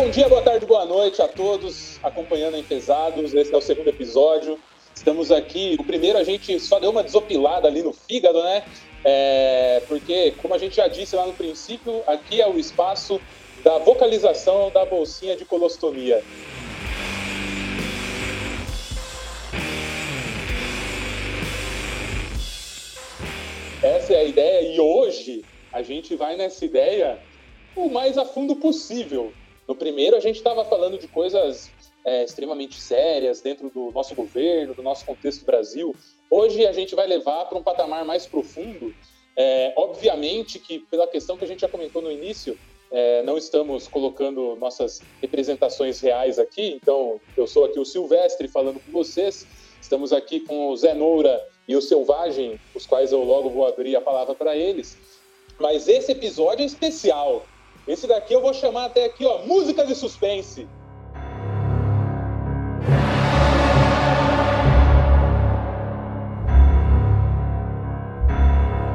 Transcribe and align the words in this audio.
Bom 0.00 0.08
dia, 0.08 0.30
boa 0.30 0.40
tarde, 0.40 0.64
boa 0.64 0.86
noite 0.86 1.20
a 1.20 1.28
todos 1.28 2.00
acompanhando 2.02 2.56
em 2.56 2.62
Pesados. 2.62 3.34
Esse 3.34 3.52
é 3.52 3.56
o 3.58 3.60
segundo 3.60 3.88
episódio. 3.88 4.58
Estamos 4.94 5.30
aqui. 5.30 5.76
O 5.78 5.84
primeiro 5.84 6.16
a 6.16 6.24
gente 6.24 6.58
só 6.58 6.80
deu 6.80 6.88
uma 6.88 7.02
desopilada 7.02 7.68
ali 7.68 7.82
no 7.82 7.92
fígado, 7.92 8.42
né? 8.42 8.64
É, 9.04 9.82
porque, 9.86 10.30
como 10.40 10.54
a 10.54 10.58
gente 10.58 10.74
já 10.74 10.88
disse 10.88 11.14
lá 11.14 11.26
no 11.26 11.34
princípio, 11.34 12.02
aqui 12.06 12.40
é 12.40 12.48
o 12.48 12.58
espaço 12.58 13.20
da 13.62 13.76
vocalização 13.76 14.70
da 14.70 14.86
bolsinha 14.86 15.36
de 15.36 15.44
colostomia. 15.44 16.24
Essa 23.82 24.14
é 24.14 24.16
a 24.16 24.24
ideia, 24.24 24.74
e 24.74 24.80
hoje 24.80 25.44
a 25.70 25.82
gente 25.82 26.16
vai 26.16 26.36
nessa 26.36 26.64
ideia 26.64 27.18
o 27.76 27.90
mais 27.90 28.16
a 28.16 28.24
fundo 28.24 28.56
possível. 28.56 29.30
No 29.70 29.76
primeiro, 29.76 30.16
a 30.16 30.20
gente 30.20 30.34
estava 30.34 30.64
falando 30.64 30.98
de 30.98 31.06
coisas 31.06 31.70
é, 32.04 32.24
extremamente 32.24 32.80
sérias 32.80 33.40
dentro 33.40 33.70
do 33.70 33.92
nosso 33.92 34.16
governo, 34.16 34.74
do 34.74 34.82
nosso 34.82 35.06
contexto 35.06 35.44
Brasil. 35.44 35.94
Hoje, 36.28 36.66
a 36.66 36.72
gente 36.72 36.92
vai 36.96 37.06
levar 37.06 37.44
para 37.44 37.56
um 37.56 37.62
patamar 37.62 38.04
mais 38.04 38.26
profundo. 38.26 38.92
É, 39.36 39.72
obviamente 39.76 40.58
que, 40.58 40.80
pela 40.80 41.06
questão 41.06 41.36
que 41.36 41.44
a 41.44 41.46
gente 41.46 41.60
já 41.60 41.68
comentou 41.68 42.02
no 42.02 42.10
início, 42.10 42.58
é, 42.90 43.22
não 43.22 43.38
estamos 43.38 43.86
colocando 43.86 44.56
nossas 44.56 45.02
representações 45.22 46.00
reais 46.00 46.40
aqui. 46.40 46.72
Então, 46.72 47.20
eu 47.36 47.46
sou 47.46 47.64
aqui 47.64 47.78
o 47.78 47.84
Silvestre 47.84 48.48
falando 48.48 48.80
com 48.80 48.90
vocês. 48.90 49.46
Estamos 49.80 50.12
aqui 50.12 50.40
com 50.40 50.70
o 50.70 50.76
Zé 50.76 50.94
Noura 50.94 51.40
e 51.68 51.76
o 51.76 51.80
Selvagem, 51.80 52.58
os 52.74 52.86
quais 52.86 53.12
eu 53.12 53.22
logo 53.22 53.48
vou 53.48 53.64
abrir 53.68 53.94
a 53.94 54.00
palavra 54.00 54.34
para 54.34 54.56
eles. 54.56 54.98
Mas 55.60 55.86
esse 55.86 56.10
episódio 56.10 56.64
é 56.64 56.66
especial. 56.66 57.46
Esse 57.86 58.06
daqui 58.06 58.34
eu 58.34 58.42
vou 58.42 58.52
chamar 58.52 58.86
até 58.86 59.06
aqui, 59.06 59.24
ó, 59.24 59.38
música 59.38 59.84
de 59.84 59.94
suspense. 59.94 60.68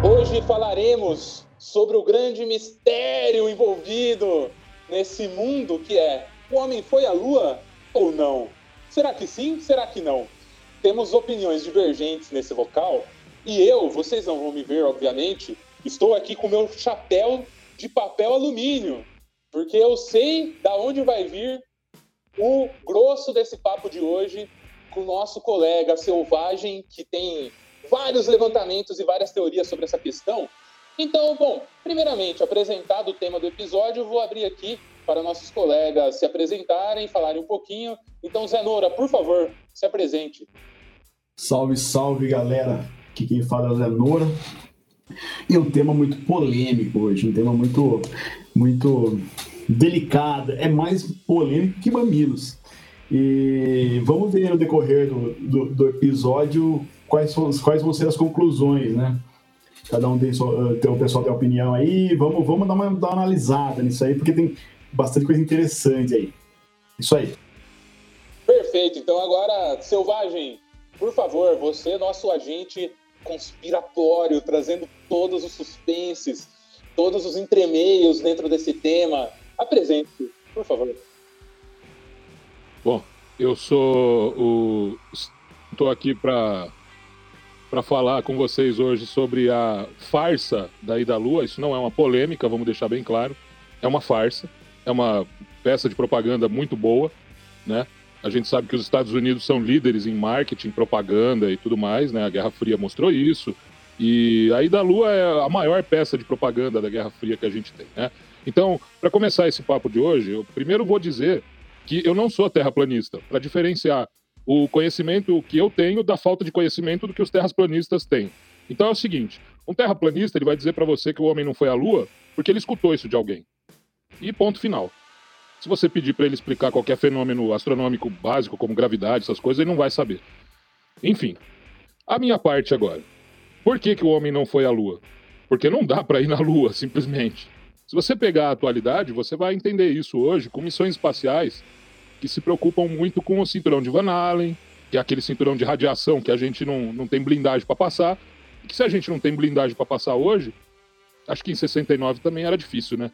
Hoje 0.03 0.41
falaremos 0.43 1.45
sobre 1.57 1.97
o 1.97 2.03
grande 2.03 2.45
mistério 2.45 3.49
envolvido 3.49 4.51
nesse 4.87 5.27
mundo 5.29 5.79
que 5.79 5.97
é: 5.97 6.27
o 6.51 6.57
homem 6.57 6.83
foi 6.83 7.05
à 7.05 7.11
lua 7.11 7.59
ou 7.93 8.11
não? 8.11 8.49
Será 8.89 9.13
que 9.13 9.25
sim? 9.25 9.59
Será 9.59 9.87
que 9.87 9.99
não? 9.99 10.27
Temos 10.81 11.13
opiniões 11.13 11.63
divergentes 11.63 12.29
nesse 12.29 12.53
local 12.53 13.03
e 13.45 13.61
eu, 13.67 13.89
vocês 13.89 14.25
não 14.27 14.39
vão 14.39 14.51
me 14.51 14.63
ver, 14.63 14.83
obviamente, 14.85 15.57
estou 15.83 16.13
aqui 16.13 16.35
com 16.35 16.47
meu 16.47 16.67
chapéu 16.67 17.45
de 17.77 17.89
papel 17.89 18.33
alumínio, 18.33 19.05
porque 19.51 19.77
eu 19.77 19.95
sei 19.97 20.57
da 20.61 20.75
onde 20.75 21.01
vai 21.01 21.25
vir 21.25 21.61
o 22.37 22.69
grosso 22.85 23.33
desse 23.33 23.57
papo 23.57 23.89
de 23.89 23.99
hoje 23.99 24.49
com 24.91 25.01
o 25.01 25.05
nosso 25.05 25.41
colega 25.41 25.97
selvagem 25.97 26.83
que 26.89 27.03
tem 27.03 27.51
vários 27.89 28.27
levantamentos 28.27 28.99
e 28.99 29.03
várias 29.03 29.31
teorias 29.31 29.67
sobre 29.67 29.85
essa 29.85 29.97
questão. 29.97 30.49
Então, 30.97 31.35
bom, 31.35 31.61
primeiramente, 31.83 32.41
apresentado 32.41 33.09
o 33.09 33.13
tema 33.13 33.39
do 33.39 33.47
episódio, 33.47 34.05
vou 34.05 34.21
abrir 34.21 34.45
aqui 34.45 34.79
para 35.05 35.21
nossos 35.21 35.51
colegas 35.51 36.15
se 36.19 36.25
apresentarem, 36.25 37.07
falarem 37.07 37.41
um 37.41 37.45
pouquinho. 37.45 37.97
Então, 38.23 38.47
Zé 38.47 38.63
por 38.95 39.07
favor, 39.09 39.51
se 39.73 39.85
apresente. 39.85 40.47
Salve, 41.37 41.75
salve, 41.77 42.27
galera. 42.27 42.89
Aqui 43.11 43.27
quem 43.27 43.43
fala 43.43 43.67
é 43.67 43.71
o 43.71 43.75
Zé 43.75 43.89
e 45.49 45.57
um 45.57 45.69
tema 45.69 45.93
muito 45.93 46.17
polêmico 46.25 46.99
hoje, 46.99 47.29
um 47.29 47.33
tema 47.33 47.53
muito, 47.53 48.01
muito 48.55 49.19
delicado, 49.67 50.53
é 50.53 50.67
mais 50.67 51.03
polêmico 51.03 51.79
que 51.79 51.91
mamilos. 51.91 52.57
E 53.11 54.01
vamos 54.03 54.33
ver 54.33 54.49
no 54.49 54.57
decorrer 54.57 55.07
do, 55.07 55.33
do, 55.33 55.65
do 55.75 55.89
episódio 55.89 56.85
quais, 57.07 57.31
são, 57.31 57.49
quais 57.63 57.81
vão 57.81 57.93
ser 57.93 58.07
as 58.07 58.17
conclusões, 58.17 58.95
né? 58.95 59.17
Cada 59.89 60.09
um 60.09 60.17
tem, 60.17 60.31
tem 60.31 60.91
o 60.91 60.97
pessoal 60.97 61.23
tem 61.23 61.31
opinião 61.31 61.73
aí, 61.75 62.15
vamos, 62.15 62.45
vamos 62.45 62.67
dar, 62.67 62.73
uma, 62.73 62.89
dar 62.89 63.09
uma 63.09 63.21
analisada 63.21 63.83
nisso 63.83 64.03
aí, 64.03 64.15
porque 64.15 64.33
tem 64.33 64.57
bastante 64.91 65.25
coisa 65.25 65.39
interessante 65.39 66.15
aí. 66.15 66.33
Isso 66.97 67.15
aí. 67.15 67.35
Perfeito, 68.47 68.97
então 68.97 69.23
agora, 69.23 69.79
Selvagem, 69.81 70.59
por 70.97 71.13
favor, 71.13 71.55
você, 71.57 71.97
nosso 71.99 72.31
agente 72.31 72.91
conspiratório, 73.25 74.39
trazendo 74.39 74.87
todos 75.09 75.43
os 75.43 75.51
suspenses, 75.51 76.47
todos 76.95 77.25
os 77.25 77.35
entremeios 77.35 78.21
dentro 78.21 78.47
desse 78.47 78.71
tema. 78.71 79.29
Apresente, 79.57 80.31
por 80.53 80.63
favor. 80.63 80.95
Bom, 82.83 83.03
eu 83.37 83.55
sou 83.55 84.33
o. 84.37 84.99
Estou 85.71 85.89
aqui 85.89 86.15
para 86.15 86.71
para 87.69 87.81
falar 87.81 88.21
com 88.23 88.37
vocês 88.37 88.79
hoje 88.79 89.05
sobre 89.05 89.49
a 89.49 89.85
farsa 89.97 90.69
da 90.81 90.97
Ida 90.97 91.17
Lua. 91.17 91.43
Isso 91.43 91.59
não 91.59 91.75
é 91.75 91.79
uma 91.79 91.91
polêmica, 91.91 92.47
vamos 92.47 92.65
deixar 92.65 92.87
bem 92.87 93.03
claro. 93.03 93.35
É 93.81 93.87
uma 93.87 93.99
farsa, 93.99 94.49
é 94.85 94.91
uma 94.91 95.27
peça 95.61 95.89
de 95.89 95.95
propaganda 95.95 96.47
muito 96.47 96.77
boa, 96.77 97.11
né? 97.65 97.85
A 98.25 98.29
gente 98.31 98.47
sabe 98.47 98.67
que 98.67 98.75
os 98.75 98.81
Estados 98.81 99.13
Unidos 99.13 99.45
são 99.45 99.59
líderes 99.59 100.07
em 100.07 100.15
marketing, 100.15 100.71
propaganda 100.71 101.51
e 101.51 101.57
tudo 101.57 101.77
mais, 101.77 102.11
né? 102.11 102.25
A 102.25 102.29
Guerra 102.31 102.49
Fria 102.49 102.75
mostrou 102.75 103.11
isso. 103.11 103.55
E 103.99 104.51
a 104.51 104.63
Ida 104.63 104.81
Lua 104.81 105.11
é 105.11 105.45
a 105.45 105.47
maior 105.47 105.83
peça 105.83 106.17
de 106.17 106.23
propaganda 106.23 106.81
da 106.81 106.89
Guerra 106.89 107.11
Fria 107.11 107.37
que 107.37 107.45
a 107.45 107.51
gente 107.51 107.71
tem, 107.71 107.85
né? 107.95 108.09
Então, 108.47 108.81
para 108.99 109.11
começar 109.11 109.47
esse 109.47 109.61
papo 109.61 109.87
de 109.87 109.99
hoje, 109.99 110.31
eu 110.31 110.43
primeiro 110.55 110.83
vou 110.83 110.97
dizer 110.97 111.43
que 111.85 112.01
eu 112.03 112.15
não 112.15 112.27
sou 112.27 112.49
terraplanista, 112.49 113.19
para 113.29 113.37
diferenciar 113.37 114.07
o 114.43 114.67
conhecimento 114.69 115.43
que 115.47 115.59
eu 115.59 115.69
tenho 115.69 116.01
da 116.01 116.17
falta 116.17 116.43
de 116.43 116.51
conhecimento 116.51 117.05
do 117.05 117.13
que 117.13 117.21
os 117.21 117.29
terraplanistas 117.29 118.07
têm. 118.07 118.31
Então 118.67 118.87
é 118.87 118.89
o 118.89 118.95
seguinte, 118.95 119.39
um 119.67 119.73
terraplanista 119.75 120.39
ele 120.39 120.45
vai 120.45 120.57
dizer 120.57 120.73
para 120.73 120.83
você 120.83 121.13
que 121.13 121.21
o 121.21 121.25
homem 121.25 121.45
não 121.45 121.53
foi 121.53 121.69
à 121.69 121.75
lua 121.75 122.07
porque 122.35 122.49
ele 122.49 122.57
escutou 122.57 122.91
isso 122.91 123.07
de 123.07 123.15
alguém. 123.15 123.45
E 124.19 124.33
ponto 124.33 124.59
final. 124.59 124.91
Se 125.59 125.69
você 125.69 125.89
pedir 125.89 126.13
para 126.13 126.25
ele 126.25 126.35
explicar 126.35 126.71
qualquer 126.71 126.97
fenômeno 126.97 127.53
astronômico 127.53 128.09
básico, 128.09 128.57
como 128.57 128.75
gravidade, 128.75 129.23
essas 129.23 129.39
coisas, 129.39 129.59
ele 129.59 129.69
não 129.69 129.77
vai 129.77 129.89
saber. 129.89 130.19
Enfim, 131.01 131.35
a 132.07 132.19
minha 132.19 132.37
parte 132.37 132.73
agora. 132.73 133.01
Por 133.63 133.79
que, 133.79 133.95
que 133.95 134.05
o 134.05 134.09
homem 134.09 134.31
não 134.31 134.45
foi 134.45 134.63
à 134.63 134.69
Lua? 134.69 135.01
Porque 135.49 135.69
não 135.69 135.83
dá 135.83 136.03
para 136.03 136.21
ir 136.21 136.27
na 136.27 136.39
Lua, 136.39 136.71
simplesmente. 136.73 137.49
Se 137.87 137.95
você 137.95 138.15
pegar 138.15 138.49
a 138.49 138.51
atualidade, 138.51 139.11
você 139.11 139.35
vai 139.35 139.53
entender 139.53 139.89
isso 139.91 140.17
hoje 140.17 140.49
com 140.49 140.61
missões 140.61 140.95
espaciais 140.95 141.63
que 142.19 142.27
se 142.27 142.41
preocupam 142.41 142.87
muito 142.87 143.21
com 143.21 143.39
o 143.39 143.45
cinturão 143.45 143.81
de 143.81 143.89
Van 143.89 144.09
Allen, 144.09 144.57
que 144.89 144.97
é 144.97 144.99
aquele 144.99 145.21
cinturão 145.21 145.55
de 145.55 145.63
radiação 145.63 146.21
que 146.21 146.31
a 146.31 146.37
gente 146.37 146.65
não, 146.65 146.93
não 146.93 147.07
tem 147.07 147.21
blindagem 147.21 147.65
para 147.65 147.75
passar. 147.75 148.17
E 148.63 148.67
que 148.67 148.75
se 148.75 148.83
a 148.83 148.87
gente 148.87 149.09
não 149.09 149.19
tem 149.19 149.35
blindagem 149.35 149.75
para 149.75 149.85
passar 149.85 150.15
hoje, 150.15 150.53
acho 151.27 151.43
que 151.43 151.51
em 151.51 151.55
69 151.55 152.19
também 152.21 152.45
era 152.45 152.57
difícil, 152.57 152.97
né? 152.97 153.11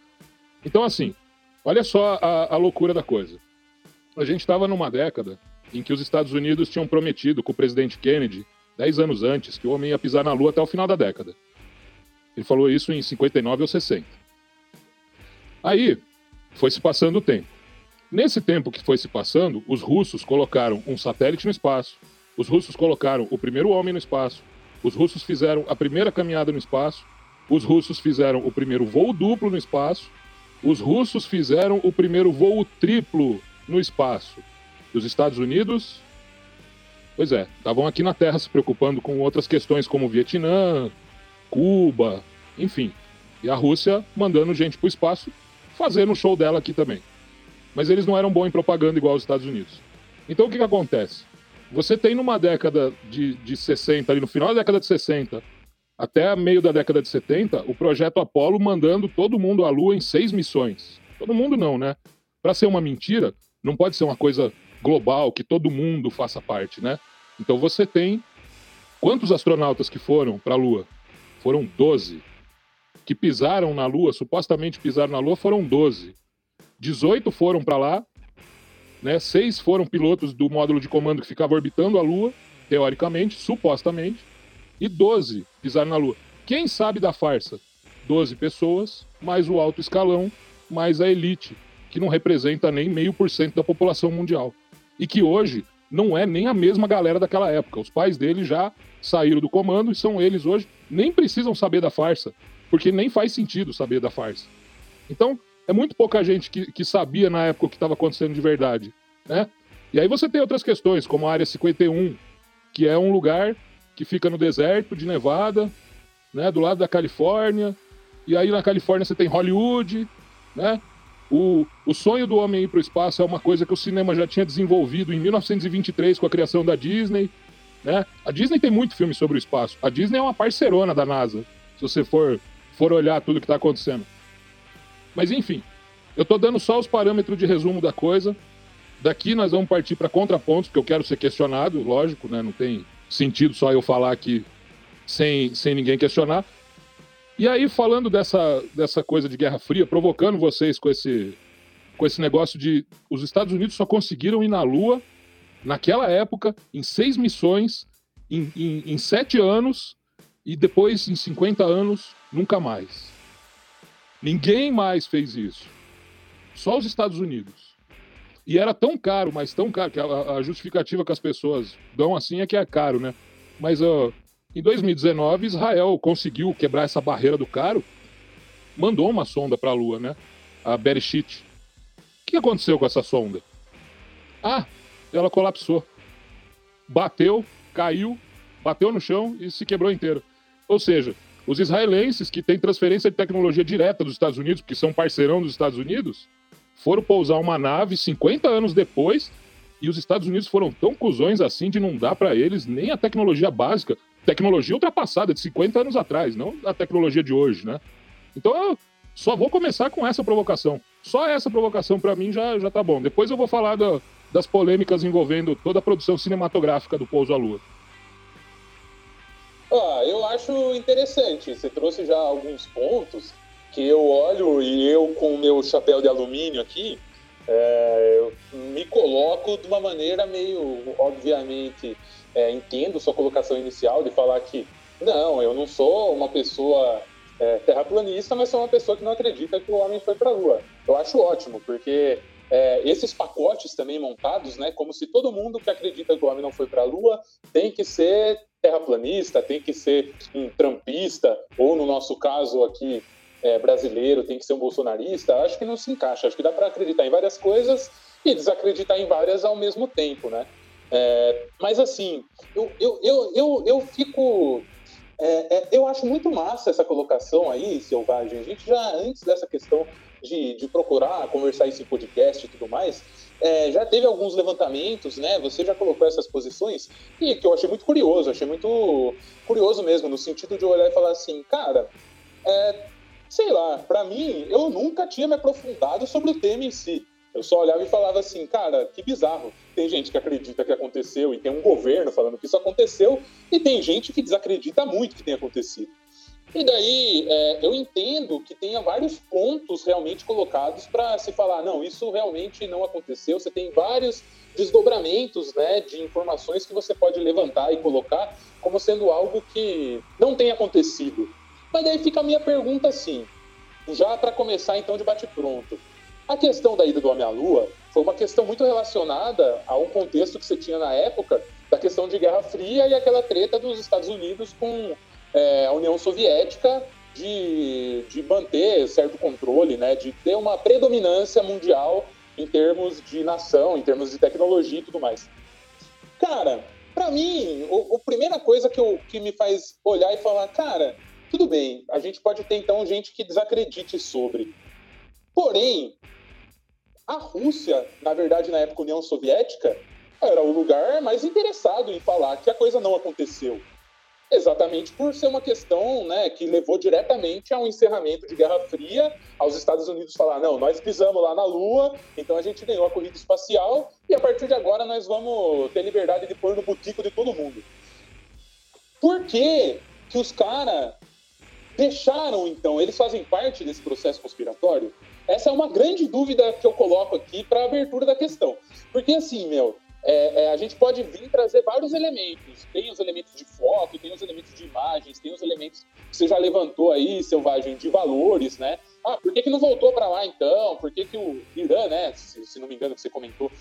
Então, 0.63 0.83
assim, 0.83 1.15
Olha 1.63 1.83
só 1.83 2.19
a, 2.21 2.55
a 2.55 2.57
loucura 2.57 2.93
da 2.93 3.03
coisa. 3.03 3.37
A 4.17 4.25
gente 4.25 4.39
estava 4.41 4.67
numa 4.67 4.89
década 4.89 5.39
em 5.73 5.81
que 5.81 5.93
os 5.93 6.01
Estados 6.01 6.33
Unidos 6.33 6.69
tinham 6.69 6.87
prometido 6.87 7.41
com 7.43 7.51
o 7.51 7.55
presidente 7.55 7.97
Kennedy, 7.97 8.45
10 8.77 8.99
anos 8.99 9.23
antes, 9.23 9.57
que 9.57 9.67
o 9.67 9.71
homem 9.71 9.91
ia 9.91 9.99
pisar 9.99 10.23
na 10.23 10.33
Lua 10.33 10.49
até 10.49 10.61
o 10.61 10.65
final 10.65 10.87
da 10.87 10.95
década. 10.95 11.35
Ele 12.35 12.43
falou 12.43 12.69
isso 12.69 12.91
em 12.91 13.01
59 13.01 13.61
ou 13.61 13.67
60. 13.67 14.05
Aí, 15.63 15.97
foi 16.51 16.71
se 16.71 16.81
passando 16.81 17.17
o 17.17 17.21
tempo. 17.21 17.47
Nesse 18.11 18.41
tempo 18.41 18.71
que 18.71 18.83
foi 18.83 18.97
se 18.97 19.07
passando, 19.07 19.63
os 19.67 19.81
russos 19.81 20.25
colocaram 20.25 20.83
um 20.85 20.97
satélite 20.97 21.45
no 21.45 21.51
espaço, 21.51 21.97
os 22.35 22.47
russos 22.47 22.75
colocaram 22.75 23.27
o 23.29 23.37
primeiro 23.37 23.69
homem 23.69 23.93
no 23.93 23.99
espaço, 23.99 24.43
os 24.83 24.95
russos 24.95 25.23
fizeram 25.23 25.65
a 25.69 25.75
primeira 25.75 26.11
caminhada 26.11 26.51
no 26.51 26.57
espaço, 26.57 27.05
os 27.49 27.63
russos 27.63 27.99
fizeram 27.99 28.45
o 28.45 28.51
primeiro 28.51 28.85
voo 28.85 29.13
duplo 29.13 29.49
no 29.49 29.57
espaço, 29.57 30.09
os 30.63 30.79
russos 30.79 31.25
fizeram 31.25 31.79
o 31.83 31.91
primeiro 31.91 32.31
voo 32.31 32.65
triplo 32.79 33.41
no 33.67 33.79
espaço. 33.79 34.37
Os 34.93 35.05
Estados 35.05 35.37
Unidos, 35.37 35.99
pois 37.15 37.31
é, 37.31 37.47
estavam 37.57 37.87
aqui 37.87 38.03
na 38.03 38.13
Terra 38.13 38.37
se 38.37 38.49
preocupando 38.49 39.01
com 39.01 39.19
outras 39.19 39.47
questões 39.47 39.87
como 39.87 40.09
Vietnã, 40.09 40.91
Cuba, 41.49 42.23
enfim. 42.57 42.91
E 43.43 43.49
a 43.49 43.55
Rússia 43.55 44.05
mandando 44.15 44.53
gente 44.53 44.77
para 44.77 44.85
o 44.85 44.89
espaço, 44.89 45.31
fazendo 45.77 46.11
o 46.11 46.15
show 46.15 46.35
dela 46.35 46.59
aqui 46.59 46.73
também. 46.73 47.01
Mas 47.73 47.89
eles 47.89 48.05
não 48.05 48.17
eram 48.17 48.29
bons 48.29 48.47
em 48.47 48.51
propaganda 48.51 48.97
igual 48.97 49.15
os 49.15 49.23
Estados 49.23 49.45
Unidos. 49.45 49.79
Então 50.27 50.45
o 50.45 50.49
que, 50.49 50.57
que 50.57 50.63
acontece? 50.63 51.23
Você 51.71 51.97
tem 51.97 52.13
numa 52.13 52.37
década 52.37 52.93
de, 53.09 53.33
de 53.35 53.55
60, 53.55 54.11
ali 54.11 54.19
no 54.19 54.27
final 54.27 54.49
da 54.49 54.55
década 54.55 54.79
de 54.79 54.85
60, 54.85 55.41
até 56.01 56.35
meio 56.35 56.63
da 56.63 56.71
década 56.71 56.99
de 56.99 57.07
70, 57.07 57.61
o 57.67 57.75
projeto 57.75 58.19
Apollo 58.19 58.59
mandando 58.59 59.07
todo 59.07 59.37
mundo 59.37 59.63
à 59.63 59.69
Lua 59.69 59.95
em 59.95 60.01
seis 60.01 60.31
missões. 60.31 60.99
Todo 61.19 61.31
mundo 61.31 61.55
não, 61.55 61.77
né? 61.77 61.95
Para 62.41 62.55
ser 62.55 62.65
uma 62.65 62.81
mentira, 62.81 63.35
não 63.63 63.75
pode 63.77 63.95
ser 63.95 64.03
uma 64.03 64.15
coisa 64.15 64.51
global, 64.81 65.31
que 65.31 65.43
todo 65.43 65.69
mundo 65.69 66.09
faça 66.09 66.41
parte, 66.41 66.81
né? 66.81 66.99
Então 67.39 67.55
você 67.55 67.85
tem. 67.85 68.23
Quantos 68.99 69.31
astronautas 69.31 69.89
que 69.89 69.99
foram 69.99 70.39
para 70.39 70.55
a 70.55 70.57
Lua? 70.57 70.87
Foram 71.39 71.69
12. 71.77 72.23
Que 73.05 73.13
pisaram 73.13 73.71
na 73.75 73.85
Lua, 73.85 74.11
supostamente 74.11 74.79
pisaram 74.79 75.11
na 75.11 75.19
Lua, 75.19 75.35
foram 75.35 75.63
12. 75.63 76.15
18 76.79 77.29
foram 77.29 77.63
para 77.63 77.77
lá, 77.77 78.03
né? 79.03 79.19
Seis 79.19 79.59
foram 79.59 79.85
pilotos 79.85 80.33
do 80.33 80.49
módulo 80.49 80.79
de 80.79 80.89
comando 80.89 81.21
que 81.21 81.27
ficava 81.27 81.53
orbitando 81.53 81.99
a 81.99 82.01
Lua, 82.01 82.33
teoricamente, 82.67 83.39
supostamente, 83.39 84.30
e 84.81 84.89
12 84.89 85.45
pisaram 85.61 85.91
na 85.91 85.97
Lua. 85.97 86.15
Quem 86.43 86.67
sabe 86.67 86.99
da 86.99 87.13
farsa? 87.13 87.59
12 88.07 88.35
pessoas, 88.35 89.05
mais 89.21 89.47
o 89.47 89.59
alto 89.59 89.79
escalão, 89.79 90.31
mais 90.69 90.99
a 90.99 91.07
elite, 91.07 91.55
que 91.91 91.99
não 91.99 92.07
representa 92.07 92.71
nem 92.71 92.89
meio 92.89 93.13
por 93.13 93.29
cento 93.29 93.53
da 93.55 93.63
população 93.63 94.09
mundial. 94.09 94.51
E 94.99 95.05
que 95.05 95.21
hoje 95.21 95.63
não 95.89 96.17
é 96.17 96.25
nem 96.25 96.47
a 96.47 96.53
mesma 96.53 96.87
galera 96.87 97.19
daquela 97.19 97.51
época. 97.51 97.79
Os 97.79 97.89
pais 97.91 98.17
dele 98.17 98.43
já 98.43 98.71
saíram 99.01 99.39
do 99.39 99.49
comando 99.49 99.91
e 99.91 99.95
são 99.95 100.19
eles 100.19 100.45
hoje, 100.45 100.67
nem 100.89 101.11
precisam 101.11 101.53
saber 101.53 101.79
da 101.79 101.91
farsa, 101.91 102.33
porque 102.69 102.91
nem 102.91 103.09
faz 103.09 103.33
sentido 103.33 103.71
saber 103.71 103.99
da 103.99 104.09
farsa. 104.09 104.47
Então, 105.09 105.39
é 105.67 105.73
muito 105.73 105.95
pouca 105.95 106.23
gente 106.23 106.49
que, 106.49 106.71
que 106.71 106.83
sabia 106.83 107.29
na 107.29 107.45
época 107.45 107.65
o 107.67 107.69
que 107.69 107.75
estava 107.75 107.93
acontecendo 107.93 108.33
de 108.33 108.41
verdade, 108.41 108.93
né? 109.27 109.47
E 109.93 109.99
aí 109.99 110.07
você 110.07 110.27
tem 110.29 110.39
outras 110.39 110.63
questões, 110.63 111.05
como 111.05 111.27
a 111.27 111.33
Área 111.33 111.45
51, 111.45 112.15
que 112.73 112.87
é 112.87 112.97
um 112.97 113.11
lugar 113.11 113.55
que 113.95 114.05
fica 114.05 114.29
no 114.29 114.37
deserto 114.37 114.95
de 114.95 115.05
Nevada, 115.05 115.69
né, 116.33 116.51
do 116.51 116.59
lado 116.59 116.79
da 116.79 116.87
Califórnia. 116.87 117.75
E 118.25 118.37
aí 118.37 118.49
na 118.49 118.63
Califórnia 118.63 119.05
você 119.05 119.15
tem 119.15 119.27
Hollywood, 119.27 120.07
né? 120.55 120.81
O, 121.29 121.65
o 121.85 121.93
sonho 121.93 122.27
do 122.27 122.35
homem 122.35 122.63
ir 122.63 122.67
para 122.67 122.77
o 122.77 122.81
espaço 122.81 123.21
é 123.21 123.25
uma 123.25 123.39
coisa 123.39 123.65
que 123.65 123.73
o 123.73 123.77
cinema 123.77 124.13
já 124.13 124.27
tinha 124.27 124.45
desenvolvido 124.45 125.13
em 125.13 125.19
1923 125.19 126.19
com 126.19 126.25
a 126.25 126.29
criação 126.29 126.63
da 126.63 126.75
Disney. 126.75 127.29
Né? 127.83 128.05
A 128.25 128.31
Disney 128.31 128.59
tem 128.59 128.69
muito 128.69 128.95
filme 128.95 129.13
sobre 129.13 129.37
o 129.37 129.39
espaço. 129.39 129.77
A 129.81 129.89
Disney 129.89 130.17
é 130.17 130.21
uma 130.21 130.33
parcerona 130.33 130.93
da 130.93 131.05
NASA, 131.05 131.45
se 131.77 131.81
você 131.81 132.03
for, 132.03 132.37
for 132.73 132.91
olhar 132.91 133.21
tudo 133.21 133.39
que 133.39 133.45
está 133.45 133.55
acontecendo. 133.55 134.05
Mas 135.15 135.31
enfim, 135.31 135.63
eu 136.17 136.23
estou 136.23 136.37
dando 136.37 136.59
só 136.59 136.77
os 136.77 136.85
parâmetros 136.85 137.37
de 137.37 137.45
resumo 137.45 137.79
da 137.79 137.93
coisa. 137.93 138.35
Daqui 138.99 139.33
nós 139.33 139.51
vamos 139.51 139.69
partir 139.69 139.95
para 139.95 140.09
contrapontos, 140.09 140.67
porque 140.67 140.79
eu 140.79 140.83
quero 140.83 141.03
ser 141.03 141.15
questionado, 141.15 141.81
lógico, 141.81 142.27
né? 142.27 142.41
não 142.41 142.51
tem 142.51 142.85
sentido 143.11 143.53
só 143.53 143.71
eu 143.71 143.81
falar 143.81 144.11
aqui 144.11 144.45
sem, 145.05 145.53
sem 145.53 145.75
ninguém 145.75 145.97
questionar. 145.97 146.45
E 147.37 147.47
aí, 147.47 147.67
falando 147.67 148.09
dessa, 148.09 148.63
dessa 148.73 149.03
coisa 149.03 149.27
de 149.27 149.35
Guerra 149.35 149.59
Fria, 149.59 149.85
provocando 149.85 150.37
vocês 150.37 150.79
com 150.79 150.89
esse, 150.89 151.37
com 151.97 152.05
esse 152.05 152.21
negócio 152.21 152.57
de 152.57 152.85
os 153.09 153.23
Estados 153.23 153.53
Unidos 153.53 153.75
só 153.75 153.85
conseguiram 153.85 154.43
ir 154.43 154.47
na 154.47 154.61
Lua, 154.61 155.01
naquela 155.63 156.09
época, 156.09 156.55
em 156.73 156.83
seis 156.83 157.17
missões, 157.17 157.85
em, 158.29 158.51
em, 158.55 158.83
em 158.85 158.97
sete 158.97 159.39
anos, 159.39 159.95
e 160.45 160.55
depois, 160.55 161.07
em 161.07 161.15
50 161.15 161.63
anos, 161.63 162.15
nunca 162.31 162.59
mais. 162.59 163.11
Ninguém 164.21 164.71
mais 164.71 165.05
fez 165.05 165.35
isso. 165.35 165.67
Só 166.55 166.77
os 166.77 166.85
Estados 166.85 167.19
Unidos. 167.19 167.70
E 168.45 168.57
era 168.57 168.73
tão 168.73 168.97
caro, 168.97 169.31
mas 169.31 169.53
tão 169.53 169.71
caro, 169.71 169.91
que 169.91 169.99
a, 169.99 170.05
a 170.05 170.41
justificativa 170.41 171.05
que 171.05 171.11
as 171.11 171.19
pessoas 171.19 171.77
dão 171.95 172.15
assim 172.15 172.41
é 172.41 172.47
que 172.47 172.57
é 172.57 172.65
caro, 172.65 172.99
né? 172.99 173.13
Mas 173.59 173.81
uh, 173.81 174.11
em 174.55 174.61
2019, 174.61 175.45
Israel 175.45 175.97
conseguiu 175.99 176.53
quebrar 176.53 176.83
essa 176.83 176.99
barreira 176.99 177.37
do 177.37 177.45
caro, 177.45 177.83
mandou 178.75 179.09
uma 179.09 179.25
sonda 179.25 179.57
para 179.57 179.69
a 179.69 179.73
Lua, 179.73 179.99
né? 179.99 180.15
A 180.65 180.75
Bereshit. 180.75 181.43
O 181.97 182.01
que 182.25 182.37
aconteceu 182.37 182.79
com 182.79 182.85
essa 182.85 183.03
sonda? 183.03 183.41
Ah, 184.43 184.65
ela 185.13 185.29
colapsou. 185.29 185.85
Bateu, 186.87 187.45
caiu, 187.73 188.17
bateu 188.63 188.91
no 188.91 188.99
chão 188.99 189.37
e 189.39 189.51
se 189.51 189.65
quebrou 189.65 189.91
inteira. 189.91 190.21
Ou 190.67 190.79
seja, 190.79 191.15
os 191.45 191.59
israelenses 191.59 192.29
que 192.29 192.41
têm 192.41 192.59
transferência 192.59 193.09
de 193.09 193.17
tecnologia 193.17 193.63
direta 193.63 194.03
dos 194.03 194.13
Estados 194.13 194.37
Unidos, 194.37 194.61
que 194.61 194.75
são 194.75 194.93
parceirão 194.93 195.41
dos 195.41 195.51
Estados 195.51 195.77
Unidos, 195.77 196.27
foram 196.83 197.01
pousar 197.01 197.37
uma 197.37 197.57
nave 197.57 197.97
50 197.97 198.47
anos 198.47 198.73
depois 198.73 199.31
e 199.81 199.89
os 199.89 199.97
Estados 199.97 200.27
Unidos 200.27 200.47
foram 200.47 200.71
tão 200.71 200.93
cuzões 200.93 201.41
assim 201.41 201.69
de 201.69 201.79
não 201.79 201.95
dar 201.95 202.15
para 202.15 202.35
eles 202.35 202.65
nem 202.65 202.91
a 202.91 202.97
tecnologia 202.97 203.49
básica 203.49 203.97
tecnologia 204.25 204.75
ultrapassada 204.75 205.33
de 205.33 205.39
50 205.39 205.81
anos 205.81 205.95
atrás, 205.95 206.35
não 206.35 206.55
a 206.65 206.73
tecnologia 206.73 207.23
de 207.23 207.33
hoje, 207.33 207.65
né? 207.65 207.79
Então 208.35 208.55
eu 208.55 208.77
só 209.15 209.35
vou 209.35 209.49
começar 209.49 209.89
com 209.89 210.05
essa 210.05 210.23
provocação. 210.23 210.79
Só 211.01 211.27
essa 211.27 211.49
provocação 211.49 211.99
para 211.99 212.15
mim 212.15 212.31
já, 212.31 212.57
já 212.59 212.69
tá 212.69 212.81
bom. 212.83 213.01
Depois 213.01 213.29
eu 213.29 213.37
vou 213.37 213.47
falar 213.47 213.75
da, 213.75 213.99
das 214.31 214.47
polêmicas 214.47 215.03
envolvendo 215.03 215.55
toda 215.55 215.79
a 215.79 215.81
produção 215.81 216.17
cinematográfica 216.17 216.97
do 216.97 217.05
Pouso 217.05 217.33
à 217.33 217.37
Lua. 217.37 217.59
Ah, 219.71 220.03
eu 220.05 220.25
acho 220.25 220.75
interessante. 220.75 221.55
Você 221.55 221.69
trouxe 221.69 222.05
já 222.05 222.17
alguns 222.17 222.67
pontos 222.67 223.33
que 223.71 223.85
eu 223.85 224.05
olho 224.05 224.61
e 224.61 224.87
eu 224.87 225.13
com 225.15 225.35
o 225.35 225.37
meu 225.37 225.61
chapéu 225.63 226.01
de 226.01 226.07
alumínio 226.07 226.61
aqui, 226.61 226.99
é, 227.47 228.15
eu 228.17 228.33
me 228.73 228.85
coloco 228.85 229.57
de 229.57 229.67
uma 229.67 229.79
maneira 229.79 230.25
meio, 230.25 230.83
obviamente, 230.97 231.97
é, 232.35 232.51
entendo 232.51 232.99
sua 232.99 233.13
colocação 233.13 233.57
inicial 233.57 234.03
de 234.03 234.11
falar 234.11 234.39
que 234.41 234.67
não, 235.01 235.41
eu 235.41 235.53
não 235.53 235.65
sou 235.65 236.15
uma 236.15 236.29
pessoa 236.29 237.01
é, 237.39 237.57
terraplanista, 237.59 238.35
mas 238.35 238.49
sou 238.49 238.61
uma 238.61 238.67
pessoa 238.67 238.95
que 238.95 239.03
não 239.03 239.11
acredita 239.11 239.59
que 239.59 239.71
o 239.71 239.75
homem 239.75 239.99
foi 239.99 240.15
para 240.15 240.29
a 240.29 240.33
Lua. 240.33 240.61
Eu 240.87 240.95
acho 240.95 241.17
ótimo, 241.17 241.59
porque 241.65 242.21
é, 242.51 242.87
esses 242.87 243.13
pacotes 243.13 243.73
também 243.73 243.97
montados, 243.97 244.57
né, 244.57 244.71
como 244.71 244.93
se 244.93 245.07
todo 245.07 245.31
mundo 245.31 245.59
que 245.59 245.69
acredita 245.69 246.15
que 246.15 246.23
o 246.23 246.27
homem 246.27 246.41
não 246.41 246.51
foi 246.51 246.67
para 246.67 246.81
a 246.81 246.85
Lua 246.85 247.19
tem 247.51 247.71
que 247.71 247.83
ser 247.83 248.39
terraplanista, 248.61 249.41
tem 249.41 249.59
que 249.59 249.73
ser 249.73 250.13
um 250.35 250.49
trampista, 250.49 251.35
ou 251.57 251.75
no 251.75 251.85
nosso 251.85 252.15
caso 252.17 252.63
aqui 252.63 253.01
é, 253.43 253.59
brasileiro, 253.59 254.25
tem 254.25 254.37
que 254.37 254.45
ser 254.45 254.53
um 254.53 254.59
bolsonarista, 254.59 255.35
acho 255.37 255.57
que 255.57 255.65
não 255.65 255.75
se 255.75 255.91
encaixa. 255.91 256.27
Acho 256.27 256.35
que 256.35 256.43
dá 256.43 256.51
para 256.51 256.67
acreditar 256.67 257.05
em 257.05 257.09
várias 257.09 257.37
coisas 257.37 257.89
e 258.23 258.35
desacreditar 258.35 258.99
em 258.99 259.07
várias 259.07 259.43
ao 259.43 259.55
mesmo 259.55 259.87
tempo, 259.87 260.29
né? 260.29 260.45
É, 260.93 261.47
mas 261.61 261.79
assim, 261.79 262.23
eu, 262.55 262.75
eu, 262.79 262.99
eu, 263.01 263.31
eu, 263.33 263.63
eu 263.65 263.81
fico. 263.81 264.67
É, 265.19 265.55
é, 265.55 265.69
eu 265.71 265.87
acho 265.87 266.05
muito 266.05 266.31
massa 266.31 266.69
essa 266.69 266.83
colocação 266.83 267.49
aí, 267.49 267.79
Selvagem. 267.79 268.39
A 268.39 268.43
gente 268.43 268.65
já, 268.65 268.95
antes 268.95 269.23
dessa 269.23 269.47
questão 269.47 269.87
de, 270.21 270.55
de 270.55 270.67
procurar 270.67 271.27
conversar 271.29 271.67
esse 271.67 271.85
podcast 271.85 272.45
e 272.45 272.49
tudo 272.49 272.67
mais, 272.67 273.03
é, 273.41 273.71
já 273.71 273.85
teve 273.85 274.05
alguns 274.05 274.35
levantamentos, 274.35 275.17
né? 275.17 275.39
Você 275.39 275.63
já 275.63 275.73
colocou 275.73 276.07
essas 276.07 276.27
posições 276.27 276.89
e 277.19 277.35
que 277.35 277.45
eu 277.45 277.53
achei 277.53 277.69
muito 277.69 277.85
curioso, 277.85 278.29
achei 278.29 278.47
muito 278.47 279.17
curioso 279.45 279.83
mesmo, 279.83 280.09
no 280.09 280.17
sentido 280.17 280.57
de 280.57 280.65
olhar 280.65 280.87
e 280.87 280.93
falar 280.93 281.11
assim, 281.11 281.43
cara, 281.43 281.89
é, 282.45 282.90
sei 283.31 283.49
lá, 283.49 283.77
para 283.77 284.03
mim, 284.03 284.45
eu 284.49 284.69
nunca 284.69 285.07
tinha 285.07 285.25
me 285.25 285.35
aprofundado 285.35 286.05
sobre 286.05 286.31
o 286.31 286.39
tema 286.41 286.65
em 286.65 286.69
si. 286.69 287.07
Eu 287.33 287.41
só 287.41 287.61
olhava 287.61 287.81
e 287.81 287.87
falava 287.87 288.19
assim, 288.19 288.45
cara, 288.45 288.85
que 288.87 289.01
bizarro. 289.01 289.53
Tem 289.73 289.87
gente 289.87 290.11
que 290.11 290.17
acredita 290.17 290.65
que 290.65 290.71
aconteceu 290.73 291.33
e 291.33 291.37
tem 291.37 291.49
um 291.49 291.61
governo 291.61 292.11
falando 292.11 292.37
que 292.37 292.45
isso 292.45 292.57
aconteceu, 292.57 293.21
e 293.49 293.57
tem 293.57 293.81
gente 293.81 294.11
que 294.11 294.21
desacredita 294.21 294.85
muito 294.85 295.15
que 295.15 295.23
tenha 295.23 295.37
acontecido. 295.37 295.89
E 296.53 296.61
daí 296.61 297.25
é, 297.29 297.65
eu 297.65 297.73
entendo 297.73 298.41
que 298.41 298.53
tenha 298.53 298.81
vários 298.81 299.17
pontos 299.17 299.85
realmente 299.85 300.25
colocados 300.25 300.85
para 300.87 301.17
se 301.17 301.31
falar, 301.31 301.63
não, 301.63 301.81
isso 301.81 302.11
realmente 302.11 302.67
não 302.67 302.83
aconteceu. 302.83 303.39
Você 303.39 303.49
tem 303.49 303.71
vários 303.71 304.21
desdobramentos 304.57 305.53
né, 305.55 305.79
de 305.79 306.03
informações 306.03 306.65
que 306.65 306.73
você 306.73 306.93
pode 306.93 307.17
levantar 307.17 307.71
e 307.71 307.77
colocar 307.77 308.37
como 308.59 308.77
sendo 308.77 309.09
algo 309.09 309.41
que 309.53 310.03
não 310.19 310.35
tem 310.35 310.51
acontecido. 310.51 311.29
Mas 311.73 311.83
daí 311.83 311.99
fica 311.99 312.19
a 312.19 312.23
minha 312.23 312.39
pergunta 312.39 312.89
assim, 312.89 313.25
já 313.89 314.17
para 314.17 314.31
começar 314.31 314.77
então 314.77 314.97
de 314.97 315.03
bate-pronto. 315.03 315.79
A 316.27 316.37
questão 316.37 316.77
da 316.77 316.85
ida 316.85 317.01
do 317.01 317.09
homem 317.09 317.23
à 317.23 317.29
Lua 317.29 317.67
foi 317.93 318.03
uma 318.03 318.13
questão 318.13 318.45
muito 318.45 318.63
relacionada 318.63 319.61
a 319.67 319.77
um 319.77 319.89
contexto 319.89 320.39
que 320.39 320.45
você 320.45 320.55
tinha 320.55 320.77
na 320.77 320.93
época 320.93 321.41
da 321.69 321.77
questão 321.77 322.07
de 322.07 322.19
Guerra 322.19 322.43
Fria 322.43 322.87
e 322.87 322.93
aquela 322.93 323.23
treta 323.23 323.59
dos 323.59 323.79
Estados 323.79 324.09
Unidos 324.09 324.53
com 324.53 324.95
é, 325.33 325.65
a 325.65 325.73
União 325.73 325.97
Soviética 325.97 326.85
de, 327.13 328.05
de 328.09 328.23
manter 328.23 328.87
certo 328.87 329.17
controle, 329.17 329.77
né, 329.77 329.95
de 329.95 330.11
ter 330.11 330.35
uma 330.35 330.57
predominância 330.57 331.43
mundial 331.43 332.07
em 332.37 332.47
termos 332.47 333.01
de 333.01 333.23
nação, 333.23 333.77
em 333.77 333.81
termos 333.81 334.11
de 334.11 334.19
tecnologia 334.19 334.79
e 334.79 334.83
tudo 334.83 334.99
mais. 334.99 335.29
Cara, 336.19 336.63
para 336.93 337.11
mim, 337.11 337.67
a 337.93 337.99
primeira 337.99 338.39
coisa 338.39 338.69
que, 338.69 338.79
eu, 338.79 338.99
que 339.07 339.19
me 339.19 339.31
faz 339.31 339.75
olhar 339.83 340.13
e 340.13 340.17
falar, 340.17 340.47
cara, 340.49 340.95
tudo 341.31 341.47
bem, 341.47 341.85
a 341.89 341.97
gente 341.97 342.19
pode 342.19 342.43
ter 342.43 342.57
então 342.57 342.85
gente 342.85 343.13
que 343.13 343.23
desacredite 343.23 343.97
sobre. 343.97 344.53
Porém, 345.33 345.95
a 347.07 347.15
Rússia, 347.15 347.87
na 348.01 348.13
verdade, 348.13 348.51
na 348.51 348.59
época 348.59 348.81
União 348.81 349.01
Soviética, 349.01 349.75
era 350.21 350.41
o 350.41 350.51
lugar 350.51 351.01
mais 351.01 351.23
interessado 351.23 351.89
em 351.89 352.01
falar 352.01 352.35
que 352.37 352.49
a 352.49 352.53
coisa 352.53 352.81
não 352.81 352.93
aconteceu. 352.95 353.61
Exatamente 354.29 354.93
por 354.93 355.13
ser 355.13 355.27
uma 355.27 355.41
questão 355.41 356.05
né, 356.05 356.29
que 356.29 356.45
levou 356.45 356.77
diretamente 356.77 357.53
ao 357.53 357.65
encerramento 357.65 358.27
de 358.27 358.35
Guerra 358.35 358.59
Fria, 358.69 359.13
aos 359.39 359.55
Estados 359.55 359.87
Unidos 359.87 360.13
falar: 360.13 360.39
não, 360.39 360.57
nós 360.57 360.79
pisamos 360.79 361.21
lá 361.21 361.33
na 361.33 361.43
Lua, 361.43 361.97
então 362.17 362.37
a 362.37 362.41
gente 362.41 362.65
ganhou 362.65 362.85
a 362.85 362.89
corrida 362.89 363.15
espacial 363.15 363.89
e 364.07 364.15
a 364.15 364.19
partir 364.19 364.47
de 364.47 364.53
agora 364.53 364.85
nós 364.85 365.07
vamos 365.07 365.71
ter 365.71 365.81
liberdade 365.81 366.27
de 366.27 366.35
pôr 366.35 366.55
no 366.55 366.61
butico 366.61 367.03
de 367.03 367.11
todo 367.11 367.33
mundo. 367.33 367.61
Por 369.01 369.25
que, 369.25 369.81
que 370.09 370.17
os 370.17 370.31
caras 370.31 370.93
deixaram, 371.77 372.47
então? 372.47 372.81
Eles 372.81 372.97
fazem 372.97 373.23
parte 373.23 373.63
desse 373.63 373.81
processo 373.81 374.21
conspiratório? 374.21 374.93
Essa 375.27 375.49
é 375.49 375.53
uma 375.53 375.69
grande 375.69 376.07
dúvida 376.07 376.53
que 376.53 376.65
eu 376.65 376.73
coloco 376.73 377.15
aqui 377.15 377.43
para 377.43 377.61
a 377.61 377.65
abertura 377.65 378.05
da 378.05 378.15
questão. 378.15 378.57
Porque 378.91 379.13
assim, 379.13 379.47
meu, 379.47 379.77
é, 380.03 380.45
é, 380.45 380.51
a 380.51 380.57
gente 380.57 380.75
pode 380.75 381.03
vir 381.03 381.29
trazer 381.29 381.61
vários 381.61 381.93
elementos. 381.93 382.65
Tem 382.73 382.91
os 382.91 382.99
elementos 382.99 383.35
de 383.35 383.45
foto, 383.45 383.99
tem 383.99 384.11
os 384.11 384.21
elementos 384.21 384.53
de 384.53 384.65
imagens, 384.65 385.19
tem 385.19 385.33
os 385.33 385.41
elementos 385.41 385.85
que 386.09 386.17
você 386.17 386.27
já 386.27 386.37
levantou 386.37 386.91
aí, 386.91 387.23
Selvagem, 387.23 387.75
de 387.75 387.89
valores, 387.89 388.57
né? 388.57 388.79
Ah, 389.05 389.17
por 389.21 389.31
que, 389.31 389.43
que 389.43 389.49
não 389.49 389.59
voltou 389.59 389.91
para 389.93 390.07
lá 390.07 390.25
então? 390.25 390.75
Por 390.77 390.91
que, 390.91 391.05
que 391.05 391.17
o 391.17 391.41
Irã, 391.55 391.87
né? 391.87 392.13
Se, 392.13 392.43
se, 392.45 392.59
não 392.59 392.67
me 392.67 392.75
engano, 392.75 392.95
que 392.95 393.01
você 393.01 393.09
comentou. 393.09 393.51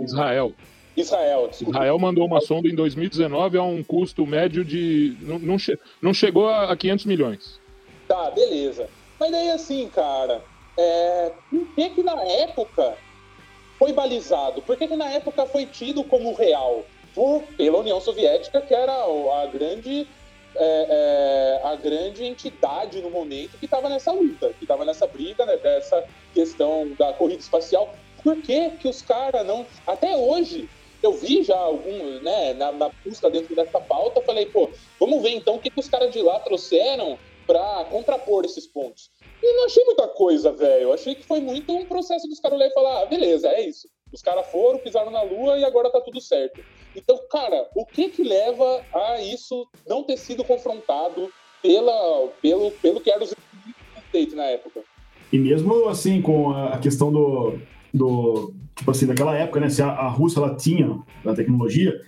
Israel. 0.00 0.54
Israel, 0.96 1.48
desculpa. 1.48 1.72
Israel 1.72 1.98
mandou 1.98 2.26
uma 2.26 2.40
sonda 2.40 2.68
em 2.68 2.74
2019 2.74 3.58
a 3.58 3.62
um 3.62 3.82
custo 3.82 4.26
médio 4.26 4.64
de. 4.64 5.16
Não, 5.20 5.38
não, 5.38 5.58
che... 5.58 5.78
não 6.00 6.12
chegou 6.12 6.48
a 6.48 6.74
500 6.76 7.06
milhões. 7.06 7.59
Tá, 8.10 8.28
beleza. 8.28 8.90
Mas 9.20 9.30
daí 9.30 9.50
assim, 9.52 9.88
cara, 9.88 10.42
é... 10.76 11.30
por 11.48 11.64
que 11.76 11.90
que 11.90 12.02
na 12.02 12.20
época 12.24 12.98
foi 13.78 13.92
balizado? 13.92 14.60
Por 14.62 14.76
que, 14.76 14.88
que 14.88 14.96
na 14.96 15.08
época 15.12 15.46
foi 15.46 15.64
tido 15.64 16.02
como 16.02 16.34
real? 16.34 16.84
Por, 17.14 17.44
pela 17.56 17.78
União 17.78 18.00
Soviética, 18.00 18.60
que 18.62 18.74
era 18.74 18.92
a 18.92 19.46
grande 19.46 20.08
é, 20.56 21.60
é, 21.62 21.68
a 21.68 21.76
grande 21.76 22.24
entidade 22.24 23.00
no 23.00 23.10
momento 23.10 23.56
que 23.58 23.66
estava 23.66 23.88
nessa 23.88 24.10
luta, 24.10 24.52
que 24.58 24.64
estava 24.64 24.84
nessa 24.84 25.06
briga, 25.06 25.46
né, 25.46 25.56
dessa 25.58 26.04
questão 26.34 26.90
da 26.98 27.12
corrida 27.12 27.40
espacial. 27.40 27.94
Por 28.24 28.42
que, 28.42 28.70
que 28.70 28.88
os 28.88 29.02
caras 29.02 29.46
não. 29.46 29.64
Até 29.86 30.16
hoje, 30.16 30.68
eu 31.00 31.12
vi 31.12 31.44
já 31.44 31.56
algum, 31.56 32.20
né, 32.22 32.54
na, 32.54 32.72
na 32.72 32.90
busca 33.04 33.30
dentro 33.30 33.54
dessa 33.54 33.80
pauta, 33.80 34.20
falei, 34.22 34.46
pô, 34.46 34.68
vamos 34.98 35.22
ver 35.22 35.30
então 35.30 35.54
o 35.54 35.60
que, 35.60 35.70
que 35.70 35.78
os 35.78 35.88
caras 35.88 36.10
de 36.10 36.20
lá 36.20 36.40
trouxeram 36.40 37.16
para 37.50 37.84
contrapor 37.86 38.44
esses 38.44 38.64
pontos. 38.64 39.10
E 39.42 39.56
não 39.56 39.66
achei 39.66 39.84
muita 39.84 40.06
coisa, 40.06 40.52
velho. 40.52 40.92
Achei 40.92 41.16
que 41.16 41.24
foi 41.24 41.40
muito 41.40 41.72
um 41.72 41.84
processo 41.84 42.28
dos 42.28 42.38
caras 42.38 42.56
olhar 42.56 42.68
e 42.68 42.72
falar, 42.72 43.02
ah, 43.02 43.06
beleza, 43.06 43.48
é 43.48 43.66
isso. 43.66 43.88
Os 44.12 44.22
caras 44.22 44.46
foram, 44.52 44.78
pisaram 44.78 45.10
na 45.10 45.22
lua 45.22 45.58
e 45.58 45.64
agora 45.64 45.90
tá 45.90 46.00
tudo 46.00 46.20
certo. 46.20 46.60
Então, 46.94 47.18
cara, 47.28 47.68
o 47.74 47.84
que 47.84 48.08
que 48.08 48.22
leva 48.22 48.84
a 48.94 49.20
isso 49.20 49.66
não 49.84 50.04
ter 50.04 50.16
sido 50.16 50.44
confrontado 50.44 51.28
pela, 51.60 52.28
pelo, 52.40 52.70
pelo 52.70 53.00
que 53.00 53.10
era 53.10 53.24
os 53.24 53.34
States 54.08 54.34
na 54.34 54.44
época? 54.44 54.82
E 55.32 55.38
mesmo 55.38 55.88
assim, 55.88 56.22
com 56.22 56.52
a 56.52 56.78
questão 56.78 57.12
do, 57.12 57.58
do 57.92 58.54
tipo 58.76 58.92
assim, 58.92 59.06
daquela 59.06 59.36
época, 59.36 59.58
né? 59.58 59.68
Se 59.68 59.82
a, 59.82 59.88
a 59.88 60.08
Rússia 60.08 60.38
ela 60.38 60.54
tinha 60.54 61.00
a 61.24 61.34
tecnologia 61.34 62.00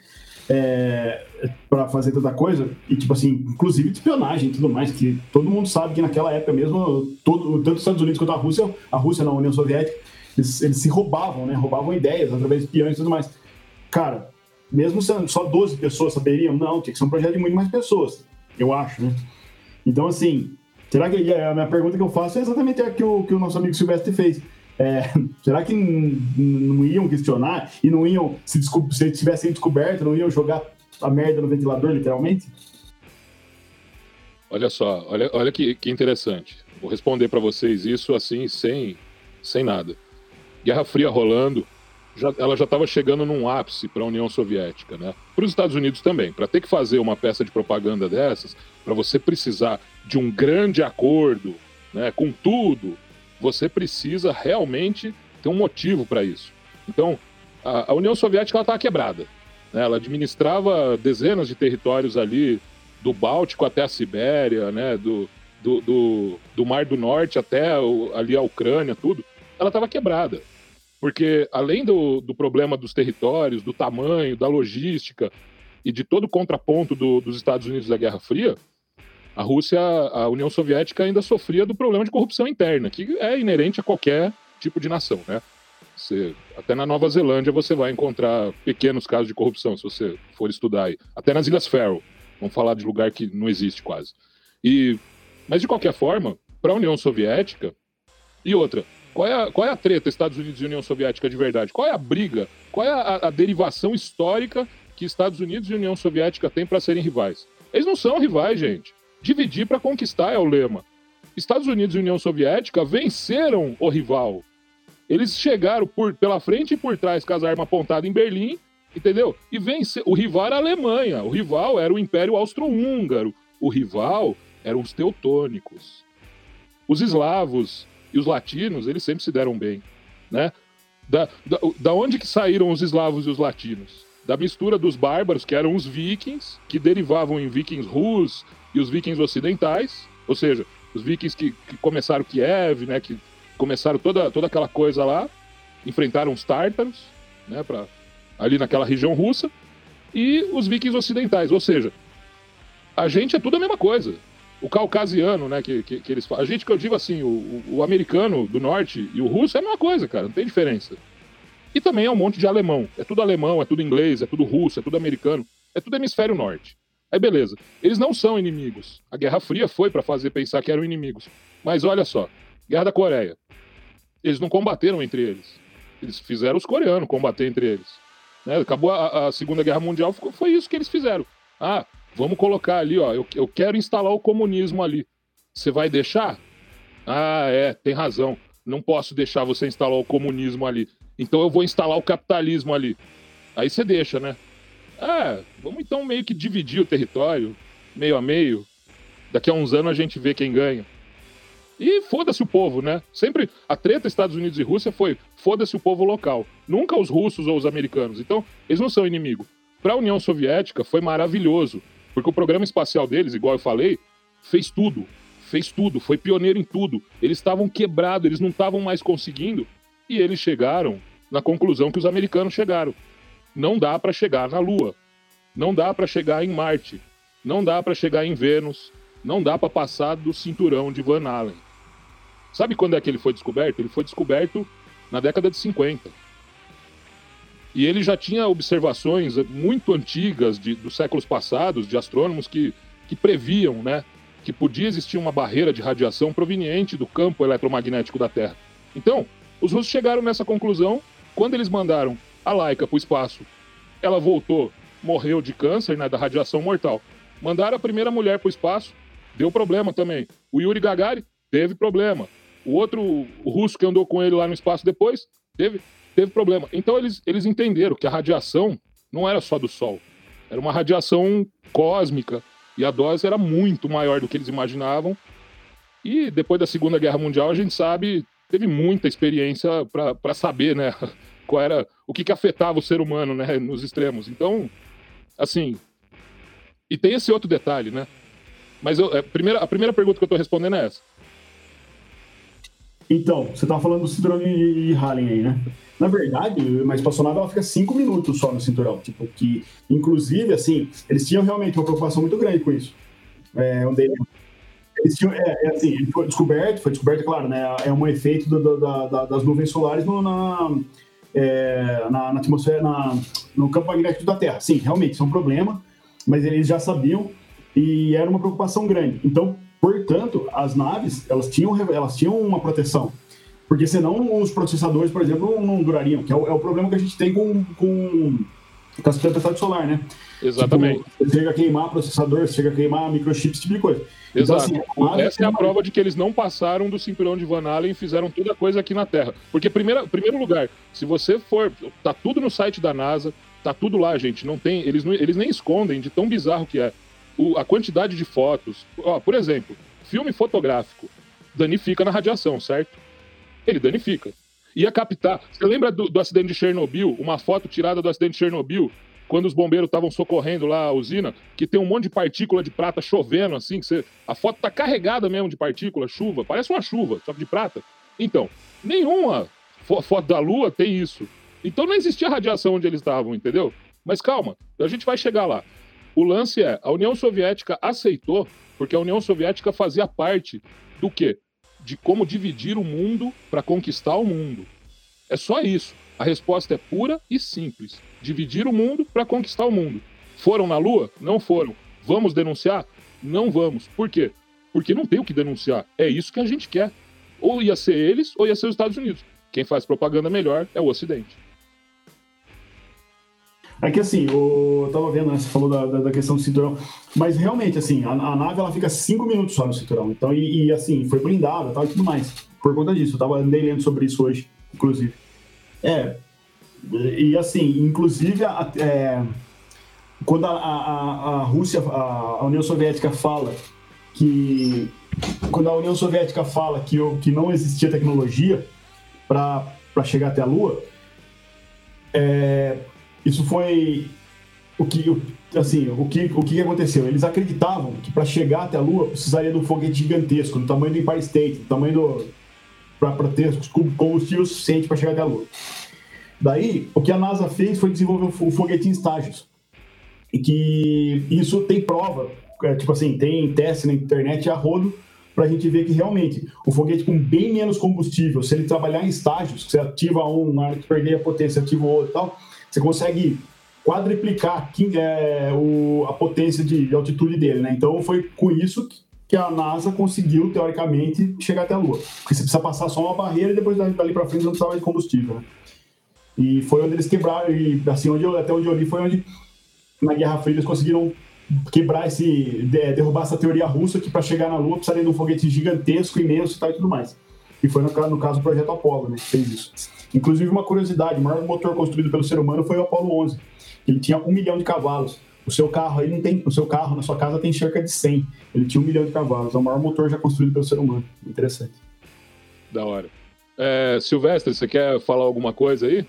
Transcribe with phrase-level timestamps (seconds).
[0.48, 1.24] é,
[1.68, 5.48] para fazer tanta coisa, e tipo assim, inclusive de espionagem e tudo mais, que todo
[5.48, 8.96] mundo sabe que naquela época mesmo, todo, tanto os Estados Unidos quanto a Rússia, a
[8.96, 9.96] Rússia na União Soviética,
[10.36, 11.54] eles, eles se roubavam, né?
[11.54, 13.30] Roubavam ideias através de espiões e tudo mais.
[13.90, 14.30] Cara,
[14.70, 17.68] mesmo sendo só 12 pessoas saberiam, não, tinha que ser um projeto de muito mais
[17.68, 18.24] pessoas,
[18.58, 19.14] eu acho, né?
[19.84, 20.52] Então, assim,
[20.90, 23.38] será que a minha pergunta que eu faço é exatamente a que o, que o
[23.38, 24.40] nosso amigo Silvestre fez.
[24.78, 25.02] É,
[25.42, 30.62] será que não iam questionar e não iam, se, se tivessem descoberto, não iam jogar
[31.00, 32.46] a merda no ventilador, literalmente?
[34.50, 36.58] Olha só, olha, olha que, que interessante.
[36.80, 38.96] Vou responder para vocês isso assim, sem,
[39.42, 39.96] sem nada.
[40.64, 41.66] Guerra Fria rolando,
[42.14, 45.14] já, ela já estava chegando num ápice para a União Soviética, né?
[45.34, 46.32] Para os Estados Unidos também.
[46.32, 50.82] Para ter que fazer uma peça de propaganda dessas, para você precisar de um grande
[50.82, 51.54] acordo,
[51.92, 52.96] né, com tudo,
[53.42, 56.52] você precisa realmente ter um motivo para isso.
[56.88, 57.18] Então,
[57.64, 59.26] a, a União Soviética estava quebrada.
[59.72, 59.82] Né?
[59.82, 62.60] Ela administrava dezenas de territórios ali,
[63.02, 64.96] do Báltico até a Sibéria, né?
[64.96, 65.28] do,
[65.60, 69.24] do, do, do Mar do Norte até o, ali a Ucrânia, tudo.
[69.58, 70.40] Ela estava quebrada.
[71.00, 75.32] Porque além do, do problema dos territórios, do tamanho, da logística
[75.84, 78.54] e de todo o contraponto do, dos Estados Unidos da Guerra Fria,
[79.34, 83.80] a Rússia, a União Soviética ainda sofria do problema de corrupção interna, que é inerente
[83.80, 85.40] a qualquer tipo de nação, né?
[85.96, 90.48] Você, até na Nova Zelândia você vai encontrar pequenos casos de corrupção, se você for
[90.48, 90.98] estudar aí.
[91.14, 92.02] Até nas Ilhas Faroe,
[92.40, 94.12] vamos falar de lugar que não existe quase.
[94.64, 94.98] E,
[95.48, 97.74] mas de qualquer forma, para a União Soviética,
[98.44, 101.36] e outra, qual é, a, qual é a treta Estados Unidos e União Soviética de
[101.36, 101.72] verdade?
[101.72, 102.48] Qual é a briga?
[102.70, 107.02] Qual é a, a derivação histórica que Estados Unidos e União Soviética têm para serem
[107.02, 107.46] rivais?
[107.72, 108.94] Eles não são rivais, gente.
[109.22, 110.84] Dividir para conquistar é o lema.
[111.36, 114.42] Estados Unidos e União Soviética venceram o rival.
[115.08, 118.58] Eles chegaram por, pela frente e por trás com as armas apontadas em Berlim,
[118.94, 119.36] entendeu?
[119.50, 120.02] E vence.
[120.04, 124.92] O rival era a Alemanha, o rival era o Império Austro-Húngaro, o rival eram os
[124.92, 126.04] teutônicos.
[126.88, 129.82] Os eslavos, e os latinos, eles sempre se deram bem,
[130.30, 130.52] né?
[131.08, 134.04] Da, da, da onde que saíram os eslavos e os latinos?
[134.26, 138.88] Da mistura dos bárbaros, que eram os vikings, que derivavam em vikings russos e os
[138.88, 140.64] vikings ocidentais, ou seja,
[140.94, 143.18] os vikings que, que começaram Kiev, né, que
[143.56, 145.28] começaram toda, toda aquela coisa lá,
[145.86, 147.04] enfrentaram os tártaros,
[147.48, 147.86] né, pra,
[148.38, 149.50] ali naquela região russa,
[150.14, 151.92] e os vikings ocidentais, ou seja,
[152.96, 154.14] a gente é tudo a mesma coisa
[154.62, 156.44] o caucasiano, né, que, que, que, eles falam.
[156.44, 159.60] A gente que eu digo assim, o, o, americano do norte e o russo é
[159.60, 160.96] a mesma coisa, cara, não tem diferença.
[161.74, 162.88] E também é um monte de alemão.
[162.96, 166.34] É tudo alemão, é tudo inglês, é tudo russo, é tudo americano, é tudo hemisfério
[166.34, 166.76] norte.
[167.12, 167.56] Aí beleza.
[167.82, 169.02] Eles não são inimigos.
[169.10, 171.28] A Guerra Fria foi para fazer pensar que eram inimigos.
[171.62, 172.28] Mas olha só,
[172.68, 173.36] Guerra da Coreia.
[174.24, 175.60] Eles não combateram entre eles.
[176.02, 177.88] Eles fizeram os coreanos combater entre eles.
[178.46, 178.56] Né?
[178.56, 181.26] Acabou a, a Segunda Guerra Mundial, foi isso que eles fizeram.
[181.60, 183.14] Ah, Vamos colocar ali, ó.
[183.14, 185.06] Eu, eu quero instalar o comunismo ali.
[185.54, 186.38] Você vai deixar?
[187.06, 188.36] Ah, é, tem razão.
[188.64, 190.88] Não posso deixar você instalar o comunismo ali.
[191.18, 192.96] Então eu vou instalar o capitalismo ali.
[193.56, 194.36] Aí você deixa, né?
[195.04, 197.56] Ah, vamos então meio que dividir o território,
[197.96, 198.64] meio a meio.
[199.32, 200.86] Daqui a uns anos a gente vê quem ganha.
[201.80, 203.02] E foda-se o povo, né?
[203.12, 206.46] Sempre a treta Estados Unidos e Rússia foi foda-se o povo local.
[206.68, 208.20] Nunca os russos ou os americanos.
[208.20, 209.44] Então, eles não são inimigo.
[209.82, 211.82] Para a União Soviética foi maravilhoso.
[212.14, 213.98] Porque o programa espacial deles, igual eu falei,
[214.40, 215.04] fez tudo.
[215.40, 217.02] fez tudo, foi pioneiro em tudo.
[217.20, 219.66] Eles estavam quebrados, eles não estavam mais conseguindo.
[220.08, 222.94] E eles chegaram na conclusão que os americanos chegaram.
[223.54, 224.94] Não dá para chegar na Lua.
[225.54, 227.00] Não dá para chegar em Marte.
[227.44, 228.92] Não dá para chegar em Vênus.
[229.22, 231.56] Não dá para passar do cinturão de Van Allen.
[232.52, 233.78] Sabe quando é que ele foi descoberto?
[233.78, 234.66] Ele foi descoberto
[235.10, 236.10] na década de 50.
[237.74, 242.74] E ele já tinha observações muito antigas de, dos séculos passados de astrônomos que,
[243.08, 244.04] que previam né,
[244.44, 248.56] que podia existir uma barreira de radiação proveniente do campo eletromagnético da Terra.
[248.94, 249.26] Então,
[249.60, 251.00] os russos chegaram nessa conclusão
[251.34, 253.44] quando eles mandaram a Laika para o espaço.
[254.00, 254.72] Ela voltou,
[255.02, 257.00] morreu de câncer, né, da radiação mortal.
[257.40, 258.94] Mandaram a primeira mulher para o espaço,
[259.34, 260.26] deu problema também.
[260.50, 262.28] O Yuri Gagarin teve problema.
[262.64, 263.02] O outro
[263.44, 265.80] o russo que andou com ele lá no espaço depois teve
[266.14, 266.68] teve problema.
[266.72, 268.78] Então eles, eles entenderam que a radiação
[269.12, 270.00] não era só do Sol,
[270.50, 272.42] era uma radiação cósmica
[272.76, 275.16] e a dose era muito maior do que eles imaginavam.
[276.04, 280.94] E depois da Segunda Guerra Mundial a gente sabe, teve muita experiência para saber, né,
[281.52, 284.26] qual era o que, que afetava o ser humano, né, nos extremos.
[284.26, 284.70] Então,
[285.36, 285.76] assim,
[286.90, 288.06] e tem esse outro detalhe, né?
[288.80, 291.02] Mas eu, a, é, primeira, a primeira pergunta que eu estou respondendo é essa.
[293.10, 295.60] Então, você estava falando do cinturão de Hallen aí, né?
[296.00, 298.98] Na verdade, uma espaçonave ela fica cinco minutos só no cinturão.
[299.00, 302.94] Tipo, que, inclusive, assim, eles tinham realmente uma preocupação muito grande com isso.
[303.54, 304.10] É, onde
[304.98, 307.76] eles tinham, é, é assim, foi descoberto, foi descoberto, claro, né?
[307.84, 310.78] É um efeito do, do, da, das nuvens solares no, na,
[311.34, 313.16] é, na, na, atmosfera, na,
[313.56, 314.60] no campo magnético da Terra.
[314.60, 315.82] Sim, realmente, isso é um problema,
[316.26, 317.30] mas eles já sabiam
[317.74, 319.20] e era uma preocupação grande.
[319.24, 323.12] Então, portanto, as naves, elas tinham, elas tinham uma proteção.
[323.68, 326.94] Porque senão os processadores, por exemplo, não durariam, que é o, é o problema que
[326.94, 328.38] a gente tem com, com,
[329.02, 330.00] com a tempestade solar, né?
[330.42, 331.04] Exatamente.
[331.04, 334.04] Tipo, chega a queimar processador, chega a queimar microchips, esse tipo de coisa.
[334.34, 334.74] Então, Exato.
[334.74, 337.68] Então, assim, Essa é a prova de que eles não passaram do cinturão de Van
[337.68, 339.34] Allen e fizeram toda a coisa aqui na Terra.
[339.50, 341.72] Porque, primeiro, primeiro lugar, se você for.
[342.02, 344.46] Tá tudo no site da NASA, tá tudo lá, gente.
[344.46, 344.80] Não tem.
[344.80, 346.92] Eles, eles nem escondem de tão bizarro que é.
[347.36, 348.84] O, a quantidade de fotos.
[348.98, 351.08] Ó, por exemplo, filme fotográfico
[351.54, 353.02] danifica na radiação, certo?
[353.66, 354.32] ele danifica.
[354.74, 355.40] Ia captar.
[355.50, 357.14] Você lembra do, do, acidente de Chernobyl?
[357.18, 358.90] Uma foto tirada do acidente de Chernobyl,
[359.32, 362.70] quando os bombeiros estavam socorrendo lá a usina, que tem um monte de partícula de
[362.70, 366.82] prata chovendo, assim, que você, a foto tá carregada mesmo de partícula, chuva, parece uma
[366.82, 367.82] chuva, só que de prata.
[368.18, 368.46] Então,
[368.84, 369.48] nenhuma
[370.02, 371.26] foto da Lua tem isso.
[371.64, 373.72] Então não existia radiação onde eles estavam, entendeu?
[374.04, 375.64] Mas calma, a gente vai chegar lá.
[376.14, 380.62] O lance é, a União Soviética aceitou, porque a União Soviética fazia parte
[381.00, 381.38] do quê?
[381.84, 384.66] de como dividir o mundo para conquistar o mundo.
[385.28, 385.94] É só isso.
[386.18, 388.00] A resposta é pura e simples.
[388.20, 390.00] Dividir o mundo para conquistar o mundo.
[390.36, 391.10] Foram na Lua?
[391.20, 391.74] Não foram.
[392.04, 392.86] Vamos denunciar?
[393.22, 393.88] Não vamos.
[393.88, 394.32] Por quê?
[394.72, 395.86] Porque não tem o que denunciar.
[395.96, 396.90] É isso que a gente quer.
[397.40, 399.24] Ou ia ser eles, ou ia ser os Estados Unidos.
[399.50, 401.36] Quem faz propaganda melhor é o Ocidente.
[403.82, 406.78] É que assim, eu tava vendo, né, você falou da, da, da, questão do cinturão,
[407.16, 410.12] mas realmente, assim, a, a, nave ela fica cinco minutos só no cinturão.
[410.12, 412.32] Então, e, e assim, foi blindada tal e tudo mais.
[412.62, 415.12] Por conta disso, eu tava andei lendo sobre isso hoje, inclusive.
[415.82, 416.16] É.
[416.92, 419.22] E assim, inclusive, é,
[420.24, 423.54] quando a, a, a Rússia, a, União Soviética fala
[424.14, 424.90] que.
[425.50, 428.66] Quando a União Soviética fala que, que não existia tecnologia
[429.28, 429.64] para
[430.04, 430.82] chegar até a Lua,
[432.14, 432.78] é,
[433.24, 434.10] isso foi
[434.78, 435.22] o que
[435.54, 439.52] assim o que o que aconteceu eles acreditavam que para chegar até a Lua precisaria
[439.52, 442.26] de um foguete gigantesco do tamanho do Empire State do tamanho do
[443.10, 443.58] para ter
[443.96, 445.44] combustível suficiente para chegar até a Lua
[446.40, 449.48] daí o que a NASA fez foi desenvolver o foguete em estágios
[450.32, 452.30] e que isso tem prova
[452.62, 454.94] é, tipo assim tem teste na internet a rodo
[455.34, 459.02] para a gente ver que realmente o foguete com bem menos combustível se ele trabalhar
[459.04, 462.12] em estágios você ativa um na hora que perder a potência ativa o outro e
[462.12, 462.38] tal
[462.70, 463.38] você consegue
[463.84, 467.74] quadriplicar é, o, a potência de altitude dele, né?
[467.76, 469.00] Então foi com isso que
[469.36, 471.98] a NASA conseguiu, teoricamente, chegar até a Lua.
[471.98, 474.82] Porque você precisa passar só uma barreira e depois dali para frente não precisava de
[474.82, 475.44] combustível, né?
[476.36, 479.24] E foi onde eles quebraram, e assim, onde eu, até onde eu li, foi onde
[480.00, 481.12] na Guerra Fria eles conseguiram
[481.70, 482.62] quebrar esse,
[482.96, 486.56] derrubar essa teoria russa que para chegar na Lua precisaria de um foguete gigantesco, imenso
[486.56, 487.16] e tal e tudo mais.
[487.62, 489.72] E foi no, no caso do projeto Apollo, né, que fez isso.
[490.14, 493.38] Inclusive, uma curiosidade: o maior motor construído pelo ser humano foi o Apollo 11.
[493.86, 495.18] Ele tinha um milhão de cavalos.
[495.46, 497.90] O seu carro aí não tem, o seu carro na sua casa tem cerca de
[497.90, 498.26] 100.
[498.54, 499.54] Ele tinha um milhão de cavalos.
[499.54, 501.04] É o maior motor já construído pelo ser humano.
[501.26, 501.74] Interessante.
[502.70, 503.08] Da hora.
[503.58, 506.06] É, Silvestre, você quer falar alguma coisa aí?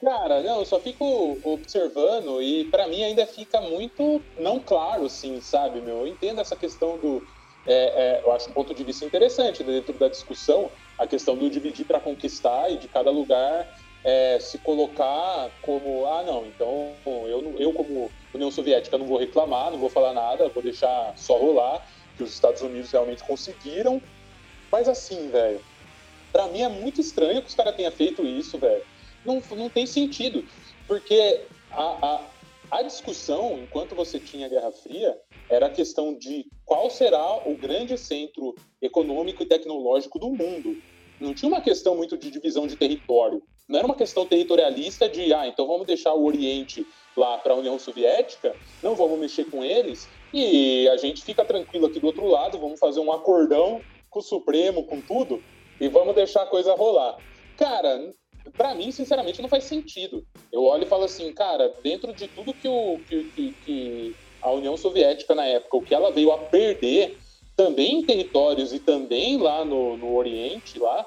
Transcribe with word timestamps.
Cara, 0.00 0.42
não, 0.42 0.60
eu 0.60 0.64
só 0.64 0.78
fico 0.78 1.38
observando 1.42 2.40
e 2.40 2.64
para 2.66 2.86
mim 2.86 3.02
ainda 3.02 3.26
fica 3.26 3.60
muito 3.60 4.22
não 4.38 4.60
claro, 4.60 5.06
assim, 5.06 5.40
sabe, 5.40 5.80
meu? 5.80 5.98
Eu 5.98 6.06
entendo 6.06 6.40
essa 6.40 6.54
questão 6.54 6.96
do. 6.98 7.26
É, 7.66 7.72
é, 7.72 8.22
eu 8.24 8.32
acho 8.32 8.48
um 8.48 8.52
ponto 8.52 8.72
de 8.72 8.84
vista 8.84 9.04
interessante 9.04 9.64
dentro 9.64 9.92
da 9.94 10.08
discussão, 10.08 10.70
a 10.96 11.06
questão 11.06 11.36
do 11.36 11.50
dividir 11.50 11.84
para 11.84 11.98
conquistar 11.98 12.70
e 12.70 12.78
de 12.78 12.86
cada 12.86 13.10
lugar 13.10 13.68
é, 14.04 14.38
se 14.40 14.58
colocar 14.58 15.50
como, 15.62 16.06
ah, 16.06 16.22
não, 16.22 16.46
então 16.46 16.94
eu, 17.26 17.56
eu 17.58 17.72
como 17.72 18.10
União 18.34 18.50
Soviética 18.50 18.98
não 18.98 19.06
vou 19.06 19.18
reclamar, 19.18 19.70
não 19.70 19.78
vou 19.78 19.90
falar 19.90 20.12
nada, 20.12 20.48
vou 20.48 20.62
deixar 20.62 21.16
só 21.16 21.36
rolar, 21.36 21.86
que 22.16 22.22
os 22.22 22.32
Estados 22.32 22.62
Unidos 22.62 22.90
realmente 22.90 23.24
conseguiram. 23.24 24.00
Mas 24.70 24.88
assim, 24.88 25.28
velho, 25.30 25.60
para 26.32 26.46
mim 26.48 26.62
é 26.62 26.68
muito 26.68 27.00
estranho 27.00 27.42
que 27.42 27.48
os 27.48 27.54
caras 27.54 27.74
tenham 27.74 27.92
feito 27.92 28.24
isso, 28.24 28.58
velho 28.58 28.82
não, 29.24 29.42
não 29.56 29.68
tem 29.68 29.86
sentido. 29.86 30.44
Porque 30.86 31.46
a, 31.70 31.82
a, 31.82 32.30
a 32.70 32.82
discussão, 32.82 33.58
enquanto 33.58 33.94
você 33.94 34.18
tinha 34.18 34.46
a 34.46 34.48
Guerra 34.48 34.72
Fria, 34.72 35.18
era 35.50 35.66
a 35.66 35.70
questão 35.70 36.14
de 36.14 36.46
qual 36.64 36.90
será 36.90 37.48
o 37.48 37.56
grande 37.56 37.96
centro 37.96 38.54
econômico 38.80 39.42
e 39.42 39.46
tecnológico 39.46 40.18
do 40.18 40.30
mundo. 40.30 40.78
Não 41.20 41.34
tinha 41.34 41.48
uma 41.48 41.60
questão 41.60 41.96
muito 41.96 42.16
de 42.16 42.30
divisão 42.30 42.66
de 42.66 42.76
território. 42.76 43.42
Não 43.68 43.78
era 43.78 43.86
uma 43.86 43.94
questão 43.94 44.24
territorialista 44.24 45.08
de, 45.08 45.32
ah, 45.34 45.46
então 45.46 45.66
vamos 45.66 45.86
deixar 45.86 46.14
o 46.14 46.24
Oriente 46.24 46.86
lá 47.14 47.36
para 47.36 47.52
a 47.52 47.56
União 47.56 47.78
Soviética, 47.78 48.56
não 48.82 48.94
vamos 48.94 49.18
mexer 49.18 49.44
com 49.44 49.62
eles, 49.62 50.08
e 50.32 50.88
a 50.88 50.96
gente 50.96 51.22
fica 51.22 51.44
tranquilo 51.44 51.86
aqui 51.86 52.00
do 52.00 52.06
outro 52.06 52.26
lado, 52.26 52.58
vamos 52.58 52.80
fazer 52.80 53.00
um 53.00 53.12
acordão 53.12 53.82
com 54.08 54.20
o 54.20 54.22
Supremo, 54.22 54.84
com 54.84 55.00
tudo, 55.00 55.42
e 55.78 55.88
vamos 55.88 56.14
deixar 56.14 56.42
a 56.42 56.46
coisa 56.46 56.74
rolar. 56.74 57.18
Cara, 57.58 58.10
para 58.56 58.74
mim, 58.74 58.90
sinceramente, 58.90 59.42
não 59.42 59.48
faz 59.48 59.64
sentido. 59.64 60.24
Eu 60.50 60.64
olho 60.64 60.84
e 60.84 60.88
falo 60.88 61.04
assim, 61.04 61.32
cara, 61.32 61.74
dentro 61.82 62.12
de 62.14 62.28
tudo 62.28 62.54
que, 62.54 62.68
o, 62.68 62.98
que, 63.08 63.54
que, 63.64 64.16
a 64.40 64.50
União 64.50 64.76
Soviética 64.76 65.34
na 65.34 65.44
época, 65.44 65.76
o 65.76 65.82
que 65.82 65.94
ela 65.94 66.10
veio 66.10 66.32
a 66.32 66.38
perder, 66.38 67.18
também 67.56 67.98
em 67.98 68.04
territórios 68.04 68.72
e 68.72 68.78
também 68.78 69.36
lá 69.36 69.64
no, 69.64 69.96
no 69.96 70.14
Oriente, 70.14 70.78
lá, 70.78 71.04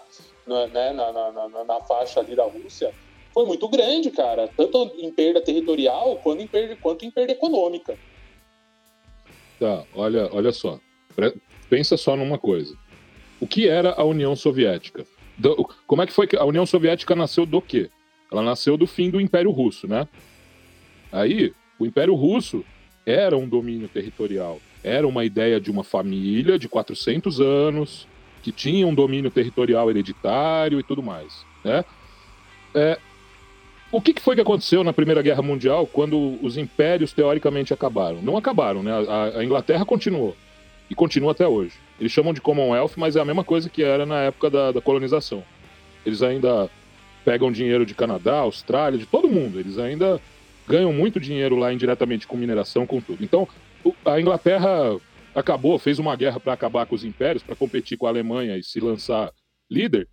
né, 0.47 0.91
na, 0.93 1.12
na, 1.12 1.32
na, 1.32 1.63
na, 1.63 1.82
faixa 1.82 2.19
ali 2.19 2.36
da 2.36 2.43
Rússia, 2.43 2.93
foi 3.34 3.45
muito 3.45 3.67
grande, 3.69 4.12
cara. 4.12 4.49
Tanto 4.56 4.91
em 4.97 5.12
perda 5.12 5.41
territorial 5.41 6.17
quanto 6.17 6.41
em 6.41 6.47
perda, 6.47 6.75
quanto 6.75 7.06
em 7.06 7.12
perda 7.12 7.32
econômica. 7.32 7.97
Tá, 9.60 9.84
olha, 9.93 10.30
olha 10.34 10.51
só. 10.51 10.80
Pensa 11.69 11.95
só 11.97 12.15
numa 12.15 12.38
coisa. 12.38 12.75
O 13.39 13.47
que 13.47 13.67
era 13.67 13.93
a 13.93 14.04
União 14.04 14.36
Soviética? 14.36 15.06
Do, 15.38 15.67
como 15.88 16.01
é 16.01 16.08
que 16.08 16.13
foi 16.13 16.27
que 16.27 16.36
a 16.36 16.45
União 16.45 16.65
Soviética 16.65 17.15
nasceu 17.15 17.45
do 17.45 17.62
quê? 17.62 17.89
Ela 18.32 18.41
nasceu 18.41 18.77
do 18.77 18.88
fim 18.88 19.10
do 19.10 19.19
Império 19.19 19.51
Russo, 19.51 19.88
né? 19.88 20.08
Aí, 21.12 21.54
o 21.77 21.86
Império 21.86 22.13
Russo 22.15 22.63
era 23.06 23.38
um 23.38 23.47
domínio 23.47 23.88
territorial, 23.88 24.60
era 24.84 25.08
uma 25.08 25.25
ideia 25.25 25.60
de 25.60 25.69
uma 25.69 25.84
família 25.84 26.58
de 26.58 26.69
400 26.69 27.41
anos 27.41 28.08
que 28.41 28.51
tinha 28.51 28.88
um 28.88 28.93
domínio 28.93 29.30
territorial 29.30 29.89
hereditário 29.89 30.80
e 30.80 30.84
tudo 30.84 31.04
mais, 31.04 31.45
né? 31.63 31.86
É, 32.73 32.97
o 33.91 34.01
que, 34.01 34.13
que, 34.13 34.21
foi 34.21 34.36
que 34.36 34.41
aconteceu 34.41 34.84
na 34.84 34.93
Primeira 34.93 35.21
Guerra 35.21 35.41
Mundial 35.41 35.86
quando 35.86 36.39
os 36.41 36.58
impérios 36.58 37.12
teoricamente 37.12 37.73
acabaram? 37.73 38.21
Não 38.21 38.38
acabaram, 38.38 38.82
né? 38.82 38.91
A, 38.91 39.39
a 39.39 39.43
Inglaterra 39.43 39.84
continuou 39.84 40.36
e 40.89 40.95
continua 40.95 41.32
até 41.32 41.45
hoje. 41.45 41.73
Eles 41.99 42.12
chamam 42.12 42.34
de 42.34 42.39
Commonwealth, 42.39 42.93
mas 42.95 43.15
é 43.15 43.19
a 43.19 43.25
mesma 43.25 43.43
coisa 43.43 43.69
que 43.69 43.84
era 43.84 44.06
na 44.06 44.21
época 44.21 44.49
da, 44.49 44.71
da 44.71 44.82
colonização. 44.82 45.43
Eles 46.06 46.23
ainda 46.23 46.69
pegam 47.25 47.51
dinheiro 47.51 47.86
de 47.86 47.93
Canadá, 47.93 48.39
Austrália, 48.39 48.97
de 48.97 49.06
todo 49.06 49.30
mundo. 49.30 49.60
Eles 49.60 49.77
ainda 49.77 50.19
ganham 50.67 50.93
muito 50.93 51.19
dinheiro 51.19 51.58
lá 51.58 51.73
indiretamente 51.73 52.25
com 52.25 52.38
mineração, 52.38 52.88
com 52.88 53.01
tudo. 53.01 53.23
Então, 53.23 53.47
a 54.06 54.19
Inglaterra 54.19 54.97
acabou, 55.33 55.77
fez 55.79 55.99
uma 55.99 56.15
guerra 56.15 56.39
para 56.39 56.53
acabar 56.53 56.85
com 56.85 56.95
os 56.95 57.03
impérios, 57.03 57.43
para 57.43 57.55
competir 57.55 57.97
com 57.97 58.05
a 58.07 58.09
Alemanha 58.09 58.57
e 58.57 58.63
se 58.63 58.79
lançar 58.79 59.31
líder. 59.69 60.07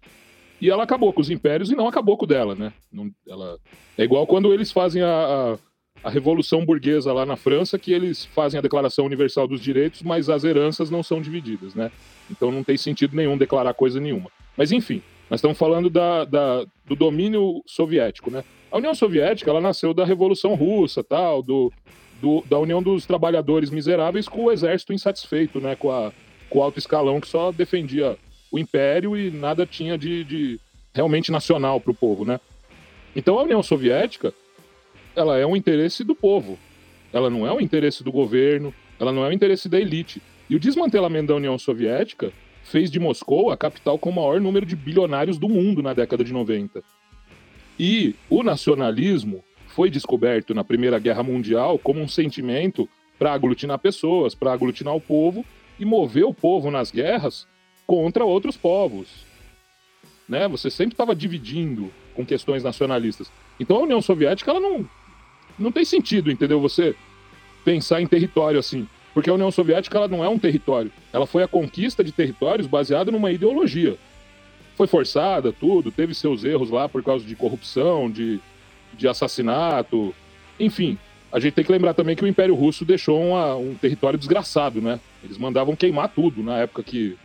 E 0.61 0.69
ela 0.69 0.83
acabou 0.83 1.13
com 1.13 1.21
os 1.21 1.31
impérios 1.31 1.71
e 1.71 1.77
não 1.77 1.87
acabou 1.87 2.17
com 2.17 2.27
dela, 2.27 2.55
né? 2.55 2.73
Não, 2.93 3.11
ela... 3.27 3.59
É 3.97 4.03
igual 4.03 4.27
quando 4.27 4.53
eles 4.53 4.73
fazem 4.73 5.03
a, 5.03 5.09
a 5.55 5.59
a 6.03 6.11
Revolução 6.11 6.65
Burguesa 6.65 7.13
lá 7.13 7.27
na 7.27 7.37
França, 7.37 7.79
que 7.79 7.93
eles 7.93 8.25
fazem 8.27 8.59
a 8.59 8.63
Declaração 8.63 9.05
Universal 9.05 9.49
dos 9.49 9.61
Direitos, 9.61 10.03
mas 10.03 10.29
as 10.29 10.45
heranças 10.45 10.91
não 10.91 11.03
são 11.03 11.21
divididas, 11.21 11.75
né? 11.75 11.91
Então 12.31 12.51
não 12.51 12.63
tem 12.63 12.77
sentido 12.77 13.17
nenhum 13.17 13.37
declarar 13.37 13.75
coisa 13.75 14.01
nenhuma. 14.01 14.31
Mas 14.57 14.71
enfim, 14.73 15.03
nós 15.29 15.39
estamos 15.39 15.59
falando 15.59 15.91
da, 15.91 16.25
da, 16.25 16.65
do 16.87 16.95
domínio 16.95 17.63
soviético, 17.67 18.31
né? 18.31 18.45
A 18.71 18.77
União 18.77 18.95
Soviética, 18.95 19.51
ela 19.51 19.61
nasceu 19.61 19.95
da 19.95 20.05
Revolução 20.05 20.55
Russa, 20.55 21.03
tal, 21.03 21.43
do, 21.43 21.73
do, 22.21 22.43
da 22.49 22.59
União 22.59 22.83
dos 22.83 23.07
Trabalhadores 23.07 23.71
Miseráveis 23.71 24.29
com 24.29 24.45
o 24.45 24.53
exército 24.53 24.93
insatisfeito, 24.93 25.61
né? 25.61 25.77
Com, 25.77 25.91
a, 25.91 26.13
com 26.51 26.59
o 26.59 26.63
alto 26.63 26.79
escalão 26.79 27.21
que 27.21 27.29
só 27.29 27.53
defendia 27.53 28.17
o 28.51 28.59
império 28.59 29.17
e 29.17 29.31
nada 29.31 29.67
tinha 29.67 29.97
de, 29.97 30.25
de 30.25 30.61
realmente 30.95 31.31
nacional 31.31 31.81
para 31.81 31.91
o 31.91 31.95
povo, 31.95 32.25
né? 32.25 32.41
Então 33.15 33.39
a 33.39 33.43
União 33.43 33.63
Soviética 33.63 34.33
ela 35.15 35.37
é 35.37 35.47
um 35.47 35.57
interesse 35.57 36.05
do 36.05 36.15
povo. 36.15 36.59
Ela 37.13 37.31
não 37.31 37.47
é 37.47 37.53
um 37.53 37.61
interesse 37.61 38.05
do 38.05 38.13
governo, 38.13 38.73
ela 39.01 39.13
não 39.13 39.25
é 39.25 39.29
um 39.29 39.33
interesse 39.33 39.69
da 39.69 39.81
elite. 39.81 40.23
E 40.49 40.57
o 40.57 40.61
desmantelamento 40.61 41.29
da 41.29 41.35
União 41.35 41.59
Soviética 41.59 42.33
fez 42.63 42.91
de 42.91 43.01
Moscou 43.01 43.51
a 43.51 43.57
capital 43.57 43.99
com 43.99 44.11
o 44.11 44.15
maior 44.15 44.41
número 44.41 44.67
de 44.67 44.77
bilionários 44.77 45.39
do 45.39 45.49
mundo 45.49 45.83
na 45.83 45.95
década 45.95 46.23
de 46.23 46.33
90. 46.33 46.83
E 47.79 48.15
o 48.29 48.43
nacionalismo 48.43 49.43
foi 49.79 49.91
descoberto 49.91 50.53
na 50.55 50.65
Primeira 50.65 50.99
Guerra 50.99 51.23
Mundial 51.23 51.79
como 51.79 52.01
um 52.01 52.09
sentimento 52.09 52.89
para 53.17 53.33
aglutinar 53.33 53.79
pessoas, 53.79 54.35
para 54.35 54.53
aglutinar 54.53 54.93
o 54.93 55.01
povo 55.01 55.45
e 55.79 55.85
mover 55.85 56.25
o 56.25 56.35
povo 56.35 56.69
nas 56.69 56.91
guerras 56.91 57.47
contra 57.87 58.25
outros 58.25 58.57
povos. 58.57 59.25
Né? 60.29 60.49
Você 60.49 60.69
sempre 60.69 60.95
estava 60.95 61.15
dividindo 61.15 61.93
com 62.13 62.27
questões 62.27 62.65
nacionalistas. 62.65 63.31
Então 63.61 63.77
a 63.77 63.83
União 63.83 64.03
Soviética 64.03 64.51
ela 64.51 64.59
não, 64.59 64.85
não 65.57 65.71
tem 65.71 65.85
sentido, 65.85 66.29
entendeu? 66.29 66.61
Você 66.61 66.97
pensar 67.65 68.03
em 68.03 68.07
território 68.09 68.59
assim. 68.59 68.85
Porque 69.15 69.31
a 69.31 69.35
União 69.35 69.53
Soviética 69.53 69.97
ela 69.97 70.09
não 70.09 70.25
é 70.25 70.29
um 70.29 70.41
território. 70.41 70.91
Ela 71.13 71.25
foi 71.25 71.45
a 71.45 71.49
conquista 71.49 72.03
de 72.03 72.11
territórios 72.11 72.67
baseada 72.67 73.13
numa 73.13 73.31
ideologia. 73.31 73.97
Foi 74.77 74.89
forçada, 74.89 75.53
tudo, 75.53 75.93
teve 75.93 76.15
seus 76.15 76.43
erros 76.43 76.69
lá 76.69 76.89
por 76.89 77.01
causa 77.05 77.25
de 77.25 77.37
corrupção, 77.37 78.11
de, 78.11 78.41
de 78.95 79.09
assassinato. 79.09 80.15
Enfim, 80.59 80.99
a 81.31 81.39
gente 81.39 81.55
tem 81.55 81.65
que 81.65 81.73
lembrar 81.73 81.95
também 81.95 82.17
que 82.17 82.25
o 82.25 82.29
Império 82.29 82.55
Russo 82.55 82.85
deixou 82.85 83.23
uma, 83.23 83.55
um 83.57 83.75
território 83.75 84.19
desgraçado, 84.19 84.81
né? 84.81 84.99
Eles 85.23 85.39
mandavam 85.39 85.77
queimar 85.77 86.09
tudo 86.09 86.43
na 86.43 86.59
época 86.59 86.83
que, 86.83 87.17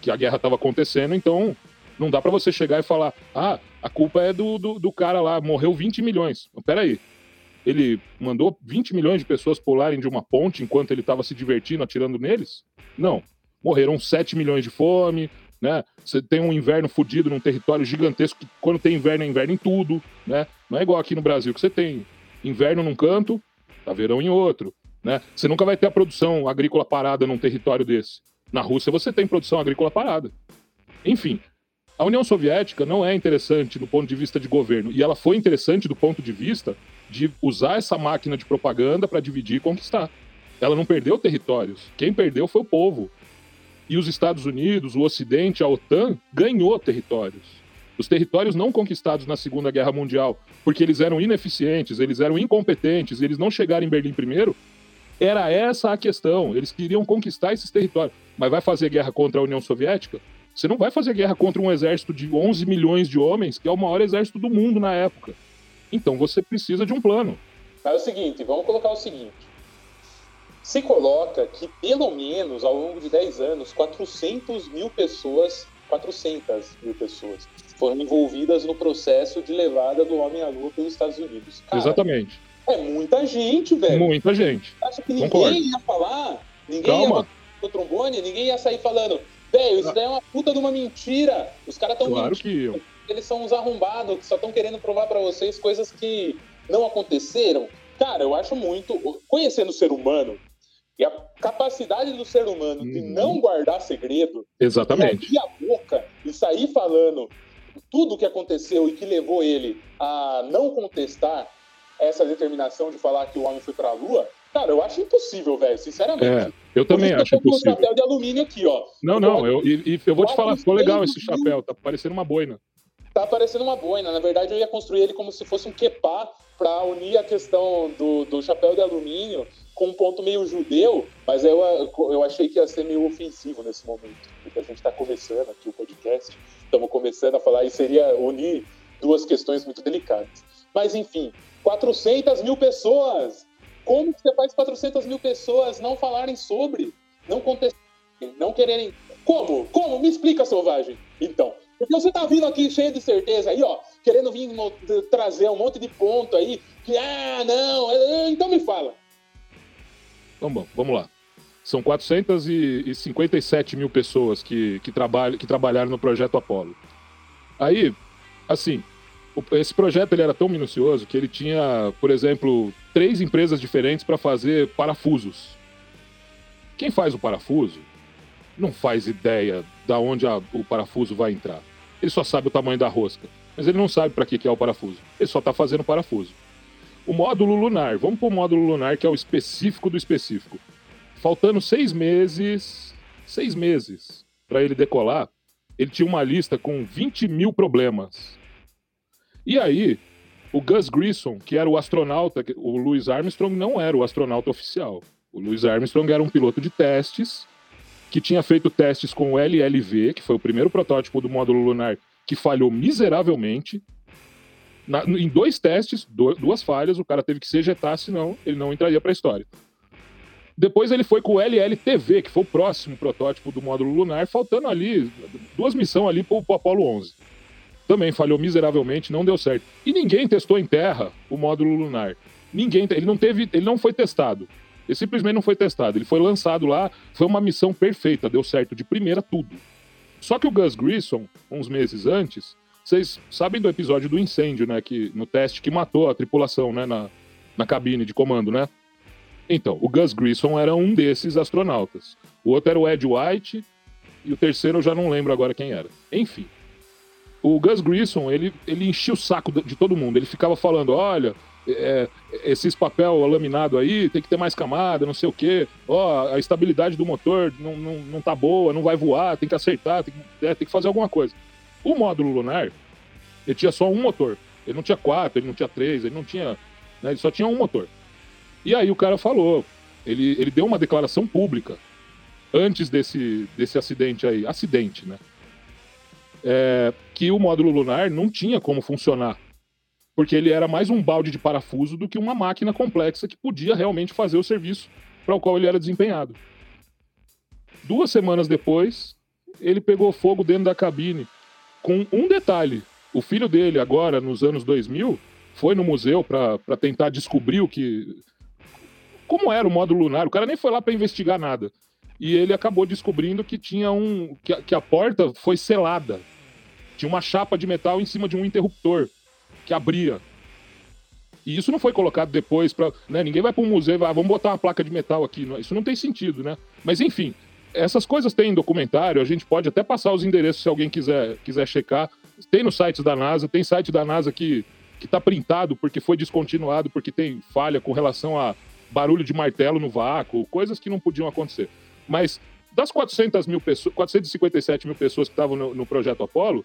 que 0.00 0.10
a 0.10 0.16
guerra 0.16 0.36
estava 0.36 0.54
acontecendo, 0.54 1.14
então 1.14 1.56
não 1.98 2.10
dá 2.10 2.22
para 2.22 2.30
você 2.30 2.52
chegar 2.52 2.78
e 2.78 2.84
falar: 2.84 3.12
ah, 3.34 3.58
a 3.82 3.88
culpa 3.88 4.22
é 4.22 4.32
do, 4.32 4.58
do, 4.58 4.78
do 4.78 4.92
cara 4.92 5.20
lá, 5.20 5.40
morreu 5.40 5.74
20 5.74 6.02
milhões. 6.02 6.48
Peraí, 6.64 7.00
ele 7.66 8.00
mandou 8.20 8.56
20 8.64 8.94
milhões 8.94 9.20
de 9.20 9.26
pessoas 9.26 9.58
pularem 9.58 10.00
de 10.00 10.08
uma 10.08 10.22
ponte 10.22 10.62
enquanto 10.62 10.92
ele 10.92 11.00
estava 11.00 11.22
se 11.22 11.34
divertindo, 11.34 11.82
atirando 11.82 12.18
neles? 12.18 12.62
Não. 12.96 13.22
Morreram 13.62 13.98
7 13.98 14.36
milhões 14.36 14.62
de 14.62 14.70
fome, 14.70 15.28
né? 15.60 15.82
Você 16.04 16.22
tem 16.22 16.40
um 16.40 16.52
inverno 16.52 16.88
fodido 16.88 17.28
num 17.28 17.40
território 17.40 17.84
gigantesco 17.84 18.38
que 18.38 18.46
quando 18.60 18.78
tem 18.78 18.94
inverno 18.94 19.24
é 19.24 19.26
inverno 19.26 19.52
em 19.52 19.56
tudo, 19.56 20.02
né? 20.26 20.46
Não 20.70 20.78
é 20.78 20.82
igual 20.82 20.98
aqui 20.98 21.14
no 21.14 21.22
Brasil 21.22 21.54
que 21.54 21.60
você 21.60 21.70
tem 21.70 22.06
inverno 22.44 22.82
num 22.82 22.94
canto, 22.94 23.40
tá 23.84 23.92
verão 23.92 24.20
em 24.20 24.28
outro, 24.28 24.74
né? 25.02 25.20
Você 25.34 25.48
nunca 25.48 25.64
vai 25.64 25.76
ter 25.76 25.86
a 25.86 25.90
produção 25.90 26.48
agrícola 26.48 26.84
parada 26.84 27.26
num 27.26 27.38
território 27.38 27.84
desse. 27.84 28.20
Na 28.52 28.60
Rússia 28.60 28.92
você 28.92 29.12
tem 29.12 29.26
produção 29.26 29.58
agrícola 29.58 29.90
parada. 29.90 30.30
Enfim, 31.04 31.40
a 31.98 32.04
União 32.04 32.22
Soviética 32.22 32.86
não 32.86 33.04
é 33.04 33.14
interessante 33.14 33.78
do 33.78 33.86
ponto 33.86 34.08
de 34.08 34.14
vista 34.14 34.38
de 34.38 34.46
governo, 34.46 34.92
e 34.92 35.02
ela 35.02 35.16
foi 35.16 35.36
interessante 35.36 35.88
do 35.88 35.96
ponto 35.96 36.22
de 36.22 36.32
vista 36.32 36.76
de 37.10 37.30
usar 37.42 37.76
essa 37.76 37.98
máquina 37.98 38.36
de 38.36 38.44
propaganda 38.44 39.08
para 39.08 39.20
dividir 39.20 39.56
e 39.56 39.60
conquistar. 39.60 40.08
Ela 40.60 40.76
não 40.76 40.84
perdeu 40.84 41.18
territórios. 41.18 41.90
Quem 41.96 42.12
perdeu 42.12 42.46
foi 42.46 42.62
o 42.62 42.64
povo. 42.64 43.10
E 43.88 43.96
os 43.96 44.06
Estados 44.06 44.44
Unidos, 44.44 44.94
o 44.94 45.00
Ocidente, 45.00 45.62
a 45.62 45.68
OTAN 45.68 46.16
ganhou 46.32 46.78
territórios. 46.78 47.57
Os 47.98 48.06
territórios 48.06 48.54
não 48.54 48.70
conquistados 48.70 49.26
na 49.26 49.36
Segunda 49.36 49.72
Guerra 49.72 49.90
Mundial, 49.90 50.40
porque 50.64 50.84
eles 50.84 51.00
eram 51.00 51.20
ineficientes, 51.20 51.98
eles 51.98 52.20
eram 52.20 52.38
incompetentes, 52.38 53.20
eles 53.20 53.36
não 53.36 53.50
chegaram 53.50 53.84
em 53.84 53.88
Berlim 53.88 54.12
primeiro, 54.12 54.54
era 55.20 55.50
essa 55.50 55.92
a 55.92 55.96
questão. 55.96 56.56
Eles 56.56 56.70
queriam 56.70 57.04
conquistar 57.04 57.52
esses 57.52 57.70
territórios. 57.70 58.16
Mas 58.36 58.50
vai 58.52 58.60
fazer 58.60 58.88
guerra 58.88 59.10
contra 59.10 59.40
a 59.40 59.44
União 59.44 59.60
Soviética? 59.60 60.20
Você 60.54 60.68
não 60.68 60.76
vai 60.76 60.92
fazer 60.92 61.12
guerra 61.12 61.34
contra 61.34 61.60
um 61.60 61.72
exército 61.72 62.12
de 62.12 62.32
11 62.32 62.66
milhões 62.66 63.08
de 63.08 63.18
homens, 63.18 63.58
que 63.58 63.66
é 63.68 63.70
o 63.70 63.76
maior 63.76 64.00
exército 64.00 64.38
do 64.38 64.48
mundo 64.48 64.78
na 64.78 64.94
época. 64.94 65.34
Então 65.90 66.16
você 66.16 66.40
precisa 66.40 66.86
de 66.86 66.92
um 66.92 67.00
plano. 67.00 67.36
É 67.84 67.92
o 67.92 67.98
seguinte, 67.98 68.44
vamos 68.44 68.64
colocar 68.64 68.90
o 68.90 68.96
seguinte. 68.96 69.32
Se 70.62 70.82
coloca 70.82 71.46
que 71.46 71.68
pelo 71.80 72.10
menos 72.10 72.62
ao 72.62 72.74
longo 72.74 73.00
de 73.00 73.08
10 73.08 73.40
anos, 73.40 73.72
400 73.72 74.68
mil 74.68 74.90
pessoas, 74.90 75.66
400 75.88 76.76
mil 76.82 76.94
pessoas 76.94 77.48
foram 77.78 77.96
envolvidas 77.96 78.64
no 78.64 78.74
processo 78.74 79.40
de 79.40 79.52
levada 79.52 80.04
do 80.04 80.16
homem 80.16 80.42
à 80.42 80.48
lua 80.48 80.70
pelos 80.74 80.92
Estados 80.92 81.16
Unidos. 81.16 81.62
Cara, 81.66 81.80
Exatamente. 81.80 82.40
É 82.66 82.76
muita 82.76 83.24
gente, 83.24 83.74
velho. 83.76 83.98
Muita 83.98 84.34
gente. 84.34 84.74
Acho 84.82 85.00
que 85.00 85.12
ninguém 85.12 85.30
Concordo. 85.30 85.56
ia 85.56 85.78
falar, 85.80 86.42
ninguém 86.68 86.82
Calma. 86.82 87.20
ia 87.20 87.38
o 87.66 87.68
trombone, 87.68 88.20
ninguém 88.20 88.46
ia 88.46 88.58
sair 88.58 88.78
falando, 88.78 89.20
velho, 89.52 89.80
isso 89.80 89.92
daí 89.92 90.04
é 90.04 90.08
uma 90.08 90.20
puta 90.20 90.52
de 90.52 90.58
uma 90.58 90.70
mentira. 90.70 91.50
Os 91.66 91.78
caras 91.78 91.94
estão 91.94 92.10
claro 92.10 92.30
mentindo. 92.30 92.80
Que 93.06 93.12
Eles 93.12 93.24
são 93.24 93.44
uns 93.44 93.52
arrombados 93.52 94.18
que 94.18 94.26
só 94.26 94.34
estão 94.34 94.52
querendo 94.52 94.78
provar 94.78 95.06
para 95.06 95.20
vocês 95.20 95.58
coisas 95.58 95.90
que 95.90 96.36
não 96.68 96.84
aconteceram. 96.84 97.68
Cara, 97.98 98.22
eu 98.22 98.34
acho 98.34 98.54
muito. 98.54 98.98
Conhecendo 99.26 99.70
o 99.70 99.72
ser 99.72 99.90
humano, 99.90 100.38
e 100.98 101.04
a 101.04 101.10
capacidade 101.40 102.12
do 102.12 102.24
ser 102.24 102.46
humano 102.46 102.82
de 102.82 102.98
uhum. 102.98 103.10
não 103.10 103.40
guardar 103.40 103.80
segredo, 103.80 104.44
Exatamente. 104.58 105.26
abrir 105.26 105.38
a 105.38 105.46
boca 105.64 106.04
e 106.24 106.32
sair 106.32 106.66
falando 106.72 107.28
tudo 107.90 108.14
o 108.14 108.18
que 108.18 108.24
aconteceu 108.24 108.88
e 108.88 108.92
que 108.92 109.04
levou 109.04 109.42
ele 109.42 109.80
a 109.98 110.46
não 110.50 110.70
contestar 110.70 111.48
essa 111.98 112.24
determinação 112.24 112.90
de 112.90 112.98
falar 112.98 113.26
que 113.26 113.38
o 113.38 113.42
homem 113.42 113.60
foi 113.60 113.74
para 113.74 113.88
a 113.88 113.92
Lua, 113.92 114.28
cara, 114.52 114.70
eu 114.70 114.82
acho 114.82 115.00
impossível, 115.00 115.56
velho, 115.56 115.78
sinceramente. 115.78 116.26
É, 116.26 116.52
eu 116.74 116.86
também 116.86 117.12
acho 117.12 117.34
eu 117.34 117.38
impossível. 117.38 117.72
um 117.72 117.76
chapéu 117.76 117.94
de 117.94 118.02
alumínio 118.02 118.42
aqui, 118.42 118.66
ó. 118.66 118.84
Não, 119.02 119.18
não, 119.18 119.46
eu, 119.46 119.66
e, 119.66 120.00
eu 120.06 120.14
vou 120.14 120.26
te 120.26 120.36
falar, 120.36 120.56
ficou 120.56 120.74
legal 120.74 121.02
esse 121.02 121.20
chapéu, 121.20 121.62
tá 121.62 121.74
parecendo 121.74 122.12
uma 122.12 122.24
boina. 122.24 122.60
Tá 123.12 123.26
parecendo 123.26 123.64
uma 123.64 123.74
boina. 123.74 124.12
Na 124.12 124.20
verdade, 124.20 124.52
eu 124.52 124.58
ia 124.58 124.68
construir 124.68 125.02
ele 125.02 125.12
como 125.12 125.32
se 125.32 125.44
fosse 125.44 125.68
um 125.68 125.72
quepá 125.72 126.30
para 126.56 126.84
unir 126.84 127.16
a 127.16 127.24
questão 127.24 127.90
do, 127.96 128.24
do 128.24 128.42
chapéu 128.42 128.74
de 128.74 128.80
alumínio 128.80 129.46
com 129.74 129.88
um 129.88 129.92
ponto 129.92 130.22
meio 130.22 130.44
judeu, 130.44 131.06
mas 131.26 131.44
eu, 131.44 131.60
eu 132.10 132.22
achei 132.24 132.48
que 132.48 132.58
ia 132.58 132.66
ser 132.66 132.84
meio 132.84 133.06
ofensivo 133.06 133.62
nesse 133.62 133.86
momento, 133.86 134.28
porque 134.58 134.72
a 134.72 134.74
gente 134.74 134.78
está 134.78 134.92
começando 134.92 135.50
aqui 135.50 135.68
o 135.68 135.72
podcast, 135.72 136.36
estamos 136.64 136.90
começando 136.90 137.36
a 137.36 137.40
falar 137.40 137.64
e 137.64 137.70
seria 137.70 138.14
unir 138.16 138.66
duas 139.00 139.24
questões 139.24 139.64
muito 139.64 139.82
delicadas. 139.82 140.44
Mas 140.74 140.94
enfim, 140.94 141.32
400 141.62 142.42
mil 142.42 142.56
pessoas! 142.56 143.46
Como 143.84 144.12
você 144.12 144.34
faz 144.34 144.52
400 144.52 145.06
mil 145.06 145.18
pessoas 145.18 145.80
não 145.80 145.96
falarem 145.96 146.36
sobre, 146.36 146.92
não 147.28 147.40
contestarem, 147.40 148.34
não 148.38 148.52
quererem. 148.52 148.92
Como? 149.24 149.66
Como? 149.68 149.98
Me 150.00 150.08
explica, 150.08 150.44
selvagem. 150.44 150.98
Então, 151.20 151.54
porque 151.78 151.94
você 151.94 152.10
tá 152.10 152.26
vindo 152.26 152.44
aqui 152.44 152.70
cheio 152.70 152.92
de 152.92 153.00
certeza 153.00 153.50
aí, 153.50 153.62
ó, 153.62 153.78
querendo 154.02 154.32
vir 154.32 154.50
trazer 155.10 155.48
um 155.48 155.56
monte 155.56 155.78
de 155.78 155.88
ponto 155.88 156.36
aí, 156.36 156.60
que, 156.84 156.96
ah, 156.96 157.44
não, 157.44 157.90
é, 157.90 157.94
é, 157.94 158.30
então 158.30 158.48
me 158.48 158.60
fala. 158.60 158.94
Então, 160.36 160.52
bom, 160.52 160.66
vamos 160.74 160.94
lá. 160.94 161.08
São 161.68 161.82
457 161.82 163.76
mil 163.76 163.90
pessoas 163.90 164.42
que, 164.42 164.80
que, 164.82 164.90
trabalham, 164.90 165.36
que 165.36 165.46
trabalharam 165.46 165.90
no 165.90 165.98
projeto 165.98 166.38
Apollo. 166.38 166.74
Aí, 167.58 167.94
assim, 168.48 168.82
esse 169.52 169.74
projeto 169.74 170.14
ele 170.14 170.22
era 170.22 170.32
tão 170.32 170.48
minucioso 170.48 171.04
que 171.04 171.14
ele 171.14 171.28
tinha, 171.28 171.92
por 172.00 172.10
exemplo, 172.10 172.72
três 172.94 173.20
empresas 173.20 173.60
diferentes 173.60 174.02
para 174.02 174.16
fazer 174.16 174.68
parafusos. 174.68 175.58
Quem 176.78 176.90
faz 176.90 177.12
o 177.12 177.18
parafuso 177.18 177.80
não 178.56 178.72
faz 178.72 179.06
ideia 179.06 179.62
da 179.86 179.98
onde 179.98 180.26
a, 180.26 180.38
o 180.54 180.64
parafuso 180.64 181.14
vai 181.14 181.32
entrar. 181.32 181.60
Ele 182.00 182.10
só 182.10 182.24
sabe 182.24 182.48
o 182.48 182.50
tamanho 182.50 182.78
da 182.78 182.88
rosca, 182.88 183.28
mas 183.54 183.68
ele 183.68 183.76
não 183.76 183.88
sabe 183.88 184.14
para 184.14 184.24
que, 184.24 184.38
que 184.38 184.48
é 184.48 184.50
o 184.50 184.56
parafuso. 184.56 185.00
Ele 185.20 185.28
só 185.28 185.38
está 185.38 185.52
fazendo 185.52 185.84
parafuso. 185.84 186.32
O 187.06 187.12
módulo 187.12 187.54
lunar, 187.54 187.98
vamos 187.98 188.18
para 188.18 188.28
o 188.28 188.32
módulo 188.32 188.66
lunar 188.66 188.96
que 188.96 189.06
é 189.06 189.10
o 189.10 189.14
específico 189.14 189.90
do 189.90 189.98
específico. 189.98 190.58
Faltando 191.20 191.60
seis 191.60 191.92
meses, 191.92 192.94
seis 193.26 193.54
meses 193.54 194.24
para 194.48 194.62
ele 194.62 194.74
decolar, 194.74 195.28
ele 195.76 195.90
tinha 195.90 196.06
uma 196.06 196.22
lista 196.22 196.56
com 196.56 196.84
20 196.84 197.26
mil 197.26 197.52
problemas. 197.52 198.38
E 199.44 199.58
aí, 199.58 199.98
o 200.52 200.60
Gus 200.60 200.88
Grissom, 200.88 201.38
que 201.38 201.56
era 201.56 201.68
o 201.68 201.76
astronauta, 201.76 202.44
o 202.56 202.76
Louis 202.76 203.08
Armstrong 203.08 203.54
não 203.54 203.80
era 203.80 203.96
o 203.96 204.04
astronauta 204.04 204.50
oficial. 204.50 205.02
O 205.32 205.40
Louis 205.40 205.64
Armstrong 205.64 206.10
era 206.12 206.22
um 206.22 206.28
piloto 206.28 206.60
de 206.60 206.70
testes 206.70 207.46
que 208.10 208.20
tinha 208.20 208.42
feito 208.42 208.70
testes 208.70 209.12
com 209.12 209.32
o 209.32 209.38
LLV, 209.38 210.14
que 210.14 210.22
foi 210.22 210.36
o 210.36 210.40
primeiro 210.40 210.70
protótipo 210.70 211.20
do 211.20 211.28
módulo 211.28 211.62
lunar 211.62 211.98
que 212.26 212.36
falhou 212.36 212.70
miseravelmente. 212.70 213.82
Na, 214.86 215.04
em 215.04 215.28
dois 215.28 215.58
testes, 215.58 216.06
duas 216.08 216.62
falhas, 216.62 216.98
o 216.98 217.04
cara 217.04 217.22
teve 217.22 217.40
que 217.40 217.46
se 217.46 217.58
ejetar, 217.58 217.98
senão 217.98 218.38
ele 218.46 218.56
não 218.56 218.72
entraria 218.72 219.00
para 219.00 219.10
a 219.10 219.12
história. 219.12 219.46
Depois 220.58 220.90
ele 220.90 221.04
foi 221.04 221.22
com 221.22 221.34
o 221.34 221.40
LLTV, 221.40 222.22
que 222.22 222.30
foi 222.32 222.42
o 222.42 222.46
próximo 222.46 222.96
protótipo 222.96 223.52
do 223.52 223.62
módulo 223.62 223.94
lunar, 223.94 224.26
faltando 224.26 224.66
ali 224.66 225.08
duas 225.56 225.72
missões 225.72 226.08
ali 226.08 226.24
para 226.24 226.36
o 226.36 226.52
Apollo 226.52 226.82
11. 226.96 227.14
Também 227.86 228.10
falhou 228.10 228.40
miseravelmente, 228.40 229.12
não 229.12 229.24
deu 229.24 229.38
certo. 229.38 229.62
E 229.86 229.92
ninguém 229.92 230.26
testou 230.26 230.58
em 230.58 230.66
terra 230.66 231.12
o 231.30 231.36
módulo 231.36 231.76
lunar. 231.76 232.16
Ninguém, 232.52 232.88
ele 232.90 233.06
não 233.06 233.16
teve, 233.16 233.48
ele 233.52 233.64
não 233.64 233.78
foi 233.78 233.92
testado. 233.92 234.48
Ele 234.88 234.96
simplesmente 234.96 235.34
não 235.34 235.42
foi 235.42 235.54
testado. 235.54 235.96
Ele 235.96 236.04
foi 236.04 236.18
lançado 236.18 236.66
lá, 236.66 236.90
foi 237.14 237.28
uma 237.28 237.40
missão 237.40 237.72
perfeita, 237.72 238.28
deu 238.28 238.42
certo 238.42 238.74
de 238.74 238.82
primeira 238.82 239.22
tudo. 239.22 239.54
Só 240.20 240.40
que 240.40 240.48
o 240.48 240.50
Gus 240.50 240.74
Grissom, 240.74 241.28
uns 241.48 241.68
meses 241.68 242.04
antes, 242.04 242.56
vocês 242.84 243.20
sabem 243.30 243.60
do 243.60 243.68
episódio 243.68 244.08
do 244.08 244.18
incêndio, 244.18 244.66
né? 244.66 244.80
Que, 244.80 245.12
no 245.14 245.24
teste 245.24 245.62
que 245.62 245.70
matou 245.70 246.10
a 246.10 246.14
tripulação, 246.16 246.72
né? 246.72 246.84
Na, 246.84 247.08
na 247.56 247.64
cabine 247.64 248.04
de 248.04 248.12
comando, 248.12 248.50
né? 248.50 248.68
Então, 249.48 249.78
o 249.80 249.88
Gus 249.88 250.12
Grissom 250.12 250.58
era 250.58 250.74
um 250.74 250.94
desses 250.94 251.36
astronautas. 251.36 252.16
O 252.44 252.50
outro 252.50 252.70
era 252.70 252.78
o 252.78 252.88
Ed 252.88 253.06
White 253.06 253.64
e 254.24 254.32
o 254.32 254.36
terceiro 254.36 254.78
eu 254.78 254.82
já 254.82 254.94
não 254.94 255.08
lembro 255.08 255.32
agora 255.32 255.54
quem 255.54 255.72
era. 255.72 255.88
Enfim. 256.12 256.46
O 257.42 257.58
Gus 257.58 257.80
Grissom, 257.80 258.30
ele, 258.30 258.52
ele 258.66 258.88
enchia 258.88 259.14
o 259.14 259.16
saco 259.16 259.50
de 259.62 259.74
todo 259.74 259.96
mundo. 259.96 260.18
Ele 260.18 260.26
ficava 260.26 260.54
falando, 260.54 260.92
olha, 260.92 261.34
é, 261.66 262.08
esses 262.44 262.74
papel 262.74 263.26
laminado 263.26 263.78
aí 263.78 264.08
tem 264.08 264.20
que 264.20 264.28
ter 264.28 264.36
mais 264.36 264.54
camada, 264.54 265.06
não 265.06 265.14
sei 265.14 265.28
o 265.28 265.32
quê. 265.32 265.66
Ó, 265.86 266.28
a 266.32 266.38
estabilidade 266.38 266.96
do 266.96 267.06
motor 267.06 267.52
não, 267.58 267.76
não, 267.76 267.94
não 268.00 268.20
tá 268.20 268.34
boa, 268.34 268.72
não 268.72 268.82
vai 268.82 268.96
voar, 268.96 269.36
tem 269.36 269.48
que 269.48 269.54
acertar, 269.54 270.04
tem 270.04 270.12
que, 270.12 270.46
é, 270.46 270.54
tem 270.54 270.66
que 270.66 270.72
fazer 270.72 270.88
alguma 270.88 271.08
coisa. 271.08 271.34
O 271.84 271.94
módulo 271.94 272.32
lunar, 272.32 272.70
ele 273.46 273.54
tinha 273.54 273.72
só 273.72 273.90
um 273.90 274.02
motor. 274.02 274.36
Ele 274.66 274.76
não 274.76 274.82
tinha 274.82 274.96
quatro, 274.96 275.38
ele 275.38 275.46
não 275.46 275.54
tinha 275.54 275.68
três, 275.68 276.04
ele 276.04 276.14
não 276.14 276.24
tinha. 276.24 276.58
Né, 277.02 277.10
ele 277.10 277.16
só 277.16 277.30
tinha 277.30 277.48
um 277.48 277.56
motor. 277.56 277.88
E 278.68 278.74
aí 278.74 278.90
o 278.90 278.94
cara 278.94 279.16
falou, 279.16 279.64
ele, 280.04 280.32
ele 280.38 280.50
deu 280.50 280.66
uma 280.66 280.78
declaração 280.78 281.26
pública 281.26 281.78
antes 282.52 282.90
desse, 282.90 283.48
desse 283.56 283.78
acidente 283.78 284.26
aí, 284.26 284.46
acidente, 284.46 285.08
né? 285.08 285.18
É, 286.44 286.92
que 287.14 287.30
o 287.30 287.38
módulo 287.38 287.70
lunar 287.70 288.10
não 288.10 288.28
tinha 288.28 288.60
como 288.60 288.82
funcionar. 288.82 289.38
Porque 290.14 290.36
ele 290.36 290.50
era 290.50 290.68
mais 290.68 290.90
um 290.90 291.02
balde 291.02 291.30
de 291.30 291.38
parafuso 291.38 291.96
do 291.96 292.06
que 292.06 292.18
uma 292.18 292.34
máquina 292.34 292.70
complexa 292.70 293.26
que 293.26 293.38
podia 293.38 293.74
realmente 293.74 294.12
fazer 294.12 294.36
o 294.36 294.44
serviço 294.44 294.90
para 295.24 295.34
o 295.34 295.40
qual 295.40 295.56
ele 295.56 295.66
era 295.66 295.78
desempenhado. 295.78 296.34
Duas 297.84 298.10
semanas 298.10 298.46
depois, 298.48 299.16
ele 299.58 299.80
pegou 299.80 300.12
fogo 300.12 300.44
dentro 300.44 300.64
da 300.64 300.74
cabine 300.74 301.26
com 301.82 302.06
um 302.12 302.28
detalhe. 302.28 302.82
O 303.14 303.22
filho 303.22 303.48
dele, 303.48 303.78
agora, 303.80 304.20
nos 304.20 304.42
anos 304.42 304.62
2000, 304.62 305.18
foi 305.54 305.74
no 305.74 305.82
museu 305.82 306.22
para 306.22 306.76
tentar 306.78 307.08
descobrir 307.08 307.62
o 307.62 307.68
que. 307.68 308.22
Como 309.28 309.52
era 309.52 309.68
o 309.68 309.70
módulo 309.70 310.04
lunar. 310.04 310.26
O 310.26 310.30
cara 310.30 310.46
nem 310.46 310.56
foi 310.56 310.70
lá 310.70 310.82
para 310.82 310.94
investigar 310.94 311.38
nada. 311.38 311.70
E 312.18 312.34
ele 312.34 312.52
acabou 312.52 312.84
descobrindo 312.84 313.44
que 313.44 313.58
tinha 313.58 313.92
um. 313.92 314.36
Que 314.42 314.52
a, 314.52 314.62
que 314.62 314.74
a 314.74 314.80
porta 314.80 315.32
foi 315.34 315.56
selada. 315.56 316.20
Tinha 316.96 317.08
uma 317.08 317.20
chapa 317.20 317.56
de 317.56 317.66
metal 317.66 318.00
em 318.00 318.06
cima 318.06 318.28
de 318.28 318.36
um 318.36 318.44
interruptor 318.44 319.08
que 319.64 319.72
abria. 319.72 320.20
E 321.46 321.56
isso 321.56 321.70
não 321.70 321.78
foi 321.78 321.92
colocado 321.92 322.30
depois 322.30 322.72
para. 322.72 322.90
Né, 323.08 323.22
ninguém 323.22 323.42
vai 323.42 323.52
para 323.52 323.62
um 323.62 323.68
museu 323.68 323.94
e 323.94 323.98
vai, 323.98 324.10
ah, 324.10 324.12
vamos 324.12 324.28
botar 324.28 324.50
uma 324.50 324.58
placa 324.58 324.82
de 324.82 324.90
metal 324.90 325.22
aqui. 325.22 325.48
Isso 325.58 325.74
não 325.74 325.82
tem 325.82 325.94
sentido, 325.94 326.42
né? 326.42 326.56
Mas 326.82 327.00
enfim, 327.00 327.34
essas 327.72 328.04
coisas 328.04 328.34
tem 328.34 328.50
em 328.50 328.54
documentário, 328.54 329.20
a 329.20 329.24
gente 329.24 329.46
pode 329.46 329.68
até 329.68 329.82
passar 329.82 330.12
os 330.12 330.24
endereços 330.24 330.62
se 330.62 330.68
alguém 330.68 330.88
quiser, 330.90 331.36
quiser 331.44 331.66
checar. 331.66 332.10
Tem 332.50 332.62
nos 332.62 332.76
sites 332.76 333.04
da 333.04 333.14
NASA, 333.14 333.46
tem 333.46 333.62
site 333.62 333.92
da 333.92 334.04
NASA 334.04 334.32
que 334.32 334.64
que 334.98 335.06
está 335.06 335.20
printado 335.20 335.76
porque 335.76 336.00
foi 336.00 336.16
descontinuado, 336.16 336.90
porque 336.90 337.12
tem 337.12 337.40
falha 337.52 337.80
com 337.80 337.92
relação 337.92 338.38
a 338.38 338.54
barulho 338.90 339.24
de 339.24 339.32
martelo 339.32 339.78
no 339.78 339.88
vácuo, 339.88 340.46
coisas 340.46 340.78
que 340.78 340.90
não 340.90 341.00
podiam 341.00 341.28
acontecer. 341.28 341.68
Mas 342.08 342.40
das 342.72 342.90
400 342.90 343.46
mil 343.46 343.60
pessoas, 343.60 343.94
457 343.94 344.86
mil 344.86 344.96
pessoas 344.96 345.28
que 345.28 345.32
estavam 345.32 345.56
no, 345.56 345.74
no 345.74 345.86
projeto 345.86 346.22
Apollo, 346.22 346.64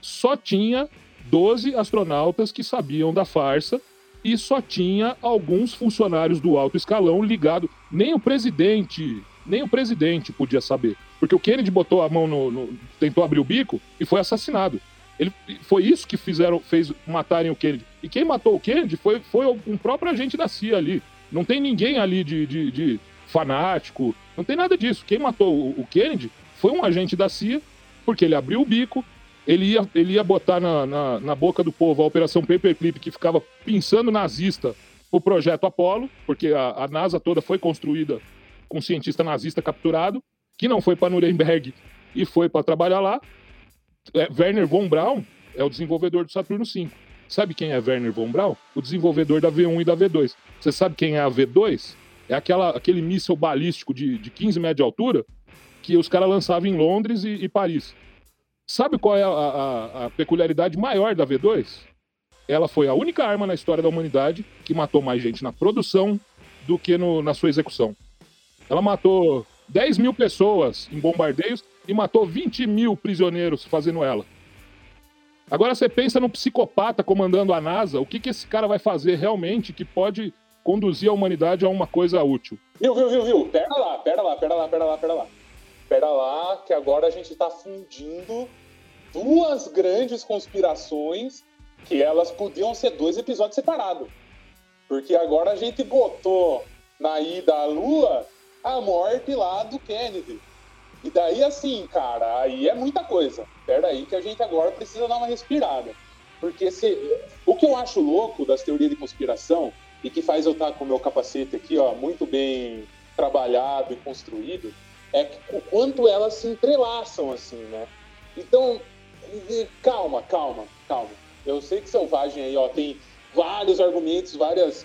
só 0.00 0.36
tinha 0.36 0.88
12 1.26 1.74
astronautas 1.74 2.52
que 2.52 2.62
sabiam 2.62 3.12
da 3.12 3.24
farsa 3.24 3.80
e 4.22 4.36
só 4.36 4.60
tinha 4.60 5.16
alguns 5.22 5.74
funcionários 5.74 6.40
do 6.40 6.56
alto 6.58 6.76
escalão 6.76 7.22
ligado. 7.22 7.68
Nem 7.90 8.14
o 8.14 8.20
presidente 8.20 9.22
nem 9.46 9.62
o 9.62 9.68
presidente 9.68 10.32
podia 10.32 10.60
saber. 10.60 10.96
Porque 11.20 11.34
o 11.34 11.38
Kennedy 11.38 11.70
botou 11.70 12.02
a 12.02 12.08
mão 12.08 12.26
no, 12.26 12.50
no, 12.50 12.78
tentou 12.98 13.22
abrir 13.22 13.38
o 13.38 13.44
bico 13.44 13.80
e 14.00 14.04
foi 14.04 14.20
assassinado. 14.20 14.80
Ele, 15.18 15.32
foi 15.62 15.84
isso 15.84 16.06
que 16.08 16.16
fizeram, 16.16 16.58
fez 16.58 16.92
matarem 17.06 17.50
o 17.50 17.56
Kennedy. 17.56 17.84
E 18.02 18.08
quem 18.08 18.24
matou 18.24 18.54
o 18.54 18.60
Kennedy 18.60 18.96
foi, 18.96 19.20
foi 19.20 19.46
um 19.66 19.76
próprio 19.76 20.10
agente 20.10 20.36
da 20.36 20.48
CIA 20.48 20.76
ali. 20.76 21.02
Não 21.34 21.44
tem 21.44 21.60
ninguém 21.60 21.98
ali 21.98 22.22
de, 22.22 22.46
de, 22.46 22.70
de 22.70 23.00
fanático, 23.26 24.14
não 24.36 24.44
tem 24.44 24.54
nada 24.54 24.78
disso. 24.78 25.04
Quem 25.04 25.18
matou 25.18 25.52
o, 25.52 25.80
o, 25.80 25.86
Kennedy 25.86 26.30
foi 26.56 26.70
um 26.70 26.84
agente 26.84 27.16
da 27.16 27.28
CIA, 27.28 27.60
porque 28.06 28.24
ele 28.24 28.36
abriu 28.36 28.60
o 28.60 28.64
bico, 28.64 29.04
ele 29.44 29.72
ia, 29.72 29.88
ele 29.92 30.12
ia 30.12 30.22
botar 30.22 30.60
na, 30.60 30.86
na, 30.86 31.18
na 31.18 31.34
boca 31.34 31.64
do 31.64 31.72
povo 31.72 32.02
a 32.02 32.06
Operação 32.06 32.40
Paperclip, 32.40 33.00
que 33.00 33.10
ficava 33.10 33.42
pensando 33.64 34.12
nazista 34.12 34.76
o 35.10 35.20
projeto 35.20 35.66
Apollo, 35.66 36.08
porque 36.24 36.48
a, 36.48 36.84
a 36.84 36.88
NASA 36.88 37.18
toda 37.18 37.42
foi 37.42 37.58
construída 37.58 38.20
com 38.68 38.78
um 38.78 38.82
cientista 38.82 39.24
nazista 39.24 39.60
capturado, 39.60 40.22
que 40.56 40.68
não 40.68 40.80
foi 40.80 40.94
para 40.94 41.10
Nuremberg 41.10 41.74
e 42.14 42.24
foi 42.24 42.48
para 42.48 42.62
trabalhar 42.62 43.00
lá. 43.00 43.20
É, 44.14 44.28
Werner 44.38 44.68
von 44.68 44.88
Braun 44.88 45.24
é 45.56 45.64
o 45.64 45.68
desenvolvedor 45.68 46.24
do 46.24 46.30
Saturno 46.30 46.64
V. 46.64 46.88
Sabe 47.28 47.54
quem 47.54 47.72
é 47.72 47.78
Werner 47.78 48.12
von 48.12 48.30
Braun? 48.30 48.56
O 48.74 48.82
desenvolvedor 48.82 49.40
da 49.40 49.50
V1 49.50 49.80
e 49.80 49.84
da 49.84 49.96
V2. 49.96 50.34
Você 50.60 50.72
sabe 50.72 50.94
quem 50.94 51.16
é 51.16 51.20
a 51.20 51.30
V2? 51.30 51.94
É 52.28 52.34
aquela, 52.34 52.70
aquele 52.70 53.02
míssil 53.02 53.36
balístico 53.36 53.92
de, 53.92 54.18
de 54.18 54.30
15 54.30 54.60
metros 54.60 54.76
de 54.76 54.82
altura 54.82 55.24
que 55.82 55.96
os 55.96 56.08
caras 56.08 56.28
lançavam 56.28 56.68
em 56.68 56.76
Londres 56.76 57.24
e, 57.24 57.30
e 57.30 57.48
Paris. 57.48 57.94
Sabe 58.66 58.98
qual 58.98 59.16
é 59.16 59.22
a, 59.22 59.28
a, 59.28 60.06
a, 60.06 60.10
peculiaridade 60.10 60.78
maior 60.78 61.14
da 61.14 61.26
V2? 61.26 61.80
Ela 62.48 62.66
foi 62.68 62.88
a 62.88 62.94
única 62.94 63.24
arma 63.24 63.46
na 63.46 63.54
história 63.54 63.82
da 63.82 63.88
humanidade 63.88 64.44
que 64.64 64.74
matou 64.74 65.02
mais 65.02 65.22
gente 65.22 65.42
na 65.42 65.52
produção 65.52 66.18
do 66.66 66.78
que 66.78 66.96
no, 66.96 67.22
na 67.22 67.34
sua 67.34 67.50
execução. 67.50 67.94
Ela 68.68 68.80
matou 68.80 69.46
10 69.68 69.98
mil 69.98 70.14
pessoas 70.14 70.88
em 70.90 70.98
bombardeios 70.98 71.62
e 71.86 71.92
matou 71.92 72.26
20 72.26 72.66
mil 72.66 72.96
prisioneiros 72.96 73.64
fazendo 73.64 74.02
ela. 74.02 74.24
Agora 75.50 75.74
você 75.74 75.88
pensa 75.88 76.18
no 76.18 76.28
psicopata 76.28 77.04
comandando 77.04 77.52
a 77.52 77.60
NASA, 77.60 78.00
o 78.00 78.06
que, 78.06 78.18
que 78.18 78.30
esse 78.30 78.46
cara 78.46 78.66
vai 78.66 78.78
fazer 78.78 79.16
realmente 79.16 79.72
que 79.72 79.84
pode 79.84 80.32
conduzir 80.62 81.10
a 81.10 81.12
humanidade 81.12 81.64
a 81.64 81.68
uma 81.68 81.86
coisa 81.86 82.22
útil? 82.22 82.58
Viu, 82.80 82.94
viu, 82.94 83.10
viu, 83.10 83.24
viu? 83.24 83.48
Pera 83.48 83.76
lá, 83.76 83.98
pera 83.98 84.22
lá, 84.22 84.36
pera 84.36 84.54
lá, 84.54 84.68
pera 84.68 84.84
lá, 84.84 84.98
pera 84.98 85.14
lá 85.14 85.26
espera 85.94 86.10
lá, 86.10 86.56
que 86.66 86.72
agora 86.72 87.06
a 87.06 87.10
gente 87.10 87.32
está 87.32 87.48
fundindo 87.50 88.48
duas 89.12 89.68
grandes 89.68 90.24
conspirações 90.24 91.44
que 91.84 92.02
elas 92.02 92.30
podiam 92.30 92.74
ser 92.74 92.90
dois 92.90 93.16
episódios 93.16 93.54
separados. 93.54 94.08
Porque 94.88 95.14
agora 95.14 95.52
a 95.52 95.56
gente 95.56 95.84
botou 95.84 96.64
na 96.98 97.20
ida 97.20 97.54
à 97.54 97.66
Lua 97.66 98.26
a 98.62 98.80
morte 98.80 99.34
lá 99.34 99.62
do 99.64 99.78
Kennedy. 99.78 100.40
E 101.04 101.10
daí, 101.10 101.44
assim, 101.44 101.86
cara, 101.92 102.40
aí 102.40 102.66
é 102.68 102.74
muita 102.74 103.04
coisa. 103.04 103.46
Espera 103.60 103.88
aí 103.88 104.06
que 104.06 104.16
a 104.16 104.20
gente 104.20 104.42
agora 104.42 104.72
precisa 104.72 105.06
dar 105.06 105.18
uma 105.18 105.26
respirada. 105.26 105.94
Porque 106.40 106.70
se... 106.70 106.98
o 107.44 107.54
que 107.54 107.66
eu 107.66 107.76
acho 107.76 108.00
louco 108.00 108.46
das 108.46 108.62
teorias 108.62 108.90
de 108.90 108.96
conspiração, 108.96 109.72
e 110.02 110.10
que 110.10 110.20
faz 110.20 110.44
eu 110.44 110.52
estar 110.52 110.72
com 110.72 110.84
o 110.84 110.86
meu 110.86 110.98
capacete 110.98 111.56
aqui, 111.56 111.78
ó, 111.78 111.94
muito 111.94 112.26
bem 112.26 112.86
trabalhado 113.16 113.94
e 113.94 113.96
construído, 113.96 114.72
é 115.12 115.30
o 115.50 115.60
quanto 115.62 116.08
elas 116.08 116.34
se 116.34 116.48
entrelaçam, 116.48 117.32
assim, 117.32 117.62
né? 117.64 117.86
Então, 118.36 118.80
calma, 119.82 120.22
calma, 120.22 120.64
calma. 120.88 121.10
Eu 121.46 121.60
sei 121.62 121.80
que 121.80 121.88
Selvagem 121.88 122.44
aí, 122.44 122.56
ó, 122.56 122.68
tem 122.68 122.98
vários 123.32 123.80
argumentos, 123.80 124.34
várias 124.36 124.84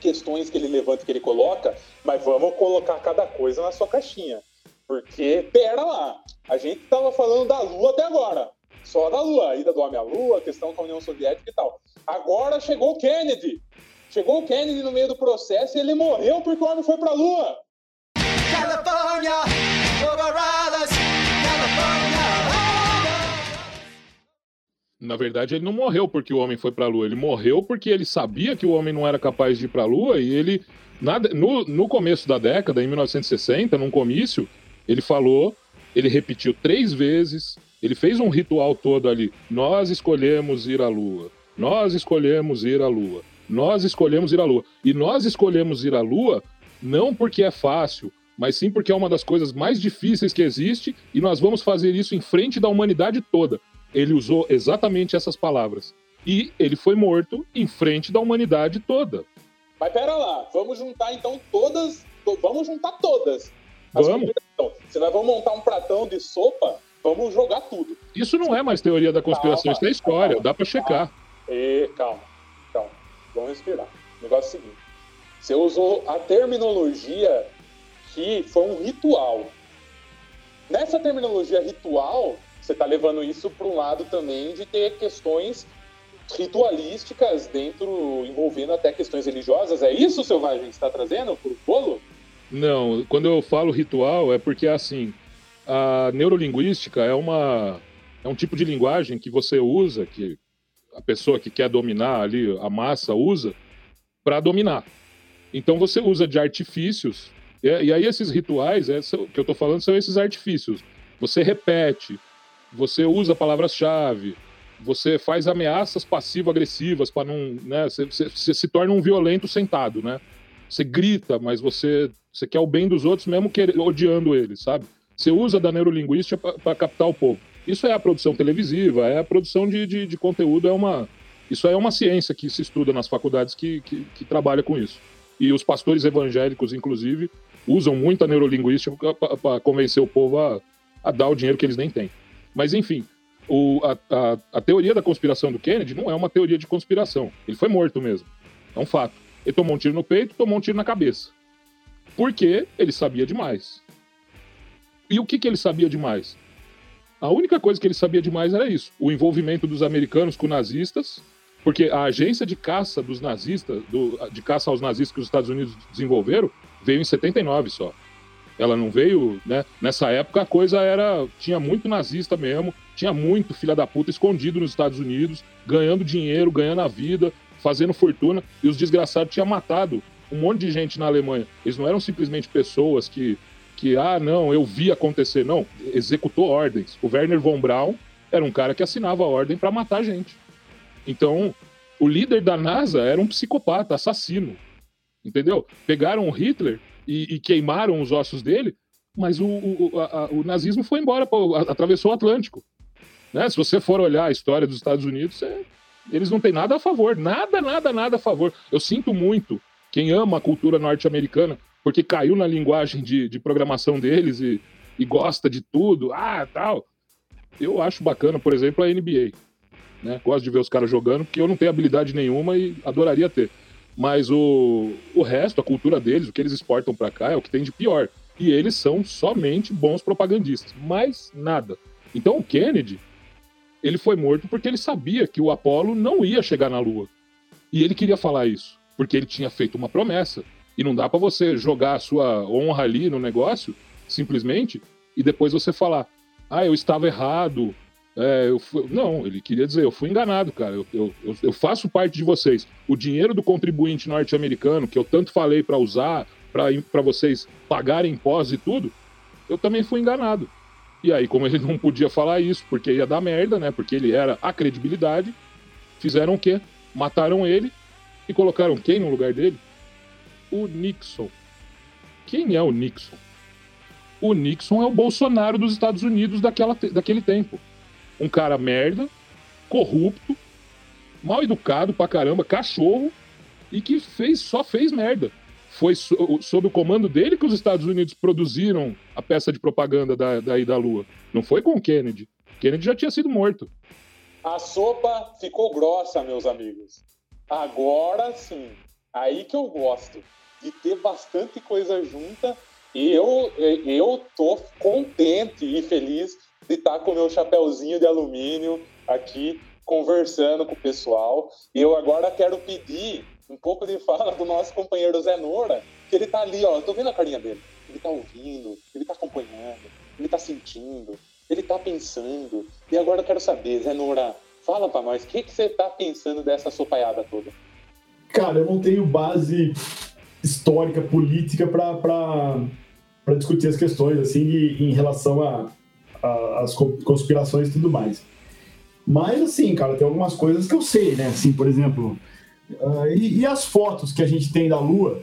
questões 0.00 0.50
que 0.50 0.58
ele 0.58 0.68
levanta, 0.68 1.04
que 1.04 1.12
ele 1.12 1.20
coloca, 1.20 1.74
mas 2.04 2.22
vamos 2.24 2.54
colocar 2.56 2.98
cada 3.00 3.26
coisa 3.26 3.62
na 3.62 3.72
sua 3.72 3.88
caixinha. 3.88 4.42
Porque, 4.88 5.46
pera 5.52 5.84
lá, 5.84 6.18
a 6.48 6.56
gente 6.56 6.80
tava 6.86 7.12
falando 7.12 7.46
da 7.46 7.60
Lua 7.60 7.90
até 7.90 8.04
agora. 8.04 8.50
Só 8.82 9.10
da 9.10 9.20
Lua, 9.20 9.50
a 9.50 9.56
ida 9.56 9.70
do 9.70 9.80
homem 9.80 10.00
à 10.00 10.02
Lua, 10.02 10.38
a 10.38 10.40
questão 10.40 10.72
com 10.72 10.80
a 10.80 10.84
União 10.84 10.98
Soviética 10.98 11.50
e 11.50 11.52
tal. 11.52 11.78
Agora 12.06 12.58
chegou 12.58 12.92
o 12.92 12.96
Kennedy. 12.96 13.60
Chegou 14.08 14.38
o 14.38 14.46
Kennedy 14.46 14.82
no 14.82 14.90
meio 14.90 15.06
do 15.06 15.14
processo 15.14 15.76
e 15.76 15.80
ele 15.80 15.94
morreu 15.94 16.40
porque 16.40 16.64
o 16.64 16.66
homem 16.66 16.82
foi 16.82 16.96
pra 16.96 17.12
Lua. 17.12 17.58
California, 18.50 19.30
Na 24.98 25.16
verdade, 25.16 25.54
ele 25.54 25.64
não 25.66 25.72
morreu 25.72 26.08
porque 26.08 26.32
o 26.32 26.38
homem 26.38 26.56
foi 26.56 26.72
para 26.72 26.86
a 26.86 26.88
Lua. 26.88 27.04
Ele 27.04 27.14
morreu 27.14 27.62
porque 27.62 27.90
ele 27.90 28.06
sabia 28.06 28.56
que 28.56 28.64
o 28.64 28.70
homem 28.70 28.94
não 28.94 29.06
era 29.06 29.18
capaz 29.18 29.58
de 29.58 29.66
ir 29.66 29.68
para 29.68 29.82
a 29.82 29.86
Lua 29.86 30.18
e 30.18 30.34
ele, 30.34 30.64
no, 31.34 31.64
no 31.64 31.86
começo 31.86 32.26
da 32.26 32.38
década, 32.38 32.82
em 32.82 32.86
1960, 32.86 33.76
num 33.76 33.90
comício, 33.90 34.48
ele 34.88 35.02
falou, 35.02 35.54
ele 35.94 36.08
repetiu 36.08 36.54
três 36.54 36.92
vezes, 36.92 37.56
ele 37.82 37.94
fez 37.94 38.18
um 38.18 38.28
ritual 38.28 38.74
todo 38.74 39.08
ali. 39.08 39.32
Nós 39.50 39.90
escolhemos 39.90 40.66
ir 40.66 40.80
à 40.80 40.88
Lua. 40.88 41.30
Nós 41.56 41.92
escolhemos 41.92 42.64
ir 42.64 42.80
à 42.80 42.88
Lua. 42.88 43.22
Nós 43.48 43.84
escolhemos 43.84 44.32
ir 44.32 44.40
à 44.40 44.44
Lua. 44.44 44.64
E 44.84 44.94
nós 44.94 45.24
escolhemos 45.24 45.84
ir 45.84 45.94
à 45.94 46.00
Lua 46.00 46.42
não 46.82 47.14
porque 47.14 47.42
é 47.42 47.50
fácil, 47.50 48.12
mas 48.36 48.56
sim 48.56 48.70
porque 48.70 48.92
é 48.92 48.94
uma 48.94 49.08
das 49.08 49.24
coisas 49.24 49.52
mais 49.52 49.80
difíceis 49.80 50.32
que 50.32 50.42
existe 50.42 50.94
e 51.12 51.20
nós 51.20 51.40
vamos 51.40 51.62
fazer 51.62 51.94
isso 51.94 52.14
em 52.14 52.20
frente 52.20 52.60
da 52.60 52.68
humanidade 52.68 53.20
toda. 53.20 53.60
Ele 53.92 54.12
usou 54.12 54.46
exatamente 54.48 55.16
essas 55.16 55.36
palavras. 55.36 55.94
E 56.26 56.52
ele 56.58 56.76
foi 56.76 56.94
morto 56.94 57.44
em 57.54 57.66
frente 57.66 58.12
da 58.12 58.20
humanidade 58.20 58.80
toda. 58.80 59.24
Mas 59.80 59.92
pera 59.92 60.14
lá, 60.14 60.48
vamos 60.52 60.78
juntar 60.78 61.12
então 61.12 61.40
todas. 61.50 62.04
Vamos 62.42 62.66
juntar 62.66 62.92
todas. 62.92 63.52
Vamos. 63.92 64.30
Se 64.88 64.98
nós 64.98 65.12
vamos 65.12 65.26
montar 65.26 65.52
um 65.52 65.60
pratão 65.60 66.06
de 66.06 66.18
sopa, 66.20 66.76
vamos 67.02 67.32
jogar 67.32 67.60
tudo. 67.62 67.96
Isso 68.14 68.38
não 68.38 68.54
é 68.54 68.62
mais 68.62 68.80
teoria 68.80 69.12
da 69.12 69.22
conspiração, 69.22 69.64
calma, 69.64 69.76
isso 69.76 69.86
é 69.86 69.90
história, 69.90 70.34
calma, 70.34 70.42
dá 70.42 70.54
para 70.54 70.64
checar. 70.64 71.12
E, 71.48 71.90
calma, 71.96 72.20
calma. 72.72 72.90
Vamos 73.34 73.50
respirar. 73.50 73.86
O 74.20 74.22
negócio 74.22 74.46
é 74.46 74.48
o 74.48 74.62
seguinte: 74.62 74.78
você 75.40 75.54
usou 75.54 76.04
a 76.06 76.18
terminologia 76.18 77.46
aqui 78.18 78.42
foi 78.42 78.64
um 78.64 78.82
ritual. 78.82 79.46
Nessa 80.68 80.98
terminologia 80.98 81.62
ritual, 81.62 82.36
você 82.60 82.72
está 82.72 82.84
levando 82.84 83.22
isso 83.22 83.48
para 83.48 83.66
um 83.66 83.76
lado 83.76 84.04
também 84.04 84.54
de 84.54 84.66
ter 84.66 84.98
questões 84.98 85.66
ritualísticas 86.36 87.46
dentro, 87.46 88.26
envolvendo 88.26 88.72
até 88.72 88.92
questões 88.92 89.24
religiosas. 89.24 89.82
É 89.82 89.90
isso, 89.90 90.22
Selvagem, 90.22 90.64
que 90.64 90.70
está 90.70 90.90
trazendo 90.90 91.36
para 91.36 91.50
o 91.50 91.56
bolo? 91.66 92.02
Não, 92.50 93.04
quando 93.08 93.26
eu 93.28 93.42
falo 93.42 93.70
ritual 93.70 94.32
é 94.32 94.38
porque, 94.38 94.66
assim, 94.66 95.12
a 95.66 96.10
neurolinguística 96.14 97.02
é, 97.02 97.12
uma, 97.12 97.80
é 98.24 98.28
um 98.28 98.34
tipo 98.34 98.56
de 98.56 98.64
linguagem 98.64 99.18
que 99.18 99.30
você 99.30 99.58
usa, 99.58 100.06
que 100.06 100.38
a 100.94 101.02
pessoa 101.02 101.38
que 101.38 101.50
quer 101.50 101.68
dominar 101.68 102.22
ali, 102.22 102.56
a 102.60 102.70
massa 102.70 103.14
usa, 103.14 103.54
para 104.24 104.40
dominar. 104.40 104.84
Então 105.52 105.78
você 105.78 106.00
usa 106.00 106.26
de 106.26 106.38
artifícios 106.38 107.30
e, 107.62 107.68
e 107.68 107.92
aí 107.92 108.04
esses 108.04 108.30
rituais, 108.30 108.88
é, 108.88 109.00
que 109.00 109.38
eu 109.38 109.42
estou 109.42 109.54
falando, 109.54 109.80
são 109.80 109.96
esses 109.96 110.16
artifícios. 110.16 110.82
Você 111.20 111.42
repete, 111.42 112.18
você 112.72 113.04
usa 113.04 113.34
palavras-chave, 113.34 114.36
você 114.80 115.18
faz 115.18 115.48
ameaças 115.48 116.04
passivo-agressivas 116.04 117.10
para 117.10 117.24
não, 117.24 117.54
né, 117.62 117.84
você, 117.84 118.04
você, 118.04 118.54
se 118.54 118.68
torna 118.68 118.92
um 118.92 119.02
violento 119.02 119.48
sentado, 119.48 120.02
né? 120.02 120.20
Você 120.68 120.84
grita, 120.84 121.38
mas 121.38 121.60
você, 121.60 122.10
você 122.38 122.46
quer 122.46 122.60
o 122.60 122.66
bem 122.66 122.86
dos 122.86 123.04
outros 123.04 123.26
mesmo 123.26 123.50
quer, 123.50 123.78
odiando 123.78 124.34
eles, 124.34 124.60
sabe? 124.60 124.84
Você 125.16 125.30
usa 125.30 125.58
da 125.58 125.72
neurolinguística 125.72 126.36
para 126.36 126.74
captar 126.74 127.08
o 127.08 127.14
povo. 127.14 127.40
Isso 127.66 127.86
é 127.86 127.92
a 127.92 127.98
produção 127.98 128.34
televisiva, 128.34 129.06
é 129.08 129.18
a 129.18 129.24
produção 129.24 129.68
de, 129.68 129.86
de, 129.86 130.06
de, 130.06 130.16
conteúdo, 130.16 130.68
é 130.68 130.72
uma, 130.72 131.08
isso 131.50 131.66
é 131.66 131.76
uma 131.76 131.90
ciência 131.90 132.34
que 132.34 132.48
se 132.48 132.62
estuda 132.62 132.92
nas 132.92 133.08
faculdades 133.08 133.54
que, 133.54 133.80
que, 133.80 134.06
que 134.14 134.24
trabalha 134.24 134.62
com 134.62 134.78
isso. 134.78 135.00
E 135.40 135.52
os 135.52 135.62
pastores 135.62 136.04
evangélicos, 136.04 136.72
inclusive, 136.72 137.30
usam 137.66 137.94
muito 137.94 138.24
a 138.24 138.28
neurolinguística 138.28 138.96
para 139.14 139.60
convencer 139.60 140.02
o 140.02 140.06
povo 140.06 140.38
a, 140.38 140.60
a, 141.02 141.10
dar 141.10 141.28
o 141.28 141.34
dinheiro 141.34 141.58
que 141.58 141.66
eles 141.66 141.76
nem 141.76 141.90
têm. 141.90 142.10
Mas, 142.54 142.72
enfim, 142.72 143.04
o, 143.48 143.80
a, 143.84 143.98
a, 144.10 144.38
a, 144.54 144.60
teoria 144.60 144.94
da 144.94 145.02
conspiração 145.02 145.50
do 145.50 145.58
Kennedy 145.58 145.94
não 145.94 146.10
é 146.10 146.14
uma 146.14 146.30
teoria 146.30 146.56
de 146.56 146.66
conspiração. 146.66 147.30
Ele 147.46 147.56
foi 147.56 147.68
morto 147.68 148.00
mesmo. 148.00 148.26
É 148.74 148.78
um 148.78 148.86
fato. 148.86 149.14
Ele 149.44 149.52
tomou 149.52 149.74
um 149.74 149.78
tiro 149.78 149.94
no 149.94 150.04
peito, 150.04 150.34
tomou 150.34 150.56
um 150.56 150.60
tiro 150.60 150.76
na 150.76 150.84
cabeça. 150.84 151.30
Porque 152.18 152.66
ele 152.76 152.90
sabia 152.90 153.24
demais. 153.24 153.80
E 155.08 155.20
o 155.20 155.24
que, 155.24 155.38
que 155.38 155.46
ele 155.46 155.56
sabia 155.56 155.88
demais? 155.88 156.36
A 157.20 157.28
única 157.28 157.60
coisa 157.60 157.80
que 157.80 157.86
ele 157.86 157.94
sabia 157.94 158.20
demais 158.20 158.52
era 158.52 158.68
isso: 158.68 158.90
o 158.98 159.12
envolvimento 159.12 159.68
dos 159.68 159.84
americanos 159.84 160.36
com 160.36 160.48
nazistas, 160.48 161.22
porque 161.62 161.84
a 161.84 162.02
agência 162.02 162.44
de 162.44 162.56
caça 162.56 163.00
dos 163.00 163.20
nazistas, 163.20 163.84
do, 163.88 164.18
de 164.32 164.42
caça 164.42 164.68
aos 164.68 164.80
nazistas 164.80 165.12
que 165.14 165.20
os 165.20 165.26
Estados 165.26 165.48
Unidos 165.48 165.76
desenvolveram, 165.92 166.50
veio 166.82 167.00
em 167.00 167.04
79 167.04 167.70
só. 167.70 167.94
Ela 168.58 168.76
não 168.76 168.90
veio, 168.90 169.40
né? 169.46 169.64
Nessa 169.80 170.10
época 170.10 170.42
a 170.42 170.46
coisa 170.46 170.80
era. 170.80 171.24
Tinha 171.38 171.60
muito 171.60 171.88
nazista 171.88 172.36
mesmo, 172.36 172.74
tinha 172.96 173.12
muito 173.12 173.54
filha 173.54 173.76
da 173.76 173.86
puta 173.86 174.10
escondido 174.10 174.58
nos 174.58 174.70
Estados 174.70 174.98
Unidos, 174.98 175.44
ganhando 175.64 176.02
dinheiro, 176.02 176.50
ganhando 176.50 176.80
a 176.80 176.88
vida, 176.88 177.32
fazendo 177.62 177.94
fortuna, 177.94 178.42
e 178.60 178.68
os 178.68 178.76
desgraçados 178.76 179.32
tinham 179.32 179.46
matado 179.46 180.02
um 180.30 180.38
monte 180.38 180.60
de 180.60 180.70
gente 180.70 180.98
na 180.98 181.06
Alemanha. 181.06 181.46
Eles 181.64 181.78
não 181.78 181.86
eram 181.86 182.00
simplesmente 182.00 182.48
pessoas 182.48 183.08
que, 183.08 183.38
que 183.76 183.96
ah, 183.96 184.18
não, 184.18 184.52
eu 184.52 184.64
vi 184.64 184.90
acontecer. 184.90 185.44
Não, 185.44 185.66
executou 185.92 186.48
ordens. 186.48 186.98
O 187.02 187.08
Werner 187.12 187.40
von 187.40 187.60
Braun 187.60 187.94
era 188.30 188.44
um 188.44 188.50
cara 188.50 188.74
que 188.74 188.82
assinava 188.82 189.24
ordem 189.24 189.56
para 189.56 189.70
matar 189.70 190.02
gente. 190.02 190.36
Então, 191.06 191.54
o 191.98 192.06
líder 192.06 192.40
da 192.40 192.56
NASA 192.56 193.00
era 193.00 193.20
um 193.20 193.26
psicopata, 193.26 193.94
assassino. 193.94 194.56
Entendeu? 195.24 195.66
Pegaram 195.86 196.28
o 196.28 196.30
Hitler 196.30 196.78
e, 197.06 197.34
e 197.34 197.40
queimaram 197.40 198.00
os 198.00 198.12
ossos 198.12 198.42
dele, 198.42 198.76
mas 199.16 199.40
o, 199.40 199.46
o, 199.46 200.00
a, 200.00 200.28
o 200.30 200.44
nazismo 200.44 200.82
foi 200.84 201.00
embora, 201.00 201.28
atravessou 201.68 202.10
o 202.10 202.14
Atlântico. 202.14 202.62
Né? 203.32 203.48
Se 203.48 203.56
você 203.56 203.80
for 203.80 204.00
olhar 204.00 204.26
a 204.26 204.30
história 204.30 204.66
dos 204.66 204.76
Estados 204.76 205.04
Unidos, 205.04 205.42
é... 205.42 205.62
eles 206.12 206.30
não 206.30 206.40
têm 206.40 206.52
nada 206.52 206.76
a 206.76 206.78
favor. 206.78 207.16
Nada, 207.16 207.60
nada, 207.60 207.92
nada 207.92 208.16
a 208.16 208.18
favor. 208.18 208.52
Eu 208.70 208.78
sinto 208.78 209.12
muito 209.12 209.60
quem 209.90 210.10
ama 210.10 210.38
a 210.38 210.40
cultura 210.40 210.78
norte-americana, 210.78 211.58
porque 211.82 212.02
caiu 212.02 212.36
na 212.36 212.46
linguagem 212.46 213.02
de, 213.02 213.28
de 213.28 213.38
programação 213.38 213.98
deles 213.98 214.40
e, 214.40 214.60
e 214.98 215.04
gosta 215.04 215.48
de 215.48 215.60
tudo, 215.60 216.12
ah, 216.12 216.46
tal. 216.52 216.86
Eu 217.60 217.80
acho 217.80 218.04
bacana, 218.04 218.38
por 218.38 218.52
exemplo, 218.52 218.84
a 218.84 218.88
NBA. 218.88 219.32
Né? 220.02 220.20
Gosto 220.24 220.44
de 220.44 220.50
ver 220.50 220.58
os 220.58 220.68
caras 220.68 220.90
jogando, 220.90 221.24
porque 221.24 221.40
eu 221.40 221.48
não 221.48 221.56
tenho 221.56 221.70
habilidade 221.70 222.14
nenhuma 222.14 222.56
e 222.56 222.76
adoraria 222.84 223.28
ter. 223.28 223.50
Mas 223.96 224.30
o, 224.30 224.92
o 225.14 225.22
resto, 225.22 225.60
a 225.60 225.64
cultura 225.64 225.98
deles, 225.98 226.28
o 226.28 226.32
que 226.32 226.40
eles 226.40 226.52
exportam 226.52 226.94
para 226.94 227.10
cá, 227.10 227.32
é 227.32 227.36
o 227.36 227.42
que 227.42 227.50
tem 227.50 227.62
de 227.62 227.72
pior. 227.72 228.08
E 228.38 228.52
eles 228.52 228.76
são 228.76 229.02
somente 229.02 229.72
bons 229.72 230.00
propagandistas, 230.00 230.72
mais 230.80 231.32
nada. 231.34 231.76
Então 232.14 232.38
o 232.38 232.42
Kennedy, 232.42 233.00
ele 233.82 233.98
foi 233.98 234.14
morto 234.14 234.46
porque 234.46 234.68
ele 234.68 234.76
sabia 234.76 235.26
que 235.26 235.40
o 235.40 235.50
Apollo 235.50 235.94
não 235.94 236.24
ia 236.24 236.42
chegar 236.42 236.70
na 236.70 236.78
Lua. 236.78 237.08
E 237.72 237.82
ele 237.82 237.94
queria 237.94 238.16
falar 238.16 238.46
isso, 238.46 238.77
porque 238.98 239.16
ele 239.16 239.26
tinha 239.26 239.48
feito 239.48 239.76
uma 239.76 239.88
promessa. 239.88 240.44
E 240.76 240.82
não 240.82 240.94
dá 240.94 241.08
para 241.08 241.18
você 241.18 241.56
jogar 241.56 241.94
a 241.94 241.98
sua 242.00 242.44
honra 242.44 242.82
ali 242.82 243.08
no 243.08 243.18
negócio, 243.18 243.74
simplesmente, 244.08 244.82
e 245.16 245.22
depois 245.22 245.52
você 245.52 245.72
falar: 245.72 246.06
ah, 246.50 246.66
eu 246.66 246.74
estava 246.74 247.06
errado, 247.06 247.74
é, 248.16 248.48
eu 248.48 248.58
fui... 248.58 248.86
Não, 248.90 249.24
ele 249.24 249.40
queria 249.40 249.66
dizer, 249.66 249.84
eu 249.84 249.90
fui 249.92 250.10
enganado, 250.10 250.50
cara. 250.50 250.74
Eu, 250.74 250.86
eu, 250.92 251.14
eu 251.42 251.52
faço 251.52 251.88
parte 251.88 252.14
de 252.14 252.24
vocês. 252.24 252.66
O 252.88 252.96
dinheiro 252.96 253.32
do 253.32 253.42
contribuinte 253.42 254.08
norte-americano, 254.08 254.88
que 254.88 254.98
eu 254.98 255.04
tanto 255.04 255.32
falei 255.32 255.62
para 255.62 255.78
usar, 255.78 256.26
para 256.52 257.02
vocês 257.02 257.46
pagarem 257.68 258.12
impostos 258.12 258.54
e 258.54 258.58
tudo, 258.58 258.92
eu 259.48 259.56
também 259.56 259.84
fui 259.84 260.00
enganado. 260.00 260.50
E 261.02 261.12
aí, 261.12 261.28
como 261.28 261.46
ele 261.46 261.58
não 261.64 261.78
podia 261.78 262.10
falar 262.10 262.40
isso, 262.40 262.64
porque 262.68 262.92
ia 262.92 263.06
dar 263.06 263.20
merda, 263.20 263.58
né? 263.58 263.70
Porque 263.70 263.94
ele 263.94 264.12
era 264.12 264.36
a 264.42 264.52
credibilidade, 264.52 265.32
fizeram 266.00 266.34
o 266.34 266.38
quê? 266.38 266.60
Mataram 266.94 267.46
ele 267.46 267.72
e 268.28 268.34
colocaram 268.34 268.76
quem 268.76 269.00
no 269.00 269.10
lugar 269.10 269.32
dele? 269.32 269.58
O 270.50 270.66
Nixon. 270.66 271.28
Quem 272.26 272.54
é 272.54 272.62
o 272.62 272.70
Nixon? 272.70 273.16
O 274.20 274.34
Nixon 274.34 274.82
é 274.82 274.86
o 274.86 274.90
Bolsonaro 274.90 275.56
dos 275.56 275.72
Estados 275.72 276.02
Unidos 276.02 276.40
daquela, 276.40 276.76
daquele 276.92 277.22
tempo 277.22 277.58
um 278.20 278.28
cara 278.28 278.58
merda, 278.58 279.08
corrupto, 279.68 280.36
mal 281.22 281.42
educado 281.42 281.92
pra 281.92 282.08
caramba, 282.08 282.44
cachorro, 282.44 283.12
e 283.70 283.80
que 283.80 284.00
fez, 284.00 284.40
só 284.40 284.64
fez 284.64 284.90
merda. 284.90 285.30
Foi 285.70 285.94
so, 285.94 286.38
sob 286.40 286.66
o 286.66 286.70
comando 286.70 287.08
dele 287.08 287.36
que 287.36 287.46
os 287.46 287.52
Estados 287.52 287.86
Unidos 287.86 288.14
produziram 288.14 288.96
a 289.14 289.22
peça 289.22 289.52
de 289.52 289.60
propaganda 289.60 290.16
da, 290.16 290.40
da 290.40 290.58
ida 290.58 290.74
à 290.74 290.76
Lua. 290.76 291.04
Não 291.32 291.42
foi 291.42 291.62
com 291.62 291.72
o 291.72 291.80
Kennedy. 291.80 292.28
Kennedy 292.58 292.84
já 292.84 292.94
tinha 292.94 293.10
sido 293.10 293.28
morto. 293.28 293.70
A 294.42 294.58
sopa 294.58 295.34
ficou 295.38 295.72
grossa, 295.74 296.24
meus 296.24 296.46
amigos. 296.46 297.04
Agora 297.48 298.34
sim. 298.34 298.76
Aí 299.12 299.44
que 299.44 299.56
eu 299.56 299.64
gosto. 299.68 300.22
De 300.60 300.72
ter 300.72 300.96
bastante 300.96 301.60
coisa 301.60 302.02
junta. 302.04 302.56
E 302.94 303.12
eu, 303.12 303.54
eu 303.86 304.26
tô 304.34 304.56
contente 304.78 305.64
e 305.64 305.82
feliz 305.82 306.32
de 306.68 306.74
estar 306.74 306.98
com 307.00 307.12
o 307.12 307.14
meu 307.14 307.30
chapéuzinho 307.30 308.00
de 308.00 308.06
alumínio 308.06 308.84
aqui 309.06 309.62
conversando 309.84 310.66
com 310.66 310.72
o 310.72 310.80
pessoal. 310.80 311.50
E 311.74 311.80
eu 311.80 311.96
agora 311.96 312.30
quero 312.30 312.58
pedir 312.58 313.24
um 313.48 313.56
pouco 313.56 313.86
de 313.86 313.98
fala 314.00 314.32
do 314.32 314.44
nosso 314.44 314.74
companheiro 314.74 315.20
Zé 315.22 315.36
Nora, 315.36 315.82
que 316.08 316.16
ele 316.16 316.26
tá 316.26 316.40
ali, 316.40 316.64
ó, 316.64 316.76
eu 316.76 316.82
tô 316.82 316.92
vendo 316.92 317.08
a 317.08 317.14
carinha 317.14 317.38
dele. 317.38 317.62
Ele 317.88 317.98
tá 317.98 318.10
ouvindo, 318.10 318.78
ele 318.94 319.04
tá 319.04 319.14
acompanhando, 319.14 319.90
ele 320.18 320.28
tá 320.28 320.38
sentindo, 320.38 321.18
ele 321.48 321.62
tá 321.62 321.78
pensando. 321.78 322.66
E 322.90 322.98
agora 322.98 323.22
eu 323.22 323.24
quero 323.24 323.40
saber, 323.40 323.80
Zé 323.82 323.94
Nora, 323.94 324.36
fala 324.68 324.88
para 324.88 325.02
nós, 325.02 325.24
o 325.24 325.26
que, 325.26 325.42
que 325.42 325.50
você 325.50 325.70
tá 325.70 325.84
pensando 325.84 326.44
dessa 326.44 326.70
sopaiada 326.70 327.24
toda? 327.30 327.50
Cara, 328.28 328.58
eu 328.58 328.66
não 328.66 328.78
tenho 328.78 329.06
base 329.06 329.72
histórica, 330.44 331.00
política 331.00 331.66
para 331.66 333.34
discutir 333.34 333.68
as 333.68 333.76
questões, 333.76 334.18
assim, 334.18 334.42
em 334.42 334.92
relação 334.92 335.42
a 335.42 335.72
a, 336.22 336.60
as 336.60 336.74
conspirações 336.74 337.68
e 337.68 337.72
tudo 337.72 337.90
mais. 337.90 338.22
Mas, 339.06 339.40
assim, 339.40 339.74
cara, 339.74 339.94
tem 339.94 340.06
algumas 340.06 340.34
coisas 340.34 340.66
que 340.66 340.74
eu 340.74 340.82
sei, 340.82 341.16
né? 341.16 341.28
Assim, 341.28 341.52
por 341.52 341.66
exemplo, 341.66 342.18
uh, 342.80 343.06
e, 343.16 343.40
e, 343.40 343.46
as 343.46 343.64
fotos 343.64 344.12
que 344.12 344.22
a 344.22 344.26
gente 344.26 344.52
tem 344.52 344.68
da 344.68 344.78
Lua, 344.78 345.22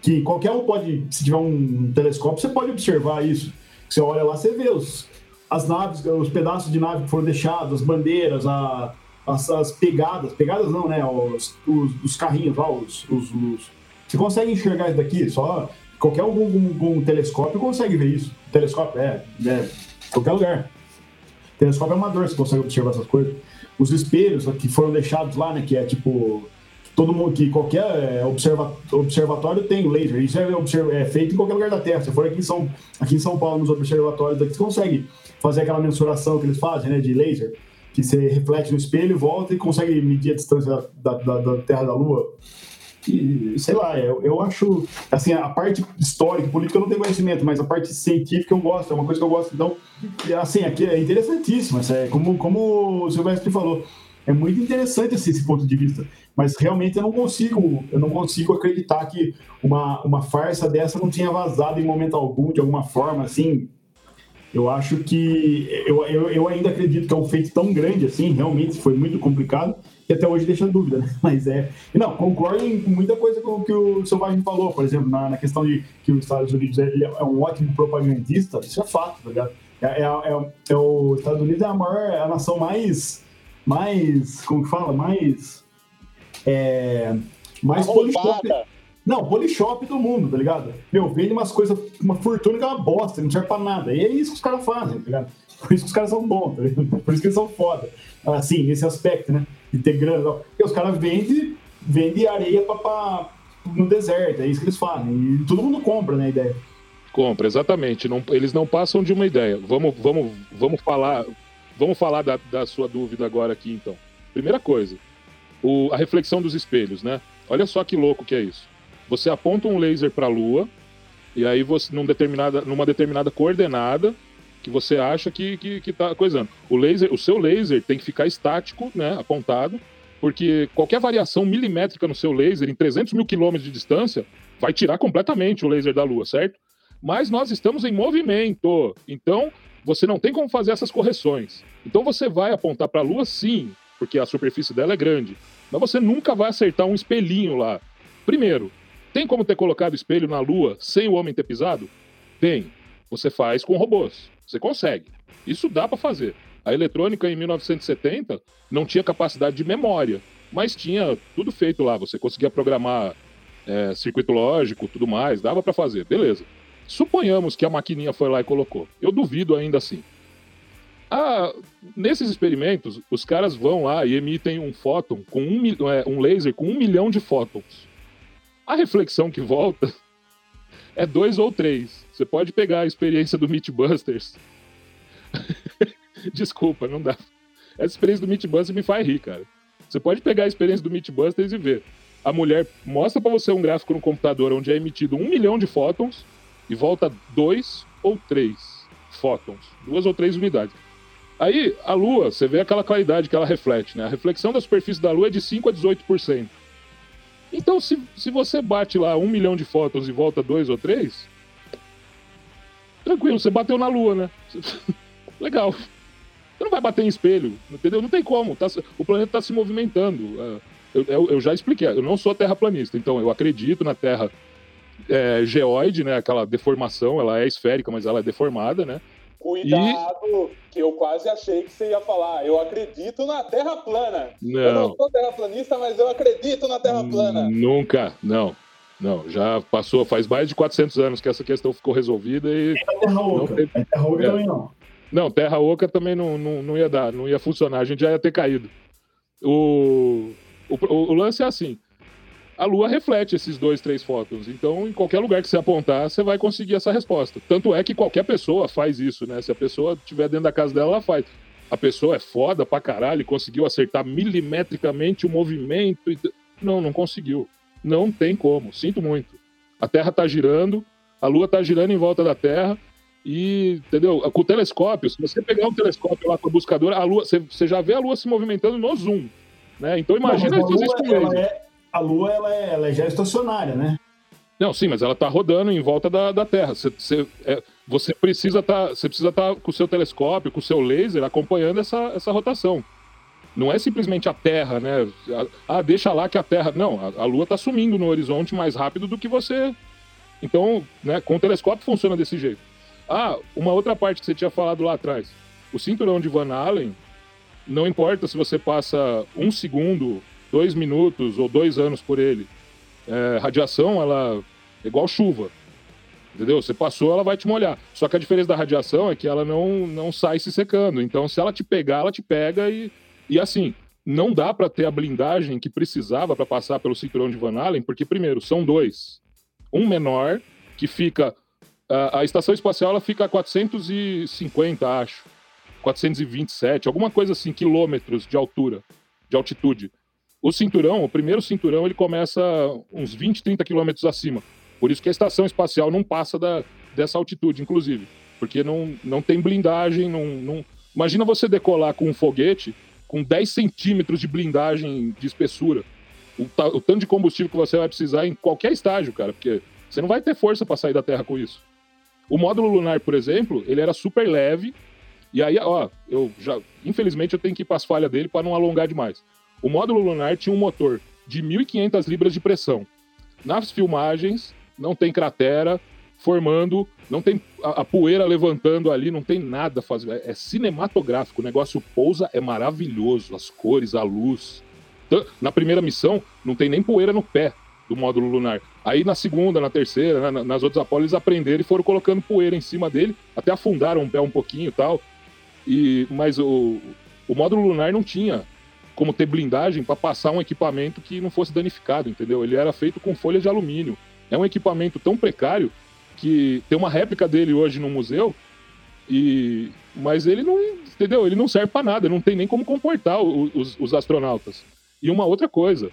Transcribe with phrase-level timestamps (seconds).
[0.00, 3.52] que qualquer um pode, se tiver um telescópio, você pode observar isso.
[3.88, 5.06] Você olha lá, você vê os,
[5.50, 8.92] as naves, os pedaços de nave que foram deixados, as bandeiras, a,
[9.26, 11.04] as, as, pegadas, pegadas não, né?
[11.04, 13.70] Os, os, os carrinhos lá, os, os, os,
[14.06, 15.28] Você consegue enxergar isso daqui?
[15.30, 18.32] Só qualquer um um, um, telescópio consegue ver isso.
[18.52, 19.68] Telescópio, é, é
[20.10, 20.70] qualquer lugar.
[21.58, 23.34] Telescópio amador, você consegue observar essas coisas.
[23.78, 25.62] Os espelhos que foram deixados lá, né?
[25.66, 26.48] Que é tipo.
[26.94, 30.20] Todo mundo, que qualquer é, observa, observatório tem laser.
[30.20, 32.00] Isso é, é, feito em qualquer lugar da Terra.
[32.00, 32.68] Se for aqui em São,
[32.98, 35.06] aqui em São Paulo, nos observatórios daqui, você consegue
[35.40, 37.00] fazer aquela mensuração que eles fazem, né?
[37.00, 37.54] De laser.
[37.92, 41.84] Que você reflete no espelho, volta e consegue medir a distância da, da, da Terra
[41.84, 42.32] da Lua
[43.08, 47.44] que, sei lá, eu, eu acho, assim, a parte histórica, política eu não tenho conhecimento,
[47.44, 49.54] mas a parte científica eu gosto, é uma coisa que eu gosto.
[49.54, 49.76] Então,
[50.40, 53.84] assim, aqui é interessantíssimo, é como, como o Silvestre falou,
[54.26, 58.10] é muito interessante assim, esse ponto de vista, mas realmente eu não consigo, eu não
[58.10, 62.82] consigo acreditar que uma, uma farsa dessa não tinha vazado em momento algum, de alguma
[62.82, 63.68] forma, assim,
[64.52, 68.32] eu acho que eu, eu, eu ainda acredito que é um feito tão grande assim,
[68.32, 69.76] realmente foi muito complicado,
[70.06, 71.16] que até hoje deixa dúvida, né?
[71.22, 71.70] Mas é.
[71.94, 75.36] Não, concordo em muita coisa com o que o Selvagem falou, por exemplo, na, na
[75.36, 79.28] questão de que os Estados Unidos é, é um ótimo propagandista, isso é fato, tá
[79.28, 79.50] ligado?
[79.80, 83.24] É, é, é, é o Estados Unidos é a maior, é a nação mais.
[83.64, 84.42] mais.
[84.44, 84.92] como que fala?
[84.92, 85.64] Mais.
[86.46, 87.16] É,
[87.62, 88.48] mais polishop.
[89.08, 90.74] Não, polishop do mundo, tá ligado?
[90.92, 93.94] Meu, vende umas coisas, uma fortuna que é uma bosta, não serve pra nada.
[93.94, 95.32] E é isso que os caras fazem, tá ligado?
[95.58, 97.00] Por isso que os caras são bons, tá ligado?
[97.00, 97.88] Por isso que eles são foda.
[98.26, 99.46] Assim, nesse aspecto, né?
[99.72, 100.32] De ter grana.
[100.32, 103.30] Porque os caras vendem vende areia pra, pra,
[103.74, 105.10] no deserto, é isso que eles fazem.
[105.10, 106.56] E todo mundo compra, né, a ideia.
[107.10, 108.08] Compra, exatamente.
[108.10, 109.56] Não, eles não passam de uma ideia.
[109.56, 111.24] Vamos, vamos, vamos falar,
[111.78, 113.96] vamos falar da, da sua dúvida agora aqui, então.
[114.34, 114.98] Primeira coisa,
[115.62, 117.22] o, a reflexão dos espelhos, né?
[117.48, 118.68] Olha só que louco que é isso.
[119.08, 120.68] Você aponta um laser para a Lua,
[121.34, 124.14] e aí você, num determinada, numa determinada coordenada,
[124.62, 126.48] que você acha que, que, que tá coisando.
[126.68, 129.80] O laser, o seu laser tem que ficar estático, né, apontado,
[130.20, 134.26] porque qualquer variação milimétrica no seu laser em 300 mil quilômetros de distância
[134.60, 136.58] vai tirar completamente o laser da Lua, certo?
[137.00, 139.52] Mas nós estamos em movimento, então
[139.84, 141.64] você não tem como fazer essas correções.
[141.86, 145.36] Então você vai apontar para a Lua, sim, porque a superfície dela é grande,
[145.70, 147.80] mas você nunca vai acertar um espelhinho lá.
[148.26, 148.72] Primeiro,
[149.12, 151.88] tem como ter colocado espelho na Lua sem o homem ter pisado?
[152.40, 152.70] Tem.
[153.10, 154.30] Você faz com robôs.
[154.46, 155.06] Você consegue.
[155.46, 156.34] Isso dá para fazer.
[156.64, 158.40] A eletrônica em 1970
[158.70, 160.20] não tinha capacidade de memória,
[160.52, 161.96] mas tinha tudo feito lá.
[161.96, 163.16] Você conseguia programar
[163.66, 166.44] é, circuito lógico, tudo mais, dava para fazer, beleza.
[166.86, 168.86] Suponhamos que a maquininha foi lá e colocou.
[169.00, 170.02] Eu duvido ainda assim.
[171.10, 171.54] Ah,
[171.96, 176.52] nesses experimentos, os caras vão lá e emitem um fóton com um, é, um laser
[176.52, 177.87] com um milhão de fótons.
[178.68, 179.90] A reflexão que volta
[180.94, 182.04] é dois ou três.
[182.12, 184.36] Você pode pegar a experiência do Mythbusters.
[186.34, 187.16] Desculpa, não dá.
[187.78, 189.44] Essa experiência do Mythbusters me faz rir, cara.
[189.88, 191.82] Você pode pegar a experiência do Mythbusters e ver.
[192.22, 195.66] A mulher mostra para você um gráfico no computador onde é emitido um milhão de
[195.66, 196.26] fótons
[196.68, 200.76] e volta dois ou três fótons, duas ou três unidades.
[201.38, 204.04] Aí, a Lua, você vê aquela claridade que ela reflete, né?
[204.04, 206.48] A reflexão da superfície da Lua é de 5 a 18%.
[207.52, 211.26] Então, se, se você bate lá um milhão de fótons e volta dois ou três,
[213.04, 214.30] tranquilo, você bateu na Lua, né?
[215.40, 215.72] Legal.
[215.72, 218.02] Você não vai bater em espelho, entendeu?
[218.02, 218.56] Não tem como.
[218.56, 218.66] Tá,
[218.98, 220.40] o planeta está se movimentando.
[220.40, 220.60] É,
[220.94, 224.30] eu, eu, eu, já expliquei, eu não sou terraplanista, então eu acredito na Terra
[225.08, 226.16] é, geoide, né?
[226.16, 229.00] Aquela deformação, ela é esférica, mas ela é deformada, né?
[229.38, 230.72] Cuidado, e...
[230.72, 232.44] que eu quase achei que você ia falar.
[232.44, 234.30] Eu acredito na Terra plana.
[234.42, 234.60] Não.
[234.60, 237.48] Eu não sou terraplanista, mas eu acredito na Terra plana.
[237.48, 238.56] Nunca, não.
[239.00, 242.74] Não, já passou, faz mais de 400 anos que essa questão ficou resolvida e.
[242.74, 243.54] É terra oca.
[243.54, 244.26] Não É terra oca é.
[244.26, 244.70] também não.
[245.10, 248.10] Não, terra oca também não, não, não ia dar, não ia funcionar, a gente já
[248.10, 248.68] ia ter caído.
[249.42, 250.32] O,
[250.68, 251.78] o, o lance é assim:
[252.58, 254.48] a Lua reflete esses dois, três fótons.
[254.48, 257.40] Então, em qualquer lugar que você apontar, você vai conseguir essa resposta.
[257.48, 259.40] Tanto é que qualquer pessoa faz isso, né?
[259.40, 261.24] Se a pessoa estiver dentro da casa dela, ela faz.
[261.70, 266.10] A pessoa é foda pra caralho, conseguiu acertar milimetricamente o movimento.
[266.10, 266.18] E...
[266.60, 267.48] Não, não conseguiu.
[267.84, 268.72] Não tem como.
[268.72, 269.38] Sinto muito.
[269.80, 270.84] A Terra tá girando,
[271.20, 272.76] a Lua tá girando em volta da Terra.
[273.24, 274.20] E, entendeu?
[274.32, 277.68] Com o telescópio, se você pegar um telescópio lá com a buscadora, a Lua, você,
[277.68, 279.28] já vê a Lua se movimentando no zoom.
[279.78, 280.00] Né?
[280.00, 283.98] Então imagina não, fazer isso com é, a Lua ela é, ela é né?
[284.58, 286.74] Não, sim, mas ela está rodando em volta da, da Terra.
[286.74, 290.80] Você, você, é, você precisa tá, estar tá com o seu telescópio, com o seu
[290.80, 292.84] laser, acompanhando essa, essa rotação.
[293.56, 295.08] Não é simplesmente a Terra, né?
[295.68, 296.72] Ah, deixa lá que a Terra.
[296.74, 299.74] Não, a, a Lua está sumindo no horizonte mais rápido do que você.
[300.42, 302.60] Então, né, com o telescópio funciona desse jeito.
[303.08, 305.32] Ah, uma outra parte que você tinha falado lá atrás.
[305.72, 306.94] O cinturão de Van Allen,
[307.66, 312.46] não importa se você passa um segundo dois minutos ou dois anos por ele.
[313.06, 314.42] É, radiação, ela
[314.84, 315.50] é igual chuva.
[316.34, 316.62] Entendeu?
[316.62, 317.78] Você passou, ela vai te molhar.
[317.94, 321.02] Só que a diferença da radiação é que ela não, não sai se secando.
[321.02, 322.92] Então, se ela te pegar, ela te pega e,
[323.28, 323.74] e assim,
[324.06, 327.82] não dá para ter a blindagem que precisava para passar pelo cinturão de Van Allen,
[327.82, 329.20] porque, primeiro, são dois.
[329.72, 330.40] Um menor,
[330.78, 331.34] que fica.
[331.88, 335.24] A, a estação espacial ela fica a 450, acho.
[335.82, 338.82] 427, alguma coisa assim, quilômetros de altura,
[339.28, 339.90] de altitude.
[340.40, 342.40] O cinturão, o primeiro cinturão, ele começa
[342.92, 344.42] uns 20, 30 quilômetros acima.
[344.78, 346.62] Por isso que a estação espacial não passa da,
[346.94, 348.06] dessa altitude, inclusive.
[348.38, 350.08] Porque não, não tem blindagem.
[350.08, 350.64] Não, não...
[350.94, 352.74] Imagina você decolar com um foguete
[353.08, 355.82] com 10 centímetros de blindagem de espessura.
[356.38, 359.32] O, o tanto de combustível que você vai precisar em qualquer estágio, cara.
[359.32, 359.60] Porque
[359.90, 361.60] você não vai ter força para sair da Terra com isso.
[362.30, 364.72] O módulo lunar, por exemplo, ele era super leve.
[365.32, 366.60] E aí, ó, eu já.
[366.84, 369.24] Infelizmente eu tenho que ir para as falhas dele para não alongar demais.
[369.62, 372.86] O módulo lunar tinha um motor de 1.500 libras de pressão.
[373.44, 375.80] Nas filmagens, não tem cratera
[376.18, 380.12] formando, não tem a, a poeira levantando ali, não tem nada fazendo.
[380.12, 384.62] É, é, cinematográfico, o negócio pousa, é maravilhoso, as cores, a luz.
[385.40, 387.52] Na primeira missão, não tem nem poeira no pé
[387.88, 388.60] do módulo lunar.
[388.84, 392.54] Aí na segunda, na terceira, né, nas outras Apolo, eles aprenderam e foram colocando poeira
[392.54, 395.00] em cima dele, até afundaram o pé um pouquinho e tal.
[395.66, 396.78] E, mas o,
[397.26, 398.44] o módulo lunar não tinha
[398.98, 402.42] como ter blindagem para passar um equipamento que não fosse danificado, entendeu?
[402.42, 403.96] Ele era feito com folhas de alumínio.
[404.28, 405.70] É um equipamento tão precário
[406.16, 408.34] que tem uma réplica dele hoje no museu
[409.08, 411.28] e mas ele não, entendeu?
[411.28, 414.64] Ele não serve para nada, não tem nem como comportar os, os, astronautas.
[415.00, 415.92] E uma outra coisa,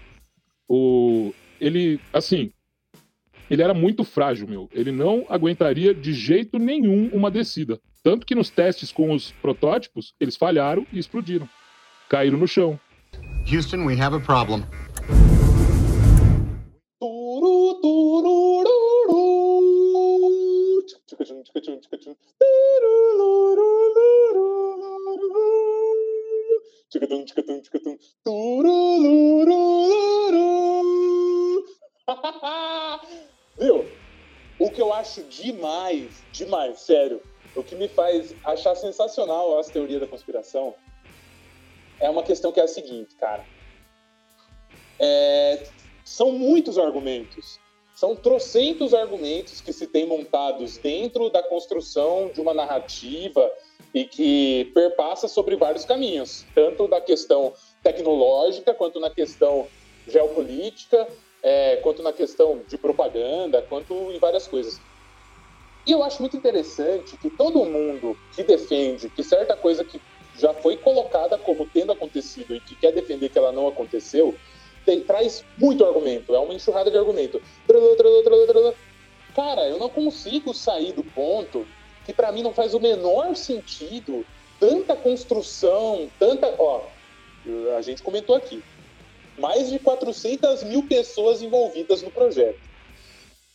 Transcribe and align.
o 0.68 1.32
ele 1.62 2.00
assim, 2.12 2.52
ele 3.52 3.62
era 3.62 3.74
muito 3.76 4.04
frágil, 4.04 4.48
meu. 4.48 4.68
Ele 4.74 4.92
não 4.92 5.28
aguentaria 5.30 5.94
de 5.94 6.12
jeito 6.12 6.58
nenhum 6.58 7.12
uma 7.14 7.30
descida. 7.30 7.80
Tanto 8.04 8.26
que 8.26 8.34
nos 8.34 8.50
testes 8.50 8.92
com 8.92 9.14
os 9.14 9.32
protótipos, 9.44 10.16
eles 10.20 10.36
falharam 10.36 10.88
e 10.92 10.98
explodiram. 10.98 11.48
Caíram 12.10 12.40
no 12.40 12.48
chão. 12.48 12.80
Houston, 13.46 13.86
we 13.86 13.96
have 13.96 14.14
a 14.14 14.20
problem. 14.20 14.66
Viu? 33.60 33.86
O 34.58 34.72
que 34.72 34.82
eu 34.82 34.94
acho 34.94 35.22
demais, 35.24 36.24
demais, 36.32 36.80
sério, 36.80 37.22
o 37.54 37.62
que 37.62 37.76
me 37.76 37.90
faz 37.90 38.34
achar 38.46 38.74
sensacional 38.74 39.60
as 39.60 39.68
teorias 39.68 40.00
da 40.00 40.08
conspiração 40.08 40.74
é 42.00 42.10
uma 42.10 42.24
questão 42.24 42.52
que 42.52 42.60
é 42.60 42.64
a 42.64 42.68
seguinte, 42.68 43.16
cara. 43.16 43.46
É, 45.00 45.64
são 46.04 46.32
muitos 46.32 46.78
argumentos. 46.78 47.60
São 47.96 48.16
trocentos 48.16 48.94
argumentos 48.94 49.62
que 49.62 49.72
se 49.72 49.88
tem 49.88 50.06
montados 50.06 50.78
dentro 50.78 51.30
da 51.30 51.42
construção 51.42 52.30
de 52.34 52.42
uma 52.42 52.54
narrativa 52.54 53.50
e 53.94 54.04
que 54.04 54.70
perpassa 54.74 55.30
sobre 55.30 55.56
vários 55.56 55.86
caminhos, 55.86 56.46
tanto 56.54 56.88
da 56.88 57.00
questão 57.00 57.54
tecnológica, 57.82 58.74
quanto 58.74 59.00
na 59.00 59.10
questão 59.10 59.68
geopolítica, 60.06 61.08
é, 61.42 61.78
quanto 61.78 62.04
na 62.04 62.12
questão 62.12 62.62
de 62.68 62.78
propaganda, 62.78 63.62
quanto 63.62 63.94
em 64.12 64.20
várias 64.20 64.46
coisas. 64.46 64.80
E 65.88 65.92
eu 65.92 66.04
acho 66.04 66.20
muito 66.20 66.36
interessante 66.36 67.16
que 67.18 67.30
todo 67.30 67.64
mundo 67.64 68.18
que 68.34 68.44
defende 68.44 69.10
que 69.10 69.24
certa 69.24 69.56
coisa 69.56 69.86
que 69.86 70.02
já 70.38 70.54
foi 70.54 70.78
colocada 70.78 71.38
como 71.38 71.66
tendo 71.66 71.92
acontecido 71.92 72.56
e 72.56 72.60
que 72.60 72.76
quer 72.76 72.92
defender 72.92 73.30
que 73.30 73.38
ela 73.38 73.52
não 73.52 73.68
aconteceu, 73.68 74.36
tem, 74.86 75.02
traz 75.02 75.44
muito 75.58 75.84
argumento, 75.86 76.36
é 76.36 76.40
uma 76.40 76.54
enxurrada 76.54 76.92
de 76.92 76.98
argumento. 76.98 77.42
Cara, 79.36 79.68
eu 79.68 79.80
não 79.80 79.90
consigo 79.90 80.54
sair 80.54 80.94
do 80.94 81.04
ponto 81.04 81.66
que 82.06 82.14
para 82.14 82.32
mim 82.32 82.44
não 82.44 82.54
faz 82.54 82.74
o 82.74 82.80
menor 82.80 83.36
sentido 83.36 84.26
tanta 84.60 84.96
construção, 84.96 86.10
tanta. 86.20 86.54
Ó, 86.58 86.84
a 87.78 87.82
gente 87.82 88.04
comentou 88.04 88.36
aqui. 88.36 88.64
Mais 89.38 89.70
de 89.70 89.80
400 89.80 90.64
mil 90.64 90.84
pessoas 90.84 91.42
envolvidas 91.42 92.02
no 92.02 92.10
projeto. 92.10 92.60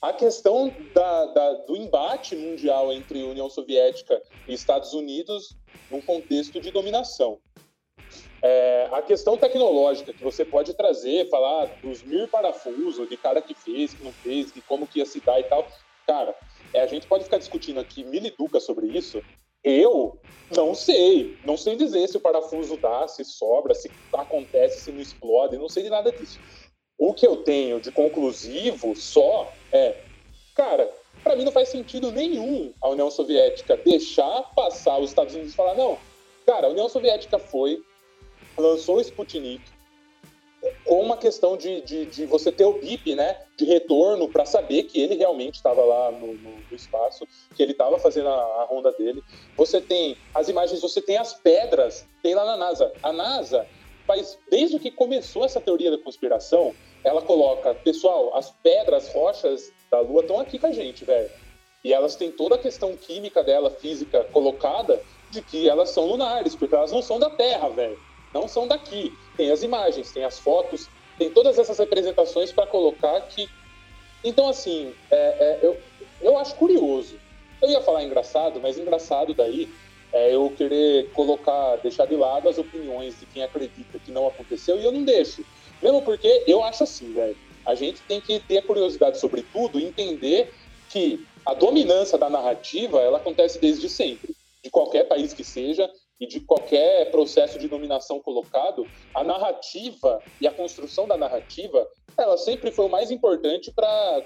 A 0.01 0.13
questão 0.13 0.75
da, 0.95 1.27
da, 1.27 1.53
do 1.67 1.77
embate 1.77 2.35
mundial 2.35 2.93
entre 2.93 3.23
União 3.23 3.51
Soviética 3.51 4.21
e 4.49 4.55
Estados 4.55 4.95
Unidos 4.95 5.57
num 5.91 6.01
contexto 6.01 6.61
de 6.61 6.71
dominação. 6.71 7.39
É, 8.43 8.89
a 8.93 9.03
questão 9.03 9.37
tecnológica 9.37 10.15
que 10.15 10.23
você 10.23 10.45
pode 10.45 10.73
trazer, 10.73 11.29
falar 11.29 11.67
dos 11.83 12.03
mil 12.03 12.27
parafusos, 12.29 13.09
de 13.09 13.17
cara 13.17 13.43
que 13.43 13.55
fez, 13.55 13.93
que 13.93 14.03
não 14.03 14.13
fez, 14.13 14.51
de 14.53 14.63
como 14.63 14.87
que 14.87 15.01
ia 15.01 15.05
se 15.05 15.21
dar 15.21 15.39
e 15.39 15.45
tal. 15.45 15.69
Cara, 16.07 16.35
é, 16.73 16.81
a 16.81 16.87
gente 16.87 17.07
pode 17.07 17.25
ficar 17.25 17.39
discutindo 17.39 17.79
aqui 17.79 18.03
mil 18.05 18.25
educa 18.25 18.59
sobre 18.59 18.87
isso. 18.87 19.23
Eu 19.63 20.19
não 20.51 20.75
sei. 20.75 21.39
Não 21.45 21.57
sei 21.57 21.77
dizer 21.77 22.09
se 22.09 22.17
o 22.17 22.21
parafuso 22.21 22.79
dá, 22.79 23.07
se 23.07 23.25
sobra, 23.25 23.75
se 23.75 23.91
acontece, 24.15 24.85
se 24.85 24.93
não 24.93 25.01
explode. 25.01 25.59
Não 25.59 25.69
sei 25.69 25.83
de 25.83 25.91
nada 25.91 26.11
disso. 26.11 26.41
O 27.01 27.15
que 27.15 27.27
eu 27.27 27.39
tenho 27.39 27.81
de 27.81 27.91
conclusivo 27.91 28.95
só 28.95 29.51
é, 29.73 29.97
cara, 30.55 30.93
para 31.25 31.35
mim 31.35 31.45
não 31.45 31.51
faz 31.51 31.71
sentido 31.71 32.13
nenhum 32.13 32.75
a 32.79 32.91
União 32.91 33.11
Soviética 33.11 33.75
deixar 33.79 34.43
passar 34.55 34.99
os 34.99 35.09
Estados 35.09 35.35
Unidos 35.35 35.55
e 35.55 35.57
falar, 35.57 35.75
não, 35.75 35.97
cara, 36.45 36.67
a 36.67 36.71
União 36.71 36.91
Soviética 36.91 37.39
foi, 37.39 37.83
lançou 38.59 38.97
o 38.97 39.01
Sputnik 39.01 39.63
com 40.85 41.01
uma 41.01 41.17
questão 41.17 41.57
de, 41.57 41.81
de, 41.81 42.05
de, 42.05 42.27
você 42.27 42.53
ter 42.53 42.67
o 42.67 42.75
BIP, 42.75 43.15
né, 43.15 43.35
de 43.57 43.65
retorno 43.65 44.29
para 44.29 44.45
saber 44.45 44.83
que 44.83 45.01
ele 45.01 45.15
realmente 45.15 45.55
estava 45.55 45.83
lá 45.83 46.13
no, 46.13 46.35
no, 46.35 46.51
no, 46.51 46.77
espaço, 46.77 47.27
que 47.57 47.63
ele 47.63 47.73
estava 47.73 47.99
fazendo 47.99 48.29
a, 48.29 48.61
a, 48.61 48.65
ronda 48.65 48.93
dele. 48.93 49.25
Você 49.57 49.81
tem 49.81 50.19
as 50.35 50.51
imagens, 50.51 50.83
você 50.83 51.01
tem 51.01 51.17
as 51.17 51.33
pedras, 51.33 52.07
tem 52.23 52.35
lá 52.35 52.45
na 52.45 52.59
NASA. 52.59 52.93
A 53.03 53.11
NASA 53.11 53.67
faz, 54.11 54.39
desde 54.51 54.79
que 54.79 54.91
começou 54.91 55.45
essa 55.45 55.61
teoria 55.61 55.91
da 55.91 55.99
conspiração, 55.99 56.75
ela 57.05 57.23
coloca, 57.23 57.75
pessoal, 57.75 58.37
as 58.37 58.51
pedras, 58.51 59.13
rochas 59.13 59.73
da 59.91 60.01
Lua 60.01 60.23
estão 60.23 60.41
aqui 60.41 60.59
com 60.59 60.67
a 60.67 60.73
gente, 60.73 61.05
velho. 61.05 61.31
E 61.83 61.93
elas 61.93 62.17
têm 62.17 62.31
toda 62.31 62.57
a 62.57 62.59
questão 62.59 62.97
química 62.97 63.43
dela, 63.43 63.71
física, 63.71 64.25
colocada, 64.33 65.01
de 65.31 65.41
que 65.41 65.69
elas 65.69 65.91
são 65.91 66.07
lunares, 66.07 66.55
porque 66.55 66.75
elas 66.75 66.93
não 66.93 67.01
são 67.01 67.19
da 67.19 67.31
Terra, 67.31 67.69
velho 67.69 67.99
não 68.33 68.49
são 68.49 68.67
daqui. 68.67 69.13
Tem 69.37 69.51
as 69.51 69.63
imagens, 69.63 70.13
tem 70.13 70.25
as 70.25 70.39
fotos, 70.39 70.89
tem 71.19 71.31
todas 71.31 71.59
essas 71.59 71.79
representações 71.79 72.53
para 72.53 72.67
colocar 72.67 73.21
que. 73.23 73.49
Então, 74.23 74.49
assim, 74.49 74.95
é, 75.11 75.17
é, 75.17 75.59
eu, 75.63 75.79
eu 76.21 76.39
acho 76.39 76.55
curioso. 76.55 77.19
Eu 77.63 77.71
ia 77.71 77.81
falar 77.81 78.05
engraçado, 78.05 78.61
mas 78.61 78.79
engraçado 78.79 79.35
daí 79.35 79.69
é 80.13 80.35
eu 80.35 80.51
querer 80.51 81.11
colocar, 81.13 81.77
deixar 81.77 82.07
de 82.07 82.17
lado 82.17 82.49
as 82.49 82.59
opiniões 82.59 83.19
de 83.19 83.27
quem 83.27 83.43
acredita 83.43 83.99
que 83.99 84.11
não 84.11 84.27
aconteceu 84.27 84.81
e 84.81 84.85
eu 84.85 84.93
não 84.93 85.05
deixo. 85.05 85.43
Mesmo 85.83 86.03
porque 86.03 86.45
eu 86.47 86.63
acho 86.63 86.83
assim, 86.83 87.13
velho. 87.13 87.37
A 87.67 87.75
gente 87.75 88.03
tem 88.07 88.21
que 88.21 88.41
ter 88.41 88.63
curiosidade 88.63 89.19
sobre 89.19 89.43
tudo 89.43 89.79
e 89.79 89.85
entender 89.85 90.51
que 90.91 91.25
a 91.47 91.55
dominância 91.55 92.19
da 92.19 92.29
narrativa 92.29 93.01
ela 93.01 93.19
acontece 93.19 93.61
desde 93.61 93.89
sempre, 93.89 94.35
de 94.65 94.71
qualquer 94.71 95.05
país 95.05 95.33
que 95.33 95.45
seja, 95.45 95.91
e 96.19 96.27
de 96.27 96.41
qualquer 96.41 97.11
processo 97.11 97.59
de 97.59 97.67
dominação 97.67 98.21
colocado, 98.21 98.87
a 99.15 99.25
narrativa 99.25 100.23
e 100.39 100.47
a 100.47 100.53
construção 100.53 101.09
da 101.09 101.17
narrativa, 101.17 101.89
ela 102.19 102.37
sempre 102.37 102.71
foi 102.71 102.85
o 102.85 102.91
mais 102.91 103.11
importante 103.11 103.73
para 103.73 104.23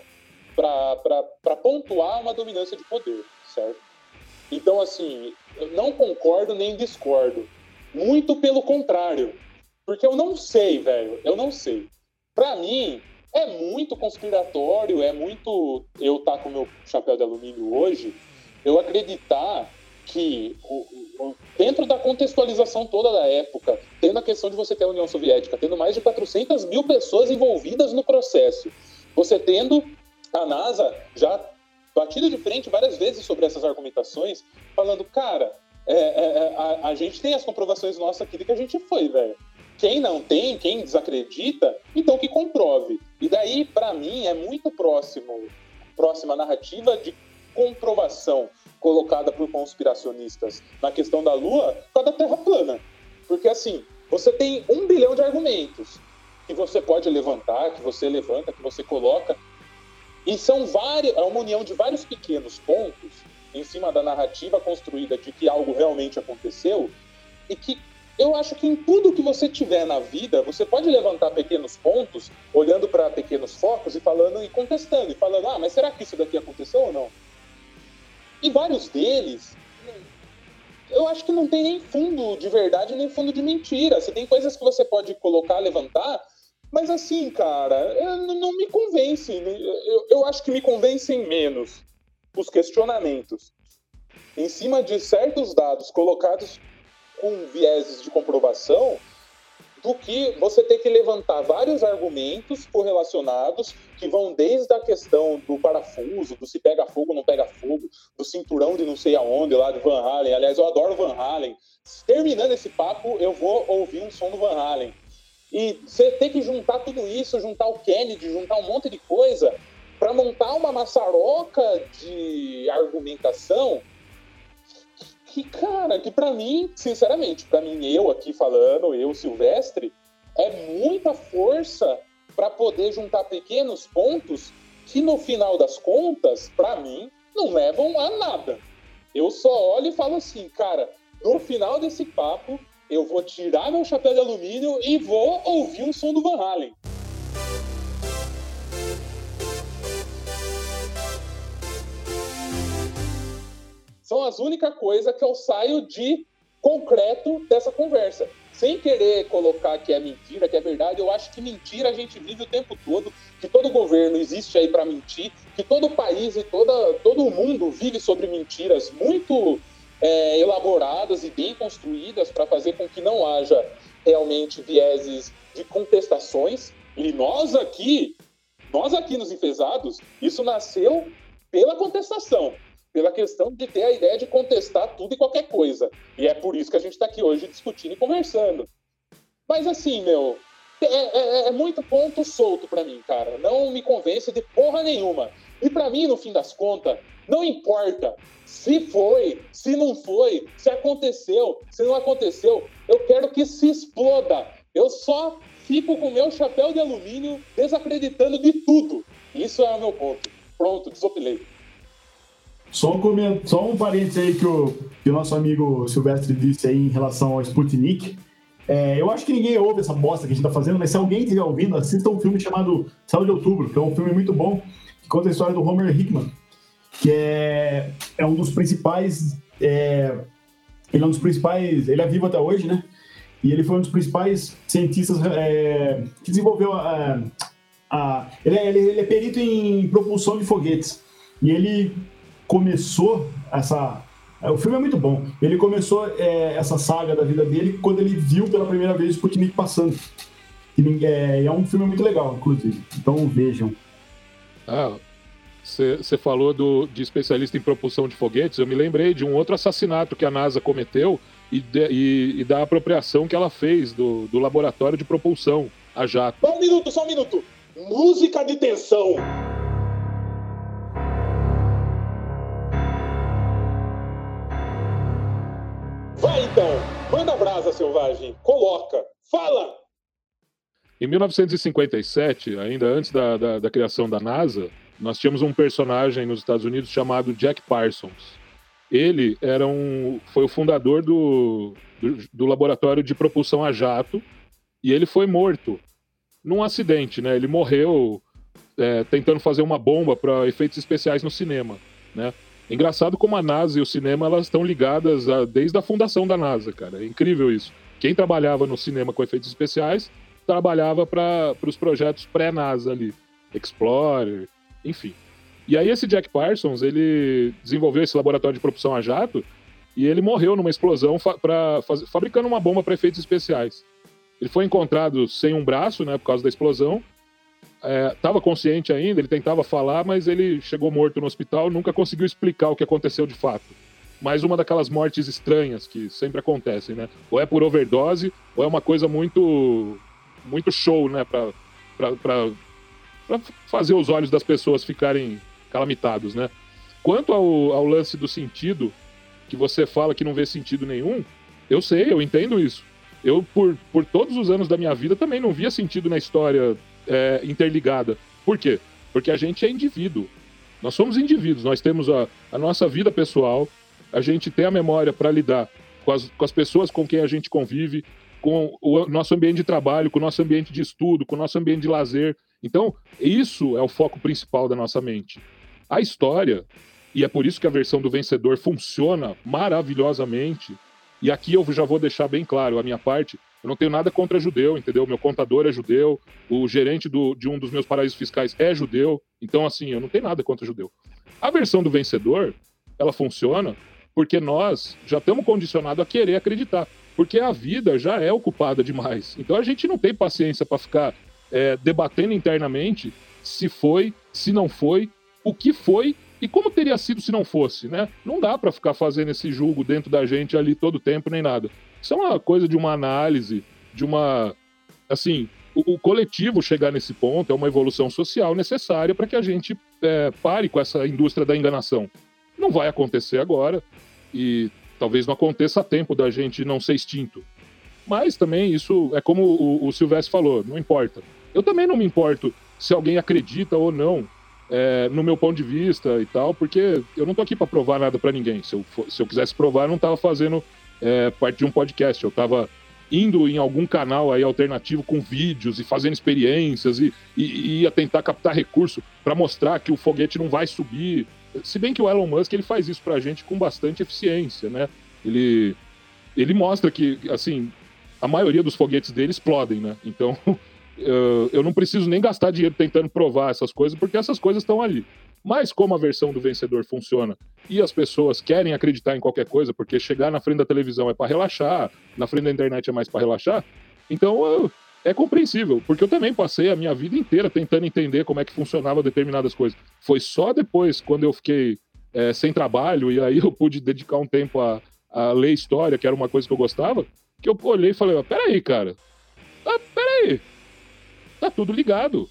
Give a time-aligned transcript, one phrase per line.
[1.63, 3.81] pontuar uma dominância de poder, certo?
[4.57, 7.49] Então, assim, eu não concordo nem discordo.
[7.93, 9.35] Muito pelo contrário.
[9.85, 11.21] Porque eu não sei, velho.
[11.25, 11.87] Eu não sei.
[12.35, 13.01] Para mim,
[13.33, 15.85] é muito conspiratório, é muito.
[16.01, 18.15] Eu tá com meu chapéu de alumínio hoje,
[18.65, 19.69] eu acreditar
[20.07, 20.57] que
[21.59, 25.57] dentro da contextualização toda da época, tendo a questão de você ter a União Soviética,
[25.57, 28.71] tendo mais de 400 mil pessoas envolvidas no processo,
[29.15, 29.83] você tendo
[30.33, 31.39] a NASA já
[31.95, 35.53] batido de frente várias vezes sobre essas argumentações, falando, cara,
[35.87, 38.79] é, é, é a, a, gente tem as comprovações nossas aqui de que a gente
[38.81, 39.37] foi, velho.
[39.79, 43.01] Quem não tem, quem desacredita, então que comprove.
[43.21, 45.49] E daí, para mim, é muito próximo,
[45.97, 47.15] próxima narrativa de
[47.55, 48.49] comprovação
[48.81, 52.81] colocada por conspiracionistas na questão da Lua com a da Terra plana.
[53.27, 55.99] Porque assim, você tem um bilhão de argumentos
[56.47, 59.37] que você pode levantar, que você levanta, que você coloca,
[60.27, 63.13] e são vários, é uma união de vários pequenos pontos
[63.55, 66.91] em cima da narrativa construída de que algo realmente aconteceu,
[67.49, 67.79] e que
[68.19, 72.31] eu acho que em tudo que você tiver na vida, você pode levantar pequenos pontos,
[72.53, 76.17] olhando para pequenos focos e falando e contestando, e falando, ah, mas será que isso
[76.17, 77.09] daqui aconteceu ou não?
[78.41, 79.57] E vários deles,
[80.91, 84.01] eu acho que não tem nem fundo de verdade, nem fundo de mentira.
[84.01, 86.21] Você tem coisas que você pode colocar, levantar,
[86.75, 89.39] mas assim, cara, não me convencem.
[89.39, 91.85] Eu, eu acho que me convencem menos
[92.37, 93.53] os questionamentos
[94.37, 96.59] em cima de certos dados colocados
[97.21, 98.99] com vieses de comprovação
[99.85, 105.59] do que você ter que levantar vários argumentos correlacionados que vão desde a questão do
[105.59, 109.55] parafuso, do se pega fogo ou não pega fogo, do cinturão de não sei aonde
[109.55, 110.35] lá de Van Halen.
[110.35, 111.57] Aliás, eu adoro Van Halen.
[112.05, 114.93] Terminando esse papo, eu vou ouvir um som do Van Halen.
[115.55, 119.55] E você tem que juntar tudo isso, juntar o Kennedy, juntar um monte de coisa
[120.01, 121.63] para montar uma maçaroca
[122.01, 123.81] de argumentação
[125.27, 129.93] que, cara, que para mim, sinceramente, para mim, eu aqui falando, eu, Silvestre,
[130.37, 132.01] é muita força
[132.35, 134.53] para poder juntar pequenos pontos
[134.87, 138.59] que, no final das contas, para mim, não levam a nada.
[139.15, 140.91] Eu só olho e falo assim, cara,
[141.25, 142.59] no final desse papo,
[142.95, 146.73] eu vou tirar meu chapéu de alumínio e vou ouvir um som do Van Halen.
[154.01, 156.25] São as únicas coisas que eu saio de
[156.61, 158.29] concreto dessa conversa.
[158.53, 162.21] Sem querer colocar que é mentira, que é verdade, eu acho que mentira a gente
[162.21, 166.45] vive o tempo todo, que todo governo existe aí para mentir, que todo país e
[166.45, 169.59] toda, todo mundo vive sobre mentiras muito
[170.05, 173.65] é, elaboradas e bem construídas para fazer com que não haja
[174.05, 176.75] realmente vieses de contestações.
[176.95, 178.15] E nós aqui,
[178.71, 181.11] nós aqui nos enfesados, isso nasceu
[181.51, 182.53] pela contestação
[182.93, 185.91] pela questão de ter a ideia de contestar tudo e qualquer coisa.
[186.17, 188.69] E é por isso que a gente está aqui hoje discutindo e conversando.
[189.49, 190.39] Mas assim, meu,
[190.81, 193.37] é, é, é muito ponto solto para mim, cara.
[193.39, 195.29] Não me convence de porra nenhuma.
[195.61, 196.97] E para mim, no fim das contas,
[197.29, 198.15] não importa
[198.45, 202.65] se foi, se não foi, se aconteceu, se não aconteceu.
[202.89, 204.47] Eu quero que se exploda.
[204.75, 209.05] Eu só fico com meu chapéu de alumínio desacreditando de tudo.
[209.35, 210.29] Isso é o meu ponto.
[210.59, 211.43] Pronto, desopilei.
[212.71, 213.41] Só um, coment...
[213.45, 217.35] Só um parênteses aí que o, que o nosso amigo Silvestre disse aí em relação
[217.35, 218.17] ao Sputnik.
[218.67, 220.97] É, eu acho que ninguém ouve essa bosta que a gente tá fazendo, mas se
[220.97, 224.33] alguém estiver ouvindo, assista um filme chamado Céu de Outubro, que é um filme muito
[224.33, 224.61] bom,
[225.03, 226.33] que conta a história do Homer Hickman,
[227.05, 229.37] que é, é um dos principais.
[229.61, 230.11] É,
[230.91, 231.87] ele é um dos principais.
[231.87, 232.83] Ele é vivo até hoje, né?
[233.43, 237.21] E ele foi um dos principais cientistas é, que desenvolveu a.
[237.91, 241.03] a ele, é, ele, é perito em propulsão de foguetes.
[241.43, 241.95] E ele
[242.49, 244.03] começou essa.
[244.41, 245.27] O filme é muito bom.
[245.43, 249.13] Ele começou é, essa saga da vida dele quando ele viu pela primeira vez o
[249.13, 249.95] Sputnik passando.
[250.79, 252.83] E, é, é um filme muito legal, inclusive.
[252.97, 253.75] Então vejam.
[254.67, 254.97] Ah,
[255.65, 258.59] você falou do, de especialista em propulsão de foguetes.
[258.59, 261.19] Eu me lembrei de um outro assassinato que a NASA cometeu
[261.51, 266.07] e, de, e, e da apropriação que ela fez do, do laboratório de propulsão a
[266.07, 266.39] jato.
[266.41, 267.45] Só um minuto, só um minuto.
[267.77, 269.17] Música de tensão.
[276.17, 276.71] Vai então,
[277.11, 279.85] manda brasa, selvagem, coloca, fala!
[281.01, 286.41] Em 1957, ainda antes da, da, da, criação da NASA, nós tínhamos um personagem nos
[286.41, 288.39] Estados Unidos chamado Jack Parsons.
[288.91, 294.23] Ele era um, foi o fundador do, do, do laboratório de propulsão a jato
[294.83, 295.81] e ele foi morto
[296.45, 297.35] num acidente, né?
[297.35, 298.23] Ele morreu
[298.77, 301.79] é, tentando fazer uma bomba para efeitos especiais no cinema,
[302.15, 302.33] né?
[302.71, 306.37] Engraçado como a NASA e o cinema elas estão ligadas a, desde a fundação da
[306.37, 307.03] NASA, cara.
[307.03, 307.73] É incrível isso.
[308.01, 310.11] Quem trabalhava no cinema com efeitos especiais
[310.47, 313.15] trabalhava para os projetos pré-NASA ali,
[313.55, 314.49] Explorer,
[314.85, 315.15] enfim.
[315.67, 319.45] E aí esse Jack Parsons ele desenvolveu esse laboratório de propulsão a jato
[319.97, 321.37] e ele morreu numa explosão fa
[322.11, 323.85] fabricando uma bomba para efeitos especiais.
[324.41, 327.03] Ele foi encontrado sem um braço, né, por causa da explosão,
[328.13, 332.27] estava é, consciente ainda, ele tentava falar, mas ele chegou morto no hospital, nunca conseguiu
[332.27, 333.65] explicar o que aconteceu de fato.
[334.21, 337.09] Mais uma daquelas mortes estranhas que sempre acontecem, né?
[337.31, 339.99] Ou é por overdose, ou é uma coisa muito,
[340.47, 341.25] muito show, né?
[341.25, 342.51] Para
[343.67, 346.51] fazer os olhos das pessoas ficarem calamitados, né?
[347.03, 348.93] Quanto ao, ao lance do sentido,
[349.49, 351.25] que você fala que não vê sentido nenhum,
[351.69, 352.85] eu sei, eu entendo isso.
[353.23, 356.77] Eu, por, por todos os anos da minha vida, também não via sentido na história
[357.07, 358.17] é, interligada.
[358.45, 358.79] Por quê?
[359.13, 360.29] Porque a gente é indivíduo.
[360.83, 363.67] Nós somos indivíduos, nós temos a, a nossa vida pessoal,
[364.13, 365.69] a gente tem a memória para lidar
[366.05, 368.05] com as, com as pessoas com quem a gente convive,
[368.41, 371.59] com o nosso ambiente de trabalho, com o nosso ambiente de estudo, com o nosso
[371.59, 372.37] ambiente de lazer.
[372.65, 375.39] Então, isso é o foco principal da nossa mente.
[375.89, 376.65] A história,
[377.15, 380.75] e é por isso que a versão do vencedor funciona maravilhosamente,
[381.21, 384.11] e aqui eu já vou deixar bem claro a minha parte, eu não tenho nada
[384.11, 385.07] contra judeu, entendeu?
[385.07, 389.23] Meu contador é judeu, o gerente do, de um dos meus paraísos fiscais é judeu.
[389.41, 390.91] Então, assim, eu não tenho nada contra judeu.
[391.41, 392.55] A versão do vencedor,
[392.99, 393.77] ela funciona
[394.15, 396.87] porque nós já estamos condicionados a querer acreditar.
[397.17, 399.35] Porque a vida já é ocupada demais.
[399.39, 401.15] Então a gente não tem paciência para ficar
[401.55, 405.09] é, debatendo internamente se foi, se não foi,
[405.45, 408.09] o que foi e como teria sido se não fosse, né?
[408.25, 411.71] Não dá para ficar fazendo esse julgo dentro da gente ali todo tempo nem nada.
[412.03, 413.63] Isso é uma coisa de uma análise,
[413.95, 414.55] de uma.
[415.09, 419.43] Assim, o, o coletivo chegar nesse ponto é uma evolução social necessária para que a
[419.43, 422.11] gente é, pare com essa indústria da enganação.
[422.59, 423.83] Não vai acontecer agora
[424.33, 427.45] e talvez não aconteça a tempo da gente não ser extinto.
[428.07, 431.23] Mas também isso é como o, o Silvestre falou, não importa.
[431.55, 434.27] Eu também não me importo se alguém acredita ou não
[434.71, 437.99] é, no meu ponto de vista e tal, porque eu não tô aqui para provar
[437.99, 438.63] nada para ninguém.
[438.63, 440.63] Se eu, se eu quisesse provar, eu não tava fazendo
[441.01, 442.69] é, parte de um podcast, eu tava
[443.13, 447.91] indo em algum canal aí alternativo com vídeos e fazendo experiências e, e, e ia
[447.91, 451.27] tentar captar recurso para mostrar que o foguete não vai subir.
[451.63, 454.89] Se bem que o Elon Musk ele faz isso pra gente com bastante eficiência, né?
[455.25, 455.77] Ele,
[456.37, 457.71] ele mostra que, assim,
[458.21, 459.97] a maioria dos foguetes dele explodem, né?
[460.05, 460.37] Então,
[460.97, 465.05] eu não preciso nem gastar dinheiro tentando provar essas coisas, porque essas coisas estão ali.
[465.45, 467.37] Mas como a versão do vencedor funciona
[467.69, 471.15] e as pessoas querem acreditar em qualquer coisa, porque chegar na frente da televisão é
[471.15, 473.63] para relaxar, na frente da internet é mais para relaxar,
[474.09, 474.71] então
[475.05, 478.53] é compreensível, porque eu também passei a minha vida inteira tentando entender como é que
[478.53, 479.79] funcionava determinadas coisas.
[480.01, 481.79] Foi só depois, quando eu fiquei
[482.15, 484.81] é, sem trabalho e aí eu pude dedicar um tempo a,
[485.11, 487.05] a ler história, que era uma coisa que eu gostava,
[487.43, 488.97] que eu olhei e falei, peraí, cara,
[491.45, 492.29] tá tudo ligado.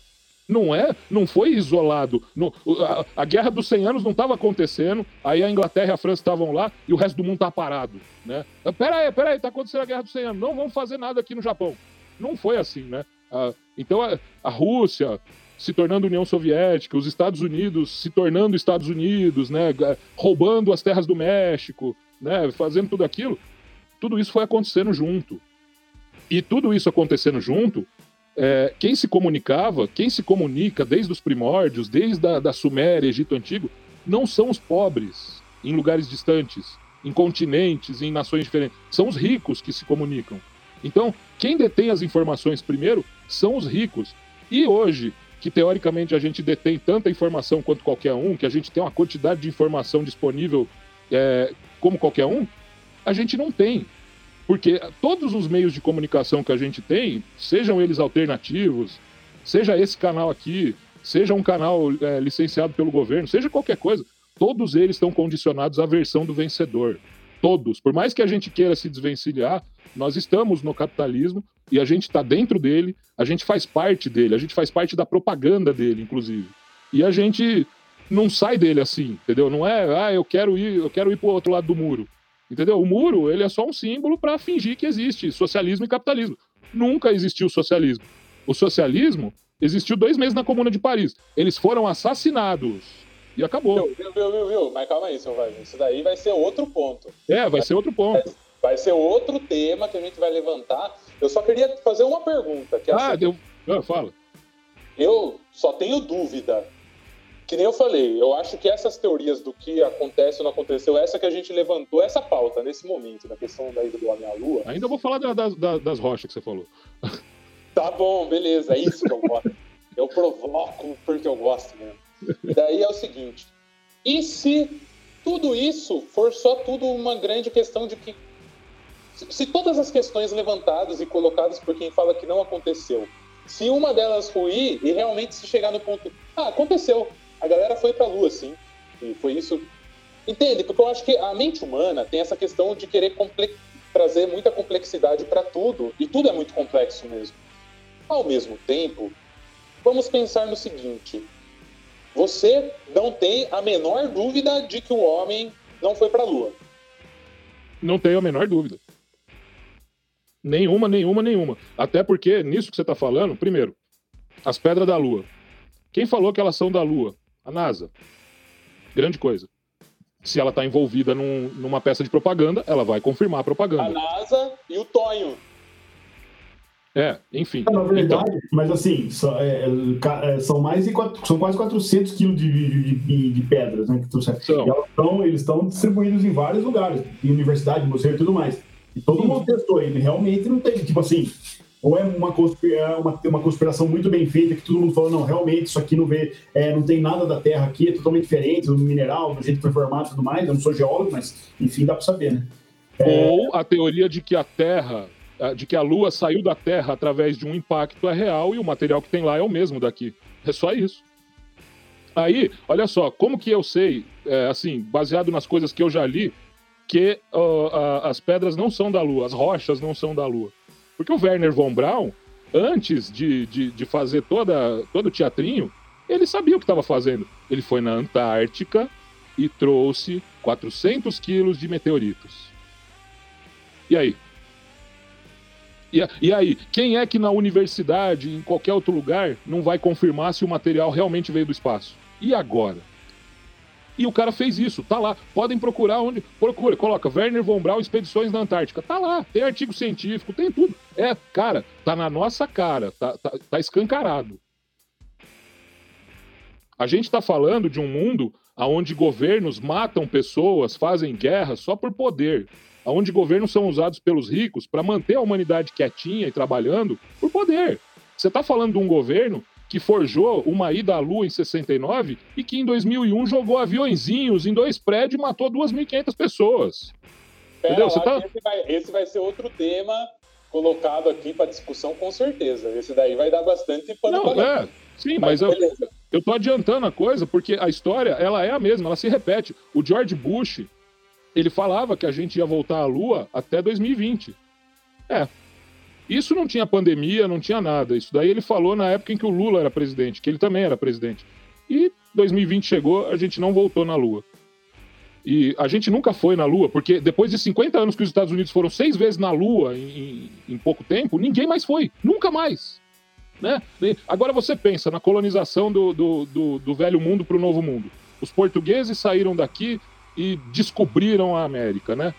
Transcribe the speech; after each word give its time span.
Não 0.47 0.76
é, 0.76 0.93
não 1.09 1.26
foi 1.26 1.51
isolado. 1.51 2.22
No, 2.36 2.53
a, 2.82 3.22
a, 3.22 3.26
guerra 3.26 3.49
dos 3.49 3.68
100 3.68 3.88
anos 3.88 4.03
não 4.03 4.11
estava 4.11 4.34
acontecendo, 4.34 5.05
aí 5.24 5.41
a 5.41 5.49
Inglaterra 5.49 5.88
e 5.88 5.91
a 5.91 5.97
França 5.97 6.22
estavam 6.22 6.51
lá 6.51 6.72
e 6.88 6.93
o 6.93 6.97
resto 6.97 7.16
do 7.16 7.24
mundo 7.24 7.39
tá 7.39 7.49
parado, 7.49 7.99
né? 8.26 8.45
Pera 8.78 8.97
aí, 8.97 9.11
pera 9.11 9.30
aí, 9.30 9.39
tá 9.39 9.47
acontecendo 9.47 9.82
a 9.82 9.86
guerra 9.86 10.03
dos 10.03 10.11
100 10.11 10.24
anos, 10.26 10.41
não 10.41 10.55
vamos 10.55 10.74
fazer 10.74 10.97
nada 10.97 11.22
aqui 11.22 11.34
no 11.34 11.41
Japão. 11.41 11.76
Não 12.20 12.36
foi 12.36 12.57
assim, 12.57 12.82
né? 12.82 13.05
Ah, 13.32 13.53
então 13.78 14.01
a, 14.01 14.20
a 14.43 14.49
Rússia 14.49 15.20
se 15.57 15.72
tornando 15.72 16.07
União 16.07 16.26
Soviética, 16.26 16.97
os 16.97 17.07
Estados 17.07 17.39
Unidos 17.39 18.01
se 18.01 18.09
tornando 18.09 18.55
Estados 18.55 18.89
Unidos, 18.89 19.49
né? 19.49 19.74
Roubando 20.16 20.74
as 20.74 20.82
terras 20.82 21.07
do 21.07 21.16
México, 21.16 21.95
né? 22.20 22.51
Fazendo 22.51 22.89
tudo 22.89 23.05
aquilo. 23.05 23.39
Tudo 23.99 24.20
isso 24.20 24.32
foi 24.32 24.43
acontecendo 24.43 24.91
junto. 24.91 25.39
E 26.30 26.41
tudo 26.41 26.74
isso 26.74 26.89
acontecendo 26.89 27.39
junto 27.39 27.88
é, 28.36 28.74
quem 28.80 28.96
se 28.96 29.08
comunicava, 29.08 29.88
quem 29.88 30.10
se 30.10 30.24
comunica 30.24 30.84
desde 30.84 31.12
os 31.12 31.20
primórdios, 31.20 31.88
desde 31.88 32.26
a 32.28 32.40
da 32.40 32.54
Suméria, 32.54 33.08
Egito 33.08 33.36
Antigo, 33.36 33.70
não 34.06 34.26
são 34.26 34.50
os 34.50 34.60
pobres 34.60 35.42
em 35.64 35.76
lugares 35.76 36.10
distantes, 36.10 36.78
em 37.06 37.12
continentes, 37.12 38.02
em 38.02 38.12
nações 38.12 38.44
diferentes. 38.44 38.78
São 38.90 39.08
os 39.08 39.16
ricos 39.16 39.62
que 39.62 39.72
se 39.72 39.86
comunicam. 39.86 40.40
Então, 40.84 41.14
quem 41.40 41.58
detém 41.58 41.90
as 41.90 42.02
informações 42.02 42.62
primeiro 42.62 43.06
são 43.28 43.56
os 43.56 43.66
ricos. 43.66 44.14
E 44.52 44.66
hoje, 44.66 45.14
que 45.40 45.50
teoricamente 45.50 46.14
a 46.16 46.20
gente 46.20 46.42
detém 46.42 46.78
tanta 46.78 47.10
informação 47.10 47.62
quanto 47.62 47.84
qualquer 47.84 48.14
um, 48.14 48.36
que 48.36 48.46
a 48.46 48.50
gente 48.50 48.72
tem 48.72 48.84
uma 48.84 48.92
quantidade 48.92 49.42
de 49.42 49.48
informação 49.48 50.04
disponível 50.04 50.68
é, 51.12 51.54
como 51.80 51.98
qualquer 51.98 52.26
um, 52.26 52.48
a 53.06 53.14
gente 53.14 53.38
não 53.38 53.52
tem. 53.52 53.86
Porque 54.46 54.80
todos 55.02 55.34
os 55.34 55.48
meios 55.48 55.74
de 55.74 55.82
comunicação 55.82 56.44
que 56.44 56.52
a 56.52 56.58
gente 56.58 56.82
tem, 56.82 57.24
sejam 57.38 57.82
eles 57.82 58.00
alternativos, 58.00 59.00
seja 59.44 59.78
esse 59.78 59.98
canal 59.98 60.30
aqui, 60.30 60.76
seja 61.02 61.34
um 61.34 61.44
canal 61.44 61.89
é, 62.02 62.20
licenciado 62.20 62.74
pelo 62.74 62.91
governo, 62.91 63.28
seja 63.28 63.50
qualquer 63.50 63.78
coisa, 63.78 64.06
todos 64.38 64.76
eles 64.76 64.96
estão 64.96 65.12
condicionados 65.12 65.80
à 65.80 65.86
versão 65.86 66.26
do 66.26 66.34
vencedor. 66.34 67.00
Todos. 67.41 67.80
Por 67.80 67.91
mais 67.91 68.14
que 68.14 68.22
a 68.22 68.28
gente 68.28 68.50
queira 68.50 68.76
se 68.76 68.89
desvencilhar, 68.89 69.62
nós 69.96 70.16
estamos 70.16 70.64
no 70.64 70.74
capitalismo 70.74 71.44
e 71.70 71.80
a 71.80 71.86
gente 71.86 72.04
está 72.04 72.22
dentro 72.22 72.58
dele, 72.58 72.96
a 73.18 73.26
gente 73.26 73.44
faz 73.44 73.66
parte 73.66 74.10
dele, 74.10 74.34
a 74.34 74.38
gente 74.38 74.54
faz 74.54 74.72
parte 74.72 74.96
da 74.96 75.06
propaganda 75.06 75.74
dele, 75.74 76.02
inclusive. 76.02 76.48
E 76.91 77.04
a 77.04 77.12
gente 77.12 77.68
não 78.10 78.30
sai 78.30 78.58
dele 78.58 78.80
assim, 78.80 79.18
entendeu? 79.24 79.50
Não 79.50 79.68
é, 79.68 80.06
ah, 80.06 80.14
eu 80.14 80.24
quero 80.24 80.58
ir, 80.58 80.76
eu 80.76 80.89
quero 80.89 81.12
ir 81.12 81.18
para 81.18 81.28
o 81.28 81.34
outro 81.34 81.52
lado 81.52 81.68
do 81.68 81.76
muro. 81.76 82.08
Entendeu? 82.54 82.80
O 82.80 82.86
muro 82.86 83.32
ele 83.32 83.43
é 83.43 83.49
só 83.49 83.66
um 83.66 83.74
símbolo 83.74 84.16
para 84.16 84.38
fingir 84.38 84.78
que 84.78 84.86
existe 84.86 85.32
socialismo 85.32 85.86
e 85.86 85.89
capitalismo. 85.89 86.38
Nunca 86.72 87.12
existiu 87.12 87.49
socialismo. 87.49 88.06
O 88.45 88.54
socialismo 88.54 89.34
existiu 89.60 89.97
dois 89.97 90.18
meses 90.18 90.36
na 90.36 90.43
Comuna 90.43 90.70
de 90.70 90.78
Paris. 90.78 91.16
Eles 91.36 91.58
foram 91.58 91.88
assassinados. 91.88 92.84
E 93.36 93.43
acabou. 93.43 93.88
Viu, 93.97 94.14
viu, 94.14 94.32
viu, 94.32 94.47
viu? 94.47 94.72
Mas 94.72 94.88
calma 94.88 95.08
aí, 95.08 95.20
seu 95.20 95.34
Wagner. 95.34 95.64
Isso 95.64 95.76
daí 95.78 96.04
vai 96.04 96.16
ser 96.16 96.32
outro 96.32 96.68
ponto. 96.68 97.12
É, 97.28 97.49
vai 97.49 97.64
ser 97.64 97.74
outro 97.74 97.91
ponto. 97.91 98.36
Vai 98.62 98.78
ser 98.78 98.91
outro 98.91 99.39
tema 99.39 99.88
que 99.88 99.97
a 99.97 100.01
gente 100.01 100.20
vai 100.20 100.30
levantar. 100.30 100.95
Eu 101.20 101.28
só 101.28 101.41
queria 101.41 101.76
fazer 101.78 102.04
uma 102.04 102.22
pergunta. 102.22 102.80
Que 102.80 102.91
é 102.91 102.93
ah, 102.93 103.16
deu. 103.16 103.36
Ah, 103.68 103.82
fala. 103.82 104.14
Eu 104.95 105.39
só 105.51 105.74
tenho 105.74 105.99
dúvida 106.01 106.64
que 107.54 107.58
nem 107.58 107.66
eu 107.66 107.74
falei, 107.74 108.20
eu 108.20 108.34
acho 108.34 108.58
que 108.58 108.68
essas 108.68 108.97
teorias 108.97 109.39
do 109.39 109.54
que 109.54 109.80
acontece 109.84 110.39
ou 110.39 110.45
não 110.45 110.49
aconteceu, 110.49 110.97
essa 110.97 111.20
que 111.20 111.26
a 111.28 111.30
gente 111.30 111.54
levantou, 111.54 112.01
essa 112.01 112.20
pauta 112.20 112.64
nesse 112.64 112.88
momento, 112.88 113.28
da 113.28 113.36
questão 113.36 113.72
da 113.72 113.84
ida 113.84 113.95
do 113.95 114.10
homem 114.10 114.28
à 114.28 114.34
lua. 114.34 114.64
Ainda 114.66 114.88
vou 114.88 114.97
falar 114.97 115.20
da, 115.20 115.34
da, 115.34 115.78
das 115.78 115.99
rochas 115.99 116.28
que 116.28 116.34
você 116.34 116.41
falou. 116.41 116.66
Tá 117.76 117.89
bom, 117.89 118.28
beleza, 118.28 118.76
é 118.76 118.78
isso 118.78 119.04
que 119.04 119.12
eu 119.12 119.20
gosto. 119.20 119.51
eu 119.97 120.08
provoco 120.08 120.95
porque 121.08 121.28
eu 121.28 121.36
gosto 121.36 121.76
mesmo. 121.76 121.97
E 122.43 122.54
daí 122.54 122.84
é 122.84 122.88
o 122.88 122.93
seguinte: 122.93 123.47
e 124.06 124.22
se 124.22 124.80
tudo 125.24 125.56
isso 125.56 126.01
for 126.01 126.32
só 126.32 126.58
tudo 126.58 126.86
uma 126.86 127.16
grande 127.16 127.49
questão 127.49 127.88
de 127.88 127.95
que. 127.95 128.16
Se 129.16 129.47
todas 129.47 129.80
as 129.80 129.89
questões 129.89 130.32
levantadas 130.32 131.01
e 131.01 131.06
colocadas 131.08 131.58
por 131.58 131.74
quem 131.74 131.89
fala 131.89 132.14
que 132.14 132.28
não 132.28 132.43
aconteceu, 132.43 133.08
se 133.47 133.68
uma 133.72 133.91
delas 133.91 134.30
ruir 134.30 134.80
e 134.84 134.91
realmente 134.91 135.34
se 135.34 135.47
chegar 135.47 135.72
no 135.72 135.80
ponto. 135.80 136.12
Ah, 136.38 136.49
aconteceu 136.49 137.08
a 137.44 137.48
galera 137.48 137.76
foi 137.76 137.91
pra 137.91 138.08
Lua, 138.08 138.30
sim. 138.30 138.56
E 139.02 139.14
foi 139.16 139.34
isso. 139.34 139.62
Entende? 140.26 140.64
Porque 140.64 140.82
eu 140.82 140.88
acho 140.88 141.04
que 141.04 141.18
a 141.18 141.36
mente 141.36 141.62
humana 141.62 142.06
tem 142.06 142.22
essa 142.22 142.38
questão 142.38 142.74
de 142.74 142.88
querer 142.88 143.14
trazer 143.91 144.28
muita 144.28 144.50
complexidade 144.50 145.26
para 145.26 145.44
tudo. 145.44 145.94
E 146.00 146.08
tudo 146.08 146.30
é 146.30 146.32
muito 146.32 146.54
complexo 146.54 147.06
mesmo. 147.06 147.36
Ao 148.08 148.24
mesmo 148.24 148.58
tempo, 148.66 149.12
vamos 149.84 150.08
pensar 150.08 150.48
no 150.48 150.56
seguinte: 150.56 151.22
você 152.16 152.72
não 152.96 153.12
tem 153.12 153.46
a 153.52 153.62
menor 153.62 154.08
dúvida 154.08 154.62
de 154.62 154.80
que 154.80 154.94
o 154.94 155.04
homem 155.04 155.52
não 155.82 155.94
foi 155.94 156.10
para 156.10 156.24
a 156.24 156.26
Lua. 156.26 156.54
Não 157.82 158.00
tenho 158.00 158.20
a 158.20 158.22
menor 158.22 158.48
dúvida. 158.48 158.80
Nenhuma, 160.41 160.88
nenhuma, 160.88 161.22
nenhuma. 161.22 161.58
Até 161.78 162.04
porque, 162.04 162.41
nisso 162.41 162.70
que 162.70 162.78
você 162.78 162.84
está 162.84 162.96
falando, 162.96 163.36
primeiro, 163.36 163.76
as 164.46 164.58
pedras 164.58 164.88
da 164.88 164.96
Lua. 164.96 165.26
Quem 165.91 166.06
falou 166.06 166.32
que 166.32 166.39
elas 166.39 166.56
são 166.56 166.72
da 166.72 166.82
Lua? 166.82 167.14
A 167.44 167.52
NASA. 167.52 167.89
Grande 168.96 169.18
coisa. 169.18 169.48
Se 170.24 170.39
ela 170.39 170.50
está 170.50 170.64
envolvida 170.66 171.14
num, 171.14 171.50
numa 171.56 171.82
peça 171.82 172.04
de 172.04 172.10
propaganda, 172.10 172.64
ela 172.66 172.86
vai 172.86 173.02
confirmar 173.02 173.41
a 173.41 173.44
propaganda. 173.44 173.84
A 173.84 173.89
NASA 173.89 174.54
e 174.70 174.78
o 174.78 174.86
Tonho. 174.86 175.36
É, 176.96 177.18
enfim. 177.34 177.66
Na 177.70 177.82
verdade, 177.84 178.24
então... 178.30 178.39
mas 178.52 178.70
assim, 178.70 179.10
só, 179.10 179.39
é, 179.41 179.66
é, 180.22 180.39
são 180.39 180.62
mais 180.62 180.86
de 180.86 180.91
quatro, 180.91 181.26
são 181.26 181.39
quase 181.39 181.58
400 181.58 182.14
quilos 182.14 182.39
de, 182.39 182.52
de, 182.52 182.96
de, 182.96 183.34
de 183.34 183.41
pedras, 183.41 183.89
né? 183.89 184.00
Que 184.00 184.22
são. 184.22 184.86
Tão, 184.96 185.26
eles 185.26 185.41
estão 185.41 185.68
distribuídos 185.68 186.24
em 186.24 186.32
vários 186.32 186.64
lugares, 186.64 187.04
em 187.24 187.32
universidade, 187.32 187.88
museu 187.88 188.14
e 188.14 188.18
tudo 188.18 188.32
mais. 188.32 188.62
E 188.96 189.02
todo 189.02 189.24
mundo 189.24 189.44
testou 189.44 189.82
ele. 189.82 190.00
Realmente 190.00 190.48
não 190.48 190.60
tem, 190.60 190.78
tipo 190.86 191.00
assim, 191.00 191.32
ou 191.84 191.98
é 191.98 192.04
uma, 192.04 192.34
é 192.64 192.96
uma, 192.96 193.20
uma 193.26 193.42
conspiração 193.42 193.86
muito 193.86 194.10
bem 194.10 194.26
feita 194.26 194.56
que 194.56 194.62
todo 194.62 194.80
mundo 194.80 194.94
falou, 194.94 195.12
não, 195.12 195.26
realmente 195.26 195.66
isso 195.66 195.78
aqui 195.78 195.98
não 195.98 196.06
vê, 196.06 196.34
é, 196.56 196.74
não 196.74 196.82
tem 196.82 197.02
nada 197.02 197.26
da 197.26 197.42
Terra 197.42 197.66
aqui, 197.66 197.90
é 197.90 197.92
totalmente 197.92 198.24
diferente 198.24 198.68
do 198.68 198.78
mineral, 198.78 199.36
do 199.36 199.44
jeito 199.44 199.58
que 199.58 199.64
foi 199.64 199.74
formado 199.74 200.08
e 200.08 200.10
tudo 200.12 200.24
mais. 200.24 200.48
Eu 200.48 200.54
não 200.54 200.62
sou 200.62 200.74
geólogo, 200.74 201.12
mas 201.12 201.52
enfim, 201.60 201.86
dá 201.86 201.94
para 201.94 202.02
saber, 202.02 202.32
né? 202.32 202.48
É... 202.98 203.30
Ou 203.30 203.54
a 203.54 203.66
teoria 203.66 204.08
de 204.08 204.22
que 204.22 204.34
a 204.34 204.46
Terra, 204.46 205.10
de 205.58 205.66
que 205.66 205.76
a 205.76 205.82
Lua 205.82 206.10
saiu 206.10 206.42
da 206.42 206.56
Terra 206.56 206.94
através 206.94 207.38
de 207.38 207.46
um 207.46 207.54
impacto 207.54 208.08
é 208.08 208.14
real 208.14 208.56
e 208.56 208.60
o 208.60 208.64
material 208.64 209.02
que 209.02 209.10
tem 209.10 209.22
lá 209.22 209.38
é 209.38 209.42
o 209.42 209.50
mesmo 209.50 209.78
daqui. 209.78 210.16
É 210.48 210.54
só 210.54 210.72
isso. 210.72 211.04
Aí, 212.16 212.50
olha 212.66 212.88
só, 212.88 213.12
como 213.12 213.38
que 213.38 213.50
eu 213.50 213.62
sei, 213.62 214.06
é, 214.26 214.48
assim, 214.48 214.80
baseado 214.80 215.32
nas 215.32 215.46
coisas 215.46 215.74
que 215.74 215.84
eu 215.84 215.90
já 215.90 216.06
li, 216.06 216.32
que 216.88 217.20
as 218.04 218.22
pedras 218.22 218.56
não 218.56 218.70
são 218.70 218.90
da 218.90 219.02
Lua, 219.02 219.26
as 219.26 219.34
rochas 219.34 219.82
não 219.82 219.94
são 219.94 220.16
da 220.16 220.26
Lua. 220.26 220.52
Porque 220.98 221.12
o 221.12 221.20
Werner 221.20 221.52
von 221.52 221.74
Braun, 221.74 222.12
antes 222.54 223.12
de, 223.12 223.46
de, 223.48 223.72
de 223.72 223.86
fazer 223.86 224.22
toda, 224.24 224.84
todo 224.91 225.08
o 225.08 225.12
teatrinho, 225.12 225.72
ele 226.08 226.28
sabia 226.28 226.56
o 226.56 226.60
que 226.60 226.64
estava 226.64 226.84
fazendo. 226.84 227.28
Ele 227.50 227.62
foi 227.62 227.82
na 227.82 227.91
Antártica 227.91 228.89
e 229.38 229.50
trouxe 229.50 230.22
400 230.41 231.20
quilos 231.20 231.58
de 231.58 231.68
meteoritos. 231.68 232.48
E 233.89 233.98
aí? 233.98 234.16
E, 235.91 236.02
e, 236.22 236.34
aí, 236.34 236.56
quem 236.72 236.98
é 236.98 237.06
que 237.06 237.20
na 237.20 237.30
universidade, 237.30 238.30
em 238.30 238.41
qualquer 238.41 238.74
outro 238.74 238.91
lugar, 238.91 239.38
não 239.46 239.62
vai 239.62 239.78
confirmar 239.78 240.34
se 240.34 240.44
o 240.44 240.48
material 240.48 240.89
realmente 240.89 241.32
veio 241.32 241.46
do 241.46 241.52
espaço? 241.52 241.96
E 242.20 242.34
agora? 242.34 242.78
E 243.98 244.08
o 244.08 244.12
cara 244.12 244.32
fez 244.32 244.58
isso, 244.58 244.84
tá 244.84 244.98
lá. 244.98 245.16
Podem 245.34 245.60
procurar 245.60 246.02
onde. 246.02 246.22
Procura, 246.39 246.76
coloca 246.76 247.12
Werner 247.14 247.44
von 247.44 247.60
Braun 247.60 247.80
Expedições 247.80 248.32
na 248.32 248.39
Antártica. 248.39 248.82
Tá 248.82 248.98
lá, 248.98 249.26
tem 249.32 249.44
artigo 249.44 249.74
científico, 249.74 250.34
tem 250.34 250.52
tudo. 250.52 250.74
É, 250.98 251.16
cara, 251.32 251.64
tá 251.86 251.96
na 251.96 252.10
nossa 252.10 252.48
cara, 252.48 252.91
tá, 252.91 253.18
tá, 253.18 253.32
tá 253.50 253.60
escancarado. 253.60 254.39
A 256.78 256.88
gente 256.88 257.10
tá 257.10 257.22
falando 257.22 257.70
de 257.70 257.80
um 257.80 257.88
mundo 257.88 258.34
onde 258.58 258.94
governos 258.94 259.60
matam 259.60 260.08
pessoas, 260.08 260.76
fazem 260.76 261.16
guerra 261.16 261.56
só 261.56 261.76
por 261.76 261.91
poder. 261.91 262.48
Onde 262.86 263.12
governos 263.12 263.52
são 263.52 263.68
usados 263.68 264.00
pelos 264.00 264.30
ricos 264.30 264.68
para 264.68 264.84
manter 264.84 265.16
a 265.16 265.22
humanidade 265.22 265.72
quietinha 265.72 266.28
e 266.28 266.32
trabalhando 266.32 267.00
por 267.20 267.30
poder. 267.30 267.80
Você 268.18 268.30
tá 268.30 268.44
falando 268.44 268.74
de 268.74 268.78
um 268.78 268.88
governo 268.88 269.44
que 269.74 269.80
forjou 269.80 270.43
uma 270.45 270.71
ida 270.71 270.93
à 270.93 270.99
Lua 270.99 271.26
em 271.26 271.32
69 271.32 272.15
e 272.38 272.43
que 272.43 272.59
em 272.59 272.63
2001 272.63 273.26
jogou 273.26 273.57
aviõezinhos 273.57 274.45
em 274.45 274.53
dois 274.53 274.78
prédios 274.78 275.19
e 275.19 275.24
matou 275.24 275.49
2.500 275.49 276.15
pessoas. 276.15 276.93
Pera 277.59 277.74
Entendeu? 277.74 277.88
Lá, 277.88 278.01
tá... 278.03 278.17
esse, 278.24 278.39
vai, 278.43 278.63
esse 278.67 278.91
vai 278.91 279.05
ser 279.07 279.17
outro 279.17 279.49
tema 279.49 279.91
colocado 280.51 281.09
aqui 281.09 281.34
para 281.34 281.47
discussão, 281.47 281.95
com 281.95 282.11
certeza. 282.11 282.69
Esse 282.69 282.93
daí 282.93 283.15
vai 283.15 283.32
dar 283.32 283.41
bastante 283.41 283.95
pano 283.99 284.24
Não, 284.24 284.39
é, 284.39 284.69
Sim, 284.95 285.17
mas, 285.17 285.41
mas 285.41 285.41
eu, 285.41 285.89
eu 286.11 286.21
tô 286.21 286.34
adiantando 286.34 286.86
a 286.86 286.91
coisa 286.91 287.26
porque 287.26 287.57
a 287.59 287.67
história 287.67 288.11
ela 288.11 288.45
é 288.45 288.51
a 288.51 288.59
mesma, 288.59 288.89
ela 288.89 288.95
se 288.95 289.09
repete. 289.09 289.55
O 289.74 289.84
George 289.84 290.13
Bush, 290.13 290.67
ele 291.36 291.49
falava 291.49 291.97
que 291.97 292.05
a 292.05 292.11
gente 292.11 292.38
ia 292.38 292.45
voltar 292.45 292.78
à 292.78 292.86
Lua 292.86 293.28
até 293.34 293.59
2020. 293.59 294.36
É, 295.09 295.28
isso 296.10 296.36
não 296.36 296.47
tinha 296.47 296.66
pandemia, 296.66 297.28
não 297.28 297.39
tinha 297.39 297.62
nada. 297.62 297.95
Isso 297.95 298.14
daí 298.14 298.30
ele 298.30 298.41
falou 298.41 298.76
na 298.76 298.89
época 298.89 299.14
em 299.14 299.18
que 299.18 299.26
o 299.26 299.30
Lula 299.30 299.60
era 299.60 299.72
presidente, 299.72 300.22
que 300.22 300.30
ele 300.30 300.38
também 300.38 300.64
era 300.64 300.78
presidente. 300.78 301.26
E 301.70 301.91
2020 302.14 302.66
chegou, 302.66 303.08
a 303.08 303.18
gente 303.18 303.39
não 303.39 303.54
voltou 303.54 303.86
na 303.86 303.95
Lua. 303.95 304.24
E 305.26 305.56
a 305.58 305.68
gente 305.70 305.89
nunca 305.89 306.12
foi 306.12 306.36
na 306.36 306.45
Lua, 306.45 306.68
porque 306.68 306.99
depois 306.99 307.32
de 307.32 307.39
50 307.39 307.80
anos 307.80 307.95
que 307.95 308.04
os 308.04 308.10
Estados 308.10 308.34
Unidos 308.34 308.51
foram 308.51 308.70
seis 308.70 308.95
vezes 308.97 309.18
na 309.18 309.32
Lua 309.32 309.78
em, 309.78 310.30
em, 310.49 310.58
pouco 310.58 310.84
tempo, 310.84 311.18
ninguém 311.18 311.47
mais 311.47 311.64
foi. 311.64 311.89
Nunca 312.04 312.30
mais. 312.30 312.82
Né? 313.41 313.62
Agora 314.08 314.34
você 314.34 314.56
pensa 314.56 314.91
na 314.91 314.99
colonização 314.99 315.72
do, 315.72 315.93
do, 315.93 316.26
do, 316.26 316.60
do 316.60 316.76
velho 316.76 316.99
mundo 316.99 317.24
para 317.24 317.38
o 317.38 317.39
novo 317.39 317.62
mundo. 317.62 317.89
Os 318.20 318.32
portugueses 318.32 318.99
saíram 318.99 319.36
daqui 319.36 319.80
e 320.16 320.38
descobriram 320.51 321.36
a 321.36 321.43
América, 321.43 321.95
né? 321.95 322.14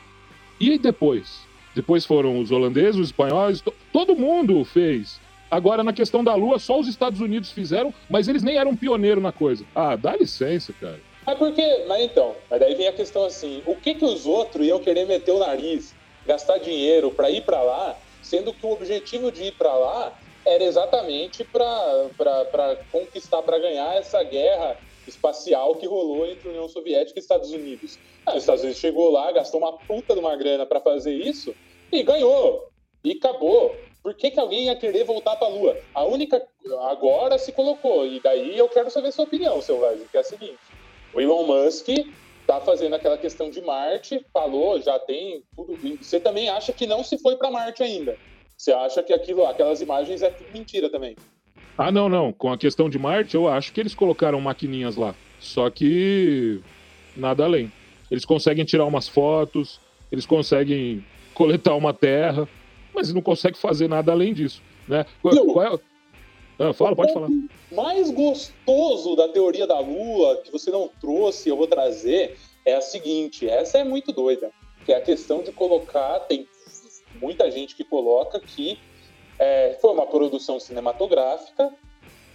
E 0.59 0.79
depois? 0.79 1.44
Depois 1.75 2.07
foram 2.07 2.39
os 2.39 2.51
holandeses, 2.51 2.97
os 2.97 3.09
espanhóis, 3.09 3.63
todo 3.93 4.15
mundo 4.15 4.65
fez. 4.65 5.21
Agora, 5.51 5.83
na 5.85 5.93
questão 5.93 6.25
da 6.25 6.35
Lua, 6.35 6.59
só 6.59 6.79
os 6.79 6.89
Estados 6.89 7.21
Unidos 7.21 7.51
fizeram, 7.51 7.93
mas 8.09 8.29
eles 8.29 8.43
nem 8.43 8.57
eram 8.57 8.77
pioneiro 8.77 9.21
na 9.21 9.33
coisa. 9.33 9.65
Ah, 9.75 9.97
dá 9.97 10.17
licença, 10.17 10.73
cara. 10.81 11.01
Mas 11.27 11.39
porque, 11.39 11.85
mas 11.89 12.03
então, 12.03 12.35
mas 12.51 12.61
daí 12.61 12.75
vem 12.75 12.89
a 12.89 12.93
questão 12.93 13.25
assim, 13.25 13.63
o 13.67 13.75
que 13.75 13.95
que 13.95 14.05
os 14.05 14.27
outros 14.27 14.67
iam 14.67 14.79
querer 14.79 15.07
meter 15.07 15.33
o 15.33 15.39
nariz, 15.39 15.95
gastar 16.27 16.59
dinheiro 16.59 17.11
para 17.11 17.31
ir 17.31 17.43
para 17.43 17.63
lá, 17.63 17.97
sendo 18.23 18.53
que 18.53 18.65
o 18.67 18.73
objetivo 18.73 19.33
de 19.33 19.45
ir 19.45 19.53
para 19.53 19.73
lá 19.73 20.13
era 20.45 20.63
exatamente 20.63 21.43
para 21.45 22.77
conquistar, 22.93 23.43
para 23.43 23.59
ganhar 23.59 23.95
essa 23.97 24.23
guerra 24.23 24.77
espacial 25.07 25.75
que 25.77 25.87
rolou 25.87 26.27
entre 26.27 26.49
União 26.49 26.69
Soviética 26.69 27.19
e 27.19 27.23
Estados 27.23 27.53
Unidos. 27.53 27.99
Aí 28.27 28.37
os 28.37 28.43
Estados 28.43 28.63
Unidos 28.63 28.81
chegou 28.81 29.11
lá, 29.11 29.31
gastou 29.33 29.61
uma 29.61 29.73
puta 29.73 30.15
de 30.15 30.21
uma 30.21 30.37
grana 30.37 30.67
para 30.67 30.81
fazer 30.81 31.15
isso 31.15 31.55
e 31.91 32.03
ganhou. 32.03 32.69
E 33.03 33.13
acabou. 33.13 33.77
Por 34.03 34.15
que, 34.15 34.31
que 34.31 34.41
alguém 34.41 34.65
ia 34.65 34.77
querer 34.77 35.05
voltar 35.05 35.37
para 35.37 35.49
a 35.49 35.51
Lua? 35.51 35.79
A 35.95 36.05
única. 36.05 36.43
Agora 36.91 37.39
se 37.39 37.53
colocou. 37.53 38.07
E 38.07 38.21
daí 38.21 38.57
eu 38.57 38.69
quero 38.69 38.91
saber 38.91 39.13
sua 39.13 39.25
opinião, 39.25 39.61
Selvagem, 39.63 40.07
que 40.11 40.17
é 40.17 40.21
a 40.21 40.25
seguinte: 40.25 40.59
o 41.13 41.21
Elon 41.21 41.47
Musk 41.47 41.89
tá 42.47 42.61
fazendo 42.61 42.95
aquela 42.95 43.17
questão 43.17 43.49
de 43.49 43.63
Marte, 43.63 44.25
falou, 44.33 44.81
já 44.81 44.99
tem 44.99 45.43
tudo. 45.57 45.79
Você 46.01 46.21
também 46.21 46.49
acha 46.49 46.73
que 46.73 46.87
não 46.87 47.03
se 47.03 47.17
foi 47.19 47.37
para 47.37 47.51
Marte 47.51 47.83
ainda? 47.83 48.17
Você 48.57 48.73
acha 48.73 49.03
que 49.03 49.13
aquilo, 49.13 49.47
aquelas 49.47 49.81
imagens 49.81 50.23
é 50.23 50.31
tudo 50.31 50.53
mentira 50.53 50.91
também? 50.91 51.17
Ah, 51.77 51.91
não, 51.91 52.09
não. 52.09 52.33
Com 52.33 52.53
a 52.53 52.59
questão 52.59 52.89
de 52.89 52.99
Marte, 52.99 53.35
eu 53.35 53.49
acho 53.49 53.73
que 53.73 53.81
eles 53.81 53.95
colocaram 53.95 54.41
maquininhas 54.41 54.97
lá. 54.97 55.15
Só 55.41 55.69
que 55.71 56.61
nada 57.17 57.45
além. 57.45 57.73
Eles 58.11 58.25
conseguem 58.25 58.65
tirar 58.65 58.85
umas 58.85 59.09
fotos, 59.09 59.81
eles 60.13 60.27
conseguem 60.27 61.05
coletar 61.35 61.75
uma 61.75 61.93
terra, 61.93 62.49
mas 62.95 63.13
não 63.13 63.21
conseguem 63.21 63.61
fazer 63.61 63.89
nada 63.89 64.13
além 64.13 64.33
disso. 64.33 64.63
Né? 64.89 65.05
Qual, 65.21 65.47
qual 65.47 65.75
é... 65.75 65.79
ah, 66.59 66.73
fala, 66.73 66.95
pode 66.95 67.13
falar. 67.13 67.29
mais 67.73 68.11
gostoso 68.11 69.17
da 69.17 69.29
teoria 69.29 69.67
da 69.67 69.79
Lua, 69.81 70.41
que 70.45 70.53
você 70.53 70.71
não 70.71 70.89
trouxe, 71.01 71.49
eu 71.49 71.57
vou 71.57 71.67
trazer, 71.67 72.37
é 72.65 72.75
a 72.75 72.81
seguinte: 72.81 73.49
essa 73.49 73.79
é 73.79 73.85
muito 73.85 74.13
doida. 74.13 74.51
Que 74.85 74.93
é 74.93 74.97
a 74.97 75.01
questão 75.01 75.43
de 75.43 75.51
colocar, 75.51 76.21
tem 76.21 76.47
muita 77.21 77.51
gente 77.51 77.75
que 77.75 77.85
coloca 77.85 78.39
que 78.39 78.79
é, 79.39 79.77
foi 79.81 79.93
uma 79.93 80.07
produção 80.07 80.61
cinematográfica 80.61 81.73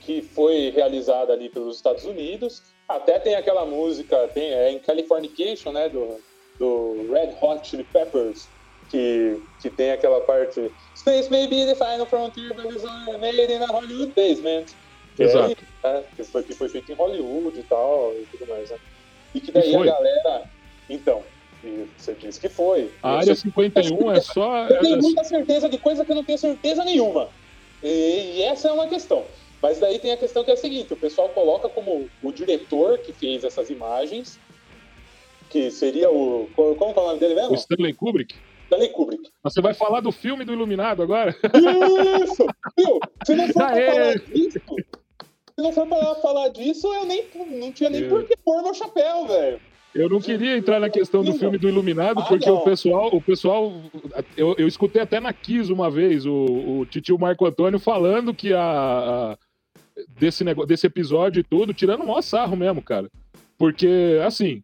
que 0.01 0.21
foi 0.21 0.71
realizada 0.71 1.33
ali 1.33 1.49
pelos 1.49 1.75
Estados 1.75 2.05
Unidos. 2.05 2.63
Até 2.87 3.19
tem 3.19 3.35
aquela 3.35 3.65
música, 3.65 4.27
tem 4.29 4.51
é 4.51 4.71
em 4.71 4.79
Californication, 4.79 5.71
né, 5.71 5.87
do, 5.89 6.19
do 6.57 7.11
Red 7.11 7.35
Hot 7.39 7.67
Chili 7.67 7.83
Peppers, 7.83 8.47
que, 8.89 9.41
que 9.61 9.69
tem 9.69 9.91
aquela 9.91 10.21
parte 10.21 10.71
Space 10.95 11.29
may 11.29 11.47
be 11.47 11.65
the 11.65 11.75
final 11.75 12.05
frontier, 12.05 12.53
but 12.53 12.65
it's 12.65 12.83
made 13.19 13.51
in 13.51 13.61
a 13.61 13.67
Hollywood 13.67 14.13
basement. 14.15 14.65
Que 15.15 15.23
Exato. 15.23 15.55
É, 15.83 15.93
né, 15.93 16.03
que, 16.15 16.23
foi, 16.23 16.43
que 16.43 16.53
foi 16.53 16.69
feito 16.69 16.91
em 16.91 16.95
Hollywood 16.95 17.57
e 17.57 17.63
tal, 17.63 18.13
e 18.13 18.25
tudo 18.31 18.49
mais, 18.49 18.69
né? 18.69 18.77
E 19.33 19.39
que 19.39 19.51
daí 19.51 19.75
a 19.75 19.85
galera... 19.85 20.43
Então, 20.89 21.23
e 21.63 21.87
você 21.97 22.13
disse 22.13 22.39
que 22.39 22.49
foi. 22.49 22.91
A 23.03 23.17
área 23.17 23.35
51 23.35 24.11
é 24.11 24.21
só. 24.21 24.67
Eu 24.67 24.79
tenho 24.79 25.01
muita 25.01 25.23
certeza 25.23 25.67
de 25.67 25.77
coisa 25.77 26.05
que 26.05 26.11
eu 26.11 26.15
não 26.15 26.23
tenho 26.23 26.37
certeza 26.37 26.85
nenhuma. 26.85 27.29
E, 27.83 28.37
e, 28.37 28.41
essa 28.43 28.69
é 28.69 28.71
uma 28.71 28.87
questão. 28.87 29.25
Mas 29.61 29.77
daí 29.79 29.99
tem 29.99 30.11
a 30.11 30.17
questão 30.17 30.43
que 30.43 30.51
é 30.51 30.53
a 30.53 30.57
seguinte: 30.57 30.93
o 30.93 30.97
pessoal 30.97 31.29
coloca 31.29 31.67
como 31.67 32.09
o 32.23 32.31
diretor 32.31 32.97
que 32.99 33.11
fez 33.11 33.43
essas 33.43 33.69
imagens, 33.69 34.39
que 35.49 35.69
seria 35.69 36.09
o. 36.09 36.49
Como 36.55 36.91
é 36.91 36.99
o 36.99 37.07
nome 37.07 37.19
dele 37.19 37.35
mesmo? 37.35 37.51
O 37.51 37.55
Stanley 37.55 37.93
Kubrick. 37.93 38.35
Stanley 38.69 38.89
Kubrick. 38.89 39.29
Você 39.43 39.61
vai 39.61 39.73
falar 39.73 39.99
do 39.99 40.11
filme 40.11 40.45
do 40.45 40.53
Iluminado 40.53 41.01
agora? 41.01 41.35
Isso! 42.21 42.45
Viu? 42.77 42.99
Se 43.25 43.35
não 43.35 43.47
for 43.47 43.53
pra 43.53 43.69
falar 43.75 44.15
disso, 44.15 44.59
se 45.55 45.61
não 45.63 45.73
for 45.73 45.87
pra 45.87 46.15
falar 46.15 46.47
disso, 46.49 46.93
eu 46.93 47.05
nem 47.05 47.25
não 47.59 47.71
tinha 47.71 47.89
nem 47.89 48.05
é. 48.05 48.07
por 48.07 48.23
que 48.23 48.37
pôr 48.37 48.61
meu 48.61 48.73
chapéu, 48.73 49.27
velho. 49.27 49.59
Eu 49.93 50.07
não 50.07 50.21
queria 50.21 50.55
entrar 50.55 50.79
na 50.79 50.87
questão 50.87 51.23
do 51.23 51.33
filme 51.33 51.57
do 51.57 51.67
Iluminado, 51.67 52.19
ah, 52.19 52.25
porque 52.25 52.47
o 52.47 52.61
pessoal, 52.61 53.09
o 53.11 53.19
pessoal, 53.19 53.73
eu, 54.37 54.55
eu 54.59 54.67
escutei 54.67 55.01
até 55.01 55.19
na 55.19 55.33
Kiss 55.33 55.73
uma 55.73 55.89
vez 55.89 56.27
o, 56.27 56.31
o 56.31 56.85
titio 56.85 57.17
Marco 57.17 57.43
Antônio 57.43 57.79
falando 57.79 58.35
que 58.35 58.53
a, 58.53 58.61
a 58.61 59.37
desse 60.19 60.43
negócio, 60.43 60.67
desse 60.67 60.85
episódio 60.85 61.39
e 61.39 61.43
tudo, 61.43 61.73
tirando 61.73 62.03
o 62.03 62.07
maior 62.07 62.21
sarro 62.21 62.55
mesmo, 62.55 62.83
cara. 62.83 63.09
Porque, 63.57 64.21
assim, 64.23 64.63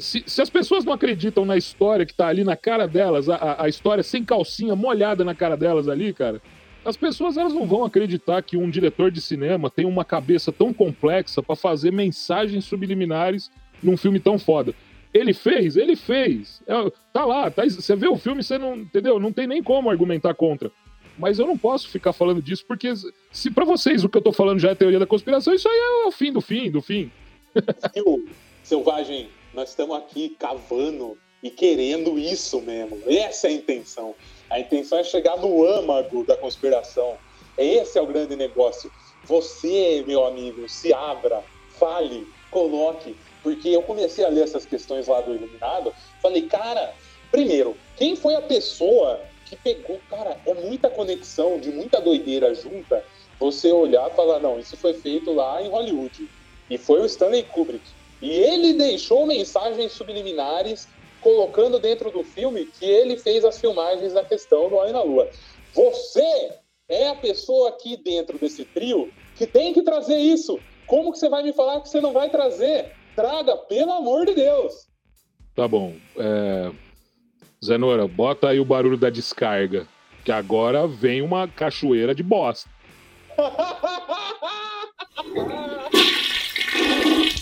se, 0.00 0.24
se, 0.26 0.40
as 0.40 0.50
pessoas 0.50 0.84
não 0.84 0.92
acreditam 0.92 1.44
na 1.44 1.56
história 1.56 2.06
que 2.06 2.14
tá 2.14 2.26
ali 2.28 2.44
na 2.44 2.56
cara 2.56 2.86
delas, 2.86 3.28
a, 3.28 3.64
a 3.64 3.68
história 3.68 4.02
sem 4.02 4.24
calcinha 4.24 4.74
molhada 4.74 5.24
na 5.24 5.34
cara 5.34 5.56
delas 5.56 5.88
ali, 5.88 6.12
cara, 6.12 6.40
as 6.84 6.96
pessoas 6.96 7.36
elas 7.36 7.52
não 7.52 7.66
vão 7.66 7.84
acreditar 7.84 8.42
que 8.42 8.56
um 8.56 8.70
diretor 8.70 9.10
de 9.10 9.20
cinema 9.20 9.68
tem 9.68 9.84
uma 9.84 10.04
cabeça 10.04 10.52
tão 10.52 10.72
complexa 10.72 11.42
para 11.42 11.56
fazer 11.56 11.92
mensagens 11.92 12.64
subliminares 12.64 13.50
num 13.82 13.96
filme 13.96 14.20
tão 14.20 14.38
foda. 14.38 14.74
Ele 15.12 15.34
fez, 15.34 15.76
ele 15.76 15.96
fez. 15.96 16.62
É, 16.66 16.74
tá 17.12 17.24
lá, 17.24 17.50
tá, 17.50 17.64
você 17.64 17.96
vê 17.96 18.06
o 18.06 18.16
filme, 18.16 18.42
você 18.42 18.56
não, 18.56 18.76
entendeu? 18.76 19.18
Não 19.18 19.32
tem 19.32 19.46
nem 19.46 19.62
como 19.62 19.90
argumentar 19.90 20.34
contra. 20.34 20.70
Mas 21.18 21.38
eu 21.38 21.46
não 21.46 21.56
posso 21.56 21.88
ficar 21.88 22.12
falando 22.12 22.42
disso, 22.42 22.64
porque 22.68 22.92
se 23.32 23.50
para 23.50 23.64
vocês 23.64 24.04
o 24.04 24.08
que 24.08 24.18
eu 24.18 24.22
tô 24.22 24.32
falando 24.32 24.58
já 24.58 24.70
é 24.70 24.74
teoria 24.74 24.98
da 24.98 25.06
conspiração, 25.06 25.54
isso 25.54 25.68
aí 25.68 25.76
é 25.76 26.06
o 26.06 26.12
fim 26.12 26.32
do 26.32 26.40
fim, 26.40 26.70
do 26.70 26.82
fim. 26.82 27.10
Viu, 27.94 28.28
Selvagem, 28.62 29.28
nós 29.56 29.70
estamos 29.70 29.96
aqui 29.96 30.36
cavando 30.38 31.18
e 31.42 31.50
querendo 31.50 32.18
isso 32.18 32.60
mesmo. 32.60 33.00
Essa 33.06 33.48
é 33.48 33.50
a 33.50 33.54
intenção. 33.54 34.14
A 34.50 34.60
intenção 34.60 34.98
é 34.98 35.02
chegar 35.02 35.38
no 35.38 35.66
âmago 35.66 36.24
da 36.24 36.36
conspiração. 36.36 37.16
Esse 37.56 37.98
é 37.98 38.02
o 38.02 38.06
grande 38.06 38.36
negócio. 38.36 38.92
Você, 39.24 40.04
meu 40.06 40.26
amigo, 40.26 40.68
se 40.68 40.92
abra, 40.92 41.42
fale, 41.70 42.28
coloque 42.50 43.16
porque 43.42 43.68
eu 43.68 43.80
comecei 43.80 44.24
a 44.24 44.28
ler 44.28 44.42
essas 44.42 44.66
questões 44.66 45.06
lá 45.06 45.20
do 45.20 45.32
Iluminado, 45.32 45.94
falei, 46.20 46.42
cara, 46.42 46.92
primeiro, 47.30 47.76
quem 47.96 48.16
foi 48.16 48.34
a 48.34 48.42
pessoa 48.42 49.20
que 49.44 49.54
pegou, 49.54 50.00
cara, 50.10 50.36
é 50.44 50.52
muita 50.52 50.90
conexão 50.90 51.60
de 51.60 51.70
muita 51.70 52.00
doideira 52.00 52.52
junta, 52.56 53.04
você 53.38 53.70
olhar 53.70 54.10
e 54.10 54.16
falar, 54.16 54.40
não, 54.40 54.58
isso 54.58 54.76
foi 54.76 54.94
feito 54.94 55.32
lá 55.32 55.62
em 55.62 55.68
Hollywood. 55.68 56.28
E 56.68 56.76
foi 56.76 57.00
o 57.00 57.06
Stanley 57.06 57.44
Kubrick. 57.44 57.95
E 58.20 58.30
ele 58.30 58.72
deixou 58.72 59.26
mensagens 59.26 59.92
subliminares 59.92 60.88
colocando 61.20 61.78
dentro 61.78 62.10
do 62.10 62.22
filme 62.22 62.66
que 62.66 62.84
ele 62.84 63.16
fez 63.16 63.44
as 63.44 63.58
filmagens 63.58 64.12
da 64.12 64.24
questão 64.24 64.68
do 64.68 64.76
Homem 64.76 64.92
na 64.92 65.02
Lua. 65.02 65.28
Você 65.74 66.52
é 66.88 67.08
a 67.08 67.14
pessoa 67.14 67.70
aqui 67.70 67.96
dentro 67.96 68.38
desse 68.38 68.64
trio 68.64 69.10
que 69.34 69.46
tem 69.46 69.72
que 69.72 69.82
trazer 69.82 70.16
isso. 70.16 70.58
Como 70.86 71.12
que 71.12 71.18
você 71.18 71.28
vai 71.28 71.42
me 71.42 71.52
falar 71.52 71.80
que 71.80 71.88
você 71.88 72.00
não 72.00 72.12
vai 72.12 72.30
trazer? 72.30 72.92
Traga, 73.14 73.56
pelo 73.56 73.92
amor 73.92 74.26
de 74.26 74.34
Deus! 74.34 74.86
Tá 75.54 75.66
bom. 75.66 75.94
É... 76.16 76.70
Zenora, 77.64 78.06
bota 78.06 78.48
aí 78.48 78.60
o 78.60 78.64
barulho 78.64 78.96
da 78.96 79.10
descarga. 79.10 79.88
Que 80.24 80.30
agora 80.30 80.86
vem 80.86 81.22
uma 81.22 81.48
cachoeira 81.48 82.14
de 82.14 82.22
bosta. 82.22 82.68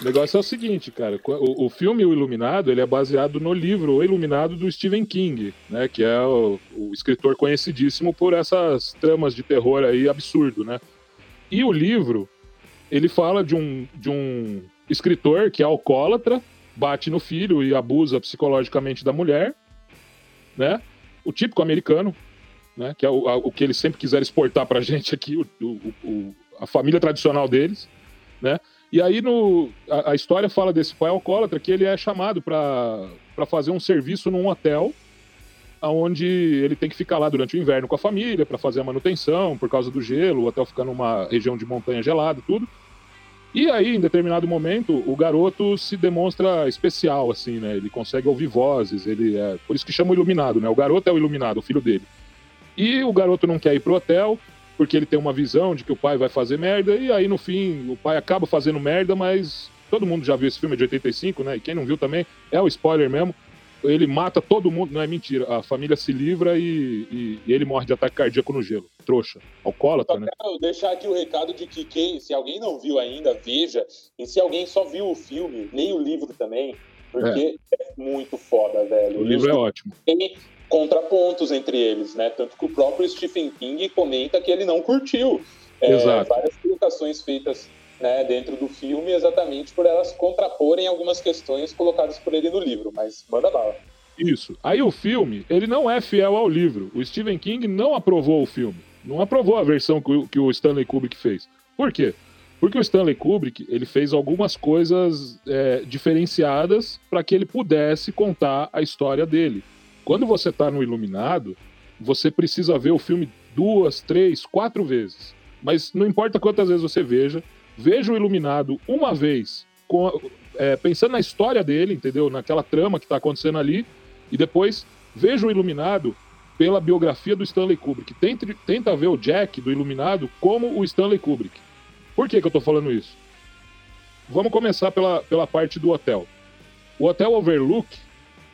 O 0.00 0.04
negócio 0.04 0.36
é 0.36 0.40
o 0.40 0.42
seguinte, 0.42 0.90
cara. 0.90 1.18
O, 1.24 1.64
o, 1.64 1.70
filme 1.70 2.04
O 2.04 2.12
Iluminado 2.12 2.70
ele 2.70 2.82
é 2.82 2.86
baseado 2.86 3.40
no 3.40 3.54
livro 3.54 3.94
O 3.94 4.04
Iluminado 4.04 4.54
do 4.54 4.70
Stephen 4.70 5.02
King, 5.02 5.54
né? 5.70 5.88
Que 5.88 6.04
é 6.04 6.20
o, 6.20 6.60
o 6.76 6.92
escritor 6.92 7.34
conhecidíssimo 7.36 8.12
por 8.12 8.34
essas 8.34 8.92
tramas 9.00 9.34
de 9.34 9.42
terror 9.42 9.82
aí 9.82 10.06
absurdo, 10.06 10.62
né? 10.62 10.78
E 11.50 11.64
o 11.64 11.72
livro 11.72 12.28
ele 12.90 13.08
fala 13.08 13.42
de 13.42 13.56
um, 13.56 13.88
de 13.94 14.10
um 14.10 14.62
escritor 14.90 15.50
que 15.50 15.62
é 15.62 15.66
alcoólatra, 15.66 16.42
bate 16.76 17.08
no 17.08 17.18
filho 17.18 17.62
e 17.64 17.74
abusa 17.74 18.20
psicologicamente 18.20 19.02
da 19.02 19.12
mulher, 19.12 19.54
né? 20.54 20.82
O 21.24 21.32
típico 21.32 21.62
americano, 21.62 22.14
né? 22.76 22.94
Que 22.96 23.06
é 23.06 23.10
o, 23.10 23.28
a, 23.28 23.36
o 23.36 23.50
que 23.50 23.64
eles 23.64 23.76
sempre 23.76 23.98
quiseram 23.98 24.22
exportar 24.22 24.66
pra 24.66 24.80
gente 24.80 25.14
aqui, 25.14 25.36
o, 25.36 25.80
o, 26.04 26.34
a 26.58 26.66
família 26.66 27.00
tradicional 27.00 27.48
deles, 27.48 27.88
né? 28.40 28.58
E 28.92 29.02
aí 29.02 29.20
no, 29.20 29.70
a, 29.90 30.12
a, 30.12 30.14
história 30.14 30.48
fala 30.48 30.72
desse 30.72 30.94
pai 30.94 31.10
alcoólatra 31.10 31.58
que 31.58 31.72
ele 31.72 31.84
é 31.84 31.96
chamado 31.96 32.40
para 32.40 33.08
fazer 33.46 33.72
um 33.72 33.80
serviço 33.80 34.30
num 34.30 34.46
hotel 34.46 34.92
onde 35.82 36.26
ele 36.26 36.76
tem 36.76 36.88
que 36.88 36.96
ficar 36.96 37.18
lá 37.18 37.28
durante 37.28 37.56
o 37.56 37.60
inverno 37.60 37.88
com 37.88 37.94
a 37.94 37.98
família 37.98 38.46
para 38.46 38.56
fazer 38.56 38.80
a 38.80 38.84
manutenção 38.84 39.58
por 39.58 39.68
causa 39.68 39.90
do 39.90 40.00
gelo, 40.00 40.42
o 40.42 40.46
hotel 40.46 40.64
fica 40.64 40.84
numa 40.84 41.26
região 41.28 41.56
de 41.56 41.66
montanha 41.66 42.02
gelada, 42.02 42.40
tudo. 42.46 42.66
E 43.54 43.70
aí, 43.70 43.94
em 43.94 44.00
determinado 44.00 44.48
momento, 44.48 45.04
o 45.06 45.14
garoto 45.14 45.78
se 45.78 45.96
demonstra 45.96 46.68
especial, 46.68 47.30
assim, 47.30 47.60
né? 47.60 47.76
Ele 47.76 47.88
consegue 47.88 48.26
ouvir 48.26 48.48
vozes, 48.48 49.06
ele 49.06 49.36
é. 49.36 49.56
Por 49.64 49.76
isso 49.76 49.86
que 49.86 49.92
chama 49.92 50.10
o 50.10 50.14
iluminado, 50.14 50.60
né? 50.60 50.68
O 50.68 50.74
garoto 50.74 51.08
é 51.08 51.12
o 51.12 51.16
iluminado, 51.16 51.58
o 51.58 51.62
filho 51.62 51.80
dele. 51.80 52.02
E 52.76 53.02
o 53.04 53.12
garoto 53.12 53.46
não 53.46 53.58
quer 53.58 53.74
ir 53.74 53.80
pro 53.80 53.94
hotel, 53.94 54.38
porque 54.76 54.96
ele 54.96 55.06
tem 55.06 55.18
uma 55.18 55.32
visão 55.32 55.74
de 55.74 55.84
que 55.84 55.92
o 55.92 55.96
pai 55.96 56.16
vai 56.16 56.28
fazer 56.28 56.58
merda, 56.58 56.96
e 56.96 57.10
aí 57.12 57.28
no 57.28 57.38
fim 57.38 57.90
o 57.90 57.96
pai 57.96 58.16
acaba 58.16 58.46
fazendo 58.46 58.80
merda, 58.80 59.14
mas 59.14 59.70
todo 59.90 60.06
mundo 60.06 60.24
já 60.24 60.34
viu 60.36 60.48
esse 60.48 60.58
filme 60.58 60.76
de 60.76 60.82
85, 60.84 61.44
né? 61.44 61.56
E 61.56 61.60
quem 61.60 61.74
não 61.74 61.86
viu 61.86 61.96
também, 61.96 62.26
é 62.50 62.60
o 62.60 62.66
spoiler 62.66 63.08
mesmo. 63.08 63.34
Ele 63.82 64.06
mata 64.06 64.40
todo 64.40 64.70
mundo, 64.70 64.92
não 64.92 65.02
é 65.02 65.06
mentira. 65.06 65.46
A 65.58 65.62
família 65.62 65.94
se 65.94 66.10
livra 66.10 66.58
e, 66.58 66.62
e, 67.12 67.38
e 67.46 67.52
ele 67.52 67.66
morre 67.66 67.84
de 67.84 67.92
ataque 67.92 68.16
cardíaco 68.16 68.50
no 68.50 68.62
gelo. 68.62 68.88
Trouxa. 69.04 69.40
Alcoólatra, 69.62 70.18
né? 70.18 70.26
Quero 70.40 70.58
deixar 70.58 70.92
aqui 70.92 71.06
o 71.06 71.12
recado 71.12 71.52
de 71.52 71.66
que 71.66 71.84
quem, 71.84 72.18
se 72.18 72.32
alguém 72.32 72.58
não 72.58 72.78
viu 72.78 72.98
ainda, 72.98 73.38
veja. 73.44 73.86
E 74.18 74.26
se 74.26 74.40
alguém 74.40 74.64
só 74.64 74.84
viu 74.84 75.10
o 75.10 75.14
filme, 75.14 75.68
leia 75.70 75.94
o 75.94 76.02
livro 76.02 76.32
também, 76.32 76.74
porque 77.12 77.58
é, 77.78 77.82
é 77.82 77.92
muito 77.98 78.38
foda, 78.38 78.86
velho. 78.86 79.18
O, 79.18 79.20
o 79.20 79.24
livro 79.24 79.50
é 79.50 79.54
ótimo. 79.54 79.92
Tem 80.06 80.16
contrapontos 80.68 81.50
entre 81.50 81.78
eles, 81.78 82.14
né? 82.14 82.30
Tanto 82.30 82.56
que 82.56 82.64
o 82.64 82.68
próprio 82.68 83.08
Stephen 83.08 83.50
King 83.50 83.88
comenta 83.90 84.40
que 84.40 84.50
ele 84.50 84.64
não 84.64 84.80
curtiu. 84.80 85.40
É. 85.80 85.96
Várias 86.24 86.56
colocações 86.56 87.20
feitas 87.20 87.68
né, 88.00 88.24
dentro 88.24 88.56
do 88.56 88.68
filme 88.68 89.12
exatamente 89.12 89.72
por 89.72 89.86
elas 89.86 90.12
contraporem 90.12 90.86
algumas 90.86 91.20
questões 91.20 91.72
colocadas 91.72 92.18
por 92.18 92.34
ele 92.34 92.50
no 92.50 92.58
livro, 92.58 92.92
mas 92.94 93.24
manda 93.30 93.50
bala. 93.50 93.74
Isso. 94.18 94.56
Aí 94.62 94.80
o 94.80 94.90
filme, 94.90 95.44
ele 95.50 95.66
não 95.66 95.90
é 95.90 96.00
fiel 96.00 96.36
ao 96.36 96.48
livro. 96.48 96.90
O 96.94 97.04
Stephen 97.04 97.38
King 97.38 97.66
não 97.66 97.94
aprovou 97.94 98.42
o 98.42 98.46
filme. 98.46 98.78
Não 99.04 99.20
aprovou 99.20 99.56
a 99.56 99.62
versão 99.62 100.00
que 100.00 100.38
o 100.38 100.50
Stanley 100.50 100.84
Kubrick 100.84 101.16
fez. 101.16 101.48
Por 101.76 101.92
quê? 101.92 102.14
Porque 102.60 102.78
o 102.78 102.80
Stanley 102.80 103.14
Kubrick 103.14 103.66
ele 103.68 103.84
fez 103.84 104.12
algumas 104.12 104.56
coisas 104.56 105.38
é, 105.46 105.82
diferenciadas 105.84 107.00
para 107.10 107.22
que 107.22 107.34
ele 107.34 107.44
pudesse 107.44 108.12
contar 108.12 108.70
a 108.72 108.80
história 108.80 109.26
dele. 109.26 109.62
Quando 110.04 110.26
você 110.26 110.50
está 110.50 110.70
no 110.70 110.82
Iluminado, 110.82 111.56
você 112.00 112.30
precisa 112.30 112.78
ver 112.78 112.90
o 112.90 112.98
filme 112.98 113.28
duas, 113.54 114.00
três, 114.00 114.44
quatro 114.44 114.84
vezes. 114.84 115.34
Mas 115.62 115.92
não 115.94 116.06
importa 116.06 116.38
quantas 116.38 116.68
vezes 116.68 116.82
você 116.82 117.02
veja, 117.02 117.42
veja 117.76 118.12
o 118.12 118.16
Iluminado 118.16 118.78
uma 118.86 119.14
vez, 119.14 119.66
com, 119.88 120.20
é, 120.56 120.76
pensando 120.76 121.12
na 121.12 121.20
história 121.20 121.64
dele, 121.64 121.94
entendeu? 121.94 122.28
Naquela 122.28 122.62
trama 122.62 122.98
que 122.98 123.06
está 123.06 123.16
acontecendo 123.16 123.58
ali, 123.58 123.86
e 124.30 124.36
depois 124.36 124.86
veja 125.14 125.46
o 125.46 125.50
Iluminado 125.50 126.14
pela 126.58 126.80
biografia 126.80 127.34
do 127.34 127.42
Stanley 127.42 127.76
Kubrick. 127.76 128.12
Tente, 128.14 128.46
tenta 128.66 128.94
ver 128.94 129.08
o 129.08 129.16
Jack 129.16 129.60
do 129.60 129.72
Iluminado 129.72 130.30
como 130.40 130.78
o 130.78 130.84
Stanley 130.84 131.18
Kubrick. 131.18 131.58
Por 132.14 132.28
que, 132.28 132.40
que 132.40 132.46
eu 132.46 132.48
estou 132.48 132.60
falando 132.60 132.92
isso? 132.92 133.16
Vamos 134.28 134.52
começar 134.52 134.90
pela, 134.90 135.20
pela 135.22 135.46
parte 135.46 135.78
do 135.78 135.90
hotel. 135.90 136.26
O 136.98 137.06
Hotel 137.06 137.32
Overlook 137.32 137.88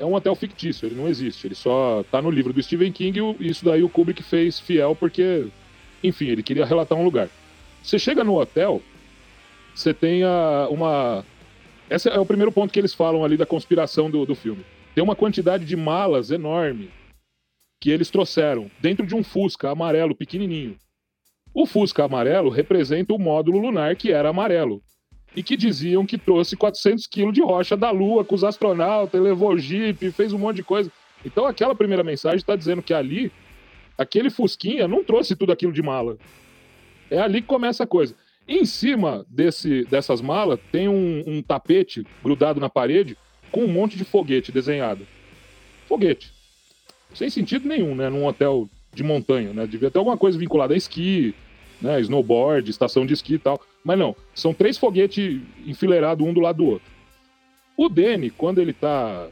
é 0.00 0.04
um 0.06 0.14
hotel 0.14 0.34
fictício, 0.34 0.86
ele 0.86 0.94
não 0.94 1.06
existe. 1.06 1.46
Ele 1.46 1.54
só 1.54 2.02
tá 2.10 2.22
no 2.22 2.30
livro 2.30 2.54
do 2.54 2.62
Stephen 2.62 2.90
King 2.90 3.20
e 3.38 3.50
isso 3.50 3.64
daí 3.64 3.82
o 3.82 3.88
Kubrick 3.88 4.22
fez 4.22 4.58
fiel 4.58 4.96
porque, 4.96 5.46
enfim, 6.02 6.28
ele 6.28 6.42
queria 6.42 6.64
relatar 6.64 6.98
um 6.98 7.04
lugar. 7.04 7.28
Você 7.82 7.98
chega 7.98 8.24
no 8.24 8.40
hotel, 8.40 8.82
você 9.74 9.92
tem 9.92 10.24
a, 10.24 10.68
uma. 10.70 11.24
Esse 11.90 12.08
é 12.08 12.18
o 12.18 12.24
primeiro 12.24 12.50
ponto 12.50 12.72
que 12.72 12.78
eles 12.78 12.94
falam 12.94 13.22
ali 13.22 13.36
da 13.36 13.44
conspiração 13.44 14.10
do, 14.10 14.24
do 14.24 14.34
filme. 14.34 14.64
Tem 14.94 15.04
uma 15.04 15.14
quantidade 15.14 15.66
de 15.66 15.76
malas 15.76 16.30
enorme 16.30 16.90
que 17.78 17.90
eles 17.90 18.10
trouxeram 18.10 18.70
dentro 18.80 19.06
de 19.06 19.14
um 19.14 19.22
Fusca 19.22 19.70
amarelo 19.70 20.14
pequenininho. 20.14 20.76
O 21.52 21.66
Fusca 21.66 22.04
amarelo 22.04 22.48
representa 22.48 23.12
o 23.12 23.18
módulo 23.18 23.58
lunar 23.58 23.96
que 23.96 24.12
era 24.12 24.30
amarelo 24.30 24.82
e 25.34 25.42
que 25.42 25.56
diziam 25.56 26.04
que 26.04 26.18
trouxe 26.18 26.56
400 26.56 27.06
quilos 27.06 27.34
de 27.34 27.42
rocha 27.42 27.76
da 27.76 27.90
Lua 27.90 28.24
com 28.24 28.34
os 28.34 28.44
astronautas, 28.44 29.20
levou 29.20 29.56
Jeep, 29.56 30.10
fez 30.12 30.32
um 30.32 30.38
monte 30.38 30.56
de 30.56 30.62
coisa. 30.62 30.90
Então 31.24 31.46
aquela 31.46 31.74
primeira 31.74 32.02
mensagem 32.02 32.38
está 32.38 32.56
dizendo 32.56 32.82
que 32.82 32.92
ali, 32.92 33.30
aquele 33.96 34.30
Fusquinha 34.30 34.88
não 34.88 35.04
trouxe 35.04 35.36
tudo 35.36 35.52
aquilo 35.52 35.72
de 35.72 35.82
mala. 35.82 36.16
É 37.10 37.18
ali 37.18 37.40
que 37.40 37.46
começa 37.46 37.84
a 37.84 37.86
coisa. 37.86 38.14
Em 38.48 38.64
cima 38.64 39.24
desse, 39.28 39.84
dessas 39.84 40.20
malas 40.20 40.58
tem 40.72 40.88
um, 40.88 41.22
um 41.26 41.42
tapete 41.42 42.04
grudado 42.22 42.58
na 42.58 42.68
parede 42.68 43.16
com 43.52 43.64
um 43.64 43.68
monte 43.68 43.96
de 43.96 44.04
foguete 44.04 44.50
desenhado. 44.50 45.06
Foguete. 45.86 46.32
Sem 47.14 47.28
sentido 47.30 47.68
nenhum, 47.68 47.94
né? 47.94 48.08
Num 48.08 48.26
hotel 48.26 48.68
de 48.92 49.02
montanha, 49.02 49.52
né? 49.52 49.66
Devia 49.66 49.90
ter 49.90 49.98
alguma 49.98 50.16
coisa 50.16 50.38
vinculada 50.38 50.74
a 50.74 50.76
esqui, 50.76 51.34
né? 51.80 52.00
Snowboard, 52.00 52.70
estação 52.70 53.06
de 53.06 53.14
esqui 53.14 53.34
e 53.34 53.38
tal. 53.38 53.60
Mas 53.84 53.98
não, 53.98 54.14
são 54.34 54.52
três 54.52 54.76
foguetes 54.76 55.40
enfileirados 55.66 56.26
um 56.26 56.32
do 56.32 56.40
lado 56.40 56.58
do 56.58 56.66
outro. 56.66 56.90
O 57.76 57.88
Danny, 57.88 58.30
quando 58.30 58.60
ele 58.60 58.72
tá 58.72 59.28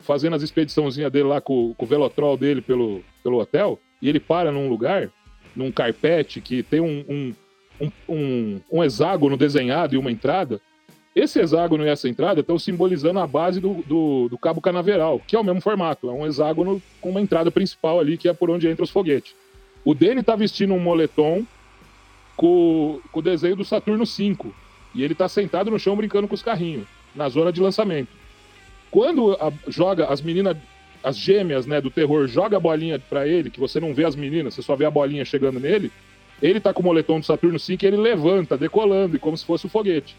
fazendo 0.00 0.36
as 0.36 0.42
expediçãozinhas 0.42 1.10
dele 1.10 1.28
lá 1.28 1.40
com, 1.40 1.74
com 1.74 1.84
o 1.84 1.88
velotrol 1.88 2.36
dele 2.36 2.60
pelo, 2.60 3.02
pelo 3.22 3.40
hotel, 3.40 3.80
e 4.00 4.08
ele 4.08 4.20
para 4.20 4.52
num 4.52 4.68
lugar, 4.68 5.10
num 5.54 5.72
carpete 5.72 6.40
que 6.40 6.62
tem 6.62 6.80
um, 6.80 7.04
um, 7.08 7.34
um, 7.80 7.90
um, 8.08 8.60
um 8.70 8.84
hexágono 8.84 9.36
desenhado 9.36 9.94
e 9.94 9.98
uma 9.98 10.12
entrada, 10.12 10.60
esse 11.14 11.40
hexágono 11.40 11.84
e 11.84 11.88
essa 11.88 12.08
entrada 12.10 12.40
estão 12.40 12.58
simbolizando 12.58 13.18
a 13.18 13.26
base 13.26 13.58
do, 13.58 13.82
do, 13.86 14.28
do, 14.28 14.36
cabo 14.36 14.60
canaveral, 14.60 15.18
que 15.26 15.34
é 15.34 15.40
o 15.40 15.44
mesmo 15.44 15.62
formato. 15.62 16.10
É 16.10 16.12
um 16.12 16.26
hexágono 16.26 16.82
com 17.00 17.08
uma 17.08 17.22
entrada 17.22 17.50
principal 17.50 17.98
ali, 17.98 18.18
que 18.18 18.28
é 18.28 18.34
por 18.34 18.50
onde 18.50 18.68
entra 18.68 18.84
os 18.84 18.90
foguetes. 18.90 19.34
O 19.82 19.94
Danny 19.94 20.22
tá 20.22 20.36
vestindo 20.36 20.74
um 20.74 20.78
moletom 20.78 21.46
com, 22.36 23.00
com 23.10 23.20
o 23.20 23.22
desenho 23.22 23.56
do 23.56 23.64
Saturno 23.64 24.04
5. 24.04 24.54
E 24.94 25.02
ele 25.02 25.14
tá 25.14 25.28
sentado 25.28 25.70
no 25.70 25.78
chão 25.78 25.96
brincando 25.96 26.28
com 26.28 26.34
os 26.34 26.42
carrinhos, 26.42 26.86
na 27.14 27.28
zona 27.28 27.52
de 27.52 27.60
lançamento. 27.60 28.08
Quando 28.90 29.32
a, 29.34 29.52
joga 29.68 30.06
as 30.06 30.20
meninas, 30.20 30.56
as 31.02 31.16
gêmeas 31.16 31.66
né, 31.66 31.80
do 31.80 31.90
terror, 31.90 32.26
joga 32.26 32.56
a 32.56 32.60
bolinha 32.60 32.98
para 32.98 33.26
ele, 33.26 33.50
que 33.50 33.60
você 33.60 33.80
não 33.80 33.94
vê 33.94 34.04
as 34.04 34.16
meninas, 34.16 34.54
você 34.54 34.62
só 34.62 34.76
vê 34.76 34.84
a 34.84 34.90
bolinha 34.90 35.24
chegando 35.24 35.60
nele, 35.60 35.90
ele 36.40 36.60
tá 36.60 36.72
com 36.72 36.80
o 36.80 36.84
moletom 36.84 37.18
do 37.18 37.26
Saturno 37.26 37.58
5 37.58 37.82
e 37.82 37.86
ele 37.86 37.96
levanta, 37.96 38.56
decolando, 38.56 39.18
como 39.18 39.36
se 39.36 39.44
fosse 39.44 39.66
um 39.66 39.70
foguete. 39.70 40.14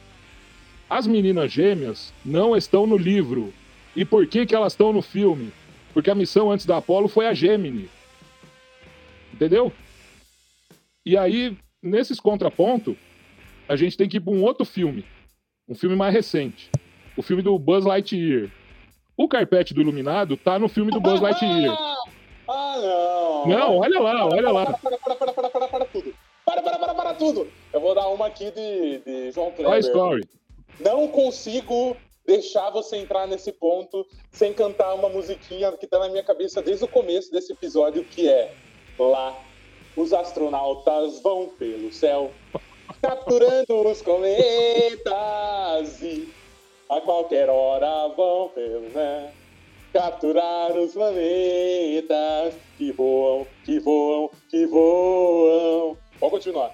As 0.89 1.05
meninas 1.05 1.51
gêmeas 1.51 2.13
não 2.23 2.55
estão 2.55 2.87
no 2.87 2.97
livro. 2.97 3.53
E 3.95 4.05
por 4.05 4.25
que, 4.27 4.45
que 4.45 4.55
elas 4.55 4.73
estão 4.73 4.93
no 4.93 5.01
filme? 5.01 5.51
Porque 5.93 6.09
a 6.09 6.15
missão 6.15 6.51
antes 6.51 6.65
da 6.65 6.77
Apollo 6.77 7.07
foi 7.07 7.27
a 7.27 7.33
Gemini. 7.33 7.89
Entendeu? 9.33 9.71
E 11.05 11.17
aí 11.17 11.57
nesses 11.81 12.19
contrapontos, 12.19 12.95
a 13.67 13.75
gente 13.75 13.97
tem 13.97 14.07
que 14.07 14.17
ir 14.17 14.21
para 14.21 14.33
um 14.33 14.43
outro 14.43 14.65
filme. 14.65 15.05
Um 15.67 15.75
filme 15.75 15.95
mais 15.95 16.13
recente. 16.13 16.69
O 17.17 17.21
filme 17.21 17.41
do 17.41 17.57
Buzz 17.57 17.83
Lightyear. 17.85 18.49
O 19.15 19.27
carpete 19.27 19.73
do 19.73 19.81
Iluminado 19.81 20.37
tá 20.37 20.59
no 20.59 20.69
filme 20.69 20.91
do 20.91 21.01
Buzz 21.01 21.19
Lightyear. 21.21 21.77
Ah, 22.49 22.77
não. 22.77 23.45
Não, 23.45 23.77
olha 23.79 23.99
lá, 23.99 24.25
olha 24.25 24.51
lá. 24.51 24.65
Para, 24.67 24.97
para, 24.97 25.15
para, 25.15 25.33
para, 25.33 25.49
para, 25.49 25.67
para 25.67 25.85
tudo. 25.85 26.15
Para, 26.45 26.61
para, 26.61 26.79
para, 26.79 26.95
para 26.95 27.13
tudo. 27.13 27.51
Eu 27.73 27.81
vou 27.81 27.93
dar 27.93 28.07
uma 28.07 28.27
aqui 28.27 28.49
de, 28.51 28.99
de 28.99 29.31
João 29.31 29.51
Kleber. 29.51 29.69
Toy 29.69 29.79
Story. 29.81 30.23
Não 30.79 31.09
consigo 31.09 31.97
deixar 32.25 32.69
você 32.69 32.95
entrar 32.95 33.27
nesse 33.27 33.51
ponto 33.51 34.07
sem 34.31 34.53
cantar 34.53 34.93
uma 34.93 35.09
musiquinha 35.09 35.73
que 35.73 35.85
tá 35.85 35.99
na 35.99 36.07
minha 36.07 36.23
cabeça 36.23 36.61
desde 36.61 36.85
o 36.85 36.87
começo 36.87 37.29
desse 37.33 37.51
episódio, 37.51 38.05
que 38.05 38.29
é 38.29 38.53
Lá 38.99 39.35
os 39.97 40.13
astronautas 40.13 41.19
vão 41.21 41.49
pelo 41.57 41.91
céu, 41.91 42.31
capturando 43.01 43.89
os 43.89 44.01
cometas 44.01 44.31
e 46.01 46.29
a 46.89 47.01
qualquer 47.01 47.49
hora 47.49 48.07
vão 48.15 48.49
pelo 48.49 48.87
né? 48.89 49.31
capturar 49.91 50.71
os 50.77 50.93
planetas 50.93 52.55
que 52.77 52.91
voam, 52.91 53.47
que 53.65 53.79
voam, 53.79 54.29
que 54.49 54.67
voam. 54.67 55.97
Pode 56.19 56.31
continuar. 56.31 56.71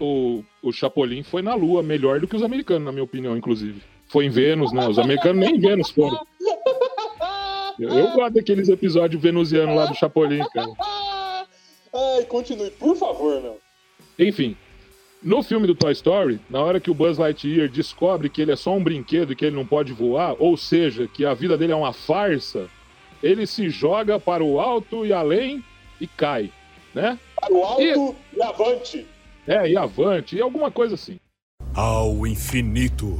O, 0.00 0.42
o 0.62 0.72
Chapolin 0.72 1.22
foi 1.22 1.42
na 1.42 1.54
Lua, 1.54 1.82
melhor 1.82 2.20
do 2.20 2.26
que 2.26 2.36
os 2.36 2.42
americanos, 2.42 2.84
na 2.84 2.92
minha 2.92 3.04
opinião, 3.04 3.36
inclusive. 3.36 3.80
Foi 4.08 4.26
em 4.26 4.30
Vênus, 4.30 4.72
né? 4.72 4.86
Os 4.88 4.98
americanos 4.98 5.38
nem 5.38 5.56
em 5.56 5.60
Vênus 5.60 5.90
foram. 5.90 6.18
Eu, 7.78 7.90
eu 7.90 8.10
gosto 8.12 8.32
daqueles 8.32 8.70
episódios 8.70 9.20
venusianos 9.20 9.76
lá 9.76 9.84
do 9.84 9.94
Chapolin, 9.94 10.42
cara. 10.54 10.72
Ai, 11.96 12.24
continue, 12.26 12.70
por 12.72 12.94
favor, 12.96 13.40
meu. 13.40 13.58
Enfim, 14.18 14.54
no 15.22 15.42
filme 15.42 15.66
do 15.66 15.74
Toy 15.74 15.92
Story, 15.92 16.38
na 16.50 16.62
hora 16.62 16.78
que 16.78 16.90
o 16.90 16.94
Buzz 16.94 17.16
Lightyear 17.16 17.70
descobre 17.70 18.28
que 18.28 18.42
ele 18.42 18.52
é 18.52 18.56
só 18.56 18.74
um 18.74 18.84
brinquedo 18.84 19.32
e 19.32 19.36
que 19.36 19.46
ele 19.46 19.56
não 19.56 19.66
pode 19.66 19.92
voar, 19.92 20.36
ou 20.38 20.56
seja, 20.56 21.08
que 21.08 21.24
a 21.24 21.32
vida 21.32 21.56
dele 21.56 21.72
é 21.72 21.76
uma 21.76 21.92
farsa, 21.92 22.68
ele 23.22 23.46
se 23.46 23.70
joga 23.70 24.20
para 24.20 24.44
o 24.44 24.60
alto 24.60 25.06
e 25.06 25.12
além 25.12 25.64
e 25.98 26.06
cai, 26.06 26.52
né? 26.94 27.18
Para 27.34 27.52
o 27.52 27.64
alto 27.64 27.82
e, 27.82 28.36
e 28.36 28.42
avante. 28.42 29.06
É, 29.46 29.68
e 29.70 29.76
avante, 29.76 30.36
e 30.36 30.40
alguma 30.42 30.70
coisa 30.70 30.94
assim. 30.94 31.18
Ao 31.74 32.26
infinito 32.26 33.18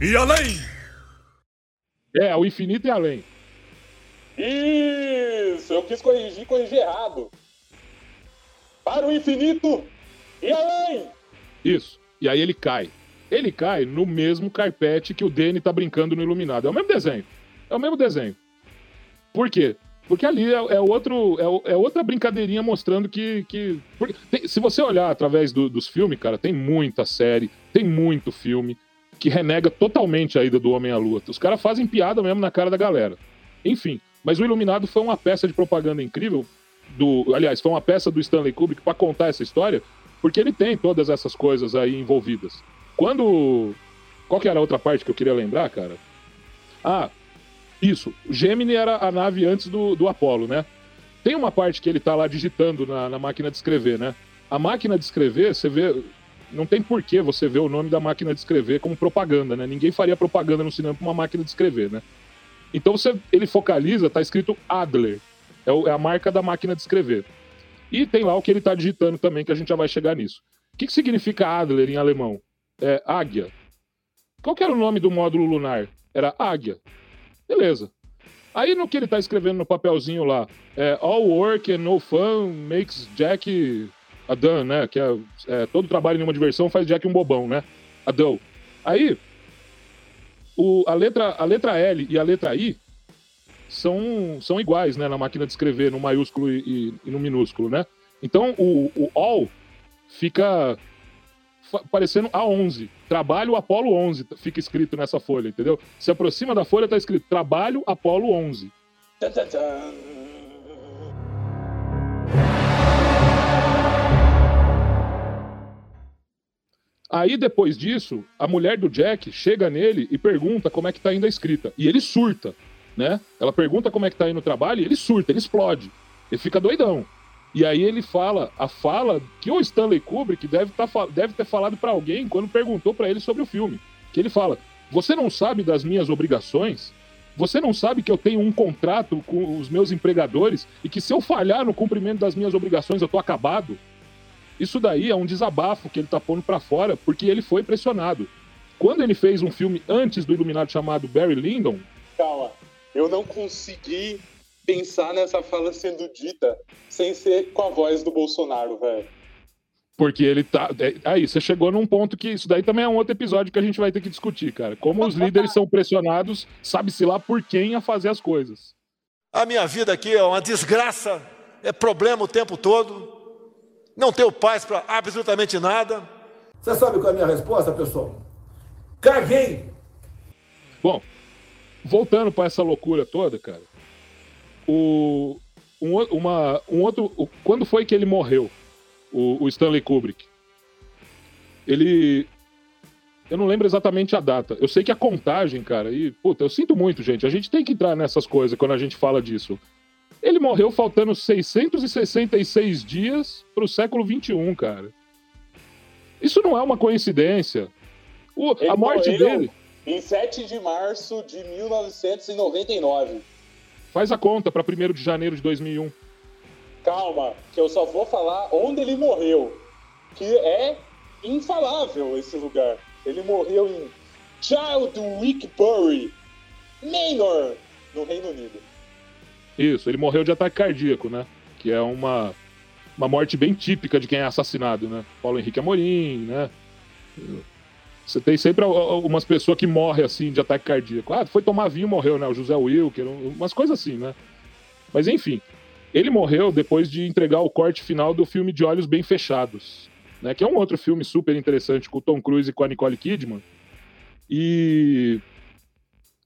e 0.00 0.16
além! 0.16 0.58
É, 2.20 2.32
ao 2.32 2.44
infinito 2.44 2.86
e 2.86 2.90
além. 2.90 3.24
Isso, 4.36 5.72
eu 5.72 5.82
quis 5.82 6.02
corrigir, 6.02 6.46
corrigi 6.46 6.76
errado. 6.76 7.30
Para 8.88 9.06
o 9.06 9.12
infinito 9.12 9.84
e 10.42 10.50
além! 10.50 11.04
Isso. 11.62 12.00
E 12.18 12.26
aí 12.26 12.40
ele 12.40 12.54
cai. 12.54 12.88
Ele 13.30 13.52
cai 13.52 13.84
no 13.84 14.06
mesmo 14.06 14.50
carpete 14.50 15.12
que 15.12 15.22
o 15.22 15.28
Danny 15.28 15.60
tá 15.60 15.70
brincando 15.70 16.16
no 16.16 16.22
Iluminado. 16.22 16.66
É 16.66 16.70
o 16.70 16.72
mesmo 16.72 16.88
desenho. 16.88 17.24
É 17.68 17.76
o 17.76 17.78
mesmo 17.78 17.98
desenho. 17.98 18.34
Por 19.30 19.50
quê? 19.50 19.76
Porque 20.08 20.24
ali 20.24 20.54
é, 20.54 20.56
é 20.56 20.80
outro, 20.80 21.36
é, 21.38 21.72
é, 21.72 21.76
outra 21.76 22.02
brincadeirinha 22.02 22.62
mostrando 22.62 23.10
que. 23.10 23.44
que 23.46 23.78
tem, 24.30 24.48
se 24.48 24.58
você 24.58 24.80
olhar 24.80 25.10
através 25.10 25.52
do, 25.52 25.68
dos 25.68 25.86
filmes, 25.86 26.18
cara, 26.18 26.38
tem 26.38 26.54
muita 26.54 27.04
série, 27.04 27.50
tem 27.74 27.84
muito 27.84 28.32
filme 28.32 28.74
que 29.18 29.28
renega 29.28 29.68
totalmente 29.68 30.38
a 30.38 30.44
ida 30.44 30.58
do 30.58 30.70
Homem 30.70 30.92
à 30.92 30.96
Lua. 30.96 31.20
Os 31.28 31.38
caras 31.38 31.60
fazem 31.60 31.86
piada 31.86 32.22
mesmo 32.22 32.40
na 32.40 32.50
cara 32.50 32.70
da 32.70 32.76
galera. 32.78 33.18
Enfim, 33.62 34.00
mas 34.24 34.40
o 34.40 34.44
Iluminado 34.46 34.86
foi 34.86 35.02
uma 35.02 35.16
peça 35.16 35.46
de 35.46 35.52
propaganda 35.52 36.02
incrível. 36.02 36.46
Do, 36.96 37.32
aliás, 37.34 37.60
foi 37.60 37.70
uma 37.72 37.80
peça 37.80 38.10
do 38.10 38.20
Stanley 38.20 38.52
Kubrick 38.52 38.82
para 38.82 38.94
contar 38.94 39.28
essa 39.28 39.42
história 39.42 39.82
porque 40.20 40.40
ele 40.40 40.52
tem 40.52 40.76
todas 40.76 41.08
essas 41.08 41.34
coisas 41.34 41.74
aí 41.74 41.98
envolvidas. 41.98 42.62
Quando. 42.96 43.74
Qual 44.28 44.40
que 44.40 44.48
era 44.48 44.58
a 44.58 44.60
outra 44.60 44.78
parte 44.78 45.04
que 45.04 45.10
eu 45.10 45.14
queria 45.14 45.32
lembrar, 45.32 45.70
cara? 45.70 45.96
Ah, 46.84 47.08
isso. 47.80 48.12
Gemini 48.28 48.74
era 48.74 48.98
a 48.98 49.10
nave 49.10 49.46
antes 49.46 49.68
do, 49.68 49.94
do 49.94 50.08
Apollo, 50.08 50.46
né? 50.46 50.66
Tem 51.24 51.34
uma 51.34 51.50
parte 51.50 51.80
que 51.80 51.88
ele 51.88 52.00
tá 52.00 52.14
lá 52.14 52.26
digitando 52.26 52.86
na, 52.86 53.08
na 53.08 53.18
máquina 53.18 53.50
de 53.50 53.56
escrever, 53.56 53.98
né? 53.98 54.14
A 54.50 54.58
máquina 54.58 54.98
de 54.98 55.04
escrever, 55.04 55.54
você 55.54 55.68
vê. 55.68 56.02
Não 56.50 56.66
tem 56.66 56.82
porquê 56.82 57.20
você 57.20 57.46
ver 57.46 57.58
o 57.58 57.68
nome 57.68 57.90
da 57.90 58.00
máquina 58.00 58.32
de 58.32 58.40
escrever 58.40 58.80
como 58.80 58.96
propaganda, 58.96 59.54
né? 59.54 59.66
Ninguém 59.66 59.92
faria 59.92 60.16
propaganda 60.16 60.64
no 60.64 60.72
cinema 60.72 60.94
pra 60.94 61.06
uma 61.06 61.14
máquina 61.14 61.44
de 61.44 61.50
escrever, 61.50 61.90
né? 61.90 62.02
Então 62.72 62.96
você, 62.96 63.14
ele 63.30 63.46
focaliza, 63.46 64.10
tá 64.10 64.20
escrito 64.20 64.56
Adler. 64.68 65.20
É, 65.68 65.88
é 65.88 65.92
a 65.92 65.98
marca 65.98 66.32
da 66.32 66.40
máquina 66.40 66.74
de 66.74 66.80
escrever. 66.80 67.24
E 67.92 68.06
tem 68.06 68.24
lá 68.24 68.34
o 68.34 68.42
que 68.42 68.50
ele 68.50 68.58
está 68.58 68.74
digitando 68.74 69.18
também, 69.18 69.44
que 69.44 69.52
a 69.52 69.54
gente 69.54 69.68
já 69.68 69.76
vai 69.76 69.88
chegar 69.88 70.16
nisso. 70.16 70.40
O 70.74 70.78
que, 70.78 70.86
que 70.86 70.92
significa 70.92 71.46
Adler 71.46 71.90
em 71.90 71.96
alemão? 71.96 72.40
É 72.80 73.02
águia. 73.04 73.48
Qual 74.42 74.56
era 74.60 74.72
o 74.72 74.76
nome 74.76 75.00
do 75.00 75.10
módulo 75.10 75.44
lunar? 75.44 75.88
Era 76.14 76.34
águia. 76.38 76.78
Beleza. 77.48 77.90
Aí 78.54 78.74
no 78.74 78.88
que 78.88 78.96
ele 78.96 79.04
está 79.04 79.18
escrevendo 79.18 79.58
no 79.58 79.66
papelzinho 79.66 80.24
lá, 80.24 80.46
é 80.76 80.98
All 81.00 81.26
work 81.28 81.72
and 81.72 81.78
no 81.78 81.98
fun 81.98 82.52
makes 82.68 83.08
Jack 83.14 83.90
a 84.28 84.34
done, 84.34 84.68
né? 84.68 84.86
Que 84.86 85.00
é, 85.00 85.18
é 85.48 85.66
todo 85.66 85.88
trabalho 85.88 86.16
e 86.16 86.18
nenhuma 86.18 86.32
diversão 86.32 86.68
faz 86.68 86.86
Jack 86.86 87.06
um 87.06 87.12
bobão, 87.12 87.48
né? 87.48 87.64
A 88.06 88.12
dull. 88.12 88.40
Aí, 88.84 89.18
o, 90.56 90.84
a, 90.86 90.94
letra, 90.94 91.36
a 91.38 91.44
letra 91.44 91.78
L 91.78 92.06
e 92.08 92.18
a 92.18 92.22
letra 92.22 92.54
I 92.54 92.76
são, 93.68 94.38
são 94.40 94.60
iguais, 94.60 94.96
né, 94.96 95.06
na 95.08 95.18
máquina 95.18 95.46
de 95.46 95.52
escrever, 95.52 95.92
no 95.92 96.00
maiúsculo 96.00 96.50
e, 96.50 96.94
e, 97.04 97.10
no 97.10 97.20
minúsculo, 97.20 97.68
né? 97.68 97.84
Então 98.22 98.54
o, 98.58 98.90
o 98.96 99.10
all 99.14 99.48
fica 100.08 100.78
parecendo 101.90 102.30
A11. 102.30 102.88
Trabalho 103.08 103.54
Apolo 103.54 103.92
11 103.92 104.26
fica 104.36 104.58
escrito 104.58 104.96
nessa 104.96 105.20
folha, 105.20 105.48
entendeu? 105.48 105.78
Se 105.98 106.10
aproxima 106.10 106.54
da 106.54 106.64
folha, 106.64 106.88
tá 106.88 106.96
escrito 106.96 107.28
Trabalho 107.28 107.82
Apolo 107.86 108.32
11. 108.32 108.72
Aí, 117.10 117.38
depois 117.38 117.78
disso, 117.78 118.22
a 118.38 118.46
mulher 118.46 118.76
do 118.76 118.88
Jack 118.88 119.32
chega 119.32 119.70
nele 119.70 120.06
e 120.10 120.18
pergunta 120.18 120.68
como 120.68 120.88
é 120.88 120.92
que 120.92 121.00
tá 121.00 121.12
indo 121.12 121.24
a 121.24 121.28
escrita. 121.28 121.72
E 121.76 121.88
ele 121.88 122.00
surta 122.02 122.54
né? 122.98 123.20
Ela 123.40 123.52
pergunta 123.52 123.92
como 123.92 124.04
é 124.04 124.10
que 124.10 124.16
tá 124.16 124.24
aí 124.24 124.32
no 124.32 124.42
trabalho 124.42 124.80
e 124.80 124.84
ele 124.84 124.96
surta, 124.96 125.30
ele 125.30 125.38
explode. 125.38 125.88
Ele 126.30 126.38
fica 126.38 126.58
doidão. 126.58 127.06
E 127.54 127.64
aí 127.64 127.82
ele 127.82 128.02
fala 128.02 128.50
a 128.58 128.66
fala 128.66 129.22
que 129.40 129.52
o 129.52 129.60
Stanley 129.60 130.00
Kubrick 130.00 130.48
deve, 130.48 130.72
tá, 130.72 130.86
deve 131.08 131.32
ter 131.32 131.44
falado 131.44 131.76
para 131.76 131.92
alguém 131.92 132.26
quando 132.28 132.48
perguntou 132.48 132.92
para 132.92 133.08
ele 133.08 133.20
sobre 133.20 133.40
o 133.40 133.46
filme. 133.46 133.80
Que 134.12 134.18
ele 134.18 134.28
fala: 134.28 134.58
Você 134.90 135.14
não 135.14 135.30
sabe 135.30 135.62
das 135.62 135.84
minhas 135.84 136.10
obrigações? 136.10 136.92
Você 137.36 137.60
não 137.60 137.72
sabe 137.72 138.02
que 138.02 138.10
eu 138.10 138.18
tenho 138.18 138.40
um 138.40 138.50
contrato 138.50 139.22
com 139.24 139.60
os 139.60 139.68
meus 139.68 139.92
empregadores 139.92 140.66
e 140.82 140.88
que 140.88 141.00
se 141.00 141.12
eu 141.12 141.20
falhar 141.20 141.64
no 141.64 141.72
cumprimento 141.72 142.18
das 142.18 142.34
minhas 142.34 142.52
obrigações 142.52 143.00
eu 143.00 143.06
tô 143.06 143.16
acabado? 143.16 143.78
Isso 144.58 144.80
daí 144.80 145.08
é 145.08 145.14
um 145.14 145.24
desabafo 145.24 145.88
que 145.88 146.00
ele 146.00 146.08
tá 146.08 146.18
pondo 146.18 146.42
para 146.42 146.58
fora 146.58 146.96
porque 146.96 147.26
ele 147.26 147.42
foi 147.42 147.62
pressionado. 147.62 148.28
Quando 148.76 149.04
ele 149.04 149.14
fez 149.14 149.40
um 149.40 149.52
filme 149.52 149.80
antes 149.88 150.24
do 150.24 150.34
Iluminado 150.34 150.72
chamado 150.72 151.06
Barry 151.06 151.36
Lyndon. 151.36 151.78
Calma, 152.16 152.50
eu 152.94 153.08
não 153.08 153.24
consegui 153.24 154.20
pensar 154.66 155.14
nessa 155.14 155.42
fala 155.42 155.72
sendo 155.72 156.12
dita 156.12 156.56
sem 156.88 157.14
ser 157.14 157.52
com 157.52 157.62
a 157.62 157.70
voz 157.70 158.02
do 158.02 158.10
Bolsonaro, 158.10 158.78
velho. 158.78 159.08
Porque 159.96 160.22
ele 160.22 160.44
tá. 160.44 160.70
É, 160.78 160.94
aí, 161.04 161.26
você 161.26 161.40
chegou 161.40 161.72
num 161.72 161.86
ponto 161.86 162.16
que 162.16 162.30
isso 162.30 162.46
daí 162.46 162.62
também 162.62 162.84
é 162.84 162.88
um 162.88 162.94
outro 162.94 163.12
episódio 163.12 163.52
que 163.52 163.58
a 163.58 163.62
gente 163.62 163.80
vai 163.80 163.90
ter 163.90 164.00
que 164.00 164.08
discutir, 164.08 164.52
cara. 164.52 164.76
Como 164.76 165.04
os 165.04 165.16
líderes 165.16 165.50
são 165.54 165.66
pressionados, 165.66 166.46
sabe-se 166.62 167.04
lá 167.04 167.18
por 167.18 167.42
quem 167.42 167.74
a 167.74 167.80
fazer 167.80 168.08
as 168.08 168.20
coisas. 168.20 168.74
A 169.32 169.44
minha 169.44 169.66
vida 169.66 169.92
aqui 169.92 170.14
é 170.14 170.22
uma 170.22 170.40
desgraça, 170.40 171.20
é 171.64 171.72
problema 171.72 172.22
o 172.22 172.28
tempo 172.28 172.56
todo. 172.56 173.16
Não 173.96 174.12
tenho 174.12 174.30
paz 174.30 174.64
para 174.64 174.84
absolutamente 174.86 175.58
nada. 175.58 176.08
Você 176.62 176.76
sabe 176.76 177.00
qual 177.00 177.08
é 177.08 177.10
a 177.10 177.14
minha 177.14 177.26
resposta, 177.26 177.72
pessoal? 177.72 178.22
Caguei! 179.00 179.64
Bom, 180.80 181.02
voltando 181.84 182.30
para 182.32 182.46
essa 182.46 182.62
loucura 182.62 183.06
toda, 183.06 183.38
cara, 183.38 183.62
o, 184.68 185.40
um, 185.80 185.96
uma, 186.04 186.60
um 186.68 186.82
outro. 186.82 187.10
O, 187.16 187.26
quando 187.42 187.64
foi 187.64 187.84
que 187.84 187.94
ele 187.94 188.04
morreu? 188.04 188.50
O, 189.10 189.42
o, 189.42 189.48
Stanley 189.48 189.80
Kubrick. 189.80 190.26
Ele. 191.66 192.26
Eu 193.30 193.38
não 193.38 193.46
lembro 193.46 193.66
exatamente 193.66 194.14
a 194.14 194.20
data. 194.20 194.56
Eu 194.60 194.68
sei 194.68 194.82
que 194.82 194.92
a 194.92 194.96
contagem, 194.96 195.62
cara, 195.62 195.90
e, 195.90 196.10
puta, 196.10 196.44
eu 196.44 196.48
sinto 196.48 196.76
muito, 196.76 197.02
gente. 197.02 197.26
A 197.26 197.30
gente 197.30 197.50
tem 197.50 197.64
que 197.64 197.72
entrar 197.72 197.96
nessas 197.96 198.26
coisas 198.26 198.58
quando 198.58 198.72
a 198.72 198.78
gente 198.78 198.96
fala 198.96 199.20
disso. 199.20 199.58
Ele 200.22 200.38
morreu 200.38 200.70
faltando 200.70 201.14
666 201.14 202.84
dias 202.84 203.44
pro 203.54 203.68
século 203.68 204.04
21, 204.04 204.54
cara. 204.54 204.92
Isso 206.20 206.42
não 206.42 206.58
é 206.58 206.62
uma 206.62 206.76
coincidência. 206.76 207.68
O, 208.34 208.50
a 208.68 208.76
morte 208.76 209.10
morreu, 209.10 209.28
dele. 209.30 209.50
Em 209.88 210.02
7 210.02 210.44
de 210.44 210.60
março 210.60 211.24
de 211.26 211.42
1999. 211.42 213.22
Faz 213.90 214.12
a 214.12 214.18
conta 214.18 214.52
para 214.52 214.62
1 214.62 214.92
de 214.92 215.02
janeiro 215.02 215.34
de 215.34 215.40
2001. 215.40 215.90
Calma, 216.84 217.32
que 217.54 217.60
eu 217.60 217.70
só 217.70 217.86
vou 217.86 218.04
falar 218.04 218.50
onde 218.52 218.82
ele 218.82 218.96
morreu. 218.96 219.58
Que 220.14 220.26
é 220.26 220.76
infalável 221.24 222.18
esse 222.18 222.36
lugar. 222.36 222.76
Ele 223.06 223.22
morreu 223.22 223.66
em 223.66 223.88
Childwickbury, 224.42 226.12
Manor, 226.82 227.54
no 227.94 228.04
Reino 228.04 228.28
Unido. 228.28 228.60
Isso, 229.58 229.88
ele 229.88 229.96
morreu 229.96 230.22
de 230.22 230.30
ataque 230.30 230.56
cardíaco, 230.56 231.08
né? 231.08 231.26
Que 231.58 231.72
é 231.72 231.80
uma, 231.80 232.34
uma 232.94 233.08
morte 233.08 233.38
bem 233.38 233.54
típica 233.54 233.98
de 233.98 234.06
quem 234.06 234.18
é 234.18 234.24
assassinado, 234.24 234.86
né? 234.86 235.02
Paulo 235.22 235.38
Henrique 235.38 235.58
Amorim, 235.58 236.26
né? 236.26 236.50
Você 238.08 238.22
tem 238.22 238.38
sempre 238.38 238.64
umas 238.64 239.22
pessoas 239.22 239.58
que 239.58 239.66
morrem 239.66 240.02
assim 240.02 240.32
de 240.32 240.40
ataque 240.40 240.64
cardíaco. 240.64 241.12
Ah, 241.12 241.26
foi 241.26 241.42
tomar 241.42 241.68
vinho 241.68 241.86
e 241.86 241.90
morreu, 241.90 242.18
né? 242.18 242.26
O 242.26 242.32
José 242.32 242.56
Wilker, 242.56 243.06
umas 243.06 243.52
coisas 243.52 243.78
assim, 243.78 243.98
né? 243.98 244.14
Mas 244.94 245.06
enfim. 245.06 245.42
Ele 245.92 246.08
morreu 246.08 246.50
depois 246.50 246.90
de 246.90 247.06
entregar 247.06 247.40
o 247.40 247.50
corte 247.50 247.82
final 247.82 248.14
do 248.14 248.24
filme 248.24 248.50
De 248.50 248.64
Olhos 248.64 248.86
Bem 248.86 249.02
Fechados, 249.02 249.90
né? 250.22 250.32
Que 250.34 250.42
é 250.42 250.46
um 250.46 250.56
outro 250.56 250.78
filme 250.78 251.04
super 251.04 251.36
interessante 251.36 251.90
com 251.90 251.98
o 251.98 252.00
Tom 252.00 252.20
Cruise 252.20 252.48
e 252.48 252.52
com 252.52 252.64
a 252.64 252.68
Nicole 252.68 252.96
Kidman. 252.96 253.42
E 254.28 255.20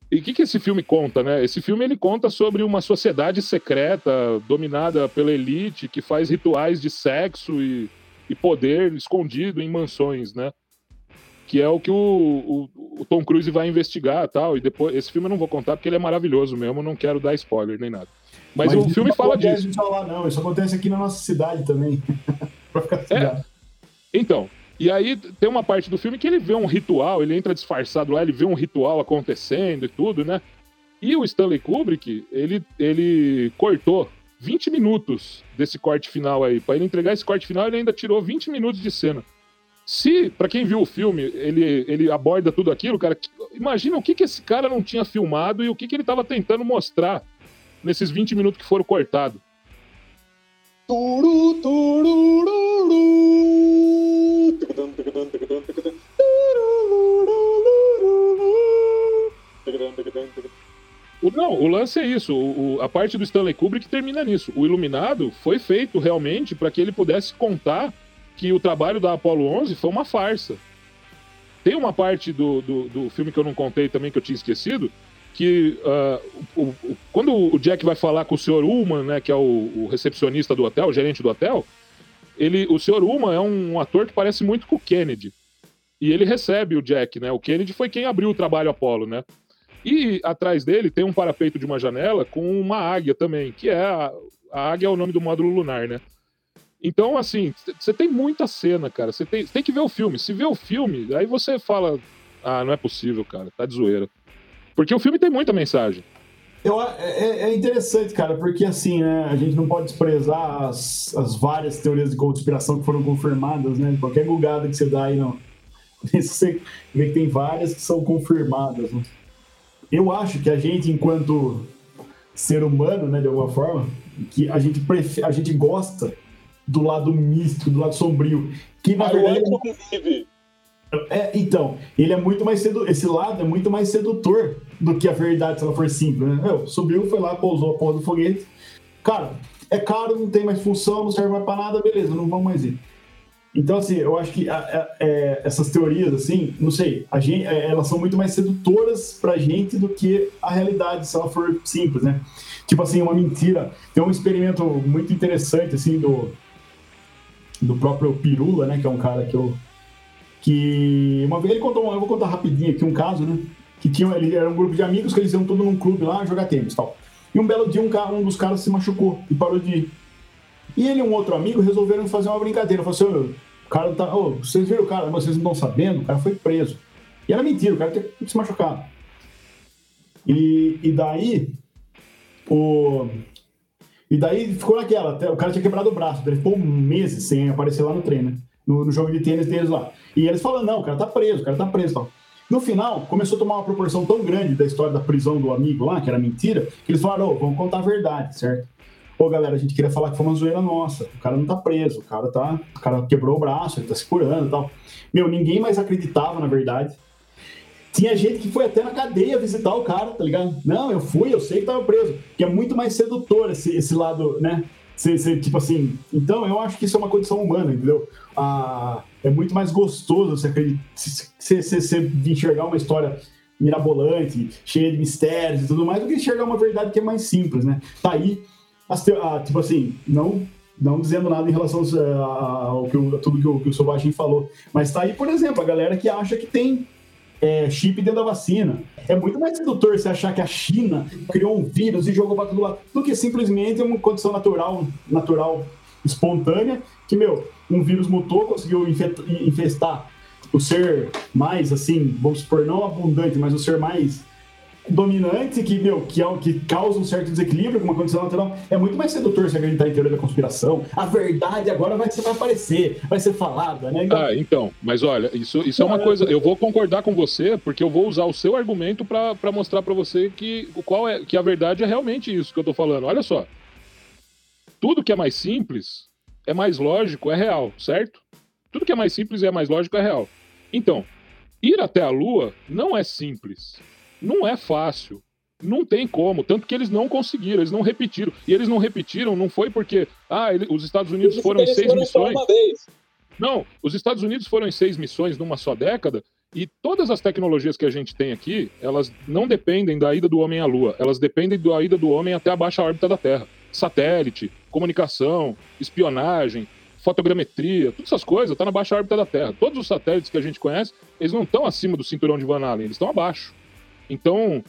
e 0.08 0.18
o 0.18 0.22
que, 0.22 0.34
que 0.34 0.42
esse 0.42 0.60
filme 0.60 0.84
conta, 0.84 1.22
né? 1.22 1.42
Esse 1.42 1.60
filme 1.60 1.84
ele 1.84 1.96
conta 1.96 2.30
sobre 2.30 2.62
uma 2.62 2.80
sociedade 2.80 3.42
secreta 3.42 4.38
dominada 4.46 5.08
pela 5.08 5.32
elite 5.32 5.88
que 5.88 6.00
faz 6.00 6.30
rituais 6.30 6.80
de 6.80 6.90
sexo 6.90 7.60
e, 7.60 7.90
e 8.30 8.34
poder 8.36 8.92
escondido 8.92 9.60
em 9.60 9.68
mansões, 9.68 10.32
né? 10.32 10.52
Que 11.52 11.60
é 11.60 11.68
o 11.68 11.78
que 11.78 11.90
o, 11.90 11.94
o, 11.94 13.00
o, 13.02 13.04
Tom 13.04 13.22
Cruise 13.22 13.50
vai 13.50 13.68
investigar 13.68 14.26
tal. 14.26 14.56
E 14.56 14.60
depois, 14.62 14.96
esse 14.96 15.12
filme 15.12 15.26
eu 15.26 15.28
não 15.28 15.36
vou 15.36 15.46
contar 15.46 15.76
porque 15.76 15.86
ele 15.86 15.96
é 15.96 15.98
maravilhoso 15.98 16.56
mesmo, 16.56 16.82
não 16.82 16.96
quero 16.96 17.20
dar 17.20 17.34
spoiler 17.34 17.78
nem 17.78 17.90
nada. 17.90 18.08
Mas, 18.56 18.74
Mas 18.74 18.86
o 18.86 18.88
filme 18.88 19.12
fala 19.14 19.36
disso. 19.36 19.70
Falar, 19.74 20.06
não, 20.06 20.26
isso 20.26 20.40
acontece 20.40 20.74
aqui 20.74 20.88
na 20.88 20.96
nossa 20.96 21.22
cidade 21.22 21.66
também. 21.66 22.02
pra 22.72 22.80
ficar 22.80 23.04
é. 23.10 23.44
Então, 24.14 24.48
e 24.80 24.90
aí 24.90 25.14
tem 25.14 25.46
uma 25.46 25.62
parte 25.62 25.90
do 25.90 25.98
filme 25.98 26.16
que 26.16 26.26
ele 26.26 26.38
vê 26.38 26.54
um 26.54 26.64
ritual, 26.64 27.22
ele 27.22 27.36
entra 27.36 27.52
disfarçado 27.52 28.12
lá, 28.12 28.22
ele 28.22 28.32
vê 28.32 28.46
um 28.46 28.54
ritual 28.54 28.98
acontecendo 28.98 29.84
e 29.84 29.88
tudo, 29.88 30.24
né? 30.24 30.40
E 31.02 31.14
o 31.14 31.22
Stanley 31.22 31.58
Kubrick, 31.58 32.26
ele, 32.32 32.64
ele 32.78 33.52
cortou 33.58 34.08
20 34.40 34.70
minutos 34.70 35.44
desse 35.54 35.78
corte 35.78 36.08
final 36.08 36.44
aí. 36.44 36.60
Para 36.60 36.76
ele 36.76 36.86
entregar 36.86 37.12
esse 37.12 37.26
corte 37.26 37.46
final, 37.46 37.66
ele 37.66 37.76
ainda 37.76 37.92
tirou 37.92 38.22
20 38.22 38.50
minutos 38.50 38.80
de 38.80 38.90
cena. 38.90 39.22
Se, 39.84 40.30
para 40.30 40.48
quem 40.48 40.64
viu 40.64 40.80
o 40.80 40.86
filme, 40.86 41.22
ele, 41.22 41.84
ele 41.88 42.10
aborda 42.10 42.52
tudo 42.52 42.70
aquilo, 42.70 42.98
cara, 42.98 43.18
imagina 43.52 43.96
o 43.96 44.02
que, 44.02 44.14
que 44.14 44.24
esse 44.24 44.40
cara 44.40 44.68
não 44.68 44.82
tinha 44.82 45.04
filmado 45.04 45.64
e 45.64 45.68
o 45.68 45.74
que, 45.74 45.88
que 45.88 45.96
ele 45.96 46.02
estava 46.02 46.22
tentando 46.22 46.64
mostrar 46.64 47.22
nesses 47.82 48.10
20 48.10 48.34
minutos 48.36 48.58
que 48.58 48.64
foram 48.64 48.84
cortados. 48.84 49.40
Turu, 50.86 51.42
não, 61.42 61.54
o 61.54 61.66
lance 61.66 61.98
é 61.98 62.06
isso. 62.06 62.34
O, 62.34 62.76
o, 62.76 62.82
a 62.82 62.88
parte 62.88 63.18
do 63.18 63.24
Stanley 63.24 63.54
Kubrick 63.54 63.88
termina 63.88 64.24
nisso. 64.24 64.52
O 64.54 64.64
Iluminado 64.64 65.30
foi 65.42 65.58
feito 65.58 65.98
realmente 65.98 66.54
para 66.54 66.70
que 66.70 66.80
ele 66.80 66.92
pudesse 66.92 67.34
contar 67.34 67.92
que 68.42 68.52
o 68.52 68.58
trabalho 68.58 68.98
da 68.98 69.12
Apollo 69.12 69.46
11 69.46 69.76
foi 69.76 69.88
uma 69.88 70.04
farsa. 70.04 70.56
Tem 71.62 71.76
uma 71.76 71.92
parte 71.92 72.32
do, 72.32 72.60
do, 72.60 72.88
do 72.88 73.10
filme 73.10 73.30
que 73.30 73.38
eu 73.38 73.44
não 73.44 73.54
contei 73.54 73.88
também, 73.88 74.10
que 74.10 74.18
eu 74.18 74.22
tinha 74.22 74.34
esquecido, 74.34 74.90
que 75.32 75.78
uh, 75.84 76.42
o, 76.56 76.62
o, 76.82 76.96
quando 77.12 77.32
o 77.32 77.56
Jack 77.56 77.84
vai 77.84 77.94
falar 77.94 78.24
com 78.24 78.34
o 78.34 78.38
Sr. 78.38 78.64
Ullman, 78.64 79.04
né, 79.04 79.20
que 79.20 79.30
é 79.30 79.34
o, 79.36 79.86
recepcionista 79.88 80.56
do 80.56 80.64
hotel, 80.64 80.88
o 80.88 80.92
gerente 80.92 81.22
do 81.22 81.28
hotel, 81.28 81.64
ele, 82.36 82.66
o 82.68 82.80
Sr. 82.80 83.04
Ullman 83.04 83.32
é 83.32 83.38
um 83.38 83.78
ator 83.78 84.08
que 84.08 84.12
parece 84.12 84.42
muito 84.42 84.66
com 84.66 84.74
o 84.74 84.80
Kennedy. 84.80 85.32
E 86.00 86.10
ele 86.10 86.24
recebe 86.24 86.74
o 86.74 86.82
Jack, 86.82 87.20
né? 87.20 87.30
O 87.30 87.38
Kennedy 87.38 87.72
foi 87.72 87.88
quem 87.88 88.06
abriu 88.06 88.28
o 88.28 88.34
trabalho 88.34 88.70
Apollo, 88.70 89.06
né? 89.06 89.22
E 89.84 90.20
atrás 90.24 90.64
dele 90.64 90.90
tem 90.90 91.04
um 91.04 91.12
parapeito 91.12 91.60
de 91.60 91.66
uma 91.66 91.78
janela 91.78 92.24
com 92.24 92.60
uma 92.60 92.78
águia 92.78 93.14
também, 93.14 93.52
que 93.52 93.68
é 93.68 93.84
a, 93.84 94.12
a 94.52 94.72
águia 94.72 94.88
é 94.88 94.90
o 94.90 94.96
nome 94.96 95.12
do 95.12 95.20
módulo 95.20 95.48
lunar, 95.48 95.86
né? 95.86 96.00
Então, 96.82 97.16
assim, 97.16 97.54
você 97.78 97.92
tem 97.92 98.08
muita 98.08 98.46
cena, 98.46 98.90
cara. 98.90 99.12
Você 99.12 99.24
tem, 99.24 99.46
tem 99.46 99.62
que 99.62 99.70
ver 99.70 99.80
o 99.80 99.88
filme. 99.88 100.18
Se 100.18 100.32
vê 100.32 100.44
o 100.44 100.54
filme, 100.54 101.14
aí 101.14 101.26
você 101.26 101.58
fala: 101.58 101.98
ah, 102.42 102.64
não 102.64 102.72
é 102.72 102.76
possível, 102.76 103.24
cara, 103.24 103.52
tá 103.56 103.64
de 103.64 103.74
zoeira. 103.74 104.08
Porque 104.74 104.94
o 104.94 104.98
filme 104.98 105.18
tem 105.18 105.30
muita 105.30 105.52
mensagem. 105.52 106.02
Eu, 106.64 106.80
é, 106.80 106.94
é, 106.98 107.42
é, 107.42 107.54
interessante, 107.54 108.14
cara, 108.14 108.36
porque 108.36 108.64
assim, 108.64 109.00
né, 109.00 109.24
a 109.24 109.34
gente 109.34 109.56
não 109.56 109.66
pode 109.66 109.86
desprezar 109.86 110.62
as, 110.62 111.14
as 111.16 111.34
várias 111.36 111.78
teorias 111.78 112.10
de 112.10 112.16
conspiração 112.16 112.78
que 112.78 112.84
foram 112.84 113.02
confirmadas, 113.02 113.78
né? 113.78 113.96
Qualquer 113.98 114.24
gulgada 114.24 114.68
que 114.68 114.74
você 114.74 114.86
dá 114.86 115.04
aí, 115.04 115.16
não. 115.16 115.38
Você 116.12 116.60
vê 116.92 117.06
que 117.06 117.12
tem 117.12 117.28
várias 117.28 117.74
que 117.74 117.80
são 117.80 118.02
confirmadas. 118.02 118.90
Né? 118.90 119.04
Eu 119.90 120.10
acho 120.10 120.40
que 120.40 120.50
a 120.50 120.58
gente, 120.58 120.90
enquanto 120.90 121.64
ser 122.34 122.64
humano, 122.64 123.06
né, 123.06 123.20
de 123.20 123.28
alguma 123.28 123.48
forma, 123.48 123.86
que 124.32 124.48
a 124.48 124.58
gente, 124.58 124.80
prefe... 124.80 125.22
a 125.22 125.30
gente 125.30 125.54
gosta 125.54 126.12
do 126.66 126.82
lado 126.82 127.12
místico, 127.12 127.70
do 127.70 127.80
lado 127.80 127.94
sombrio. 127.94 128.52
Que 128.82 128.96
na 128.96 129.06
ah, 129.06 129.12
verdade. 129.12 130.26
É, 131.08 131.30
então, 131.34 131.78
ele 131.98 132.12
é 132.12 132.20
muito 132.20 132.44
mais 132.44 132.60
sedu... 132.60 132.86
esse 132.86 133.06
lado 133.06 133.40
é 133.40 133.44
muito 133.44 133.70
mais 133.70 133.88
sedutor 133.88 134.56
do 134.78 134.98
que 134.98 135.08
a 135.08 135.12
verdade 135.12 135.58
se 135.58 135.64
ela 135.64 135.74
for 135.74 135.88
simples, 135.88 136.28
né? 136.28 136.42
Eu, 136.44 136.66
subiu, 136.66 137.08
foi 137.08 137.18
lá, 137.18 137.34
pousou 137.34 137.74
a 137.74 137.78
porra 137.78 137.94
do 137.94 138.02
foguete. 138.02 138.46
Cara, 139.02 139.32
é 139.70 139.78
caro, 139.78 140.18
não 140.18 140.28
tem 140.28 140.44
mais 140.44 140.60
função, 140.60 141.04
não 141.04 141.10
serve 141.10 141.30
mais 141.30 141.44
pra 141.44 141.56
nada, 141.56 141.80
beleza, 141.80 142.14
não 142.14 142.28
vamos 142.28 142.44
mais 142.44 142.64
ir. 142.64 142.78
Então, 143.54 143.78
assim, 143.78 143.96
eu 143.96 144.18
acho 144.18 144.32
que 144.32 144.48
a, 144.48 144.58
a, 144.58 144.88
é, 145.00 145.42
essas 145.44 145.70
teorias, 145.70 146.12
assim, 146.12 146.54
não 146.58 146.70
sei, 146.70 147.06
a 147.10 147.20
gente, 147.20 147.46
é, 147.46 147.70
elas 147.70 147.86
são 147.86 147.98
muito 147.98 148.16
mais 148.16 148.32
sedutoras 148.32 149.18
pra 149.20 149.36
gente 149.36 149.76
do 149.76 149.88
que 149.88 150.30
a 150.40 150.50
realidade, 150.50 151.06
se 151.06 151.16
ela 151.16 151.28
for 151.28 151.60
simples, 151.64 152.02
né? 152.02 152.20
Tipo 152.66 152.82
assim, 152.82 153.02
uma 153.02 153.14
mentira. 153.14 153.70
Tem 153.92 154.02
um 154.02 154.10
experimento 154.10 154.64
muito 154.64 155.12
interessante, 155.12 155.74
assim, 155.74 155.98
do, 155.98 156.30
do 157.62 157.76
próprio 157.76 158.12
Pirula, 158.14 158.66
né? 158.66 158.78
Que 158.78 158.86
é 158.86 158.90
um 158.90 158.98
cara 158.98 159.24
que 159.24 159.34
eu 159.34 159.56
que 160.42 161.22
uma 161.24 161.40
vez 161.40 161.52
ele 161.52 161.60
contou, 161.60 161.92
eu 161.92 162.00
vou 162.00 162.08
contar 162.08 162.26
rapidinho 162.26 162.72
aqui 162.72 162.84
um 162.84 162.92
caso, 162.92 163.22
né? 163.22 163.38
Que 163.80 163.88
tinha, 163.88 164.12
ele 164.16 164.34
era 164.34 164.50
um 164.50 164.54
grupo 164.54 164.74
de 164.74 164.82
amigos 164.82 165.14
que 165.14 165.20
eles 165.20 165.32
iam 165.32 165.44
tudo 165.44 165.62
num 165.62 165.76
clube 165.76 166.04
lá 166.04 166.24
jogar 166.24 166.46
tênis 166.46 166.72
e 166.72 166.76
tal. 166.76 166.96
E 167.32 167.38
um 167.38 167.46
belo 167.46 167.70
dia 167.70 167.80
um, 167.80 167.88
cara, 167.88 168.12
um 168.12 168.24
dos 168.24 168.36
caras 168.36 168.60
se 168.60 168.68
machucou 168.68 169.20
e 169.30 169.34
parou 169.34 169.58
de 169.58 169.70
ir. 169.70 169.90
E 170.76 170.88
ele 170.88 171.00
e 171.00 171.02
um 171.02 171.12
outro 171.12 171.34
amigo 171.34 171.60
resolveram 171.60 172.08
fazer 172.08 172.28
uma 172.28 172.38
brincadeira. 172.38 172.82
Falaram 172.82 173.20
assim, 173.20 173.34
o 173.66 173.68
cara 173.68 173.92
tá. 173.94 174.14
Oh, 174.14 174.32
vocês 174.32 174.68
viram 174.68 174.84
o 174.84 174.86
cara, 174.86 175.06
vocês 175.10 175.36
não 175.36 175.52
estão 175.52 175.54
sabendo, 175.54 176.00
o 176.00 176.04
cara 176.04 176.18
foi 176.18 176.34
preso. 176.34 176.78
E 177.28 177.32
era 177.32 177.42
mentira, 177.42 177.74
o 177.74 177.78
cara 177.78 177.90
tinha 177.90 178.28
se 178.28 178.36
machucado. 178.36 178.82
E, 180.26 180.78
e 180.82 180.92
daí. 180.92 181.50
O. 182.48 183.08
E 184.12 184.18
daí 184.18 184.52
ficou 184.52 184.76
naquela, 184.76 185.14
o 185.32 185.36
cara 185.38 185.52
tinha 185.52 185.62
quebrado 185.62 185.88
o 185.88 185.94
braço, 185.94 186.22
ele 186.26 186.36
ficou 186.36 186.58
meses 186.58 187.24
sem 187.24 187.48
aparecer 187.48 187.82
lá 187.82 187.94
no 187.94 188.02
treino, 188.02 188.36
no, 188.66 188.84
no, 188.84 188.92
jogo 188.92 189.10
de 189.10 189.20
tênis 189.20 189.46
deles 189.46 189.70
lá. 189.70 189.90
E 190.14 190.28
eles 190.28 190.42
falam, 190.42 190.62
não, 190.62 190.80
o 190.80 190.84
cara 190.84 190.98
tá 190.98 191.06
preso, 191.06 191.40
o 191.40 191.44
cara 191.46 191.56
tá 191.56 191.64
preso 191.64 191.94
tal. 191.94 192.10
No 192.50 192.60
final, 192.60 193.06
começou 193.08 193.36
a 193.36 193.38
tomar 193.38 193.54
uma 193.54 193.64
proporção 193.64 194.04
tão 194.04 194.22
grande 194.22 194.54
da 194.54 194.66
história 194.66 194.92
da 194.92 195.00
prisão 195.00 195.40
do 195.40 195.50
amigo 195.50 195.86
lá, 195.86 195.98
que 196.02 196.10
era 196.10 196.18
mentira, 196.18 196.68
que 196.84 196.92
eles 196.92 197.00
falaram, 197.00 197.30
oh, 197.30 197.36
vamos 197.36 197.56
contar 197.56 197.78
a 197.78 197.80
verdade, 197.80 198.38
certo? 198.38 198.68
Ô, 199.18 199.30
galera, 199.30 199.54
a 199.54 199.58
gente 199.58 199.74
queria 199.74 199.90
falar 199.90 200.10
que 200.10 200.18
foi 200.18 200.26
uma 200.26 200.34
zoeira 200.34 200.60
nossa. 200.60 201.04
O 201.04 201.18
cara 201.18 201.34
não 201.34 201.46
tá 201.46 201.56
preso, 201.56 202.00
o 202.00 202.04
cara 202.04 202.30
tá. 202.30 202.60
O 202.76 202.80
cara 202.80 203.06
quebrou 203.06 203.38
o 203.38 203.40
braço, 203.40 203.80
ele 203.80 203.86
tá 203.86 203.94
se 203.94 204.04
curando 204.04 204.46
e 204.46 204.50
tal. 204.50 204.70
Meu, 205.14 205.26
ninguém 205.26 205.58
mais 205.58 205.78
acreditava, 205.78 206.38
na 206.38 206.46
verdade. 206.46 206.94
Tinha 207.92 208.16
gente 208.16 208.38
que 208.38 208.50
foi 208.50 208.64
até 208.64 208.82
na 208.82 208.90
cadeia 208.90 209.38
visitar 209.38 209.74
o 209.74 209.84
cara, 209.84 210.12
tá 210.12 210.24
ligado? 210.24 210.56
Não, 210.64 210.90
eu 210.90 211.00
fui, 211.00 211.32
eu 211.32 211.40
sei 211.40 211.60
que 211.60 211.66
tava 211.66 211.84
preso. 211.84 212.14
Que 212.36 212.44
é 212.44 212.48
muito 212.48 212.74
mais 212.74 212.94
sedutor 212.94 213.50
esse, 213.50 213.76
esse 213.76 213.94
lado, 213.94 214.40
né? 214.40 214.64
Você, 214.96 215.36
tipo 215.38 215.56
assim, 215.56 215.98
então 216.12 216.46
eu 216.46 216.58
acho 216.60 216.78
que 216.78 216.84
isso 216.84 216.96
é 216.96 216.98
uma 216.98 217.08
condição 217.08 217.42
humana, 217.42 217.72
entendeu? 217.72 218.08
Ah, 218.36 219.02
é 219.22 219.30
muito 219.30 219.54
mais 219.54 219.70
gostoso 219.72 220.36
você, 220.36 220.78
você, 220.94 221.62
você 221.62 222.12
enxergar 222.26 222.66
uma 222.66 222.76
história 222.76 223.18
mirabolante, 223.60 224.50
cheia 224.64 224.90
de 224.90 224.98
mistérios 224.98 225.64
e 225.64 225.66
tudo 225.66 225.84
mais, 225.84 226.02
do 226.02 226.08
que 226.08 226.14
enxergar 226.14 226.44
uma 226.44 226.56
verdade 226.56 226.92
que 226.92 226.98
é 226.98 227.02
mais 227.02 227.22
simples, 227.22 227.64
né? 227.64 227.80
Tá 228.02 228.12
aí, 228.12 228.42
ah, 228.88 229.40
tipo 229.44 229.58
assim, 229.58 229.94
não 230.06 230.46
não 230.80 231.00
dizendo 231.00 231.30
nada 231.30 231.48
em 231.48 231.52
relação 231.52 231.80
ao 231.80 232.88
que, 232.88 232.96
a 232.96 233.18
tudo 233.18 233.40
que 233.40 233.46
o, 233.46 233.60
que 233.60 233.68
o 233.68 233.72
Sobagin 233.72 234.10
falou, 234.10 234.50
mas 234.72 234.90
tá 234.90 235.02
aí, 235.02 235.12
por 235.12 235.28
exemplo, 235.28 235.62
a 235.62 235.66
galera 235.66 235.96
que 235.96 236.08
acha 236.08 236.36
que 236.36 236.46
tem 236.46 236.88
é, 237.42 237.68
chip 237.68 238.00
dentro 238.00 238.20
da 238.20 238.22
vacina. 238.22 238.80
É 239.08 239.16
muito 239.16 239.38
mais 239.38 239.58
sedutor 239.58 239.98
você 239.98 240.08
achar 240.08 240.32
que 240.32 240.40
a 240.40 240.46
China 240.46 241.04
criou 241.28 241.58
um 241.58 241.64
vírus 241.64 242.06
e 242.06 242.12
jogou 242.12 242.36
para 242.36 242.46
todo 242.46 242.60
lado 242.60 242.78
do 242.94 243.02
que 243.02 243.16
simplesmente 243.16 243.82
uma 243.82 243.98
condição 243.98 244.30
natural, 244.30 244.86
natural, 245.10 245.66
espontânea, 246.04 246.80
que, 247.08 247.16
meu, 247.16 247.48
um 247.68 247.82
vírus 247.82 248.06
mutou, 248.06 248.46
conseguiu 248.46 248.88
infestar 248.88 250.08
o 250.52 250.60
ser 250.60 251.10
mais, 251.34 251.72
assim, 251.72 252.16
vamos 252.20 252.40
supor, 252.40 252.64
não 252.64 252.84
abundante, 252.84 253.38
mas 253.38 253.52
o 253.52 253.58
ser 253.58 253.78
mais 253.78 254.22
dominante 254.88 255.62
que, 255.62 255.78
meu, 255.78 256.02
que, 256.02 256.22
é, 256.22 256.38
que 256.38 256.60
causa 256.60 256.98
um 256.98 257.04
certo 257.04 257.30
desequilíbrio 257.30 257.80
com 257.80 257.84
uma 257.84 257.94
condição 257.94 258.24
natural, 258.24 258.56
é 258.70 258.76
muito 258.76 258.96
mais 258.96 259.12
sedutor 259.12 259.48
se 259.48 259.56
acreditar 259.56 259.88
em 259.88 259.92
teoria 259.92 260.12
da 260.12 260.18
conspiração. 260.18 260.84
A 260.96 261.06
verdade 261.06 261.70
agora 261.70 261.96
vai, 261.96 262.08
vai 262.08 262.32
aparecer, 262.32 263.00
vai 263.08 263.20
ser 263.20 263.32
falada, 263.32 263.90
né? 263.90 264.04
Então... 264.04 264.18
Ah, 264.18 264.34
então, 264.34 264.72
mas 264.82 265.02
olha, 265.02 265.30
isso, 265.36 265.60
isso 265.60 265.82
é 265.82 265.84
uma 265.84 265.98
coisa. 265.98 266.24
Eu 266.24 266.40
vou 266.40 266.56
concordar 266.56 267.02
com 267.02 267.14
você, 267.14 267.56
porque 267.56 267.82
eu 267.82 267.90
vou 267.90 268.08
usar 268.08 268.24
o 268.24 268.32
seu 268.32 268.56
argumento 268.56 269.04
para 269.04 269.52
mostrar 269.52 269.82
para 269.82 269.94
você 269.94 270.30
que, 270.30 270.68
qual 270.84 271.08
é, 271.08 271.24
que 271.24 271.36
a 271.36 271.42
verdade 271.42 271.84
é 271.84 271.86
realmente 271.86 272.34
isso 272.34 272.52
que 272.52 272.58
eu 272.58 272.64
tô 272.64 272.74
falando. 272.74 273.04
Olha 273.04 273.22
só. 273.22 273.46
Tudo 274.80 275.04
que 275.04 275.12
é 275.12 275.16
mais 275.16 275.34
simples 275.34 276.08
é 276.46 276.52
mais 276.52 276.78
lógico, 276.78 277.30
é 277.30 277.36
real, 277.36 277.72
certo? 277.78 278.20
Tudo 278.72 278.84
que 278.84 278.90
é 278.90 278.96
mais 278.96 279.12
simples 279.12 279.42
e 279.42 279.46
é 279.46 279.50
mais 279.50 279.68
lógico 279.68 279.96
é 279.96 280.02
real. 280.02 280.28
Então, 280.72 281.04
ir 281.62 281.80
até 281.80 282.00
a 282.02 282.10
Lua 282.10 282.52
não 282.68 282.96
é 282.96 283.04
simples 283.04 283.80
não 284.22 284.46
é 284.46 284.56
fácil. 284.56 285.22
Não 285.62 285.84
tem 285.84 286.08
como, 286.08 286.42
tanto 286.42 286.66
que 286.66 286.74
eles 286.74 286.90
não 286.90 287.08
conseguiram, 287.08 287.60
eles 287.60 287.70
não 287.70 287.82
repetiram. 287.82 288.32
E 288.48 288.52
eles 288.52 288.68
não 288.68 288.78
repetiram, 288.78 289.36
não 289.36 289.48
foi 289.48 289.70
porque 289.70 290.08
ah, 290.28 290.52
ele, 290.52 290.66
os 290.68 290.82
Estados 290.82 291.12
Unidos 291.12 291.38
foram 291.38 291.62
em 291.62 291.66
seis 291.66 291.94
missões. 291.94 292.34
Não, 293.38 293.64
os 293.80 293.94
Estados 293.94 294.22
Unidos 294.22 294.48
foram 294.48 294.66
em 294.66 294.72
seis 294.72 294.96
missões 294.96 295.38
numa 295.38 295.56
só 295.56 295.74
década, 295.74 296.22
e 296.54 296.66
todas 296.82 297.10
as 297.10 297.20
tecnologias 297.20 297.78
que 297.78 297.86
a 297.86 297.90
gente 297.90 298.14
tem 298.14 298.30
aqui, 298.30 298.70
elas 298.80 299.10
não 299.26 299.48
dependem 299.48 299.98
da 299.98 300.14
ida 300.14 300.28
do 300.28 300.38
homem 300.38 300.60
à 300.60 300.66
Lua, 300.66 300.94
elas 300.98 301.18
dependem 301.18 301.58
da 301.58 301.82
ida 301.82 301.96
do 301.96 302.10
homem 302.10 302.34
até 302.34 302.50
a 302.50 302.56
baixa 302.56 302.82
órbita 302.82 303.08
da 303.08 303.16
Terra. 303.16 303.48
Satélite, 303.72 304.52
comunicação, 304.70 305.56
espionagem, 305.80 306.68
fotogrametria, 306.98 307.90
todas 307.90 308.12
essas 308.12 308.22
coisas 308.22 308.50
estão 308.50 308.66
tá 308.66 308.66
na 308.66 308.70
baixa 308.70 308.94
órbita 308.94 309.16
da 309.16 309.24
Terra. 309.24 309.54
Todos 309.58 309.78
os 309.78 309.86
satélites 309.86 310.30
que 310.30 310.36
a 310.36 310.42
gente 310.42 310.60
conhece, 310.60 310.92
eles 311.18 311.32
não 311.32 311.42
estão 311.42 311.64
acima 311.64 311.96
do 311.96 312.04
cinturão 312.04 312.38
de 312.38 312.44
Van 312.44 312.64
Allen, 312.64 312.84
eles 312.84 312.96
estão 312.96 313.08
abaixo. 313.08 313.54
Então, 314.12 314.62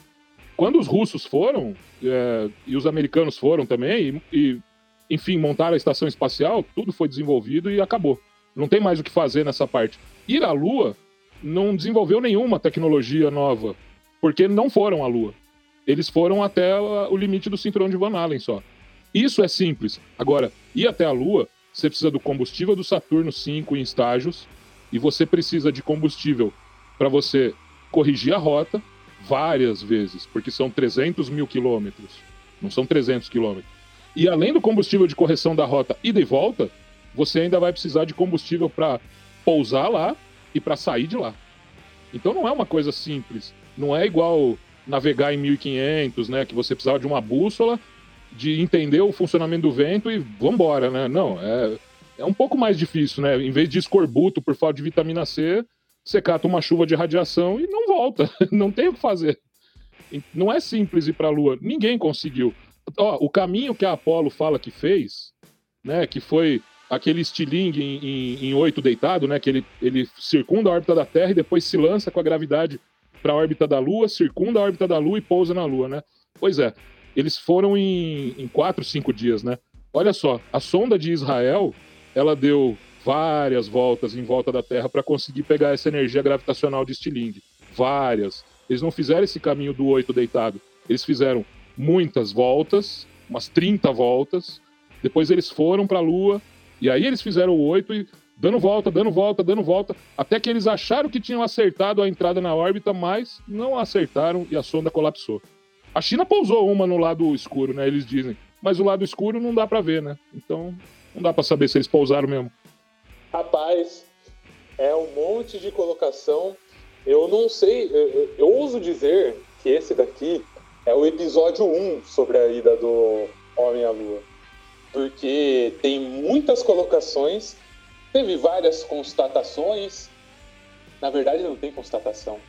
quando 0.56 0.80
os 0.80 0.88
russos 0.88 1.26
foram, 1.26 1.76
é, 2.02 2.50
e 2.66 2.78
os 2.78 2.88
americanos 2.88 3.38
foram 3.38 3.66
também, 3.66 4.22
e, 4.32 4.38
e, 4.38 4.62
enfim, 5.10 5.38
montaram 5.38 5.74
a 5.74 5.78
estação 5.78 6.08
espacial, 6.08 6.64
tudo 6.74 6.94
foi 6.94 7.10
desenvolvido 7.10 7.70
e 7.70 7.82
acabou. 7.82 8.18
Não 8.56 8.70
tem 8.70 8.80
mais 8.80 9.02
o 9.02 9.04
que 9.04 9.12
fazer 9.12 9.44
nessa 9.44 9.68
parte. 9.68 10.00
Ir 10.30 10.46
à 10.46 10.54
Lua 10.54 10.96
não 11.44 11.76
desenvolveu 11.76 12.22
nenhuma 12.22 12.58
tecnologia 12.58 13.30
nova, 13.30 13.76
porque 14.22 14.48
não 14.48 14.70
foram 14.70 15.04
à 15.04 15.08
Lua. 15.08 15.34
Eles 15.86 16.08
foram 16.08 16.42
até 16.42 16.80
o 16.80 17.18
limite 17.18 17.50
do 17.50 17.58
cinturão 17.58 17.90
de 17.90 17.98
Van 17.98 18.18
Allen 18.18 18.40
só. 18.40 18.64
Isso 19.14 19.44
é 19.44 19.50
simples. 19.50 20.00
Agora, 20.18 20.54
ir 20.74 20.88
até 20.88 21.04
a 21.04 21.12
Lua 21.12 21.50
você 21.74 21.90
precisa 21.90 22.10
do 22.10 22.20
combustível 22.20 22.78
do 22.78 22.84
Saturno 22.84 23.32
5 23.32 23.76
em 23.76 23.82
estágios 23.82 24.48
e 24.90 24.98
você 24.98 25.26
precisa 25.26 25.70
de 25.70 25.84
combustível 25.84 26.54
para 26.98 27.10
você 27.10 27.54
corrigir 27.92 28.34
a 28.34 28.38
rota 28.38 28.82
várias 29.28 29.82
vezes, 29.82 30.26
porque 30.26 30.52
são 30.52 30.70
300 30.70 31.30
mil 31.30 31.48
quilômetros, 31.48 32.12
não 32.62 32.70
são 32.70 32.86
300 32.86 33.30
quilômetros. 33.30 33.72
E 34.16 34.28
além 34.28 34.54
do 34.54 34.62
combustível 34.62 35.08
de 35.08 35.16
correção 35.16 35.56
da 35.56 35.66
rota 35.66 35.98
ida 36.04 36.20
e 36.20 36.24
volta, 36.24 36.70
você 37.16 37.42
ainda 37.42 37.60
vai 37.60 37.72
precisar 37.72 38.06
de 38.06 38.14
combustível 38.14 38.70
para 38.70 39.00
pousar 39.44 39.88
lá 39.90 40.16
e 40.54 40.60
para 40.60 40.76
sair 40.76 41.08
de 41.08 41.18
lá. 41.18 41.34
Então 42.14 42.34
não 42.34 42.48
é 42.48 42.52
uma 42.52 42.66
coisa 42.66 42.92
simples. 42.92 43.54
Não 43.78 43.96
é 43.96 44.06
igual 44.06 44.58
navegar 44.86 45.34
em 45.34 45.38
1500, 45.38 46.30
né, 46.30 46.46
que 46.46 46.54
você 46.54 46.76
precisava 46.76 47.00
de 47.00 47.08
uma 47.08 47.22
bússola 47.22 47.80
de 48.32 48.60
entender 48.60 49.02
o 49.02 49.12
funcionamento 49.12 49.64
do 49.64 49.72
vento 49.72 50.12
e 50.12 50.18
vambora, 50.18 50.90
né? 50.90 51.08
Não, 51.08 51.40
é, 51.40 51.78
é 52.18 52.26
um 52.26 52.34
pouco 52.34 52.58
mais 52.58 52.78
difícil, 52.78 53.22
né? 53.22 53.38
Em 53.38 53.52
vez 53.52 53.70
de 53.70 53.78
escorbuto 53.78 54.42
por 54.42 54.56
falta 54.56 54.76
de 54.76 54.82
vitamina 54.82 55.26
C, 55.26 55.64
você 56.04 56.22
cata 56.22 56.48
uma 56.48 56.62
chuva 56.62 56.86
de 56.86 56.96
radiação 56.96 57.60
e 57.60 57.68
não 57.68 57.88
volta. 57.88 58.30
Não 58.52 58.72
tem 58.72 58.90
o 58.90 58.94
que 58.94 59.00
fazer. 59.00 59.40
Não 60.34 60.52
é 60.52 60.60
simples 60.60 61.08
ir 61.08 61.14
para 61.14 61.28
a 61.28 61.32
Lua. 61.32 61.58
Ninguém 61.62 61.98
conseguiu. 61.98 62.54
Ó, 62.98 63.18
o 63.22 63.30
caminho 63.30 63.74
que 63.74 63.86
a 63.86 63.94
Apollo 63.94 64.30
fala 64.30 64.60
que 64.60 64.70
fez, 64.70 65.32
né? 65.84 66.06
Que 66.06 66.20
foi 66.20 66.62
aquele 66.90 67.22
estilingue 67.22 67.82
em, 67.82 67.98
em, 68.06 68.46
em 68.48 68.54
oito 68.54 68.82
deitado, 68.82 69.28
né? 69.28 69.40
Que 69.40 69.50
ele, 69.50 69.66
ele 69.82 70.08
circunda 70.18 70.70
a 70.70 70.74
órbita 70.74 70.94
da 70.94 71.06
Terra 71.06 71.32
e 71.32 71.36
depois 71.36 71.64
se 71.64 71.78
lança 71.78 72.12
com 72.12 72.20
a 72.20 72.24
gravidade 72.24 72.80
para 73.22 73.32
a 73.32 73.36
órbita 73.36 73.66
da 73.66 73.80
Lua, 73.80 74.10
circunda 74.10 74.60
a 74.60 74.64
órbita 74.64 74.88
da 74.88 74.98
Lua 74.98 75.18
e 75.18 75.22
pousa 75.22 75.54
na 75.54 75.64
Lua, 75.64 75.88
né? 75.88 76.04
Pois 76.40 76.60
é, 76.60 76.74
eles 77.16 77.38
foram 77.38 77.78
em, 77.78 78.36
em 78.38 78.48
quatro, 78.48 78.84
cinco 78.84 79.14
dias, 79.14 79.42
né? 79.42 79.58
Olha 79.94 80.12
só, 80.12 80.42
a 80.52 80.60
sonda 80.60 81.00
de 81.00 81.12
Israel, 81.12 81.74
ela 82.14 82.36
deu 82.36 82.78
várias 83.04 83.68
voltas 83.68 84.16
em 84.16 84.24
volta 84.24 84.52
da 84.52 84.64
Terra 84.64 84.88
para 84.88 85.04
conseguir 85.04 85.44
pegar 85.44 85.74
essa 85.74 85.90
energia 85.90 86.22
gravitacional 86.22 86.86
de 86.86 86.96
Stiling. 86.96 87.36
Várias. 87.76 88.46
Eles 88.70 88.82
não 88.82 88.92
fizeram 88.92 89.24
esse 89.24 89.40
caminho 89.40 89.74
do 89.74 89.86
oito 89.88 90.14
deitado. 90.14 90.60
Eles 90.88 91.04
fizeram 91.04 91.46
muitas 91.78 92.32
voltas, 92.32 93.08
umas 93.30 93.48
30 93.48 93.92
voltas. 93.92 94.62
Depois 95.02 95.30
eles 95.30 95.50
foram 95.50 95.86
para 95.86 96.00
a 96.00 96.02
Lua. 96.02 96.42
E 96.80 96.90
aí 96.90 97.06
eles 97.06 97.22
fizeram 97.22 97.54
o 97.54 97.68
oito 97.68 97.94
e 97.94 98.08
dando 98.38 98.60
volta, 98.60 98.92
dando 98.92 99.12
volta, 99.12 99.44
dando 99.44 99.64
volta, 99.64 99.96
até 100.18 100.40
que 100.40 100.50
eles 100.50 100.68
acharam 100.68 101.10
que 101.10 101.20
tinham 101.20 101.42
acertado 101.42 102.02
a 102.02 102.10
entrada 102.10 102.42
na 102.42 102.54
órbita, 102.54 102.92
mas 102.92 103.42
não 103.48 103.78
acertaram 103.78 104.46
e 104.50 104.58
a 104.58 104.64
sonda 104.64 104.92
colapsou. 104.92 105.42
A 105.94 106.02
China 106.02 106.26
pousou 106.26 106.72
uma 106.72 106.88
no 106.88 106.98
lado 106.98 107.34
escuro, 107.36 107.74
né? 107.74 107.88
Eles 107.88 108.06
dizem. 108.06 108.36
Mas 108.62 108.80
o 108.80 108.84
lado 108.84 109.04
escuro 109.04 109.40
não 109.40 109.54
dá 109.54 109.68
para 109.68 109.82
ver, 109.82 110.02
né? 110.02 110.18
Então 110.34 110.74
não 111.14 111.22
dá 111.22 111.32
para 111.32 111.44
saber 111.44 111.68
se 111.68 111.78
eles 111.78 111.88
pousaram 111.88 112.28
mesmo. 112.28 112.52
Rapaz, 113.34 114.06
é 114.78 114.94
um 114.96 115.08
monte 115.16 115.58
de 115.60 115.72
colocação. 115.72 116.56
Eu 117.06 117.28
não 117.28 117.50
sei, 117.50 117.86
eu, 117.88 118.10
eu, 118.10 118.36
eu 118.38 118.54
ouso 118.54 118.80
dizer 118.80 119.36
que 119.64 119.70
esse 119.70 119.96
daqui 119.96 120.46
é 120.86 120.94
o 120.94 121.06
episódio 121.06 121.66
1 121.66 122.04
sobre 122.04 122.38
a 122.38 122.48
ida 122.48 122.78
do 122.78 123.28
Homem 123.58 123.84
à 123.84 123.90
Lua. 123.90 124.22
Porque 124.92 125.74
tem 125.82 126.00
muitas 126.00 126.62
colocações, 126.62 127.56
teve 128.12 128.38
várias 128.38 128.84
constatações. 128.84 130.10
Na 131.02 131.10
verdade, 131.10 131.42
não 131.42 131.56
tem 131.56 131.72
constatação 131.72 132.40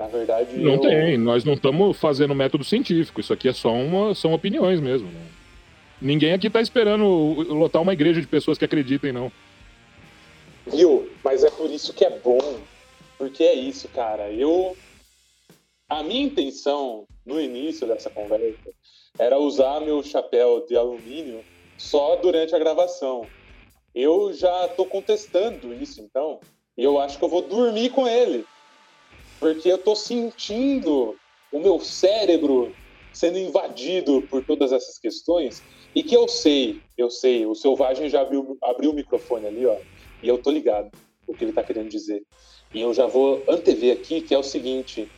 na 0.00 0.06
verdade. 0.06 0.56
Não 0.56 0.74
eu... 0.74 0.80
tem, 0.80 1.18
nós 1.18 1.44
não 1.44 1.52
estamos 1.52 1.96
fazendo 1.98 2.34
método 2.34 2.64
científico, 2.64 3.20
isso 3.20 3.34
aqui 3.34 3.48
é 3.48 3.52
só 3.52 3.70
uma, 3.72 4.14
são 4.14 4.32
opiniões 4.32 4.80
mesmo. 4.80 5.08
Né? 5.08 5.20
Ninguém 6.00 6.32
aqui 6.32 6.46
está 6.46 6.60
esperando 6.60 7.04
lotar 7.04 7.82
uma 7.82 7.92
igreja 7.92 8.18
de 8.18 8.26
pessoas 8.26 8.56
que 8.56 8.64
acreditem, 8.64 9.12
não. 9.12 9.30
Viu? 10.70 11.10
Mas 11.24 11.44
é 11.44 11.50
por 11.50 11.70
isso 11.70 11.92
que 11.92 12.04
é 12.04 12.18
bom. 12.20 12.38
Porque 13.18 13.44
é 13.44 13.54
isso, 13.54 13.88
cara. 13.88 14.32
Eu. 14.32 14.76
A 15.88 16.02
minha 16.02 16.22
intenção 16.22 17.04
no 17.26 17.40
início 17.40 17.86
dessa 17.86 18.08
conversa 18.10 18.56
era 19.18 19.38
usar 19.38 19.80
meu 19.80 20.02
chapéu 20.02 20.64
de 20.66 20.76
alumínio 20.76 21.44
só 21.76 22.16
durante 22.16 22.54
a 22.54 22.58
gravação. 22.58 23.26
Eu 23.92 24.32
já 24.32 24.66
estou 24.66 24.86
contestando 24.86 25.74
isso, 25.74 26.00
então. 26.00 26.40
E 26.78 26.84
eu 26.84 26.98
acho 27.00 27.18
que 27.18 27.24
eu 27.24 27.28
vou 27.28 27.42
dormir 27.42 27.90
com 27.90 28.06
ele 28.06 28.44
porque 29.40 29.72
eu 29.72 29.78
tô 29.78 29.96
sentindo 29.96 31.16
o 31.50 31.58
meu 31.58 31.80
cérebro 31.80 32.76
sendo 33.12 33.38
invadido 33.38 34.22
por 34.28 34.44
todas 34.44 34.70
essas 34.70 34.98
questões 34.98 35.62
e 35.94 36.02
que 36.02 36.14
eu 36.14 36.28
sei, 36.28 36.80
eu 36.96 37.10
sei, 37.10 37.46
o 37.46 37.54
Selvagem 37.54 38.08
já 38.08 38.20
abriu, 38.20 38.56
abriu 38.62 38.90
o 38.90 38.94
microfone 38.94 39.46
ali, 39.46 39.66
ó, 39.66 39.76
e 40.22 40.28
eu 40.28 40.38
tô 40.38 40.50
ligado 40.50 40.90
o 41.26 41.34
que 41.34 41.44
ele 41.44 41.52
tá 41.52 41.62
querendo 41.62 41.88
dizer. 41.88 42.22
E 42.72 42.80
eu 42.80 42.92
já 42.92 43.06
vou 43.06 43.44
antever 43.48 43.96
aqui 43.96 44.20
que 44.20 44.34
é 44.34 44.38
o 44.38 44.42
seguinte, 44.42 45.08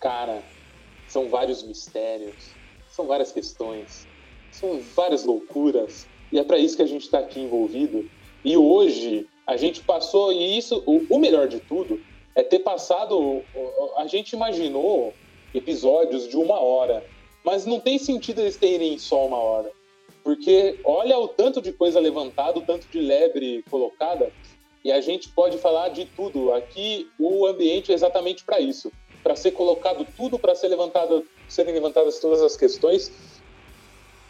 cara, 0.00 0.42
são 1.08 1.28
vários 1.28 1.62
mistérios, 1.62 2.54
são 2.90 3.06
várias 3.06 3.32
questões, 3.32 4.06
são 4.50 4.80
várias 4.94 5.24
loucuras, 5.24 6.06
e 6.32 6.38
é 6.38 6.44
para 6.44 6.58
isso 6.58 6.76
que 6.76 6.82
a 6.82 6.86
gente 6.86 7.02
está 7.02 7.18
aqui 7.18 7.40
envolvido. 7.40 8.08
E 8.44 8.56
hoje 8.56 9.26
a 9.46 9.56
gente 9.56 9.82
passou, 9.82 10.32
e 10.32 10.58
isso, 10.58 10.82
o, 10.86 11.16
o 11.16 11.18
melhor 11.18 11.48
de 11.48 11.60
tudo, 11.60 12.00
é 12.34 12.42
ter 12.42 12.60
passado. 12.60 13.42
A 13.96 14.06
gente 14.06 14.32
imaginou 14.32 15.14
episódios 15.54 16.28
de 16.28 16.36
uma 16.36 16.60
hora, 16.60 17.04
mas 17.44 17.64
não 17.64 17.80
tem 17.80 17.98
sentido 17.98 18.40
eles 18.40 18.56
terem 18.56 18.98
só 18.98 19.26
uma 19.26 19.38
hora. 19.38 19.70
Porque 20.26 20.80
olha 20.84 21.16
o 21.16 21.28
tanto 21.28 21.62
de 21.62 21.72
coisa 21.72 22.00
levantada, 22.00 22.58
o 22.58 22.62
tanto 22.62 22.88
de 22.88 22.98
lebre 22.98 23.64
colocada, 23.70 24.32
e 24.84 24.90
a 24.90 25.00
gente 25.00 25.28
pode 25.28 25.56
falar 25.58 25.90
de 25.90 26.04
tudo. 26.04 26.52
Aqui 26.52 27.08
o 27.16 27.46
ambiente 27.46 27.92
é 27.92 27.94
exatamente 27.94 28.44
para 28.44 28.58
isso 28.58 28.90
para 29.22 29.36
ser 29.36 29.52
colocado 29.52 30.06
tudo, 30.16 30.38
para 30.38 30.54
ser 30.54 30.68
levantado, 30.68 31.26
serem 31.48 31.74
levantadas 31.74 32.18
todas 32.20 32.42
as 32.42 32.56
questões. 32.56 33.12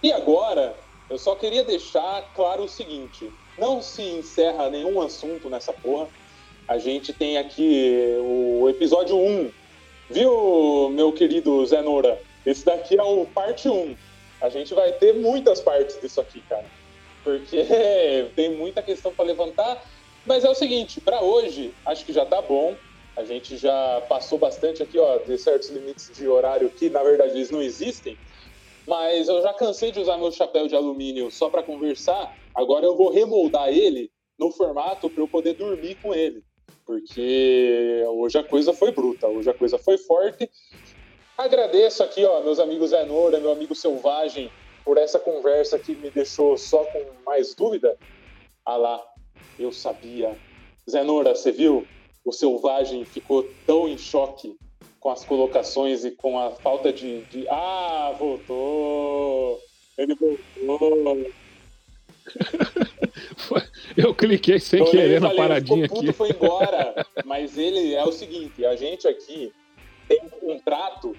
E 0.03 0.11
agora, 0.13 0.75
eu 1.11 1.19
só 1.19 1.35
queria 1.35 1.65
deixar 1.65 2.33
claro 2.35 2.65
o 2.65 2.69
seguinte: 2.69 3.31
não 3.59 3.81
se 3.81 4.03
encerra 4.03 4.69
nenhum 4.69 5.01
assunto 5.01 5.49
nessa 5.49 5.73
porra 5.73 6.09
a 6.69 6.79
gente 6.79 7.13
tem 7.13 7.39
aqui 7.39 8.17
o 8.21 8.69
episódio 8.69 9.17
1. 9.17 9.51
Viu, 10.11 10.89
meu 10.91 11.13
querido 11.13 11.65
Zé 11.65 11.81
Noura? 11.81 12.21
Esse 12.45 12.65
daqui 12.65 12.99
é 12.99 13.03
o 13.03 13.25
parte 13.27 13.69
1. 13.69 13.97
A 14.41 14.49
gente 14.49 14.75
vai 14.75 14.93
ter 14.93 15.15
muitas 15.15 15.61
partes 15.61 15.99
disso 16.01 16.21
aqui, 16.21 16.43
cara. 16.43 16.71
Porque 17.23 17.65
tem 18.37 18.57
muita 18.57 18.83
questão 18.83 19.15
para 19.15 19.25
levantar. 19.25 19.83
Mas 20.25 20.45
é 20.45 20.51
o 20.51 20.55
seguinte, 20.55 21.01
para 21.01 21.23
hoje, 21.23 21.77
acho 21.85 22.05
que 22.05 22.13
já 22.13 22.27
tá 22.27 22.43
bom. 22.43 22.79
A 23.17 23.25
gente 23.25 23.57
já 23.57 24.01
passou 24.09 24.39
bastante 24.39 24.83
aqui, 24.83 24.99
ó, 24.99 25.19
de 25.19 25.39
certos 25.39 25.71
limites 25.71 26.13
de 26.13 26.29
horário 26.29 26.71
que, 26.71 26.91
na 26.91 27.03
verdade, 27.03 27.35
eles 27.35 27.51
não 27.51 27.63
existem. 27.63 28.19
Mas 28.87 29.29
eu 29.29 29.41
já 29.43 29.55
cansei 29.55 29.91
de 29.91 30.01
usar 30.01 30.19
meu 30.19 30.31
chapéu 30.31 30.67
de 30.67 30.77
alumínio 30.77 31.31
só 31.31 31.49
para 31.49 31.63
conversar. 31.63 32.31
Agora 32.55 32.85
eu 32.85 32.97
vou 32.97 33.11
remoldar 33.11 33.69
ele 33.69 34.13
no 34.39 34.53
formato 34.53 35.11
para 35.11 35.23
eu 35.23 35.29
poder 35.29 35.55
dormir 35.55 35.97
com 35.97 36.15
ele 36.15 36.45
porque 36.87 38.05
hoje 38.07 38.39
a 38.39 38.45
coisa 38.45 38.73
foi 38.73 38.93
bruta, 38.93 39.29
hoje 39.29 39.51
a 39.51 39.55
coisa 39.55 39.77
foi 39.77 39.99
forte. 39.99 40.49
Agradeço 41.37 42.03
aqui, 42.03 42.25
ó, 42.25 42.41
meus 42.43 42.59
amigos 42.59 42.91
Zenora, 42.91 43.39
meu 43.39 43.53
amigo 43.53 43.75
Selvagem, 43.75 44.51
por 44.85 44.97
essa 44.97 45.19
conversa 45.19 45.79
que 45.79 45.95
me 45.95 46.11
deixou 46.11 46.57
só 46.57 46.83
com 46.85 47.05
mais 47.27 47.55
dúvida. 47.55 47.97
Ah 48.65 48.77
lá, 48.77 49.03
eu 49.59 49.71
sabia. 49.71 50.35
Zenora, 50.89 51.35
você 51.35 51.53
viu? 51.53 51.87
O 52.25 52.33
Selvagem 52.33 53.05
ficou 53.05 53.47
tão 53.67 53.87
em 53.87 53.99
choque 53.99 54.57
com 54.99 55.11
as 55.11 55.25
colocações 55.25 56.05
e 56.05 56.11
com 56.11 56.39
a 56.39 56.51
falta 56.53 56.93
de, 56.93 57.21
de... 57.27 57.47
Ah, 57.49 58.15
voltou! 58.19 59.61
Ele 59.99 60.15
voltou! 60.67 61.27
Eu 63.97 64.15
cliquei 64.15 64.59
sem 64.59 64.85
Tô 64.85 64.91
querer 64.91 65.21
na 65.21 65.35
paradinha 65.35 65.87
aqui. 65.87 66.13
foi 66.13 66.31
embora. 66.31 67.07
Mas 67.25 67.57
ele 67.57 67.95
é 67.95 68.05
o 68.05 68.13
seguinte: 68.13 68.65
a 68.65 68.75
gente 68.77 69.07
aqui 69.07 69.53
tem 70.09 70.21
um 70.25 70.29
contrato 70.29 71.17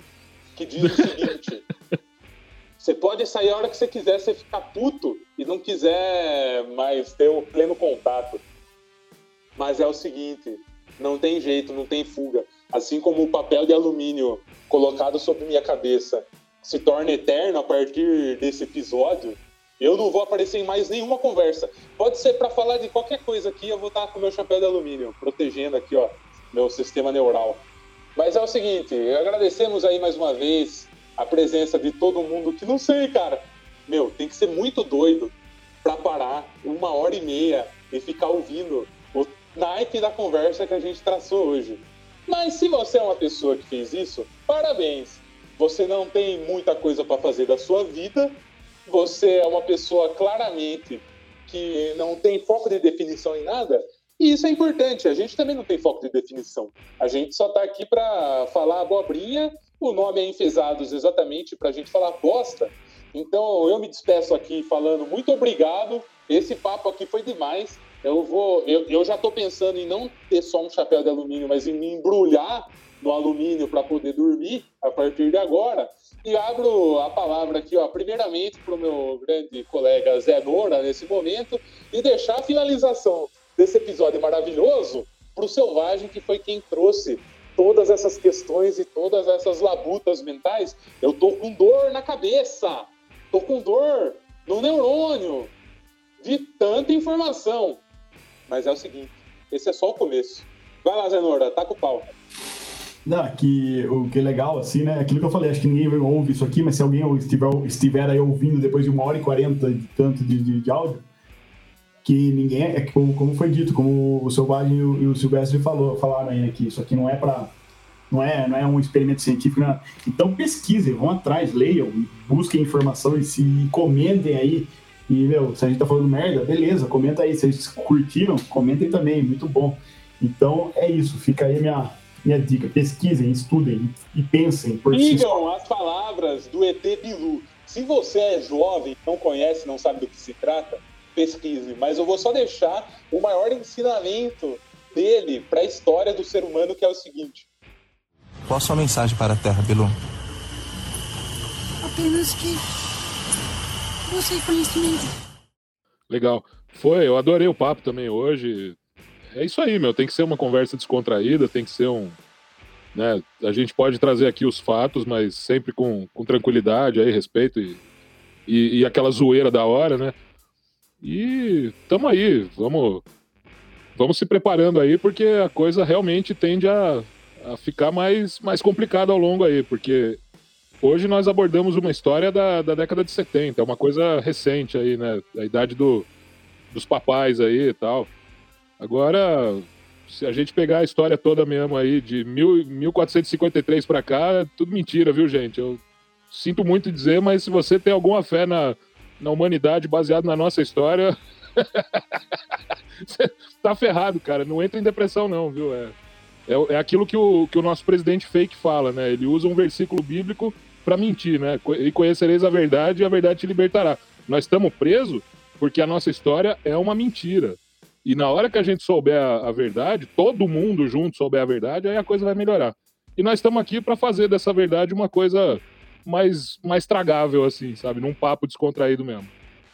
que 0.55 0.65
diz 0.65 0.83
o 0.83 0.95
seguinte: 0.95 1.63
você 2.77 2.93
pode 2.93 3.25
sair 3.25 3.49
a 3.49 3.57
hora 3.57 3.69
que 3.69 3.77
você 3.77 3.87
quiser, 3.87 4.19
você 4.19 4.33
ficar 4.33 4.61
puto 4.61 5.17
e 5.37 5.45
não 5.45 5.59
quiser 5.59 6.67
mais 6.69 7.13
ter 7.13 7.29
o 7.29 7.41
pleno 7.41 7.75
contato. 7.75 8.39
Mas 9.57 9.79
é 9.79 9.85
o 9.85 9.93
seguinte: 9.93 10.57
não 10.99 11.17
tem 11.17 11.39
jeito, 11.41 11.73
não 11.73 11.85
tem 11.85 12.03
fuga. 12.03 12.45
Assim 12.71 12.99
como 12.99 13.23
o 13.23 13.29
papel 13.29 13.65
de 13.65 13.73
alumínio 13.73 14.41
colocado 14.69 15.19
sobre 15.19 15.45
minha 15.45 15.61
cabeça 15.61 16.25
se 16.61 16.79
torna 16.79 17.11
eterno 17.11 17.59
a 17.59 17.63
partir 17.63 18.37
desse 18.39 18.63
episódio, 18.63 19.37
eu 19.79 19.95
não 19.95 20.11
vou 20.11 20.21
aparecer 20.21 20.59
em 20.59 20.65
mais 20.65 20.89
nenhuma 20.89 21.17
conversa. 21.17 21.69
Pode 21.97 22.17
ser 22.17 22.33
para 22.33 22.49
falar 22.49 22.77
de 22.77 22.89
qualquer 22.89 23.23
coisa 23.23 23.49
aqui, 23.49 23.69
eu 23.69 23.77
vou 23.77 23.89
estar 23.89 24.07
com 24.07 24.19
meu 24.19 24.31
chapéu 24.31 24.59
de 24.59 24.65
alumínio, 24.65 25.15
protegendo 25.19 25.77
aqui, 25.77 25.95
ó, 25.95 26.09
meu 26.51 26.69
sistema 26.69 27.11
neural. 27.11 27.57
Mas 28.17 28.35
é 28.35 28.41
o 28.41 28.47
seguinte, 28.47 28.95
agradecemos 29.13 29.85
aí 29.85 29.99
mais 29.99 30.17
uma 30.17 30.33
vez 30.33 30.87
a 31.15 31.25
presença 31.25 31.77
de 31.77 31.91
todo 31.91 32.23
mundo 32.23 32.51
que 32.51 32.65
não 32.65 32.77
sei, 32.77 33.07
cara. 33.07 33.41
Meu, 33.87 34.11
tem 34.11 34.27
que 34.27 34.35
ser 34.35 34.47
muito 34.47 34.83
doido 34.83 35.31
para 35.83 35.95
parar 35.95 36.45
uma 36.65 36.93
hora 36.93 37.15
e 37.15 37.21
meia 37.21 37.67
e 37.93 37.99
ficar 37.99 38.27
ouvindo 38.27 38.87
o 39.13 39.25
naipe 39.55 40.01
da 40.01 40.09
conversa 40.09 40.67
que 40.67 40.73
a 40.73 40.79
gente 40.79 41.01
traçou 41.01 41.47
hoje. 41.47 41.79
Mas 42.27 42.55
se 42.55 42.67
você 42.67 42.97
é 42.97 43.01
uma 43.01 43.15
pessoa 43.15 43.55
que 43.55 43.63
fez 43.63 43.93
isso, 43.93 44.27
parabéns. 44.45 45.19
Você 45.57 45.87
não 45.87 46.07
tem 46.07 46.39
muita 46.39 46.75
coisa 46.75 47.05
para 47.05 47.21
fazer 47.21 47.45
da 47.45 47.57
sua 47.57 47.83
vida 47.85 48.29
você 48.87 49.37
é 49.37 49.45
uma 49.45 49.61
pessoa 49.61 50.13
claramente 50.15 51.01
que 51.47 51.93
não 51.97 52.15
tem 52.15 52.39
foco 52.39 52.69
de 52.69 52.79
definição 52.79 53.35
em 53.35 53.43
nada, 53.43 53.83
e 54.19 54.31
isso 54.31 54.47
é 54.47 54.49
importante. 54.49 55.07
A 55.07 55.13
gente 55.13 55.35
também 55.35 55.55
não 55.55 55.63
tem 55.63 55.77
foco 55.77 56.01
de 56.01 56.09
definição. 56.09 56.71
A 56.99 57.07
gente 57.07 57.35
só 57.35 57.47
está 57.47 57.63
aqui 57.63 57.85
para 57.85 58.47
falar 58.47 58.81
abobrinha. 58.81 59.53
O 59.79 59.93
nome 59.93 60.19
é 60.19 60.25
Enfesados 60.25 60.91
exatamente 60.91 61.55
para 61.55 61.69
a 61.69 61.71
gente 61.71 61.91
falar 61.91 62.11
bosta. 62.21 62.69
Então 63.13 63.69
eu 63.69 63.79
me 63.79 63.87
despeço 63.87 64.33
aqui 64.33 64.63
falando 64.63 65.05
muito 65.05 65.31
obrigado. 65.31 66.01
Esse 66.27 66.55
papo 66.55 66.89
aqui 66.89 67.05
foi 67.05 67.21
demais. 67.21 67.79
Eu 68.03 68.23
vou, 68.23 68.63
eu, 68.67 68.85
eu 68.87 69.05
já 69.05 69.15
estou 69.15 69.31
pensando 69.31 69.77
em 69.77 69.87
não 69.87 70.09
ter 70.29 70.41
só 70.41 70.65
um 70.65 70.69
chapéu 70.69 71.03
de 71.03 71.09
alumínio, 71.09 71.47
mas 71.47 71.67
em 71.67 71.73
me 71.73 71.93
embrulhar 71.93 72.67
no 73.01 73.11
alumínio 73.11 73.67
para 73.67 73.83
poder 73.83 74.13
dormir 74.13 74.65
a 74.81 74.89
partir 74.89 75.29
de 75.29 75.37
agora. 75.37 75.87
E 76.25 76.35
abro 76.35 76.99
a 76.99 77.09
palavra 77.09 77.59
aqui, 77.59 77.77
ó, 77.77 77.87
primeiramente 77.87 78.59
para 78.59 78.73
o 78.73 78.77
meu 78.77 79.19
grande 79.25 79.63
colega 79.65 80.19
Zé 80.19 80.43
Nora, 80.43 80.81
nesse 80.81 81.05
momento, 81.05 81.59
e 81.93 82.01
deixar 82.01 82.39
a 82.39 82.43
finalização 82.43 83.29
desse 83.57 83.77
episódio 83.77 84.21
maravilhoso 84.21 85.05
para 85.35 85.45
o 85.45 85.49
Selvagem, 85.49 86.07
que 86.07 86.21
foi 86.21 86.39
quem 86.39 86.61
trouxe 86.69 87.19
todas 87.55 87.89
essas 87.89 88.17
questões 88.17 88.77
e 88.77 88.85
todas 88.85 89.27
essas 89.27 89.59
labutas 89.59 90.21
mentais. 90.21 90.75
Eu 91.01 91.11
tô 91.13 91.31
com 91.33 91.51
dor 91.51 91.91
na 91.91 92.01
cabeça, 92.01 92.85
tô 93.31 93.41
com 93.41 93.59
dor 93.59 94.13
no 94.47 94.61
neurônio, 94.61 95.49
de 96.23 96.37
tanta 96.37 96.93
informação. 96.93 97.79
Mas 98.47 98.67
é 98.67 98.71
o 98.71 98.77
seguinte, 98.77 99.11
esse 99.51 99.69
é 99.69 99.73
só 99.73 99.89
o 99.89 99.93
começo. 99.93 100.45
Vai 100.83 100.95
lá, 100.95 101.09
Zenora, 101.09 101.51
tá 101.51 101.65
com 101.65 101.73
o 101.73 101.77
pau. 101.77 102.03
Não, 103.05 103.25
que 103.35 103.85
o 103.87 104.09
que 104.09 104.19
é 104.19 104.21
legal, 104.21 104.59
assim, 104.59 104.83
né? 104.83 104.99
Aquilo 104.99 105.21
que 105.21 105.25
eu 105.25 105.31
falei, 105.31 105.49
acho 105.49 105.61
que 105.61 105.67
ninguém 105.67 105.87
ouve 105.97 106.33
isso 106.33 106.43
aqui, 106.43 106.61
mas 106.61 106.75
se 106.75 106.81
alguém 106.81 107.01
estiver, 107.15 107.49
estiver 107.65 108.09
aí 108.09 108.19
ouvindo 108.19 108.59
depois 108.59 108.83
de 108.83 108.89
uma 108.89 109.03
hora 109.03 109.17
e 109.17 109.21
quarenta 109.21 109.73
tanto 109.95 110.21
de, 110.23 110.37
de, 110.37 110.59
de, 110.59 110.71
áudio, 110.71 111.01
que 112.07 112.31
ninguém 112.31 112.63
é, 112.63 112.79
como, 112.79 113.13
como 113.13 113.35
foi 113.35 113.49
dito, 113.49 113.73
como 113.73 114.23
o 114.23 114.31
Selvagem 114.31 114.77
e 114.77 114.81
o, 114.81 115.03
e 115.03 115.07
o 115.07 115.13
Silvestre 115.13 115.59
falou, 115.59 115.97
falaram 115.97 116.29
aí, 116.29 116.39
né, 116.39 116.53
que 116.55 116.65
isso 116.65 116.79
aqui 116.79 116.95
não 116.95 117.09
é 117.09 117.17
para 117.17 117.49
não 118.09 118.23
é, 118.23 118.47
não 118.47 118.57
é 118.57 118.65
um 118.65 118.79
experimento 118.79 119.21
científico, 119.21 119.59
não. 119.59 119.77
Então 120.07 120.33
pesquisem, 120.33 120.93
vão 120.93 121.09
atrás, 121.09 121.53
leiam, 121.53 121.91
busquem 122.25 122.61
informação 122.61 123.17
e 123.17 123.25
se 123.25 123.43
comentem 123.73 124.37
aí. 124.37 124.65
E, 125.09 125.15
meu, 125.15 125.53
se 125.53 125.65
a 125.65 125.67
gente 125.67 125.79
tá 125.79 125.85
falando 125.85 126.07
merda, 126.07 126.45
beleza, 126.45 126.85
comenta 126.85 127.23
aí. 127.23 127.35
Se 127.35 127.51
vocês 127.51 127.67
curtiram, 127.67 128.37
comentem 128.47 128.89
também, 128.89 129.21
muito 129.21 129.45
bom. 129.45 129.77
Então 130.21 130.71
é 130.77 130.89
isso, 130.89 131.17
fica 131.17 131.43
aí 131.43 131.59
minha, 131.59 131.91
minha 132.23 132.39
dica, 132.39 132.69
pesquisem, 132.69 133.29
estudem 133.29 133.93
e 134.15 134.23
pensem. 134.23 134.79
Sigam 134.97 135.53
as 135.53 135.67
palavras 135.67 136.47
do 136.47 136.63
ET 136.63 136.81
Bilu. 137.03 137.43
Se 137.65 137.81
você 137.81 138.19
é 138.19 138.41
jovem, 138.41 138.95
não 139.05 139.17
conhece, 139.17 139.67
não 139.67 139.77
sabe 139.77 139.99
do 139.99 140.07
que 140.07 140.15
se 140.15 140.33
trata, 140.33 140.77
pesquise. 141.17 141.73
Mas 141.73 141.97
eu 141.97 142.05
vou 142.05 142.19
só 142.19 142.31
deixar 142.31 142.87
o 143.11 143.19
maior 143.19 143.51
ensinamento 143.51 144.59
dele 144.93 145.43
para 145.49 145.61
a 145.61 145.63
história 145.63 146.13
do 146.13 146.23
ser 146.23 146.43
humano, 146.43 146.75
que 146.75 146.85
é 146.85 146.87
o 146.87 146.93
seguinte. 146.93 147.47
Qual 148.47 148.57
a 148.57 148.61
sua 148.61 148.75
mensagem 148.75 149.17
para 149.17 149.33
a 149.33 149.35
Terra, 149.35 149.63
Bilu? 149.63 149.87
Apenas 151.83 152.35
que 152.35 152.53
você 154.13 154.35
é 154.35 154.41
conhecimento. 154.41 155.05
Legal. 156.07 156.45
Foi, 156.67 157.07
eu 157.07 157.17
adorei 157.17 157.47
o 157.47 157.53
papo 157.55 157.81
também 157.81 158.07
hoje 158.07 158.77
é 159.35 159.43
isso 159.43 159.59
aí, 159.61 159.77
meu. 159.79 159.93
Tem 159.93 160.05
que 160.05 160.13
ser 160.13 160.23
uma 160.23 160.37
conversa 160.37 160.77
descontraída, 160.77 161.47
tem 161.47 161.65
que 161.65 161.71
ser 161.71 161.87
um. 161.87 162.09
Né, 162.95 163.21
a 163.43 163.51
gente 163.51 163.73
pode 163.73 163.99
trazer 163.99 164.25
aqui 164.25 164.45
os 164.45 164.59
fatos, 164.59 165.05
mas 165.05 165.35
sempre 165.35 165.71
com, 165.71 166.07
com 166.13 166.25
tranquilidade, 166.25 166.99
aí, 166.99 167.11
respeito 167.11 167.59
e, 167.59 167.77
e, 168.47 168.79
e 168.79 168.85
aquela 168.85 169.11
zoeira 169.11 169.51
da 169.51 169.63
hora, 169.65 169.97
né? 169.97 170.13
E 171.01 171.71
tamo 171.87 172.07
aí, 172.07 172.49
vamos, 172.55 173.03
vamos 173.95 174.17
se 174.17 174.25
preparando 174.25 174.79
aí, 174.79 174.97
porque 174.97 175.25
a 175.45 175.49
coisa 175.49 175.83
realmente 175.83 176.33
tende 176.33 176.67
a, 176.67 177.03
a 177.45 177.57
ficar 177.57 177.91
mais, 177.91 178.39
mais 178.39 178.61
complicada 178.61 179.11
ao 179.11 179.17
longo 179.17 179.43
aí, 179.43 179.61
porque 179.61 180.17
hoje 180.81 181.07
nós 181.07 181.27
abordamos 181.27 181.75
uma 181.75 181.91
história 181.91 182.31
da, 182.31 182.61
da 182.61 182.73
década 182.73 183.03
de 183.03 183.11
70, 183.11 183.61
é 183.61 183.63
uma 183.63 183.77
coisa 183.77 184.19
recente 184.19 184.77
aí, 184.77 184.97
né? 184.97 185.21
A 185.37 185.45
idade 185.45 185.75
do, 185.75 186.03
dos 186.73 186.85
papais 186.85 187.39
aí 187.39 187.69
e 187.69 187.73
tal. 187.73 188.07
Agora, 188.79 189.55
se 190.07 190.25
a 190.25 190.31
gente 190.31 190.53
pegar 190.53 190.79
a 190.79 190.83
história 190.83 191.17
toda 191.17 191.45
mesmo 191.45 191.77
aí, 191.77 192.01
de 192.01 192.23
mil, 192.23 192.65
1453 192.65 193.85
para 193.85 194.01
cá, 194.01 194.31
é 194.31 194.45
tudo 194.57 194.71
mentira, 194.71 195.11
viu, 195.11 195.27
gente? 195.27 195.59
Eu 195.59 195.79
sinto 196.31 196.65
muito 196.65 196.91
dizer, 196.91 197.21
mas 197.21 197.43
se 197.43 197.49
você 197.49 197.79
tem 197.79 197.93
alguma 197.93 198.23
fé 198.23 198.45
na, 198.45 198.75
na 199.19 199.31
humanidade 199.31 199.87
baseado 199.87 200.25
na 200.25 200.35
nossa 200.35 200.61
história, 200.61 201.17
tá 203.61 203.75
ferrado, 203.75 204.19
cara. 204.19 204.45
Não 204.45 204.61
entra 204.61 204.79
em 204.79 204.83
depressão, 204.83 205.27
não, 205.27 205.49
viu? 205.49 205.73
É, 205.73 205.89
é, 206.47 206.73
é 206.73 206.77
aquilo 206.77 207.05
que 207.05 207.17
o, 207.17 207.47
que 207.47 207.57
o 207.57 207.61
nosso 207.61 207.83
presidente 207.83 208.27
fake 208.27 208.55
fala, 208.55 208.91
né? 208.91 209.11
Ele 209.11 209.25
usa 209.25 209.47
um 209.47 209.55
versículo 209.55 210.01
bíblico 210.01 210.53
para 210.85 210.97
mentir, 210.97 211.39
né? 211.39 211.59
E 211.79 211.91
conhecereis 211.91 212.43
a 212.43 212.49
verdade 212.49 213.01
e 213.01 213.05
a 213.05 213.09
verdade 213.09 213.41
te 213.41 213.47
libertará. 213.47 213.97
Nós 214.27 214.45
estamos 214.45 214.73
presos 214.73 215.21
porque 215.59 215.81
a 215.81 215.87
nossa 215.87 216.09
história 216.09 216.57
é 216.63 216.77
uma 216.77 216.95
mentira. 216.95 217.55
E 218.05 218.15
na 218.15 218.29
hora 218.29 218.49
que 218.49 218.57
a 218.57 218.63
gente 218.63 218.83
souber 218.83 219.21
a, 219.21 219.49
a 219.49 219.51
verdade, 219.51 220.05
todo 220.05 220.47
mundo 220.47 220.87
junto 220.87 221.17
souber 221.17 221.41
a 221.41 221.45
verdade, 221.45 221.87
aí 221.87 221.97
a 221.97 222.03
coisa 222.03 222.23
vai 222.23 222.35
melhorar. 222.35 222.73
E 223.17 223.23
nós 223.23 223.39
estamos 223.39 223.59
aqui 223.59 223.81
para 223.81 223.95
fazer 223.95 224.27
dessa 224.27 224.53
verdade 224.53 224.93
uma 224.93 225.09
coisa 225.09 225.59
mais, 226.07 226.57
mais 226.63 226.85
tragável, 226.85 227.43
assim, 227.43 227.75
sabe? 227.75 227.99
Num 227.99 228.13
papo 228.13 228.47
descontraído 228.47 229.03
mesmo. 229.03 229.27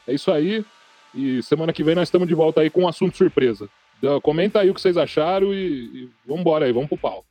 É 0.08 0.14
isso 0.14 0.32
aí. 0.32 0.66
E 1.14 1.44
semana 1.44 1.72
que 1.72 1.84
vem 1.84 1.96
nós 1.96 2.08
estamos 2.08 2.28
de 2.28 2.34
volta 2.34 2.62
aí 2.62 2.70
com 2.70 2.82
um 2.82 2.88
assunto 2.88 3.16
surpresa. 3.16 3.70
Comenta 4.22 4.60
aí 4.60 4.70
o 4.70 4.74
que 4.74 4.82
vocês 4.82 4.98
acharam 4.98 5.54
e, 5.54 5.58
e 5.58 6.10
vamos 6.26 6.42
embora 6.42 6.66
aí, 6.66 6.74
vamos 6.74 6.90
pro 6.90 6.98
pau. 6.98 7.24